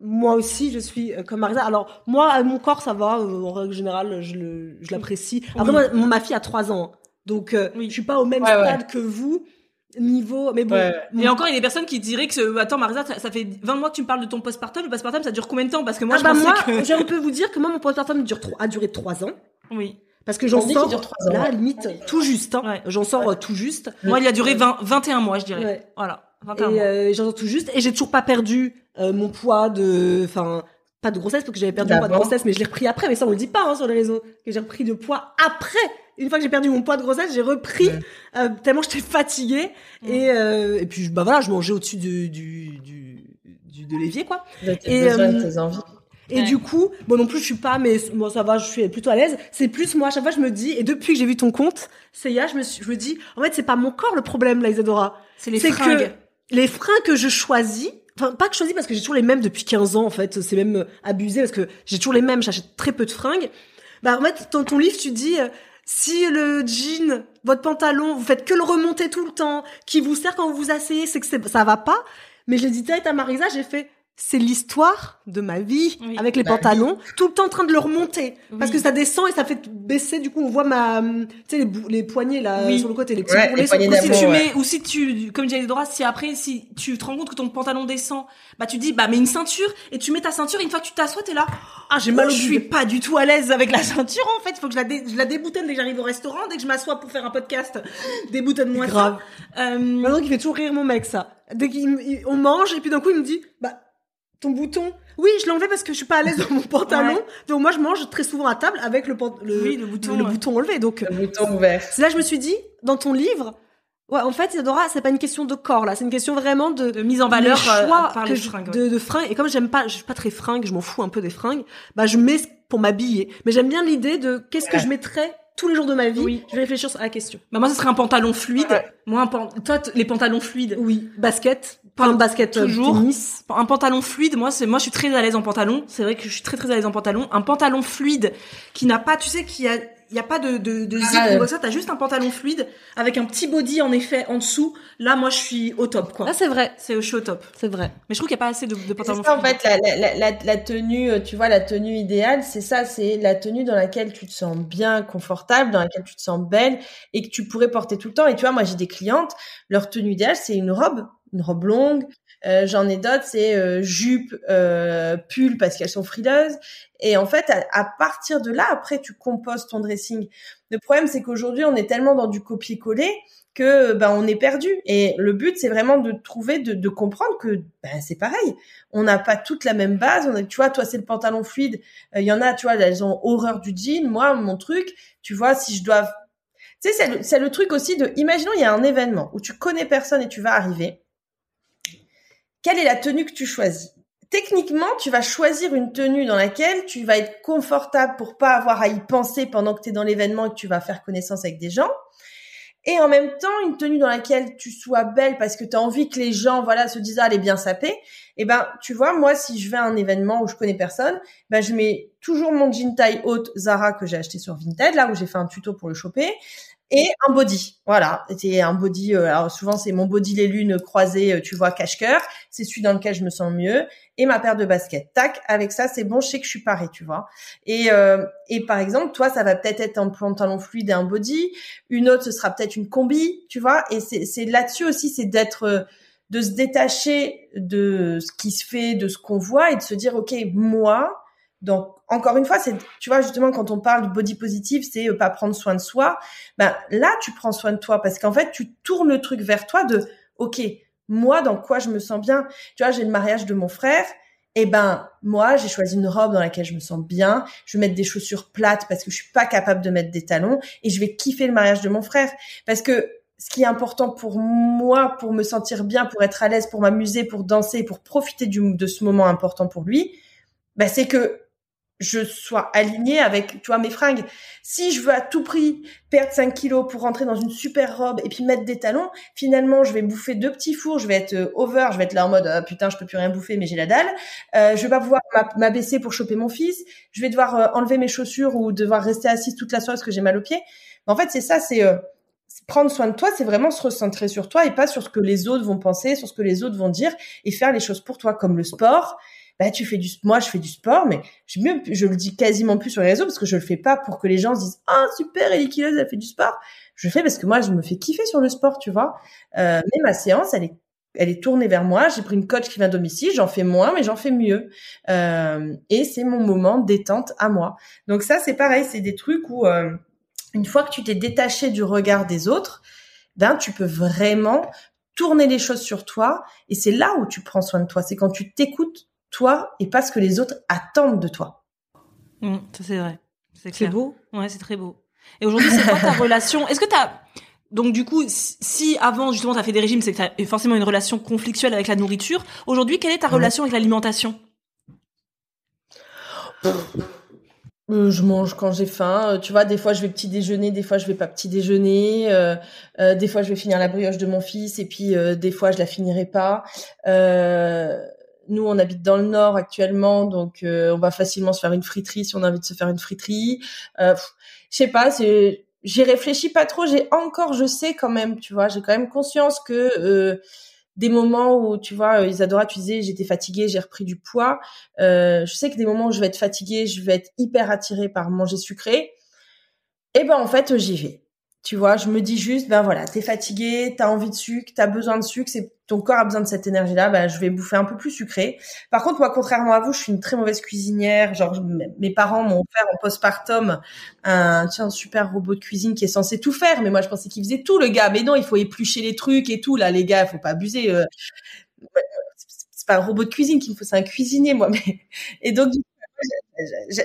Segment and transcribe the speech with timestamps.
[0.00, 1.64] moi aussi, je suis euh, comme Marisa.
[1.64, 3.18] Alors, moi, mon corps, ça va.
[3.18, 5.44] Euh, en règle générale, je l'apprécie.
[5.58, 6.92] Après, moi, ma fille a trois ans.
[7.24, 9.46] Donc, euh, je suis pas au même stade que vous
[9.98, 10.92] niveau mais bon.
[11.18, 13.76] Et encore il y a des personnes qui diraient que attends Marisa ça, fait 20
[13.76, 14.82] mois que tu me parles de ton postpartum.
[14.82, 15.84] Le postpartum ça dure combien de temps?
[15.84, 16.84] Parce que moi ah je bah moi que...
[16.84, 19.30] je peux vous dire que moi mon postpartum dure a duré 3 ans.
[19.70, 19.96] Oui.
[20.26, 20.90] Parce que j'en sors
[21.32, 22.80] là limite tout juste hein.
[22.84, 23.90] j'en sors tout juste.
[24.02, 25.90] Moi il a duré 20, 21 mois je dirais.
[25.96, 26.25] Voilà
[26.58, 27.70] et euh, j'en sors tout juste.
[27.74, 30.64] Et j'ai toujours pas perdu euh, mon poids de enfin
[31.02, 32.86] pas de grossesse parce que j'avais perdu mon poids de grossesse mais je l'ai repris
[32.86, 33.08] après.
[33.08, 35.34] Mais ça on le dit pas hein, sur les réseaux que j'ai repris de poids
[35.44, 35.78] après.
[36.18, 37.90] Une fois que j'ai perdu mon poids de grossesse j'ai repris
[38.36, 39.70] euh, tellement j'étais fatiguée.
[40.06, 44.24] Et euh, et puis bah voilà je mangeais au-dessus du, du, du, du de l'évier
[44.24, 44.44] quoi.
[44.62, 45.78] Et tes envies.
[46.28, 48.88] Et du coup, bon non plus je suis pas, mais moi ça va, je suis
[48.88, 49.36] plutôt à l'aise.
[49.52, 51.52] C'est plus moi à chaque fois je me dis, et depuis que j'ai vu ton
[51.52, 54.22] compte, c'est je me suis, je me dis, en fait c'est pas mon corps le
[54.22, 55.98] problème là Isadora, c'est les fringues.
[55.98, 59.14] Que les fringues que je choisis, enfin pas que je choisis parce que j'ai toujours
[59.14, 62.12] les mêmes depuis 15 ans en fait c'est même euh, abusé parce que j'ai toujours
[62.12, 63.50] les mêmes j'achète très peu de fringues.
[64.02, 65.48] Bah en fait dans ton livre tu dis euh,
[65.84, 70.14] si le jean votre pantalon vous faites que le remonter tout le temps qui vous
[70.14, 72.04] sert quand vous vous asseyez c'est que ça va pas.
[72.46, 76.42] Mais j'ai dit direct à Marisa j'ai fait c'est l'histoire de ma vie avec les
[76.42, 79.32] bah pantalons, tout le temps en train de le remonter parce que ça descend et
[79.32, 80.20] ça fait baisser.
[80.20, 83.24] Du coup, on voit ma, tu sais les, les, poignets là sur le côté, les
[83.24, 83.66] petits bourrelets.
[83.66, 87.04] sur si tu mets ou si tu, comme disait Dora, si après si tu te
[87.04, 88.24] rends compte que ton pantalon descend,
[88.58, 90.60] bah tu dis bah mets une ceinture et tu mets ta ceinture.
[90.60, 91.46] Et une fois que tu t'assois, t'es là.
[91.90, 92.28] Ah j'ai mal.
[92.28, 94.52] Oh, je suis pas du tout à l'aise avec la ceinture en fait.
[94.56, 96.56] Il faut que je la, dé, je la déboutonne dès que j'arrive au restaurant, dès
[96.56, 97.78] que je m'assois pour faire un podcast.
[98.32, 99.18] Déboutonne-moi ça.
[99.58, 99.78] Euh...
[99.78, 101.34] Maintenant qu'il fait toujours rire mon mec ça.
[101.54, 103.80] Dès qu'on mange et puis d'un coup il me dit bah
[104.40, 104.92] ton bouton.
[105.18, 107.18] Oui, je l'ai enlevé parce que je suis pas à l'aise dans mon pantalon.
[107.48, 110.24] Donc moi, je mange très souvent à table avec le, le, oui, le bouton, le,
[110.24, 110.78] bouton enlevé.
[110.78, 111.82] Donc le bouton ouvert.
[111.82, 113.54] C'est là je me suis dit, dans ton livre,
[114.10, 116.70] ouais, en fait, Isadora, c'est pas une question de corps là, c'est une question vraiment
[116.70, 119.30] de, de mise en valeur euh, choix par les fringues, de, de fringues.
[119.30, 121.30] Et comme j'aime pas, je suis pas très fringue, je m'en fous un peu des
[121.30, 121.64] fringues.
[121.94, 123.32] Bah, je mets pour m'habiller.
[123.44, 126.20] Mais j'aime bien l'idée de qu'est-ce que je mettrais tous les jours de ma vie,
[126.20, 126.44] oui.
[126.50, 127.40] je vais réfléchir à la question.
[127.50, 128.84] Bah moi, ce serait un pantalon fluide.
[129.06, 129.48] Moi, un pan...
[129.64, 130.76] toi, les pantalons fluides.
[130.78, 131.80] Oui, basket.
[131.96, 132.94] Pas un basket euh, toujours.
[132.94, 133.42] Tennis.
[133.48, 134.36] Un pantalon fluide.
[134.36, 135.84] Moi, c'est moi, je suis très à l'aise en pantalon.
[135.86, 137.26] C'est vrai que je suis très très à l'aise en pantalon.
[137.32, 138.34] Un pantalon fluide
[138.74, 139.78] qui n'a pas, tu sais, qui a
[140.10, 143.18] y a pas de de, de zip ah, ça t'as juste un pantalon fluide avec
[143.18, 144.76] un petit body en effet en dessous.
[144.98, 146.26] Là moi je suis au top quoi.
[146.26, 146.72] Là c'est vrai.
[146.78, 147.44] C'est je suis au top.
[147.56, 147.90] C'est vrai.
[148.08, 149.78] Mais je trouve qu'il y a pas assez de, de pantalons ça, en fait la,
[149.96, 153.64] la, la, la, tenue euh, tu vois la tenue idéale c'est ça c'est la tenue
[153.64, 156.78] dans laquelle tu te sens bien confortable dans laquelle tu te sens belle
[157.12, 158.26] et que tu pourrais porter tout le temps.
[158.26, 159.32] Et tu vois moi j'ai des clientes
[159.68, 162.04] leur tenue idéale c'est une robe une robe longue.
[162.46, 166.56] Euh, j'en ai d'autres, c'est euh, jupe, euh, pull parce qu'elles sont frileuses.
[167.00, 170.28] Et en fait, à, partir de là, après, tu composes ton dressing.
[170.70, 173.12] Le problème, c'est qu'aujourd'hui, on est tellement dans du copier-coller
[173.54, 174.68] que ben on est perdu.
[174.84, 178.54] Et le but, c'est vraiment de trouver, de, de comprendre que ben, c'est pareil.
[178.92, 180.28] On n'a pas toute la même base.
[180.30, 181.80] On a, tu vois, toi, c'est le pantalon fluide.
[182.14, 184.08] Il y en a, tu vois, elles ont horreur du jean.
[184.08, 186.08] Moi, mon truc, tu vois, si je dois
[186.82, 189.56] tu sais, c'est le, truc aussi de, imaginons, il y a un événement où tu
[189.56, 191.00] connais personne et tu vas arriver.
[192.66, 193.92] Quelle est la tenue que tu choisis?
[194.28, 198.82] Techniquement, tu vas choisir une tenue dans laquelle tu vas être confortable pour pas avoir
[198.82, 201.44] à y penser pendant que tu es dans l'événement et que tu vas faire connaissance
[201.44, 201.88] avec des gens.
[202.84, 205.80] Et en même temps, une tenue dans laquelle tu sois belle parce que tu as
[205.80, 207.92] envie que les gens voilà se disent ah, elle est bien sapée.
[208.36, 210.74] Et eh ben, tu vois, moi si je vais à un événement où je connais
[210.74, 211.20] personne,
[211.50, 215.08] ben je mets toujours mon jean taille haute Zara que j'ai acheté sur Vinted là
[215.08, 216.34] où j'ai fait un tuto pour le choper
[216.90, 217.80] et un body.
[217.86, 219.14] Voilà, c'est un body.
[219.14, 222.20] Euh, alors souvent c'est mon body les lunes croisées, euh, tu vois cache-cœur.
[222.50, 223.86] C'est celui dans lequel je me sens mieux.
[224.18, 225.12] Et ma paire de baskets.
[225.12, 227.26] Tac, avec ça c'est bon, je sais que je suis parée, tu vois.
[227.64, 231.04] Et euh, et par exemple toi ça va peut-être être un pantalon fluide et un
[231.04, 231.52] body.
[231.90, 233.84] Une autre ce sera peut-être une combi, tu vois.
[233.90, 235.86] Et c'est c'est là-dessus aussi c'est d'être
[236.30, 239.94] de se détacher de ce qui se fait, de ce qu'on voit et de se
[239.94, 241.25] dire ok moi
[241.62, 245.08] donc encore une fois, c'est tu vois justement quand on parle de body positive, c'est
[245.08, 246.18] euh, pas prendre soin de soi.
[246.58, 249.66] Ben là, tu prends soin de toi parce qu'en fait, tu tournes le truc vers
[249.66, 250.06] toi de
[250.36, 250.60] OK,
[251.08, 252.46] moi dans quoi je me sens bien?
[252.76, 254.04] Tu vois, j'ai le mariage de mon frère.
[254.54, 257.44] Eh ben moi, j'ai choisi une robe dans laquelle je me sens bien.
[257.66, 260.24] Je vais mettre des chaussures plates parce que je suis pas capable de mettre des
[260.24, 262.30] talons et je vais kiffer le mariage de mon frère
[262.66, 266.48] parce que ce qui est important pour moi, pour me sentir bien, pour être à
[266.48, 270.12] l'aise, pour m'amuser, pour danser, pour profiter du, de ce moment important pour lui,
[270.76, 271.45] ben c'est que
[271.98, 274.24] je sois alignée avec, tu vois, mes fringues.
[274.62, 278.20] Si je veux à tout prix perdre 5 kilos pour rentrer dans une super robe
[278.24, 281.32] et puis mettre des talons, finalement, je vais bouffer deux petits fours, je vais être
[281.32, 283.56] euh, over, je vais être là en mode, ah, putain, je peux plus rien bouffer,
[283.56, 284.06] mais j'ai la dalle.
[284.54, 285.22] Euh, je vais pas pouvoir
[285.56, 286.84] m'abaisser pour choper mon fils.
[287.12, 290.04] Je vais devoir euh, enlever mes chaussures ou devoir rester assise toute la soirée parce
[290.04, 290.60] que j'ai mal aux pieds.
[291.06, 291.96] En fait, c'est ça, c'est euh,
[292.66, 295.20] prendre soin de toi, c'est vraiment se recentrer sur toi et pas sur ce que
[295.20, 297.14] les autres vont penser, sur ce que les autres vont dire
[297.44, 299.18] et faire les choses pour toi, comme le sport
[299.58, 301.60] bah tu fais du moi je fais du sport mais je
[301.92, 304.18] je le dis quasiment plus sur les réseaux parce que je le fais pas pour
[304.18, 306.58] que les gens se disent ah super elle est elle fait du sport
[306.96, 309.20] je le fais parce que moi je me fais kiffer sur le sport tu vois.
[309.58, 310.74] Euh, mais ma séance elle est
[311.18, 312.08] elle est tournée vers moi.
[312.10, 313.30] J'ai pris une coach qui vient domicile.
[313.34, 314.68] J'en fais moins mais j'en fais mieux.
[315.08, 317.76] Euh, et c'est mon moment détente à moi.
[318.08, 318.84] Donc ça c'est pareil.
[318.84, 319.90] C'est des trucs où euh,
[320.54, 322.82] une fois que tu t'es détaché du regard des autres
[323.36, 324.70] ben tu peux vraiment
[325.14, 326.44] tourner les choses sur toi.
[326.68, 328.02] Et c'est là où tu prends soin de toi.
[328.02, 331.64] C'est quand tu t'écoutes toi et pas ce que les autres attendent de toi.
[332.40, 333.18] Mmh, ça c'est vrai.
[333.54, 334.14] C'est beau.
[334.32, 335.02] Ouais, c'est très beau.
[335.40, 336.68] Et aujourd'hui, c'est quoi ta relation?
[336.68, 337.22] Est-ce que tu as
[337.72, 340.46] donc du coup, si avant justement tu as fait des régimes, c'est que tu as
[340.46, 342.44] forcément une relation conflictuelle avec la nourriture.
[342.68, 344.38] Aujourd'hui, quelle est ta relation avec l'alimentation?
[347.88, 349.34] Euh, je mange quand j'ai faim.
[349.34, 351.48] Euh, tu vois, des fois je vais petit déjeuner, des fois je vais pas petit
[351.48, 352.32] déjeuner.
[352.32, 352.56] Euh,
[353.14, 355.78] des fois je vais finir la brioche de mon fils et puis des fois je
[355.78, 356.64] la finirai pas
[358.48, 361.82] nous, on habite dans le nord actuellement, donc euh, on va facilement se faire une
[361.82, 363.60] friterie si on a envie de se faire une friterie.
[364.00, 364.14] Euh,
[364.70, 366.86] je sais pas, c'est, j'y réfléchis pas trop.
[366.86, 370.40] J'ai encore, je sais quand même, tu vois, j'ai quand même conscience que euh,
[370.96, 374.60] des moments où, tu vois, Isadora, tu disais, j'étais fatiguée, j'ai repris du poids.
[374.98, 377.70] Euh, je sais que des moments où je vais être fatiguée, je vais être hyper
[377.70, 379.12] attirée par manger sucré.
[380.14, 381.22] Et eh ben en fait, j'y vais.
[381.62, 384.86] Tu vois, je me dis juste, ben voilà, t'es fatigué, t'as envie de sucre, t'as
[384.86, 387.76] besoin de sucre, c'est ton corps a besoin de cette énergie-là, ben je vais bouffer
[387.76, 388.58] un peu plus sucré.
[388.90, 391.34] Par contre, moi, contrairement à vous, je suis une très mauvaise cuisinière.
[391.34, 391.62] Genre,
[391.98, 393.80] mes parents m'ont offert en postpartum
[394.24, 397.28] un, tiens, super robot de cuisine qui est censé tout faire, mais moi, je pensais
[397.28, 398.10] qu'il faisait tout, le gars.
[398.10, 399.76] Mais non, il faut éplucher les trucs et tout.
[399.76, 400.90] Là, les gars, il faut pas abuser.
[400.90, 401.04] Euh.
[402.70, 404.70] C'est pas un robot de cuisine qu'il me faut, c'est un cuisinier, moi.
[405.42, 405.72] Et donc,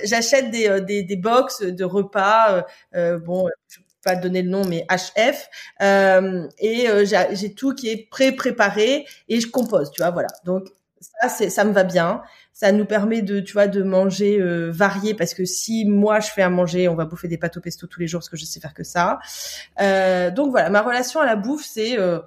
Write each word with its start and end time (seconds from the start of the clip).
j'achète 0.04 0.50
des, 0.50 0.68
euh, 0.68 0.80
des, 0.80 1.02
des 1.02 1.16
box 1.16 1.62
de 1.62 1.84
repas. 1.84 2.56
Euh, 2.56 2.62
euh 2.94 3.18
bon, 3.18 3.48
pas 4.02 4.16
donner 4.16 4.42
le 4.42 4.50
nom, 4.50 4.64
mais 4.64 4.86
HF. 4.90 5.48
Euh, 5.82 6.48
et 6.58 6.88
euh, 6.88 7.04
j'ai 7.32 7.54
tout 7.54 7.74
qui 7.74 7.88
est 7.88 8.08
pré-préparé 8.10 9.06
et 9.28 9.40
je 9.40 9.48
compose, 9.48 9.90
tu 9.90 10.02
vois, 10.02 10.10
voilà. 10.10 10.28
Donc 10.44 10.68
ça, 11.02 11.28
c'est, 11.28 11.50
ça 11.50 11.64
me 11.64 11.72
va 11.72 11.84
bien. 11.84 12.22
Ça 12.52 12.72
nous 12.72 12.84
permet 12.84 13.22
de, 13.22 13.40
tu 13.40 13.54
vois, 13.54 13.66
de 13.66 13.82
manger 13.82 14.40
euh, 14.40 14.70
varié 14.70 15.14
parce 15.14 15.34
que 15.34 15.44
si 15.44 15.84
moi 15.84 16.20
je 16.20 16.28
fais 16.28 16.42
à 16.42 16.50
manger, 16.50 16.88
on 16.88 16.94
va 16.94 17.04
bouffer 17.04 17.28
des 17.28 17.38
pâtes 17.38 17.56
au 17.56 17.60
pesto 17.60 17.86
tous 17.86 18.00
les 18.00 18.06
jours 18.06 18.20
parce 18.20 18.28
que 18.28 18.36
je 18.36 18.44
sais 18.44 18.60
faire 18.60 18.74
que 18.74 18.84
ça. 18.84 19.18
Euh, 19.80 20.30
donc 20.30 20.50
voilà, 20.50 20.70
ma 20.70 20.82
relation 20.82 21.20
à 21.20 21.26
la 21.26 21.36
bouffe, 21.36 21.64
c'est 21.64 21.98
euh, 21.98 22.20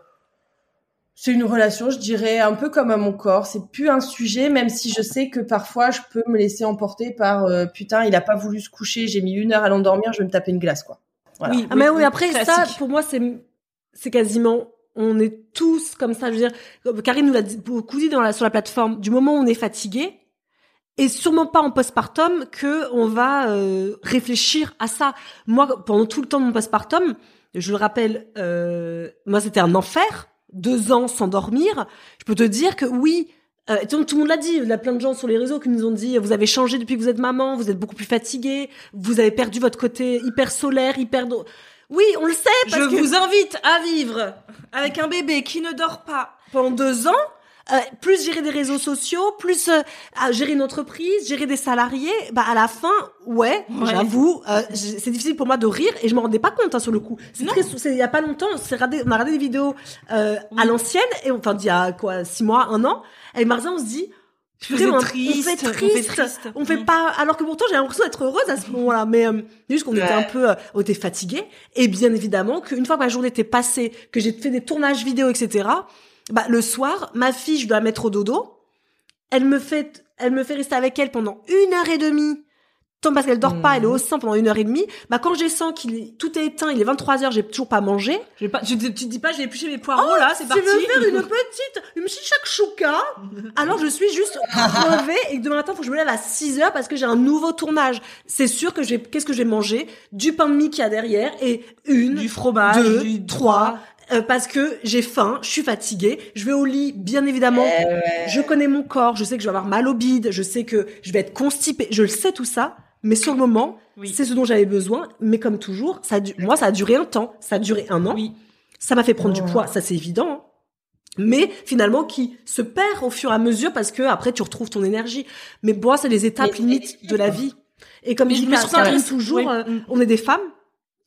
c'est 1.17 1.31
une 1.31 1.45
relation, 1.45 1.89
je 1.89 1.97
dirais, 1.97 2.39
un 2.39 2.53
peu 2.53 2.69
comme 2.69 2.91
à 2.91 2.97
mon 2.97 3.13
corps. 3.13 3.45
C'est 3.45 3.71
plus 3.71 3.89
un 3.89 4.01
sujet, 4.01 4.49
même 4.49 4.67
si 4.67 4.91
je 4.91 5.01
sais 5.01 5.29
que 5.29 5.39
parfois 5.39 5.91
je 5.91 6.01
peux 6.11 6.23
me 6.27 6.37
laisser 6.37 6.65
emporter 6.65 7.11
par 7.13 7.45
putain, 7.73 8.03
il 8.03 8.15
a 8.15 8.21
pas 8.21 8.35
voulu 8.35 8.59
se 8.59 8.69
coucher, 8.69 9.07
j'ai 9.07 9.21
mis 9.21 9.33
une 9.33 9.53
heure 9.53 9.63
à 9.63 9.69
l'endormir, 9.69 10.11
je 10.11 10.19
vais 10.19 10.25
me 10.25 10.31
taper 10.31 10.51
une 10.51 10.59
glace, 10.59 10.83
quoi. 10.83 10.99
Oui, 11.41 11.67
ah, 11.69 11.75
mais 11.75 11.89
oui, 11.89 12.03
après 12.03 12.31
ça, 12.43 12.65
pour 12.77 12.89
moi, 12.89 13.01
c'est 13.01 13.21
c'est 13.93 14.11
quasiment 14.11 14.71
on 14.95 15.19
est 15.19 15.51
tous 15.53 15.95
comme 15.95 16.13
ça. 16.13 16.31
Je 16.31 16.37
veux 16.37 16.49
dire, 16.49 17.03
Karine 17.03 17.27
nous 17.27 17.33
l'a 17.33 17.41
beaucoup 17.41 17.99
dit 17.99 18.09
dans 18.09 18.21
la, 18.21 18.31
sur 18.31 18.45
la 18.45 18.49
plateforme. 18.49 18.99
Du 19.01 19.11
moment 19.11 19.35
où 19.35 19.39
on 19.39 19.45
est 19.45 19.53
fatigué, 19.53 20.19
et 20.97 21.09
sûrement 21.09 21.45
pas 21.45 21.61
en 21.61 21.71
postpartum 21.71 22.45
que 22.51 22.91
on 22.93 23.07
va 23.07 23.49
euh, 23.49 23.95
réfléchir 24.03 24.73
à 24.79 24.87
ça. 24.87 25.13
Moi, 25.45 25.83
pendant 25.85 26.05
tout 26.05 26.21
le 26.21 26.27
temps 26.27 26.39
de 26.39 26.45
mon 26.45 26.53
postpartum, 26.53 27.15
je 27.53 27.71
le 27.71 27.77
rappelle, 27.77 28.27
euh, 28.37 29.09
moi 29.25 29.41
c'était 29.41 29.59
un 29.59 29.75
enfer 29.75 30.29
deux 30.53 30.93
ans 30.93 31.09
sans 31.09 31.27
dormir, 31.27 31.85
je 32.19 32.23
peux 32.23 32.35
te 32.35 32.43
dire 32.43 32.77
que 32.77 32.85
oui, 32.85 33.29
euh, 33.69 33.77
tout, 33.89 34.03
tout 34.05 34.15
le 34.15 34.19
monde 34.19 34.29
l'a 34.29 34.37
dit, 34.37 34.59
il 34.61 34.67
y 34.67 34.71
a 34.71 34.77
plein 34.77 34.93
de 34.93 35.01
gens 35.01 35.13
sur 35.13 35.27
les 35.27 35.37
réseaux 35.37 35.59
qui 35.59 35.69
nous 35.69 35.85
ont 35.85 35.91
dit 35.91 36.17
vous 36.17 36.31
avez 36.31 36.45
changé 36.45 36.77
depuis 36.77 36.95
que 36.95 37.01
vous 37.01 37.09
êtes 37.09 37.17
maman, 37.17 37.55
vous 37.55 37.69
êtes 37.71 37.79
beaucoup 37.79 37.95
plus 37.95 38.05
fatiguée, 38.05 38.69
vous 38.93 39.19
avez 39.19 39.31
perdu 39.31 39.59
votre 39.59 39.77
côté 39.79 40.21
hyper 40.25 40.51
solaire, 40.51 40.97
hyper... 40.99 41.25
Oui, 41.89 42.03
on 42.19 42.25
le 42.25 42.33
sait 42.33 42.49
parce 42.69 42.83
Je 42.83 42.89
que 42.89 42.95
vous 42.95 43.15
invite 43.15 43.57
à 43.63 43.79
vivre 43.83 44.33
avec 44.71 44.97
un 44.99 45.07
bébé 45.07 45.43
qui 45.43 45.61
ne 45.61 45.71
dort 45.71 46.03
pas. 46.03 46.31
pendant 46.51 46.71
deux 46.71 47.07
ans, 47.07 47.11
euh, 47.71 47.77
plus 48.01 48.23
gérer 48.23 48.41
des 48.41 48.49
réseaux 48.51 48.77
sociaux, 48.77 49.31
plus 49.39 49.69
euh, 49.69 49.81
gérer 50.31 50.51
une 50.53 50.61
entreprise, 50.61 51.27
gérer 51.27 51.45
des 51.47 51.55
salariés, 51.57 52.11
bah 52.31 52.43
à 52.47 52.53
la 52.53 52.67
fin, 52.67 52.91
ouais, 53.25 53.65
Ouais. 53.69 53.87
j'avoue, 53.89 54.41
euh, 54.49 54.61
c'est 54.73 55.09
difficile 55.11 55.35
pour 55.35 55.47
moi 55.47 55.57
de 55.57 55.65
rire 55.65 55.91
et 56.03 56.07
je 56.07 56.13
me 56.15 56.19
rendais 56.19 56.39
pas 56.39 56.51
compte 56.51 56.75
hein, 56.75 56.79
sur 56.79 56.91
le 56.91 56.99
coup. 56.99 57.17
C'est 57.33 57.91
il 57.91 57.97
y 57.97 58.01
a 58.03 58.07
pas 58.07 58.21
longtemps, 58.21 58.45
on, 58.53 58.57
regardé- 58.57 59.01
on 59.05 59.09
a 59.09 59.13
regardé 59.15 59.31
des 59.31 59.37
vidéos 59.37 59.73
euh, 60.11 60.37
à 60.57 60.65
l'ancienne 60.65 61.01
et 61.23 61.31
enfin 61.31 61.53
d'il 61.55 61.67
y 61.67 61.69
a 61.71 61.91
quoi 61.91 62.23
six 62.23 62.43
mois, 62.43 62.67
un 62.69 62.83
an. 62.85 63.01
Et 63.37 63.45
Marisa, 63.45 63.71
on 63.71 63.79
se 63.79 63.85
dit. 63.85 64.11
Vraiment, 64.69 64.99
êtes 64.99 65.05
triste, 65.07 65.49
on 65.63 65.67
fait 65.67 65.85
on 65.85 65.89
fait 65.89 66.01
triste, 66.01 66.09
triste. 66.15 66.39
on 66.55 66.65
fait 66.65 66.77
Mm. 66.77 66.85
pas. 66.85 67.09
Alors 67.17 67.35
que 67.37 67.43
pourtant 67.43 67.65
j'ai 67.69 67.75
l'impression 67.75 68.03
d'être 68.05 68.23
heureuse 68.23 68.47
à 68.49 68.55
ce 68.57 68.71
moment-là, 68.71 69.05
mais 69.05 69.27
euh, 69.27 69.41
juste 69.69 69.83
qu'on 69.83 69.93
était 69.93 70.03
un 70.03 70.23
peu, 70.23 70.49
euh, 70.49 70.55
on 70.73 70.81
était 70.81 70.93
fatigué. 70.93 71.43
Et 71.75 71.87
bien 71.87 72.11
évidemment 72.13 72.61
qu'une 72.61 72.85
fois 72.85 72.95
que 72.95 73.01
ma 73.01 73.09
journée 73.09 73.27
était 73.27 73.43
passée, 73.43 73.91
que 74.11 74.19
j'ai 74.19 74.31
fait 74.31 74.49
des 74.49 74.61
tournages 74.61 75.03
vidéo, 75.03 75.29
etc. 75.29 75.67
Bah 76.31 76.45
le 76.49 76.61
soir, 76.61 77.11
ma 77.13 77.31
fille, 77.31 77.59
je 77.59 77.67
dois 77.67 77.77
la 77.77 77.81
mettre 77.83 78.05
au 78.05 78.09
dodo. 78.09 78.51
Elle 79.31 79.45
me 79.45 79.59
fait, 79.59 80.03
elle 80.17 80.31
me 80.31 80.43
fait 80.43 80.55
rester 80.55 80.75
avec 80.75 80.97
elle 80.99 81.11
pendant 81.11 81.41
une 81.47 81.73
heure 81.73 81.89
et 81.89 81.97
demie. 81.97 82.41
Tant 83.01 83.13
parce 83.13 83.27
qu'elle 83.27 83.39
dort 83.39 83.61
pas, 83.61 83.77
elle 83.77 83.83
est 83.83 83.87
au 83.87 83.99
sein 83.99 84.17
pendant 84.17 84.33
une 84.33 84.47
heure 84.47 84.57
et 84.57 84.63
demie. 84.63 84.87
Bah 85.09 85.19
quand 85.19 85.35
j'ai 85.35 85.49
sens 85.49 85.73
qu'il 85.75 85.93
est, 85.95 86.17
tout 86.17 86.39
est 86.39 86.45
éteint, 86.45 86.71
il 86.71 86.81
est 86.81 86.85
23 86.85 87.23
heures, 87.23 87.31
j'ai 87.31 87.43
toujours 87.43 87.67
pas 87.67 87.79
mangé. 87.81 88.17
Je 88.37 88.45
vais 88.45 88.49
pas, 88.49 88.61
je, 88.63 88.73
tu 88.73 88.91
te 88.93 89.03
dis 89.05 89.19
pas, 89.19 89.31
j'ai 89.31 89.43
épluché 89.43 89.67
mes 89.67 89.77
poireaux 89.77 90.15
là, 90.15 90.31
c'est 90.35 90.45
Tu 90.45 90.49
parti. 90.49 90.63
veux 90.63 90.79
faire 90.79 91.03
une 91.03 91.21
petite, 91.21 91.83
une 91.95 92.03
petite 92.03 92.23
shakshuka? 92.23 92.95
Alors 93.57 93.77
je 93.77 93.85
suis 93.85 94.09
juste 94.11 94.39
crevée 94.49 95.13
et 95.29 95.37
que 95.37 95.43
demain 95.43 95.57
matin, 95.57 95.73
faut 95.73 95.81
que 95.81 95.85
je 95.85 95.91
me 95.91 95.95
lève 95.97 96.07
à 96.07 96.17
6 96.17 96.59
heures 96.61 96.73
parce 96.73 96.87
que 96.87 96.95
j'ai 96.95 97.05
un 97.05 97.17
nouveau 97.17 97.51
tournage. 97.51 98.01
C'est 98.25 98.47
sûr 98.47 98.73
que 98.73 98.81
je 98.81 98.95
vais, 98.95 98.99
qu'est-ce 98.99 99.25
que 99.25 99.33
je 99.33 99.39
vais 99.39 99.45
manger? 99.45 99.85
Du 100.11 100.33
pain 100.33 100.47
de 100.49 100.55
mie 100.55 100.71
qu'il 100.71 100.79
y 100.81 100.85
a 100.87 100.89
derrière 100.89 101.31
et 101.41 101.63
une, 101.85 102.15
Du 102.15 102.29
fromage, 102.29 102.77
deux, 102.77 103.03
du 103.03 103.25
trois, 103.27 103.77
euh, 104.11 104.21
parce 104.21 104.47
que 104.47 104.77
j'ai 104.83 105.01
faim, 105.01 105.39
je 105.41 105.49
suis 105.49 105.63
fatiguée, 105.63 106.19
je 106.35 106.45
vais 106.45 106.53
au 106.53 106.65
lit, 106.65 106.93
bien 106.93 107.25
évidemment. 107.25 107.65
Eh 107.65 108.29
Je 108.29 108.41
connais 108.41 108.67
mon 108.67 108.83
corps, 108.83 109.15
je 109.15 109.23
sais 109.23 109.37
que 109.37 109.43
je 109.43 109.47
vais 109.49 109.55
avoir 109.55 109.65
mal 109.67 109.87
au 109.87 109.93
bide, 109.93 110.29
je 110.31 110.43
sais 110.43 110.63
que 110.63 110.87
je 111.01 111.11
vais 111.11 111.19
être 111.19 111.33
constipée, 111.33 111.87
je 111.91 112.01
le 112.03 112.07
sais 112.07 112.31
tout 112.31 112.45
ça. 112.45 112.77
Mais 113.03 113.15
sur 113.15 113.33
le 113.33 113.37
moment, 113.39 113.77
Oui. 113.97 114.11
c'est 114.15 114.25
ce 114.25 114.33
dont 114.33 114.45
j'avais 114.45 114.65
besoin. 114.65 115.09
Mais 115.19 115.37
comme 115.39 115.59
toujours, 115.59 115.99
ça 116.03 116.15
a 116.15 116.19
du- 116.19 116.33
moi, 116.39 116.55
ça 116.55 116.67
a 116.67 116.71
duré 116.71 116.95
un 116.95 117.05
temps. 117.05 117.35
Ça 117.39 117.57
a 117.57 117.59
duré 117.59 117.85
un 117.89 118.03
an. 118.07 118.15
Oui. 118.15 118.31
Ça 118.79 118.95
m'a 118.95 119.03
fait 119.03 119.13
prendre 119.13 119.35
Oh. 119.39 119.45
du 119.45 119.51
poids, 119.51 119.67
ça 119.67 119.79
c'est 119.81 119.93
évident. 119.93 120.27
hein. 120.29 120.41
Mais 121.17 121.49
finalement, 121.65 122.03
qui 122.03 122.37
se 122.45 122.61
perd 122.61 123.01
au 123.03 123.09
fur 123.09 123.31
et 123.31 123.33
à 123.35 123.37
mesure 123.37 123.71
parce 123.71 123.91
que 123.91 124.03
après 124.03 124.33
tu 124.33 124.41
retrouves 124.41 124.69
ton 124.69 124.83
énergie. 124.83 125.25
Mais 125.63 125.73
moi, 125.73 125.97
c'est 125.97 126.09
les 126.09 126.25
étapes 126.25 126.55
limites 126.55 126.97
de 127.07 127.15
la 127.15 127.29
vie. 127.29 127.53
Et 128.03 128.15
comme 128.15 128.27
Mais 128.29 128.35
je 128.35 128.41
me 128.41 129.07
toujours, 129.07 129.37
Oui. 129.37 129.45
euh, 129.47 129.79
on 129.87 130.01
est 130.01 130.05
des 130.05 130.17
femmes, 130.17 130.41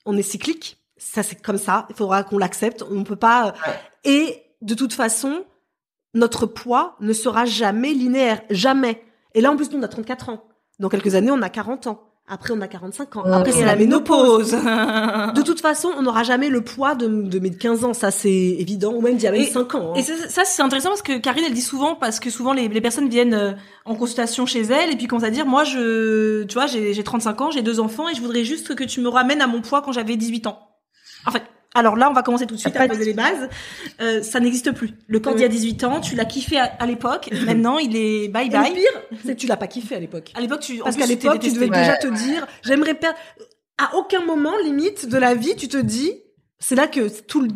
on 0.06 0.16
est 0.16 0.22
cyclique. 0.22 0.77
Ça 0.98 1.22
c'est 1.22 1.40
comme 1.40 1.58
ça. 1.58 1.86
Il 1.90 1.96
faudra 1.96 2.22
qu'on 2.24 2.38
l'accepte. 2.38 2.84
On 2.90 3.04
peut 3.04 3.16
pas. 3.16 3.48
euh, 3.48 3.70
Et 4.04 4.42
de 4.62 4.74
toute 4.74 4.92
façon, 4.92 5.44
notre 6.14 6.46
poids 6.46 6.96
ne 7.00 7.12
sera 7.12 7.44
jamais 7.44 7.92
linéaire, 7.92 8.40
jamais. 8.50 9.02
Et 9.34 9.40
là, 9.40 9.50
en 9.52 9.56
plus, 9.56 9.70
nous, 9.70 9.78
on 9.78 9.82
a 9.82 9.88
34 9.88 10.30
ans. 10.30 10.42
Dans 10.80 10.88
quelques 10.88 11.14
années, 11.14 11.30
on 11.30 11.42
a 11.42 11.48
40 11.48 11.86
ans. 11.86 12.02
Après, 12.30 12.52
on 12.52 12.60
a 12.60 12.68
45 12.68 13.16
ans. 13.16 13.24
Après, 13.24 13.52
c'est 13.52 13.64
la 13.64 13.74
ménopause. 13.76 14.50
De 14.52 15.42
toute 15.42 15.60
façon, 15.62 15.88
on 15.96 16.02
n'aura 16.02 16.24
jamais 16.24 16.50
le 16.50 16.62
poids 16.62 16.94
de, 16.94 17.06
de 17.06 17.38
mes 17.38 17.50
15 17.50 17.84
ans, 17.84 17.94
ça 17.94 18.10
c'est 18.10 18.30
évident, 18.30 18.92
ou 18.92 19.00
même 19.00 19.14
d'il 19.16 19.24
y 19.24 19.26
a 19.28 19.30
même 19.32 19.40
Et- 19.40 19.46
5 19.46 19.74
ans. 19.74 19.92
hein. 19.92 19.94
Et 19.96 20.02
ça, 20.02 20.12
ça, 20.28 20.44
c'est 20.44 20.60
intéressant 20.60 20.90
parce 20.90 21.00
que 21.00 21.16
Karine, 21.18 21.44
elle 21.46 21.54
dit 21.54 21.62
souvent, 21.62 21.94
parce 21.94 22.20
que 22.20 22.28
souvent 22.28 22.52
les, 22.52 22.68
les 22.68 22.80
personnes 22.82 23.08
viennent 23.08 23.32
euh, 23.32 23.52
en 23.86 23.94
consultation 23.94 24.44
chez 24.44 24.60
elle 24.60 24.92
et 24.92 24.96
puis 24.96 25.06
commencent 25.06 25.24
à 25.24 25.30
dire, 25.30 25.46
moi, 25.46 25.64
je, 25.64 26.42
tu 26.44 26.52
vois, 26.54 26.66
j'ai 26.66 26.92
j'ai 26.92 27.02
35 27.04 27.40
ans, 27.40 27.50
j'ai 27.50 27.62
deux 27.62 27.80
enfants 27.80 28.08
et 28.10 28.14
je 28.14 28.20
voudrais 28.20 28.44
juste 28.44 28.74
que 28.74 28.84
tu 28.84 29.00
me 29.00 29.08
ramènes 29.08 29.40
à 29.40 29.46
mon 29.46 29.62
poids 29.62 29.80
quand 29.80 29.92
j'avais 29.92 30.16
18 30.16 30.48
ans. 30.48 30.67
En 31.28 31.30
fait, 31.30 31.42
alors 31.74 31.96
là, 31.96 32.08
on 32.10 32.14
va 32.14 32.22
commencer 32.22 32.46
tout 32.46 32.54
de 32.54 32.60
suite 32.60 32.74
à 32.76 32.88
poser 32.88 33.04
les 33.04 33.12
bases. 33.14 33.48
Euh, 34.00 34.22
ça 34.22 34.40
n'existe 34.40 34.72
plus. 34.72 34.90
Le 35.06 35.20
corps 35.20 35.34
d'il 35.34 35.42
y 35.42 35.44
a 35.44 35.48
18 35.48 35.84
ans, 35.84 36.00
tu 36.00 36.14
l'as 36.16 36.24
kiffé 36.24 36.58
à, 36.58 36.64
à 36.64 36.86
l'époque. 36.86 37.28
Maintenant, 37.46 37.78
il 37.78 37.94
est 37.96 38.28
bye 38.28 38.46
Et 38.46 38.50
le 38.50 38.56
bye. 38.58 38.72
pire, 38.72 39.18
c'est 39.24 39.34
que 39.34 39.40
tu 39.40 39.46
l'as 39.46 39.56
pas 39.58 39.66
kiffé 39.66 39.94
à 39.94 40.00
l'époque. 40.00 40.32
À 40.34 40.40
l'époque, 40.40 40.60
tu, 40.60 40.80
en 40.80 40.84
Parce 40.84 40.96
qu'à 40.96 41.06
l'époque, 41.06 41.40
tu 41.40 41.52
devais 41.52 41.68
déjà 41.68 41.92
Ouais. 41.92 41.98
te 41.98 42.08
dire, 42.08 42.46
j'aimerais 42.62 42.94
perdre. 42.94 43.18
À 43.76 43.94
aucun 43.96 44.24
moment, 44.24 44.56
limite, 44.64 45.08
de 45.08 45.18
la 45.18 45.34
vie, 45.34 45.54
tu 45.56 45.68
te 45.68 45.76
dis, 45.76 46.12
c'est 46.58 46.74
là 46.74 46.88
que 46.88 47.08
c'est 47.08 47.26
tout 47.26 47.40
le, 47.40 47.48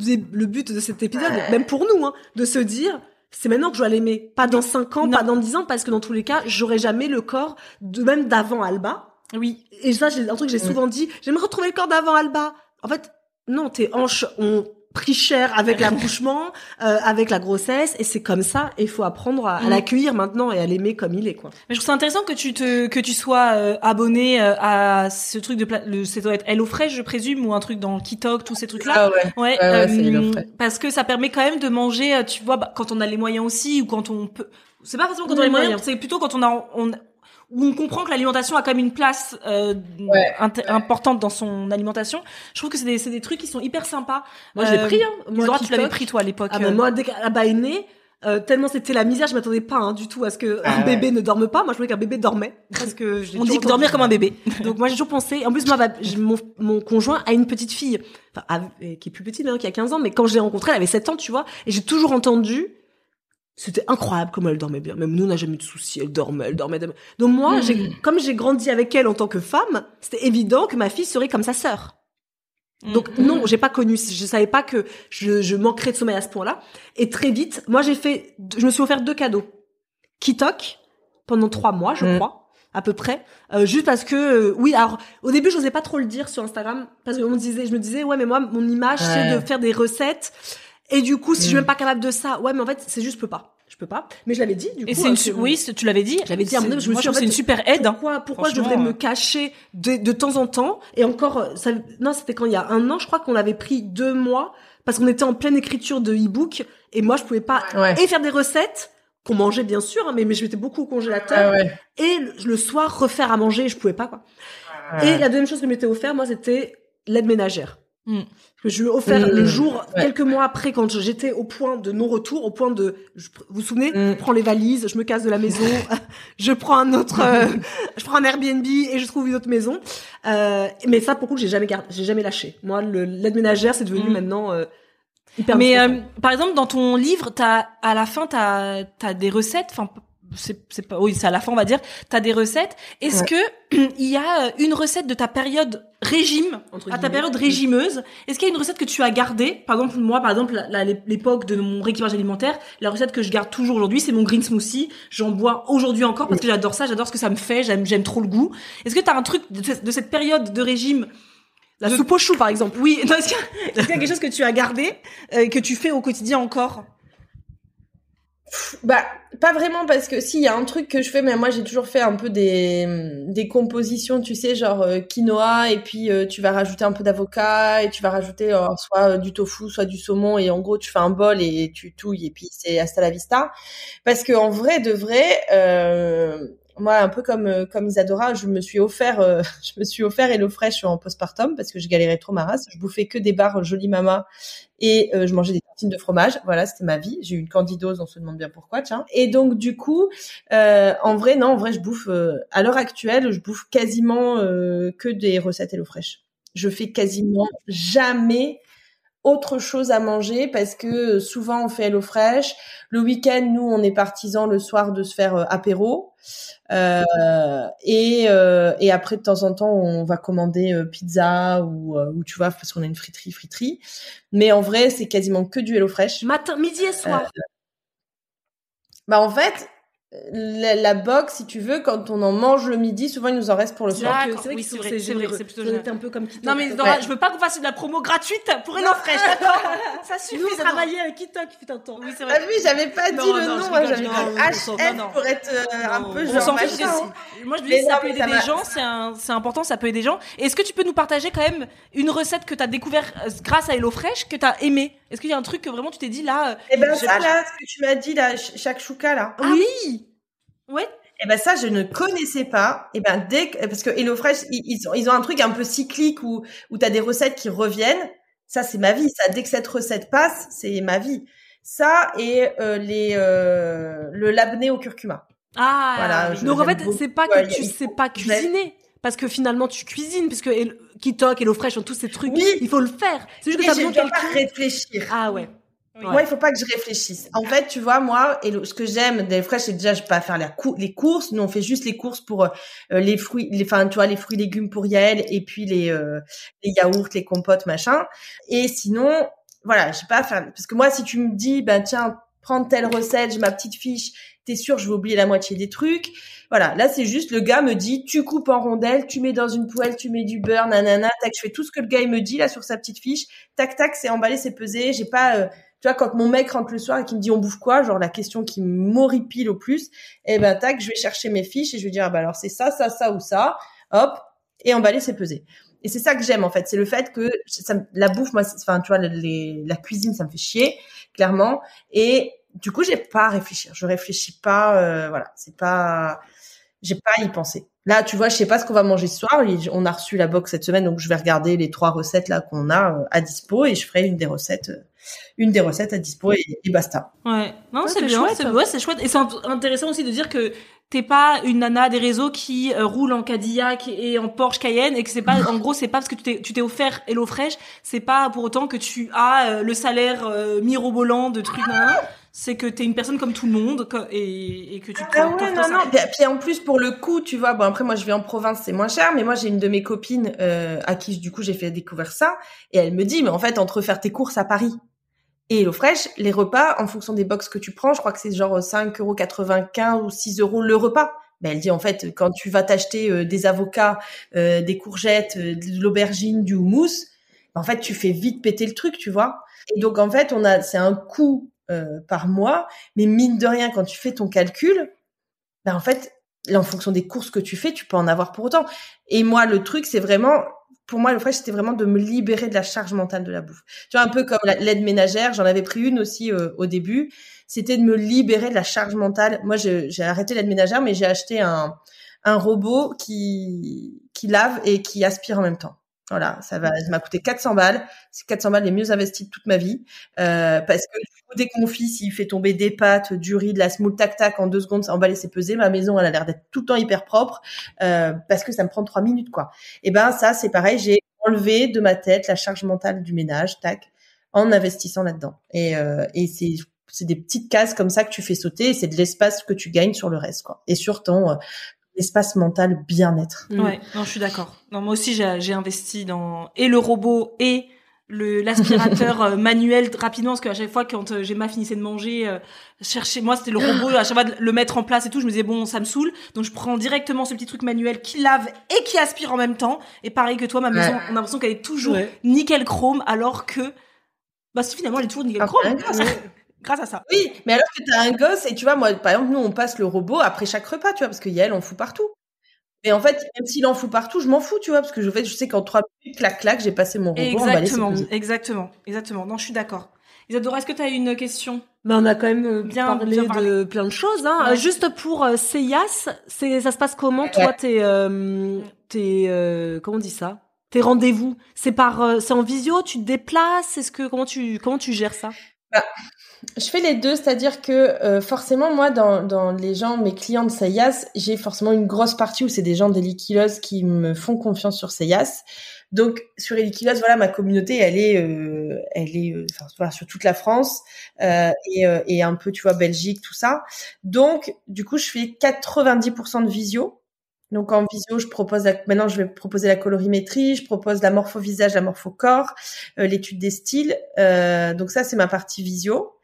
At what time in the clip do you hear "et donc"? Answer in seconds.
199.13-199.57, 389.77-389.99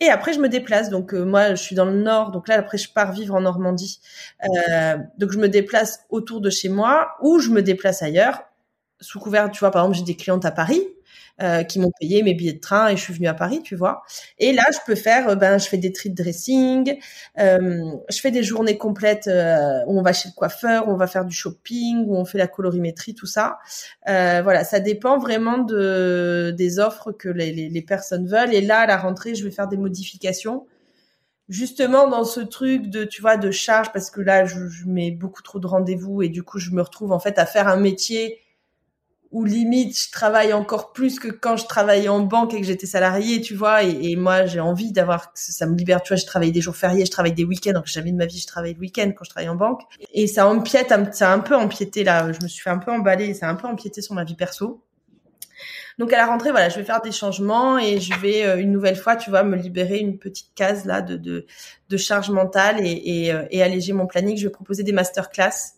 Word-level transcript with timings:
Et 0.00 0.08
après 0.08 0.32
je 0.32 0.40
me 0.40 0.48
déplace. 0.48 0.90
Donc 0.90 1.14
euh, 1.14 1.24
moi 1.24 1.50
je 1.54 1.62
suis 1.62 1.76
dans 1.76 1.84
le 1.84 1.94
nord, 2.02 2.32
donc 2.32 2.48
là 2.48 2.56
après 2.56 2.78
je 2.78 2.90
pars 2.92 3.12
vivre 3.12 3.34
en 3.36 3.42
Normandie. 3.42 4.00
Donc 5.18 5.32
je 5.32 5.38
me 5.38 5.48
déplace 5.48 6.00
autour 6.10 6.40
de 6.40 6.50
chez 6.50 6.68
moi 6.68 7.10
ou 7.22 7.38
je 7.38 7.50
me 7.50 7.62
déplace 7.62 8.02
ailleurs 8.02 8.42
sous 9.00 9.18
couvert. 9.20 9.50
Tu 9.50 9.60
vois 9.60 9.70
par 9.70 9.82
exemple 9.84 9.98
j'ai 9.98 10.04
des 10.04 10.16
clientes 10.16 10.44
à 10.44 10.50
Paris. 10.50 10.82
Euh, 11.42 11.62
qui 11.62 11.78
m'ont 11.78 11.92
payé 12.00 12.22
mes 12.22 12.34
billets 12.34 12.52
de 12.52 12.60
train 12.60 12.88
et 12.88 12.96
je 12.96 13.02
suis 13.02 13.14
venue 13.14 13.28
à 13.28 13.34
Paris, 13.34 13.62
tu 13.62 13.76
vois. 13.76 14.02
Et 14.38 14.52
là, 14.52 14.62
je 14.72 14.78
peux 14.86 14.94
faire, 14.94 15.28
euh, 15.30 15.34
ben, 15.34 15.58
je 15.58 15.66
fais 15.68 15.78
des 15.78 15.92
treat 15.92 16.14
dressing, 16.14 16.96
euh, 17.38 17.82
je 18.10 18.20
fais 18.20 18.30
des 18.30 18.42
journées 18.42 18.76
complètes 18.78 19.26
euh, 19.28 19.80
où 19.86 19.98
on 19.98 20.02
va 20.02 20.12
chez 20.12 20.28
le 20.28 20.34
coiffeur, 20.34 20.88
où 20.88 20.92
on 20.92 20.96
va 20.96 21.06
faire 21.06 21.24
du 21.24 21.34
shopping, 21.34 22.04
où 22.06 22.16
on 22.16 22.24
fait 22.24 22.38
la 22.38 22.46
colorimétrie, 22.46 23.14
tout 23.14 23.26
ça. 23.26 23.58
Euh, 24.08 24.40
voilà, 24.42 24.64
ça 24.64 24.80
dépend 24.80 25.18
vraiment 25.18 25.58
de 25.58 26.54
des 26.56 26.78
offres 26.78 27.12
que 27.12 27.28
les, 27.28 27.52
les, 27.52 27.68
les 27.68 27.82
personnes 27.82 28.26
veulent. 28.26 28.54
Et 28.54 28.60
là, 28.60 28.80
à 28.80 28.86
la 28.86 28.96
rentrée, 28.96 29.34
je 29.34 29.44
vais 29.44 29.50
faire 29.50 29.68
des 29.68 29.76
modifications. 29.76 30.66
Justement 31.48 32.06
dans 32.06 32.22
ce 32.24 32.38
truc 32.40 32.86
de 32.90 33.02
tu 33.04 33.20
vois 33.22 33.36
de 33.36 33.50
charge 33.50 33.92
parce 33.92 34.08
que 34.10 34.20
là 34.20 34.44
je, 34.44 34.68
je 34.68 34.86
mets 34.86 35.10
beaucoup 35.10 35.42
trop 35.42 35.58
de 35.58 35.66
rendez-vous 35.66 36.22
et 36.22 36.28
du 36.28 36.44
coup 36.44 36.60
je 36.60 36.70
me 36.70 36.80
retrouve 36.80 37.10
en 37.10 37.18
fait 37.18 37.40
à 37.40 37.46
faire 37.46 37.66
un 37.66 37.76
métier 37.76 38.38
où 39.32 39.44
limite 39.44 39.96
je 39.98 40.10
travaille 40.10 40.52
encore 40.52 40.92
plus 40.92 41.20
que 41.20 41.28
quand 41.28 41.56
je 41.56 41.66
travaillais 41.66 42.08
en 42.08 42.20
banque 42.20 42.52
et 42.54 42.60
que 42.60 42.66
j'étais 42.66 42.86
salariée, 42.86 43.40
tu 43.40 43.54
vois. 43.54 43.84
Et, 43.84 44.10
et 44.10 44.16
moi, 44.16 44.46
j'ai 44.46 44.60
envie 44.60 44.92
d'avoir, 44.92 45.30
ça 45.34 45.66
me 45.66 45.76
libère, 45.76 46.02
tu 46.02 46.08
vois. 46.12 46.16
Je 46.16 46.26
travaille 46.26 46.52
des 46.52 46.60
jours 46.60 46.76
fériés, 46.76 47.06
je 47.06 47.10
travaille 47.10 47.32
des 47.32 47.44
week-ends. 47.44 47.72
Donc 47.72 47.86
jamais 47.86 48.12
de 48.12 48.16
ma 48.16 48.26
vie 48.26 48.38
je 48.40 48.46
travaille 48.46 48.74
le 48.74 48.80
week-end 48.80 49.10
quand 49.16 49.24
je 49.24 49.30
travaille 49.30 49.48
en 49.48 49.54
banque. 49.54 49.82
Et 50.12 50.26
ça 50.26 50.46
empiète, 50.48 50.92
ça 51.12 51.30
a 51.30 51.34
un 51.34 51.38
peu 51.40 51.54
empiété 51.54 52.02
là. 52.04 52.32
Je 52.32 52.42
me 52.42 52.48
suis 52.48 52.62
fait 52.62 52.70
un 52.70 52.78
peu 52.78 52.90
emballer, 52.90 53.34
ça 53.34 53.46
a 53.46 53.50
un 53.50 53.54
peu 53.54 53.68
empiété 53.68 54.02
sur 54.02 54.14
ma 54.14 54.24
vie 54.24 54.34
perso. 54.34 54.82
Donc 55.98 56.12
à 56.12 56.16
la 56.16 56.26
rentrée, 56.26 56.50
voilà, 56.50 56.70
je 56.70 56.76
vais 56.76 56.84
faire 56.84 57.02
des 57.02 57.12
changements 57.12 57.78
et 57.78 58.00
je 58.00 58.14
vais 58.20 58.44
euh, 58.44 58.58
une 58.58 58.72
nouvelle 58.72 58.96
fois, 58.96 59.16
tu 59.16 59.28
vois, 59.28 59.42
me 59.42 59.56
libérer 59.56 59.98
une 59.98 60.18
petite 60.18 60.54
case 60.54 60.86
là 60.86 61.02
de 61.02 61.16
de, 61.16 61.46
de 61.90 61.96
charge 61.98 62.30
mentale 62.30 62.78
et, 62.80 63.02
et, 63.04 63.32
euh, 63.34 63.44
et 63.50 63.62
alléger 63.62 63.92
mon 63.92 64.06
planning. 64.06 64.36
Je 64.36 64.44
vais 64.44 64.52
proposer 64.52 64.82
des 64.82 64.92
masterclass 64.92 65.74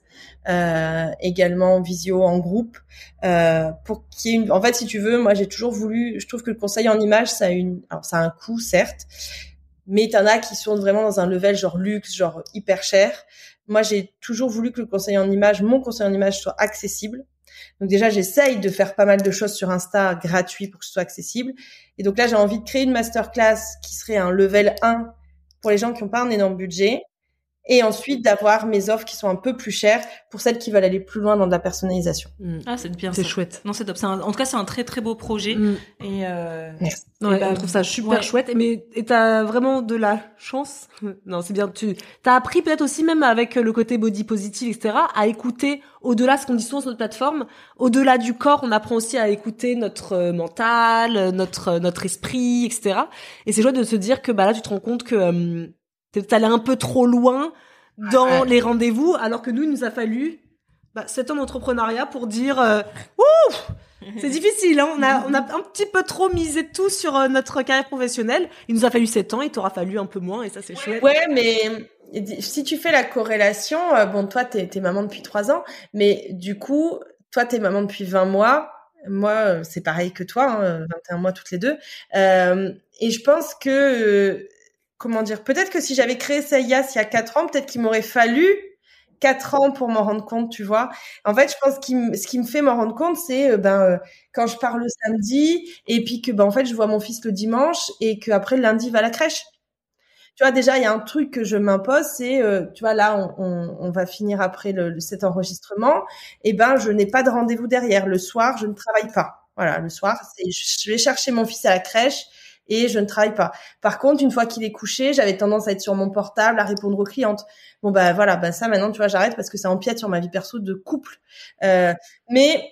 euh, 0.48 1.10
également 1.20 1.76
en 1.76 1.82
visio, 1.82 2.22
en 2.22 2.38
groupe, 2.38 2.78
euh, 3.24 3.70
pour 3.84 4.08
qu'il 4.08 4.30
y 4.30 4.34
ait 4.34 4.36
une. 4.38 4.52
En 4.52 4.60
fait, 4.60 4.74
si 4.74 4.86
tu 4.86 4.98
veux, 4.98 5.18
moi 5.18 5.34
j'ai 5.34 5.46
toujours 5.46 5.72
voulu. 5.72 6.18
Je 6.20 6.26
trouve 6.26 6.42
que 6.42 6.50
le 6.50 6.56
conseil 6.56 6.88
en 6.88 6.98
image, 7.00 7.28
ça 7.28 7.46
a 7.46 7.50
une. 7.50 7.82
Alors 7.90 8.04
ça 8.04 8.18
a 8.18 8.24
un 8.24 8.30
coût, 8.30 8.58
certes, 8.58 9.06
mais 9.86 10.08
t'en 10.08 10.26
as 10.26 10.38
qui 10.38 10.56
sont 10.56 10.76
vraiment 10.76 11.02
dans 11.02 11.20
un 11.20 11.26
level 11.26 11.56
genre 11.56 11.78
luxe, 11.78 12.14
genre 12.14 12.42
hyper 12.54 12.82
cher. 12.82 13.12
Moi, 13.68 13.82
j'ai 13.82 14.12
toujours 14.20 14.50
voulu 14.50 14.72
que 14.72 14.80
le 14.80 14.86
conseil 14.86 15.16
en 15.18 15.30
image, 15.30 15.62
mon 15.62 15.80
conseil 15.80 16.06
en 16.06 16.12
image, 16.12 16.40
soit 16.40 16.54
accessible. 16.58 17.24
Donc 17.80 17.88
déjà, 17.88 18.10
j'essaye 18.10 18.58
de 18.58 18.68
faire 18.68 18.94
pas 18.94 19.04
mal 19.04 19.22
de 19.22 19.30
choses 19.30 19.54
sur 19.54 19.70
Insta 19.70 20.14
gratuit 20.14 20.68
pour 20.68 20.80
que 20.80 20.86
ce 20.86 20.92
soit 20.92 21.02
accessible. 21.02 21.52
Et 21.98 22.02
donc 22.02 22.18
là, 22.18 22.26
j'ai 22.26 22.36
envie 22.36 22.58
de 22.58 22.64
créer 22.64 22.82
une 22.82 22.92
masterclass 22.92 23.58
qui 23.82 23.94
serait 23.94 24.16
un 24.16 24.30
level 24.30 24.74
1 24.82 25.12
pour 25.60 25.70
les 25.70 25.78
gens 25.78 25.92
qui 25.92 26.02
n'ont 26.02 26.08
pas 26.08 26.22
un 26.22 26.30
énorme 26.30 26.56
budget. 26.56 27.02
Et 27.68 27.82
ensuite, 27.84 28.24
d'avoir 28.24 28.66
mes 28.66 28.90
offres 28.90 29.04
qui 29.04 29.14
sont 29.16 29.28
un 29.28 29.36
peu 29.36 29.56
plus 29.56 29.70
chères 29.70 30.02
pour 30.30 30.40
celles 30.40 30.58
qui 30.58 30.72
veulent 30.72 30.82
aller 30.82 30.98
plus 30.98 31.20
loin 31.20 31.36
dans 31.36 31.46
de 31.46 31.52
la 31.52 31.60
personnalisation. 31.60 32.28
ah 32.66 32.76
c'est 32.76 32.88
bien 32.96 33.12
C'est 33.12 33.22
chouette. 33.22 33.60
non 33.64 33.72
c'est 33.72 33.84
top 33.84 33.96
C'est 33.96 34.06
un- 34.06 34.20
en 34.20 34.32
tout 34.32 34.38
cas 34.38 34.44
c'est 34.44 34.56
un 34.56 34.64
très 34.64 34.82
très 34.82 35.00
beau 35.00 35.14
projet 35.14 35.54
Mm. 35.54 35.76
et 36.00 36.26
euh, 36.26 36.72
Merci. 36.80 37.02
Ouais, 37.20 37.36
Et 37.36 37.40
bah, 37.40 37.48
on 37.52 37.54
trouve 37.54 37.68
ça 37.68 37.84
super 37.84 38.18
ouais. 38.18 38.22
chouette. 38.22 38.50
Mais 38.56 38.84
et 38.96 39.04
t'as 39.04 39.44
vraiment 39.44 39.80
de 39.80 39.94
la 39.94 40.18
chance? 40.36 40.88
Non, 41.26 41.40
c'est 41.40 41.52
bien. 41.52 41.68
Tu 41.68 41.94
t'as 42.24 42.34
appris 42.34 42.62
peut-être 42.62 42.82
aussi 42.82 43.04
même 43.04 43.22
avec 43.22 43.54
le 43.54 43.72
côté 43.72 43.96
body 43.96 44.24
positive, 44.24 44.76
etc. 44.76 44.96
à 45.14 45.28
écouter 45.28 45.82
au-delà 46.00 46.36
ce 46.36 46.46
qu'on 46.46 46.54
dit 46.54 46.64
souvent 46.64 46.80
sur 46.80 46.88
notre 46.88 46.98
plateforme. 46.98 47.46
Au-delà 47.76 48.18
du 48.18 48.34
corps, 48.34 48.60
on 48.64 48.72
apprend 48.72 48.96
aussi 48.96 49.18
à 49.18 49.28
écouter 49.28 49.76
notre 49.76 50.14
euh, 50.14 50.32
mental, 50.32 51.16
euh, 51.16 51.30
notre 51.30 51.68
euh, 51.68 51.78
notre 51.78 52.04
esprit, 52.06 52.64
etc. 52.64 53.02
Et 53.46 53.52
c'est 53.52 53.62
chouette 53.62 53.76
de 53.76 53.84
se 53.84 53.94
dire 53.96 54.20
que 54.20 54.32
bah 54.32 54.46
là, 54.46 54.52
tu 54.52 54.62
te 54.62 54.68
rends 54.68 54.80
compte 54.80 55.04
que 55.04 55.14
euh, 55.14 55.66
t'es 56.12 56.34
allé 56.34 56.44
un 56.46 56.58
peu 56.58 56.76
trop 56.76 57.06
loin 57.06 57.52
dans 57.98 58.42
Ouais. 58.42 58.46
les 58.48 58.60
rendez-vous, 58.60 59.14
alors 59.20 59.42
que 59.42 59.50
nous, 59.50 59.62
il 59.64 59.70
nous 59.70 59.84
a 59.84 59.90
fallu 59.90 60.38
bah, 60.94 61.04
7 61.06 61.30
ans 61.30 61.36
d'entrepreneuriat 61.36 62.06
pour 62.06 62.26
dire 62.26 62.60
euh, 62.60 62.82
Ouf 63.18 63.70
c'est 64.18 64.28
difficile, 64.30 64.80
hein. 64.80 64.88
on, 64.98 65.02
a, 65.02 65.24
on 65.28 65.32
a 65.34 65.38
un 65.38 65.60
petit 65.60 65.86
peu 65.86 66.02
trop 66.02 66.28
misé 66.28 66.66
tout 66.68 66.88
sur 66.88 67.16
euh, 67.16 67.28
notre 67.28 67.62
carrière 67.62 67.84
professionnelle. 67.86 68.48
Il 68.68 68.74
nous 68.74 68.84
a 68.84 68.90
fallu 68.90 69.06
7 69.06 69.32
ans, 69.34 69.42
il 69.42 69.50
t'aura 69.50 69.70
fallu 69.70 69.98
un 69.98 70.06
peu 70.06 70.18
moins, 70.18 70.42
et 70.42 70.48
ça 70.48 70.60
c'est 70.60 70.74
chouette. 70.74 71.02
Ouais, 71.02 71.28
mais 71.30 71.88
si 72.40 72.64
tu 72.64 72.76
fais 72.78 72.90
la 72.92 73.04
corrélation, 73.04 73.78
euh, 73.94 74.04
bon, 74.06 74.26
toi, 74.26 74.44
t'es 74.44 74.68
es 74.74 74.80
maman 74.80 75.02
depuis 75.04 75.22
trois 75.22 75.50
ans, 75.52 75.62
mais 75.94 76.26
du 76.30 76.58
coup, 76.58 76.98
toi, 77.30 77.44
t'es 77.44 77.58
maman 77.60 77.82
depuis 77.82 78.04
20 78.04 78.24
mois. 78.24 78.72
Moi, 79.08 79.30
euh, 79.30 79.62
c'est 79.62 79.80
pareil 79.82 80.12
que 80.12 80.24
toi, 80.24 80.50
hein, 80.50 80.80
21 80.80 81.18
mois 81.18 81.32
toutes 81.32 81.50
les 81.52 81.58
deux. 81.58 81.76
Euh, 82.16 82.72
et 83.00 83.10
je 83.10 83.22
pense 83.22 83.54
que, 83.54 83.70
euh, 83.70 84.48
comment 85.02 85.22
dire, 85.22 85.42
peut-être 85.42 85.70
que 85.70 85.80
si 85.80 85.96
j'avais 85.96 86.16
créé 86.16 86.42
Sayas 86.42 86.92
il 86.94 86.96
y 86.96 87.00
a 87.00 87.04
quatre 87.04 87.36
ans, 87.36 87.46
peut-être 87.48 87.66
qu'il 87.66 87.80
m'aurait 87.80 88.02
fallu 88.02 88.46
quatre 89.18 89.54
ans 89.54 89.72
pour 89.72 89.88
m'en 89.88 90.04
rendre 90.04 90.24
compte, 90.24 90.50
tu 90.50 90.62
vois. 90.64 90.90
En 91.24 91.34
fait, 91.34 91.48
je 91.50 91.54
pense 91.60 91.78
que 91.78 92.16
ce 92.16 92.26
qui 92.26 92.38
me 92.38 92.44
fait 92.44 92.62
m'en 92.62 92.76
rendre 92.76 92.94
compte, 92.94 93.16
c'est 93.16 93.50
euh, 93.52 93.56
ben 93.56 93.80
euh, 93.80 93.98
quand 94.32 94.46
je 94.46 94.56
pars 94.58 94.78
le 94.78 94.86
samedi 95.04 95.68
et 95.86 96.04
puis 96.04 96.22
que 96.22 96.32
ben 96.32 96.44
en 96.44 96.50
fait 96.52 96.66
je 96.66 96.74
vois 96.74 96.86
mon 96.86 97.00
fils 97.00 97.24
le 97.24 97.32
dimanche 97.32 97.90
et 98.00 98.18
que 98.20 98.30
après 98.30 98.56
le 98.56 98.62
lundi 98.62 98.86
il 98.86 98.92
va 98.92 99.00
à 99.00 99.02
la 99.02 99.10
crèche. 99.10 99.42
Tu 100.36 100.44
vois 100.44 100.52
déjà 100.52 100.78
il 100.78 100.82
y 100.82 100.86
a 100.86 100.92
un 100.92 100.98
truc 101.00 101.30
que 101.32 101.44
je 101.44 101.56
m'impose, 101.56 102.06
c'est 102.16 102.40
euh, 102.42 102.66
tu 102.74 102.82
vois 102.84 102.94
là 102.94 103.34
on, 103.38 103.90
va 103.90 104.06
finir 104.06 104.40
après 104.40 104.74
cet 104.98 105.24
enregistrement, 105.24 106.02
et 106.44 106.52
ben 106.54 106.76
je 106.76 106.90
n'ai 106.90 107.06
pas 107.06 107.22
de 107.22 107.30
rendez-vous 107.30 107.66
derrière. 107.66 108.06
Le 108.06 108.18
soir 108.18 108.56
je 108.58 108.66
ne 108.66 108.74
travaille 108.74 109.12
pas. 109.12 109.48
Voilà 109.56 109.78
le 109.78 109.88
soir 109.90 110.16
je 110.38 110.90
vais 110.90 110.98
chercher 110.98 111.32
mon 111.32 111.44
fils 111.44 111.64
à 111.66 111.70
la 111.70 111.80
crèche 111.80 112.26
et 112.72 112.88
je 112.88 112.98
ne 112.98 113.04
travaille 113.04 113.34
pas. 113.34 113.52
Par 113.80 113.98
contre, 113.98 114.22
une 114.22 114.30
fois 114.30 114.46
qu'il 114.46 114.64
est 114.64 114.72
couché, 114.72 115.12
j'avais 115.12 115.36
tendance 115.36 115.68
à 115.68 115.72
être 115.72 115.80
sur 115.80 115.94
mon 115.94 116.10
portable, 116.10 116.58
à 116.58 116.64
répondre 116.64 116.98
aux 116.98 117.04
clientes. 117.04 117.44
Bon 117.82 117.90
bah 117.90 118.12
voilà, 118.12 118.36
bah 118.36 118.52
ça 118.52 118.68
maintenant 118.68 118.90
tu 118.90 118.98
vois 118.98 119.08
j'arrête 119.08 119.36
parce 119.36 119.50
que 119.50 119.58
ça 119.58 119.70
empiète 119.70 119.98
sur 119.98 120.08
ma 120.08 120.20
vie 120.20 120.30
perso 120.30 120.58
de 120.58 120.74
couple. 120.74 121.18
Euh, 121.64 121.92
mais 122.30 122.62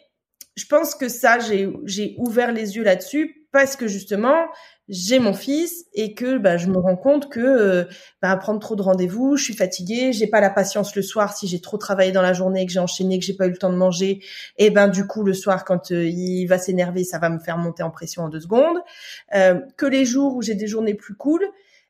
je 0.57 0.65
pense 0.67 0.95
que 0.95 1.09
ça 1.09 1.39
j'ai 1.39 1.73
j'ai 1.85 2.15
ouvert 2.19 2.53
les 2.53 2.77
yeux 2.77 2.85
là-dessus 2.85 3.40
parce 3.53 3.77
que 3.77 3.89
justement, 3.89 4.47
j'ai 4.89 5.19
mon 5.21 5.35
fils 5.35 5.87
et 5.95 6.15
que 6.15 6.39
bah, 6.39 6.57
je 6.57 6.67
me 6.67 6.79
rends 6.79 6.97
compte 6.97 7.31
que 7.31 7.41
euh, 7.41 7.85
bah, 8.21 8.37
prendre 8.37 8.61
trop 8.61 8.77
de 8.77 8.83
rendez-vous, 8.83 9.37
je 9.37 9.45
suis 9.45 9.55
fatiguée, 9.55 10.13
j'ai 10.13 10.27
pas 10.27 10.41
la 10.41 10.51
patience 10.51 10.95
le 10.97 11.03
soir 11.03 11.37
si 11.37 11.47
j'ai 11.47 11.61
trop 11.61 11.79
travaillé 11.79 12.13
dans 12.13 12.23
la 12.23 12.33
journée, 12.33 12.67
que 12.67 12.73
j'ai 12.73 12.81
enchaîné, 12.81 13.19
que 13.19 13.25
j'ai 13.25 13.35
pas 13.35 13.47
eu 13.47 13.51
le 13.51 13.57
temps 13.57 13.71
de 13.71 13.77
manger. 13.77 14.21
Et 14.59 14.71
ben 14.71 14.89
du 14.89 15.07
coup 15.07 15.23
le 15.23 15.33
soir 15.33 15.65
quand 15.65 15.93
euh, 15.93 16.07
il 16.07 16.47
va 16.47 16.59
s'énerver, 16.59 17.05
ça 17.05 17.19
va 17.19 17.31
me 17.31 17.39
faire 17.39 17.57
monter 17.57 17.83
en 17.83 17.91
pression 17.91 18.25
en 18.25 18.29
deux 18.29 18.41
secondes. 18.41 18.79
Euh, 19.35 19.61
que 19.77 19.87
les 19.87 20.05
jours 20.05 20.35
où 20.35 20.43
j'ai 20.43 20.55
des 20.55 20.67
journées 20.67 20.95
plus 20.95 21.15
cool, 21.15 21.43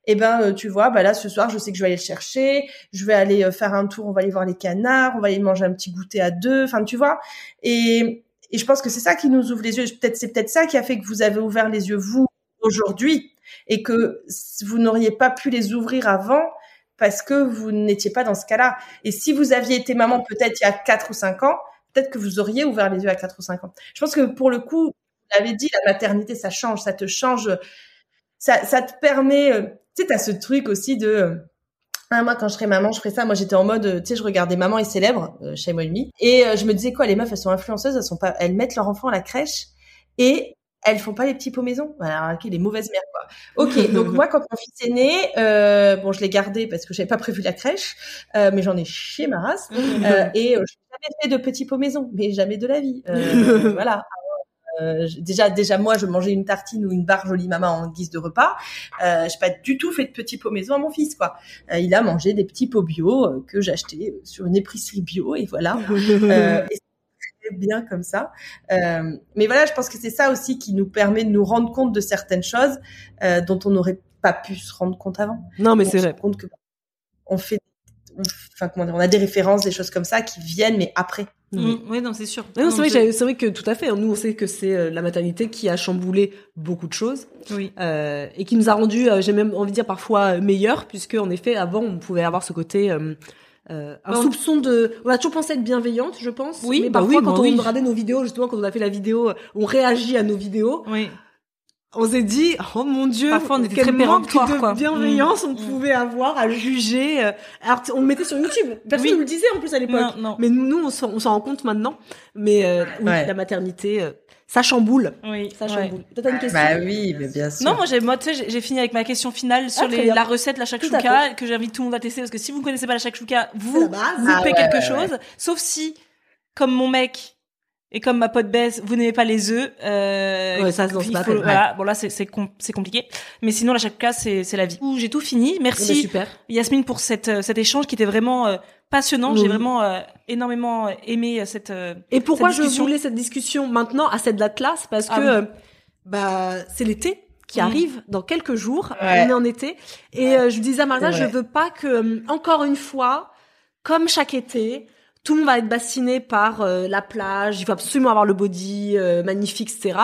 et 0.06 0.14
ben 0.14 0.40
euh, 0.42 0.52
tu 0.52 0.68
vois, 0.68 0.90
bah 0.90 1.02
là 1.02 1.14
ce 1.14 1.28
soir 1.30 1.50
je 1.50 1.58
sais 1.58 1.72
que 1.72 1.78
je 1.78 1.82
vais 1.82 1.88
aller 1.88 1.96
le 1.96 2.02
chercher, 2.02 2.68
je 2.92 3.04
vais 3.06 3.14
aller 3.14 3.50
faire 3.52 3.74
un 3.74 3.86
tour, 3.86 4.06
on 4.06 4.12
va 4.12 4.20
aller 4.20 4.30
voir 4.30 4.44
les 4.44 4.56
canards, 4.56 5.14
on 5.16 5.20
va 5.20 5.28
aller 5.28 5.38
manger 5.38 5.64
un 5.64 5.72
petit 5.72 5.90
goûter 5.90 6.20
à 6.20 6.30
deux, 6.30 6.64
enfin 6.64 6.84
tu 6.84 6.96
vois. 6.96 7.18
Et 7.62 8.24
et 8.50 8.58
je 8.58 8.64
pense 8.66 8.82
que 8.82 8.90
c'est 8.90 9.00
ça 9.00 9.14
qui 9.14 9.28
nous 9.28 9.52
ouvre 9.52 9.62
les 9.62 9.76
yeux. 9.78 9.84
Peut-être 10.00 10.16
c'est 10.16 10.32
peut-être 10.32 10.48
ça 10.50 10.66
qui 10.66 10.76
a 10.76 10.82
fait 10.82 10.98
que 10.98 11.06
vous 11.06 11.22
avez 11.22 11.40
ouvert 11.40 11.68
les 11.68 11.88
yeux 11.88 11.96
vous 11.96 12.26
aujourd'hui 12.62 13.34
et 13.66 13.82
que 13.82 14.22
vous 14.64 14.78
n'auriez 14.78 15.10
pas 15.10 15.30
pu 15.30 15.50
les 15.50 15.74
ouvrir 15.74 16.08
avant 16.08 16.42
parce 16.96 17.22
que 17.22 17.34
vous 17.34 17.72
n'étiez 17.72 18.10
pas 18.10 18.24
dans 18.24 18.34
ce 18.34 18.44
cas-là. 18.46 18.76
Et 19.04 19.12
si 19.12 19.32
vous 19.32 19.52
aviez 19.52 19.76
été 19.76 19.94
maman 19.94 20.20
peut-être 20.20 20.60
il 20.60 20.64
y 20.64 20.68
a 20.68 20.72
4 20.72 21.10
ou 21.10 21.14
5 21.14 21.42
ans, 21.42 21.58
peut-être 21.92 22.10
que 22.10 22.18
vous 22.18 22.38
auriez 22.38 22.64
ouvert 22.64 22.90
les 22.92 23.02
yeux 23.02 23.08
à 23.08 23.14
4 23.14 23.36
ou 23.38 23.42
5 23.42 23.64
ans. 23.64 23.72
Je 23.94 24.00
pense 24.00 24.14
que 24.14 24.26
pour 24.26 24.50
le 24.50 24.58
coup, 24.60 24.86
vous 24.86 24.92
l'avez 25.38 25.54
dit, 25.54 25.68
la 25.84 25.92
maternité, 25.92 26.34
ça 26.34 26.50
change, 26.50 26.82
ça 26.82 26.92
te 26.92 27.06
change, 27.06 27.50
ça, 28.38 28.64
ça 28.64 28.82
te 28.82 28.92
permet, 29.00 29.52
euh, 29.52 29.62
tu 29.96 30.02
sais, 30.02 30.06
t'as 30.06 30.18
ce 30.18 30.30
truc 30.30 30.68
aussi 30.68 30.96
de, 30.98 31.08
euh, 31.08 31.34
ah, 32.10 32.22
moi, 32.22 32.34
quand 32.34 32.48
je 32.48 32.54
serais 32.54 32.66
maman, 32.66 32.92
je 32.92 32.98
ferais 32.98 33.10
ça. 33.10 33.24
Moi, 33.24 33.34
j'étais 33.34 33.54
en 33.54 33.64
mode, 33.64 33.86
euh, 33.86 34.00
tu 34.00 34.06
sais, 34.06 34.16
je 34.16 34.22
regardais 34.22 34.56
Maman 34.56 34.78
est 34.78 34.84
célèbre 34.84 35.38
chez 35.54 35.72
moi 35.72 35.84
et 35.84 36.44
je 36.56 36.64
me 36.64 36.74
disais 36.74 36.92
quoi, 36.92 37.06
les 37.06 37.16
meufs, 37.16 37.30
elles 37.30 37.38
sont 37.38 37.50
influenceuses, 37.50 37.96
elles 37.96 38.02
sont 38.02 38.16
pas, 38.16 38.34
elles 38.40 38.54
mettent 38.54 38.74
leur 38.74 38.88
enfant 38.88 39.08
à 39.08 39.12
la 39.12 39.20
crèche 39.20 39.66
et 40.18 40.56
elles 40.84 40.98
font 40.98 41.12
pas 41.12 41.26
les 41.26 41.34
petits 41.34 41.50
pots 41.50 41.62
maison. 41.62 41.94
Alors, 42.00 42.34
ok, 42.34 42.44
les 42.50 42.58
mauvaises 42.58 42.90
mères, 42.90 43.02
quoi. 43.12 43.64
Ok, 43.64 43.92
donc 43.92 44.08
moi, 44.14 44.26
quand 44.28 44.40
mon 44.40 44.56
fils 44.56 44.88
est 44.88 44.92
né, 44.92 45.12
euh, 45.36 45.96
bon, 45.96 46.12
je 46.12 46.20
l'ai 46.20 46.30
gardé 46.30 46.66
parce 46.66 46.86
que 46.86 46.94
j'avais 46.94 47.06
pas 47.06 47.18
prévu 47.18 47.42
la 47.42 47.52
crèche, 47.52 47.96
euh, 48.34 48.50
mais 48.52 48.62
j'en 48.62 48.76
ai 48.76 48.84
chié 48.84 49.26
ma 49.26 49.40
race. 49.40 49.68
Euh, 50.00 50.28
et 50.34 50.56
euh, 50.56 50.64
je 50.66 50.74
n'ai 50.74 50.88
jamais 50.90 51.14
fait 51.22 51.28
de 51.28 51.36
petits 51.36 51.66
pots 51.66 51.76
maison, 51.76 52.10
mais 52.14 52.32
jamais 52.32 52.56
de 52.56 52.66
la 52.66 52.80
vie. 52.80 53.02
Euh, 53.08 53.72
voilà. 53.74 54.04
Euh, 54.80 55.08
déjà, 55.18 55.50
déjà 55.50 55.78
moi, 55.78 55.98
je 55.98 56.06
mangeais 56.06 56.32
une 56.32 56.44
tartine 56.44 56.86
ou 56.86 56.92
une 56.92 57.04
barre 57.04 57.26
jolie 57.26 57.48
maman 57.48 57.68
en 57.68 57.88
guise 57.88 58.10
de 58.10 58.18
repas. 58.18 58.56
Euh, 59.04 59.28
j'ai 59.28 59.38
pas 59.38 59.50
du 59.50 59.78
tout 59.78 59.92
fait 59.92 60.06
de 60.06 60.12
petits 60.12 60.38
pots 60.38 60.50
maison 60.50 60.74
à 60.74 60.78
mon 60.78 60.90
fils, 60.90 61.14
quoi. 61.14 61.36
Euh, 61.72 61.78
il 61.78 61.94
a 61.94 62.02
mangé 62.02 62.34
des 62.34 62.44
petits 62.44 62.68
pots 62.68 62.82
bio 62.82 63.44
que 63.46 63.60
j'achetais 63.60 64.14
sur 64.24 64.46
une 64.46 64.56
épicerie 64.56 65.02
bio, 65.02 65.34
et 65.34 65.46
voilà. 65.46 65.78
et 66.70 66.78
bien 67.52 67.82
comme 67.82 68.02
ça. 68.02 68.32
Euh, 68.72 69.16
mais 69.34 69.46
voilà, 69.46 69.66
je 69.66 69.72
pense 69.72 69.88
que 69.88 69.98
c'est 69.98 70.10
ça 70.10 70.30
aussi 70.30 70.58
qui 70.58 70.74
nous 70.74 70.86
permet 70.86 71.24
de 71.24 71.30
nous 71.30 71.44
rendre 71.44 71.72
compte 71.72 71.92
de 71.92 72.00
certaines 72.00 72.42
choses 72.42 72.78
euh, 73.22 73.40
dont 73.40 73.58
on 73.64 73.70
n'aurait 73.70 74.00
pas 74.22 74.32
pu 74.32 74.54
se 74.56 74.72
rendre 74.74 74.96
compte 74.98 75.20
avant. 75.20 75.42
Non, 75.58 75.76
mais 75.76 75.84
c'est 75.84 75.98
vrai. 75.98 76.14
Compte 76.14 76.36
que 76.36 76.46
on 77.26 77.38
fait, 77.38 77.60
enfin 78.54 78.68
comment 78.68 78.84
dire, 78.84 78.94
on 78.94 79.00
a 79.00 79.08
des 79.08 79.18
références, 79.18 79.62
des 79.62 79.70
choses 79.70 79.90
comme 79.90 80.04
ça 80.04 80.22
qui 80.22 80.40
viennent, 80.40 80.76
mais 80.76 80.92
après. 80.94 81.26
Mmh, 81.52 81.74
oui, 81.88 82.00
non, 82.00 82.12
c'est 82.12 82.26
sûr. 82.26 82.44
Non, 82.56 82.70
c'est 82.70 82.88
vrai, 82.88 83.12
c'est 83.12 83.24
vrai 83.24 83.34
que 83.34 83.46
tout 83.46 83.68
à 83.68 83.74
fait. 83.74 83.88
Hein. 83.88 83.96
Nous, 83.96 84.10
on 84.10 84.14
sait 84.14 84.34
que 84.34 84.46
c'est 84.46 84.74
euh, 84.74 84.90
la 84.90 85.02
maternité 85.02 85.48
qui 85.48 85.68
a 85.68 85.76
chamboulé 85.76 86.32
beaucoup 86.56 86.86
de 86.86 86.92
choses. 86.92 87.26
Oui. 87.50 87.72
Euh, 87.80 88.28
et 88.36 88.44
qui 88.44 88.54
nous 88.56 88.70
a 88.70 88.74
rendu, 88.74 89.10
euh, 89.10 89.20
j'ai 89.20 89.32
même 89.32 89.52
envie 89.54 89.72
de 89.72 89.74
dire 89.74 89.84
parfois 89.84 90.38
meilleurs, 90.38 90.86
puisque 90.86 91.14
en 91.14 91.28
effet, 91.28 91.56
avant, 91.56 91.82
on 91.82 91.98
pouvait 91.98 92.22
avoir 92.22 92.44
ce 92.44 92.52
côté 92.52 92.92
euh, 92.92 93.14
euh, 93.70 93.96
un 94.04 94.22
soupçon 94.22 94.56
de 94.56 94.94
on 95.04 95.10
a 95.10 95.16
toujours 95.16 95.32
pensé 95.32 95.52
être 95.52 95.62
bienveillante 95.62 96.14
je 96.20 96.30
pense 96.30 96.62
Oui, 96.64 96.80
mais 96.80 96.88
bah 96.88 97.00
parfois 97.00 97.18
oui, 97.18 97.24
quand 97.24 97.32
bah 97.32 97.38
on 97.38 97.42
oui. 97.42 97.56
regardait 97.56 97.82
nos 97.82 97.92
vidéos 97.92 98.24
justement 98.24 98.48
quand 98.48 98.56
on 98.56 98.64
a 98.64 98.72
fait 98.72 98.80
la 98.80 98.88
vidéo 98.88 99.30
on 99.54 99.64
réagit 99.64 100.16
à 100.16 100.24
nos 100.24 100.34
vidéos 100.34 100.82
Oui. 100.88 101.08
On 101.94 102.06
s'est 102.08 102.22
dit 102.22 102.56
oh 102.76 102.84
mon 102.84 103.06
dieu 103.08 103.30
Parfois, 103.30 103.56
on 103.58 103.64
était 103.64 103.74
quel 103.74 103.84
très 103.84 103.92
manque 104.06 104.26
de 104.32 104.58
quoi. 104.58 104.74
bienveillance 104.74 105.44
on 105.44 105.52
Mm. 105.54 105.56
pouvait 105.56 105.92
avoir 105.92 106.38
à 106.38 106.48
juger 106.48 107.24
euh, 107.24 107.32
alors 107.62 107.82
on 107.94 108.00
le 108.00 108.06
mettait 108.06 108.24
sur 108.24 108.38
YouTube 108.38 108.78
personne 108.88 109.08
Oui. 109.08 109.14
ne 109.14 109.18
le 109.20 109.24
disait 109.24 109.46
en 109.56 109.60
plus 109.60 109.74
à 109.74 109.78
l'époque 109.78 110.00
Non, 110.16 110.22
non. 110.30 110.36
mais 110.38 110.48
nous 110.48 110.78
on 110.84 110.90
s'en 110.90 111.10
on 111.10 111.18
s'en 111.18 111.30
rend 111.32 111.40
compte 111.40 111.64
maintenant 111.64 111.96
mais 112.34 112.64
euh, 112.64 112.84
oui, 113.00 113.06
Ouais. 113.06 113.26
la 113.26 113.34
maternité 113.34 114.02
euh, 114.02 114.12
ça 114.46 114.62
chamboule 114.62 115.14
Oui. 115.24 115.48
ça 115.58 115.66
chamboule 115.68 116.04
t'as 116.14 116.30
une 116.30 116.38
question 116.38 116.58
Bah 116.60 116.76
oui, 116.80 117.14
mais 117.18 117.28
bien 117.28 117.50
sûr. 117.50 117.64
Non, 117.68 117.76
moi, 117.76 117.86
j'ai, 117.86 118.00
moi, 118.00 118.16
tu 118.16 118.34
sais, 118.34 118.46
j'ai- 118.48 118.60
fini 118.60 118.80
avec 118.80 118.92
ma 118.92 119.04
question 119.04 119.30
finale 119.30 119.70
sur 119.70 119.84
Ah, 119.84 119.86
les, 119.86 120.02
bien. 120.02 120.14
la 120.16 120.24
recette, 120.24 120.58
la 120.58 120.64
shakshuka, 120.64 121.34
que 121.34 121.46
j'invite 121.46 121.72
tout 121.72 121.82
le 121.82 121.86
monde 121.86 121.94
à 121.94 122.00
tester, 122.00 122.20
parce 122.20 122.32
que 122.32 122.38
si 122.38 122.50
vous 122.50 122.58
ne 122.58 122.64
connaissez 122.64 122.88
pas 122.88 122.94
la 122.94 122.98
shakshuka, 122.98 123.50
vous 123.54 123.82
loupez 123.82 123.96
Ah 123.96 124.42
ouais, 124.42 124.52
quelque 124.52 124.78
ouais, 124.78 124.82
chose. 125.08 125.18
Sauf 125.38 125.58
si, 125.58 125.94
comme 126.56 126.72
mon 126.72 126.88
mec, 126.88 127.36
et 127.92 128.00
comme 128.00 128.18
ma 128.18 128.28
pote 128.28 128.50
Bess, 128.50 128.80
vous 128.84 128.94
n'aimez 128.96 129.12
pas 129.12 129.24
les 129.24 129.50
œufs, 129.50 129.72
euh, 129.82 130.62
Ouais, 130.62 130.72
ça, 130.72 130.88
c'est 130.88 130.94
il 131.06 131.12
pas 131.12 131.24
faut- 131.24 131.34
voilà. 131.34 131.74
Bon, 131.76 131.82
là, 131.82 131.94
c'est, 131.94 132.08
c'est, 132.08 132.26
com- 132.26 132.48
compliqué. 132.72 133.06
Mais 133.42 133.50
sinon, 133.50 133.72
la 133.72 133.78
shakshuka, 133.80 134.12
c'est, 134.12 134.44
c'est 134.44 134.56
la 134.56 134.66
vie. 134.66 134.78
J'ai 134.96 135.08
tout 135.08 135.20
fini. 135.20 135.52
Eh 135.54 135.58
ben, 135.58 135.64
Merci, 135.64 135.94
super 136.02 136.28
Yasmine, 136.48 136.84
pour 136.84 137.00
cette, 137.00 137.28
euh, 137.28 137.42
cet 137.42 137.58
échange 137.58 137.86
qui 137.86 137.96
était 137.96 138.04
vraiment 138.04 138.46
euh, 138.46 138.56
passionnant. 138.90 139.32
Oui. 139.32 139.40
J'ai 139.40 139.48
vraiment 139.48 139.82
euh, 139.82 140.00
énormément 140.28 140.88
aimé 141.06 141.44
cette, 141.46 141.70
euh, 141.70 141.94
Et 142.12 142.20
pourquoi 142.20 142.48
cette 142.50 142.58
je 142.58 142.62
discussion. 142.62 142.84
voulais 142.84 142.98
cette 142.98 143.14
discussion 143.14 143.66
maintenant 143.66 144.08
à 144.08 144.18
cette 144.18 144.36
date-là? 144.36 144.74
C'est 144.76 144.88
parce 144.90 145.06
Ah 145.10 145.16
que 145.20 145.40
oui. 145.40 145.46
bah 146.06 146.54
c'est 146.74 146.84
l'été 146.84 147.24
qui 147.48 147.60
arrive 147.60 148.02
dans 148.06 148.22
quelques 148.22 148.54
jours. 148.54 148.94
Ouais. 149.02 149.24
On 149.26 149.28
est 149.30 149.32
en 149.32 149.42
été 149.44 149.76
et 150.12 150.36
je 150.50 150.60
disais 150.60 150.82
à 150.82 150.86
C'est 151.00 151.12
je 151.12 151.24
veux 151.24 151.42
pas 151.42 151.70
que 151.70 152.22
encore 152.30 152.62
une 152.62 152.76
fois, 152.76 153.32
comme 153.82 154.08
chaque 154.08 154.34
été. 154.34 154.86
Tout 155.22 155.34
le 155.34 155.40
monde 155.40 155.48
va 155.48 155.58
être 155.58 155.68
bassiné 155.68 156.18
par 156.18 156.62
euh, 156.62 156.88
la 156.88 157.02
plage, 157.02 157.60
il 157.60 157.66
faut 157.66 157.72
absolument 157.72 158.08
avoir 158.08 158.24
le 158.24 158.32
body 158.32 158.96
euh, 158.96 159.22
magnifique, 159.22 159.70
etc. 159.70 159.98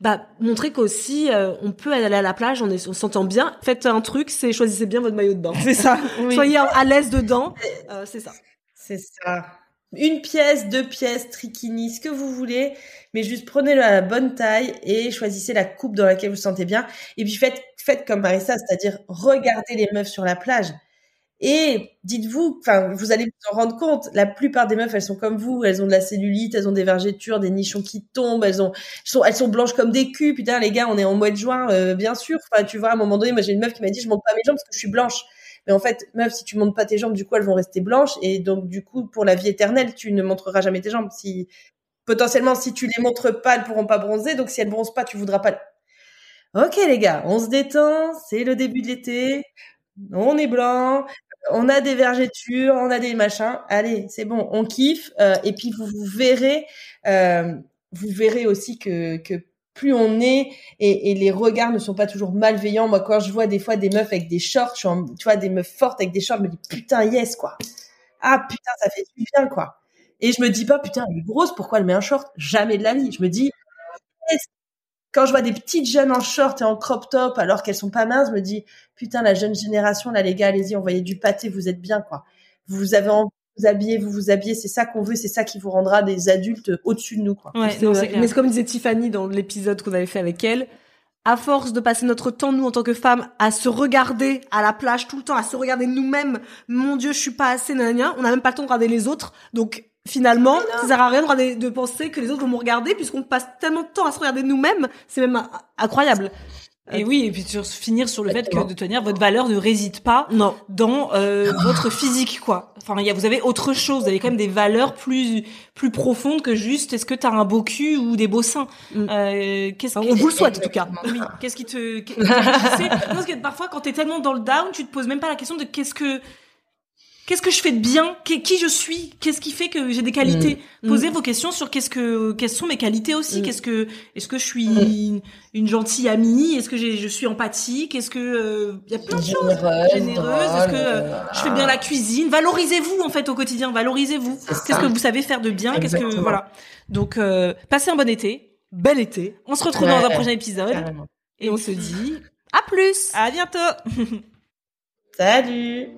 Bah 0.00 0.26
montrer 0.40 0.72
qu'aussi 0.72 1.28
euh, 1.30 1.52
on 1.60 1.72
peut 1.72 1.92
aller 1.92 2.14
à 2.14 2.22
la 2.22 2.32
plage, 2.32 2.62
on 2.62 2.70
est, 2.70 2.88
on 2.88 2.94
s'entend 2.94 3.24
bien. 3.24 3.54
Faites 3.62 3.84
un 3.84 4.00
truc, 4.00 4.30
c'est 4.30 4.52
choisissez 4.52 4.86
bien 4.86 5.00
votre 5.00 5.14
maillot 5.14 5.34
de 5.34 5.40
bain. 5.40 5.52
C'est 5.62 5.74
ça. 5.74 5.98
Oui. 6.20 6.34
Soyez 6.34 6.56
à 6.56 6.84
l'aise 6.84 7.10
dedans, 7.10 7.54
euh, 7.90 8.06
c'est 8.06 8.20
ça. 8.20 8.32
C'est 8.74 8.98
ça. 8.98 9.44
Une 9.94 10.22
pièce, 10.22 10.68
deux 10.70 10.88
pièces, 10.88 11.28
trichini, 11.28 11.90
ce 11.90 12.00
que 12.00 12.08
vous 12.08 12.32
voulez, 12.34 12.72
mais 13.12 13.22
juste 13.22 13.44
prenez-le 13.44 13.82
à 13.82 13.90
la 13.90 14.00
bonne 14.00 14.34
taille 14.34 14.72
et 14.82 15.10
choisissez 15.10 15.52
la 15.52 15.66
coupe 15.66 15.94
dans 15.96 16.06
laquelle 16.06 16.30
vous 16.30 16.36
vous 16.36 16.42
sentez 16.42 16.64
bien. 16.64 16.86
Et 17.18 17.24
puis 17.24 17.34
faites, 17.34 17.62
faites 17.76 18.06
comme 18.06 18.20
Marissa, 18.20 18.54
c'est-à-dire 18.56 18.98
regardez 19.08 19.74
les 19.74 19.88
meufs 19.92 20.08
sur 20.08 20.24
la 20.24 20.34
plage. 20.34 20.68
Et 21.44 21.90
dites-vous, 22.04 22.60
enfin, 22.60 22.92
vous 22.92 23.10
allez 23.10 23.24
vous 23.24 23.50
en 23.50 23.56
rendre 23.56 23.76
compte, 23.76 24.08
la 24.14 24.26
plupart 24.26 24.68
des 24.68 24.76
meufs, 24.76 24.94
elles 24.94 25.02
sont 25.02 25.16
comme 25.16 25.36
vous, 25.36 25.64
elles 25.64 25.82
ont 25.82 25.86
de 25.86 25.90
la 25.90 26.00
cellulite, 26.00 26.54
elles 26.54 26.68
ont 26.68 26.72
des 26.72 26.84
vergetures, 26.84 27.40
des 27.40 27.50
nichons 27.50 27.82
qui 27.82 28.04
tombent, 28.04 28.44
elles 28.44 28.62
ont, 28.62 28.70
elles 29.26 29.34
sont, 29.34 29.48
blanches 29.48 29.72
comme 29.72 29.90
des 29.90 30.12
culs. 30.12 30.34
Putain, 30.34 30.60
les 30.60 30.70
gars, 30.70 30.86
on 30.88 30.96
est 30.98 31.04
en 31.04 31.14
mois 31.14 31.32
de 31.32 31.36
juin, 31.36 31.68
euh, 31.70 31.96
bien 31.96 32.14
sûr. 32.14 32.38
Tu 32.68 32.78
vois, 32.78 32.90
à 32.90 32.92
un 32.92 32.96
moment 32.96 33.18
donné, 33.18 33.32
moi 33.32 33.42
j'ai 33.42 33.52
une 33.52 33.60
meuf 33.60 33.72
qui 33.72 33.82
m'a 33.82 33.90
dit, 33.90 34.00
je 34.00 34.08
monte 34.08 34.22
pas 34.24 34.34
mes 34.36 34.42
jambes 34.46 34.54
parce 34.54 34.62
que 34.64 34.72
je 34.72 34.78
suis 34.78 34.90
blanche. 34.90 35.24
Mais 35.66 35.72
en 35.72 35.80
fait, 35.80 36.08
meuf, 36.14 36.32
si 36.32 36.44
tu 36.44 36.56
montes 36.58 36.76
pas 36.76 36.84
tes 36.84 36.96
jambes, 36.98 37.12
du 37.12 37.24
coup, 37.24 37.34
elles 37.34 37.42
vont 37.42 37.54
rester 37.54 37.80
blanches. 37.80 38.12
Et 38.22 38.38
donc, 38.38 38.68
du 38.68 38.84
coup, 38.84 39.06
pour 39.06 39.24
la 39.24 39.34
vie 39.34 39.48
éternelle, 39.48 39.94
tu 39.94 40.12
ne 40.12 40.22
montreras 40.22 40.60
jamais 40.60 40.80
tes 40.80 40.90
jambes. 40.90 41.08
Potentiellement, 42.04 42.54
si 42.54 42.72
tu 42.72 42.86
les 42.86 43.02
montres 43.02 43.42
pas, 43.42 43.56
elles 43.56 43.64
pourront 43.64 43.86
pas 43.86 43.98
bronzer. 43.98 44.34
Donc, 44.36 44.48
si 44.50 44.60
elles 44.60 44.70
bronzent 44.70 44.94
pas, 44.94 45.04
tu 45.04 45.16
voudras 45.16 45.40
pas. 45.40 45.60
Ok, 46.54 46.76
les 46.76 46.98
gars, 46.98 47.22
on 47.26 47.38
se 47.38 47.48
détend. 47.48 48.12
C'est 48.28 48.44
le 48.44 48.56
début 48.56 48.82
de 48.82 48.88
l'été. 48.88 49.44
On 50.12 50.36
est 50.38 50.46
blanc. 50.46 51.06
On 51.50 51.68
a 51.68 51.80
des 51.80 51.94
vergetures, 51.94 52.74
on 52.74 52.90
a 52.90 52.98
des 52.98 53.14
machins. 53.14 53.58
Allez, 53.68 54.06
c'est 54.08 54.24
bon, 54.24 54.48
on 54.52 54.64
kiffe. 54.64 55.10
Euh, 55.20 55.34
et 55.44 55.52
puis, 55.52 55.72
vous, 55.76 55.86
verrez, 56.04 56.66
euh, 57.06 57.54
vous 57.92 58.08
verrez 58.10 58.46
aussi 58.46 58.78
que, 58.78 59.16
que 59.16 59.42
plus 59.74 59.92
on 59.94 60.20
est 60.20 60.50
et, 60.80 61.14
les 61.14 61.30
regards 61.30 61.72
ne 61.72 61.78
sont 61.78 61.94
pas 61.94 62.06
toujours 62.06 62.32
malveillants. 62.32 62.88
Moi, 62.88 63.00
quand 63.00 63.20
je 63.20 63.32
vois 63.32 63.46
des 63.46 63.58
fois 63.58 63.76
des 63.76 63.90
meufs 63.90 64.06
avec 64.06 64.28
des 64.28 64.38
shorts, 64.38 64.74
je 64.74 64.80
suis 64.88 65.14
tu 65.18 65.24
vois, 65.24 65.36
des 65.36 65.48
meufs 65.48 65.72
fortes 65.76 66.00
avec 66.00 66.12
des 66.12 66.20
shorts, 66.20 66.38
je 66.38 66.42
me 66.42 66.48
dis 66.48 66.58
putain 66.68 67.04
yes 67.04 67.36
quoi. 67.36 67.56
Ah 68.20 68.44
putain, 68.48 68.70
ça 68.82 68.90
fait 68.90 69.04
du 69.16 69.24
bien 69.34 69.46
quoi. 69.48 69.80
Et 70.20 70.32
je 70.32 70.40
me 70.42 70.48
dis 70.50 70.66
pas 70.66 70.78
putain, 70.78 71.04
elle 71.10 71.18
est 71.18 71.22
grosse, 71.22 71.54
pourquoi 71.54 71.78
elle 71.78 71.84
met 71.86 71.92
un 71.94 72.00
short? 72.00 72.28
Jamais 72.36 72.78
de 72.78 72.82
la 72.84 72.94
vie. 72.94 73.12
Je 73.12 73.22
me 73.22 73.28
dis 73.28 73.50
yes. 74.30 74.40
Quand 75.12 75.26
je 75.26 75.30
vois 75.30 75.42
des 75.42 75.52
petites 75.52 75.88
jeunes 75.88 76.10
en 76.10 76.20
short 76.20 76.60
et 76.60 76.64
en 76.64 76.76
crop 76.76 77.10
top 77.10 77.38
alors 77.38 77.62
qu'elles 77.62 77.74
sont 77.74 77.90
pas 77.90 78.06
minces, 78.06 78.28
je 78.28 78.34
me 78.34 78.40
dis 78.40 78.64
putain 78.96 79.22
la 79.22 79.34
jeune 79.34 79.54
génération 79.54 80.10
là 80.10 80.22
les 80.22 80.34
gars, 80.34 80.48
allez-y, 80.48 80.74
envoyez 80.76 81.02
du 81.02 81.16
pâté, 81.16 81.48
vous 81.48 81.68
êtes 81.68 81.80
bien 81.80 82.00
quoi. 82.00 82.24
Vous 82.66 82.94
avez 82.94 83.10
envie 83.10 83.28
de 83.28 83.62
vous 83.62 83.66
habiller, 83.66 83.98
vous 83.98 84.10
vous 84.10 84.30
habillez, 84.30 84.54
c'est 84.54 84.68
ça 84.68 84.86
qu'on 84.86 85.02
veut, 85.02 85.14
c'est 85.14 85.28
ça 85.28 85.44
qui 85.44 85.58
vous 85.58 85.70
rendra 85.70 86.02
des 86.02 86.28
adultes 86.28 86.72
au-dessus 86.84 87.18
de 87.18 87.22
nous 87.22 87.34
quoi. 87.34 87.52
Ouais, 87.54 87.70
C'est 87.70 87.82
non, 87.84 87.92
vrai. 87.92 88.00
c'est 88.00 88.08
clair. 88.08 88.20
Mais 88.20 88.28
c'est 88.28 88.34
comme 88.34 88.48
disait 88.48 88.64
Tiffany 88.64 89.10
dans 89.10 89.26
l'épisode 89.26 89.82
qu'on 89.82 89.92
avait 89.92 90.06
fait 90.06 90.20
avec 90.20 90.42
elle, 90.44 90.66
à 91.24 91.36
force 91.36 91.72
de 91.72 91.80
passer 91.80 92.06
notre 92.06 92.30
temps, 92.30 92.52
nous, 92.52 92.66
en 92.66 92.70
tant 92.72 92.82
que 92.82 92.94
femmes, 92.94 93.28
à 93.38 93.50
se 93.50 93.68
regarder 93.68 94.40
à 94.50 94.62
la 94.62 94.72
plage 94.72 95.06
tout 95.06 95.18
le 95.18 95.22
temps, 95.22 95.36
à 95.36 95.42
se 95.42 95.54
regarder 95.54 95.86
nous-mêmes, 95.86 96.40
mon 96.68 96.96
Dieu, 96.96 97.12
je 97.12 97.18
suis 97.18 97.30
pas 97.30 97.50
assez, 97.50 97.74
nanana, 97.74 98.14
on 98.18 98.22
n'a 98.22 98.30
même 98.30 98.40
pas 98.40 98.50
le 98.50 98.56
temps 98.56 98.62
de 98.62 98.68
regarder 98.68 98.88
les 98.88 99.06
autres. 99.06 99.32
Donc, 99.52 99.84
finalement, 100.08 100.58
ça 100.80 100.88
sert 100.88 101.00
à 101.00 101.08
rien 101.08 101.22
de, 101.22 101.54
de 101.58 101.68
penser 101.68 102.10
que 102.10 102.20
les 102.20 102.30
autres 102.30 102.42
vont 102.42 102.48
me 102.48 102.56
regarder, 102.56 102.94
puisqu'on 102.94 103.22
passe 103.22 103.46
tellement 103.60 103.82
de 103.82 103.88
temps 103.94 104.06
à 104.06 104.12
se 104.12 104.18
regarder 104.18 104.42
nous-mêmes, 104.42 104.88
c'est 105.08 105.20
même 105.20 105.42
incroyable. 105.78 106.30
Et 106.90 107.04
oui, 107.04 107.24
et 107.26 107.30
puis 107.30 107.42
sur, 107.42 107.64
finir 107.64 108.08
sur 108.08 108.24
le 108.24 108.32
fait 108.32 108.50
que 108.50 108.58
de 108.58 108.64
toute 108.64 108.80
manière 108.80 109.02
votre 109.02 109.20
valeur 109.20 109.48
ne 109.48 109.56
réside 109.56 110.00
pas 110.00 110.26
Non. 110.32 110.56
dans 110.68 111.10
euh, 111.14 111.52
votre 111.62 111.90
physique 111.90 112.40
quoi. 112.40 112.74
Enfin, 112.82 112.96
il 112.98 113.06
y 113.06 113.10
a, 113.10 113.14
vous 113.14 113.24
avez 113.24 113.40
autre 113.40 113.72
chose, 113.72 114.02
vous 114.02 114.08
avez 114.08 114.18
quand 114.18 114.26
même 114.28 114.36
des 114.36 114.48
valeurs 114.48 114.94
plus 114.94 115.44
plus 115.74 115.92
profondes 115.92 116.42
que 116.42 116.56
juste 116.56 116.92
est-ce 116.92 117.06
que 117.06 117.14
t'as 117.14 117.30
un 117.30 117.44
beau 117.44 117.62
cul 117.62 117.96
ou 117.96 118.16
des 118.16 118.26
beaux 118.26 118.42
seins. 118.42 118.66
Mm. 118.96 119.06
Euh, 119.08 119.70
qu'est-ce 119.78 119.96
Enfin, 119.96 120.08
que- 120.08 120.12
on 120.12 120.16
vous 120.16 120.26
le 120.26 120.32
souhaite, 120.34 120.58
en 120.58 120.60
tout 120.60 120.68
cas. 120.70 120.88
Oui, 121.04 121.20
qu'est-ce 121.40 121.54
qui 121.54 121.64
te 121.64 121.70
sais, 121.70 122.04
non, 122.18 122.26
parce 123.14 123.26
que 123.26 123.36
parfois 123.40 123.68
quand 123.68 123.80
t'es 123.80 123.92
tellement 123.92 124.18
dans 124.18 124.32
le 124.32 124.40
down, 124.40 124.66
tu 124.72 124.84
te 124.84 124.92
poses 124.92 125.06
même 125.06 125.20
pas 125.20 125.28
la 125.28 125.36
question 125.36 125.56
de 125.56 125.62
qu'est-ce 125.64 125.94
que 125.94 126.20
Qu'est-ce 127.26 127.42
que 127.42 127.52
je 127.52 127.60
fais 127.60 127.70
de 127.70 127.78
bien? 127.78 128.16
Qui 128.24 128.58
je 128.58 128.66
suis? 128.66 129.14
Qu'est-ce 129.20 129.40
qui 129.40 129.52
fait 129.52 129.68
que 129.68 129.90
j'ai 129.90 130.02
des 130.02 130.10
qualités? 130.10 130.58
Mm. 130.82 130.88
Posez 130.88 131.08
vos 131.08 131.22
questions 131.22 131.52
sur 131.52 131.70
qu'est-ce 131.70 131.88
que 131.88 132.32
quelles 132.32 132.50
sont 132.50 132.66
mes 132.66 132.76
qualités 132.76 133.14
aussi. 133.14 133.40
Mm. 133.40 133.42
Qu'est-ce 133.44 133.62
que 133.62 133.86
est-ce 134.16 134.26
que 134.26 134.38
je 134.38 134.44
suis 134.44 135.22
une, 135.54 135.68
gentille 135.68 136.08
amie? 136.08 136.56
Est-ce 136.56 136.68
que 136.68 136.76
je 136.76 137.08
suis 137.08 137.28
empathique? 137.28 137.94
Est-ce 137.94 138.10
que 138.10 138.18
euh, 138.18 138.72
il 138.88 138.92
y 138.92 138.96
a 138.96 138.98
plein 138.98 139.18
de 139.18 139.22
choses 139.24 139.34
Généreuse, 139.34 139.92
généreuse 139.92 140.56
Est-ce 140.56 140.68
que 140.68 140.76
euh, 140.76 141.32
je 141.32 141.38
fais 141.40 141.50
bien 141.50 141.66
la 141.66 141.76
cuisine? 141.76 142.28
Valorisez-vous 142.28 143.00
en 143.04 143.08
fait 143.08 143.28
au 143.28 143.36
quotidien. 143.36 143.70
Valorisez-vous. 143.70 144.38
Qu'est-ce 144.66 144.80
que 144.80 144.86
vous 144.86 144.98
savez 144.98 145.22
faire 145.22 145.40
de 145.40 145.50
bien? 145.50 145.78
Qu'est-ce 145.78 145.96
que 145.96 146.16
voilà. 146.16 146.50
Donc 146.88 147.18
euh, 147.18 147.54
passez 147.68 147.90
un 147.90 147.96
bon 147.96 148.08
été. 148.08 148.58
Bel 148.72 148.98
été. 148.98 149.36
On 149.46 149.54
se 149.54 149.62
retrouve 149.62 149.86
dans 149.86 150.04
un 150.04 150.10
prochain 150.10 150.30
épisode 150.30 150.72
Carrément. 150.72 151.06
et 151.38 151.50
on 151.50 151.56
se 151.56 151.70
dit 151.70 152.14
À 152.52 152.62
plus. 152.66 153.12
à 153.14 153.30
bientôt. 153.30 153.58
Salut 155.16 155.90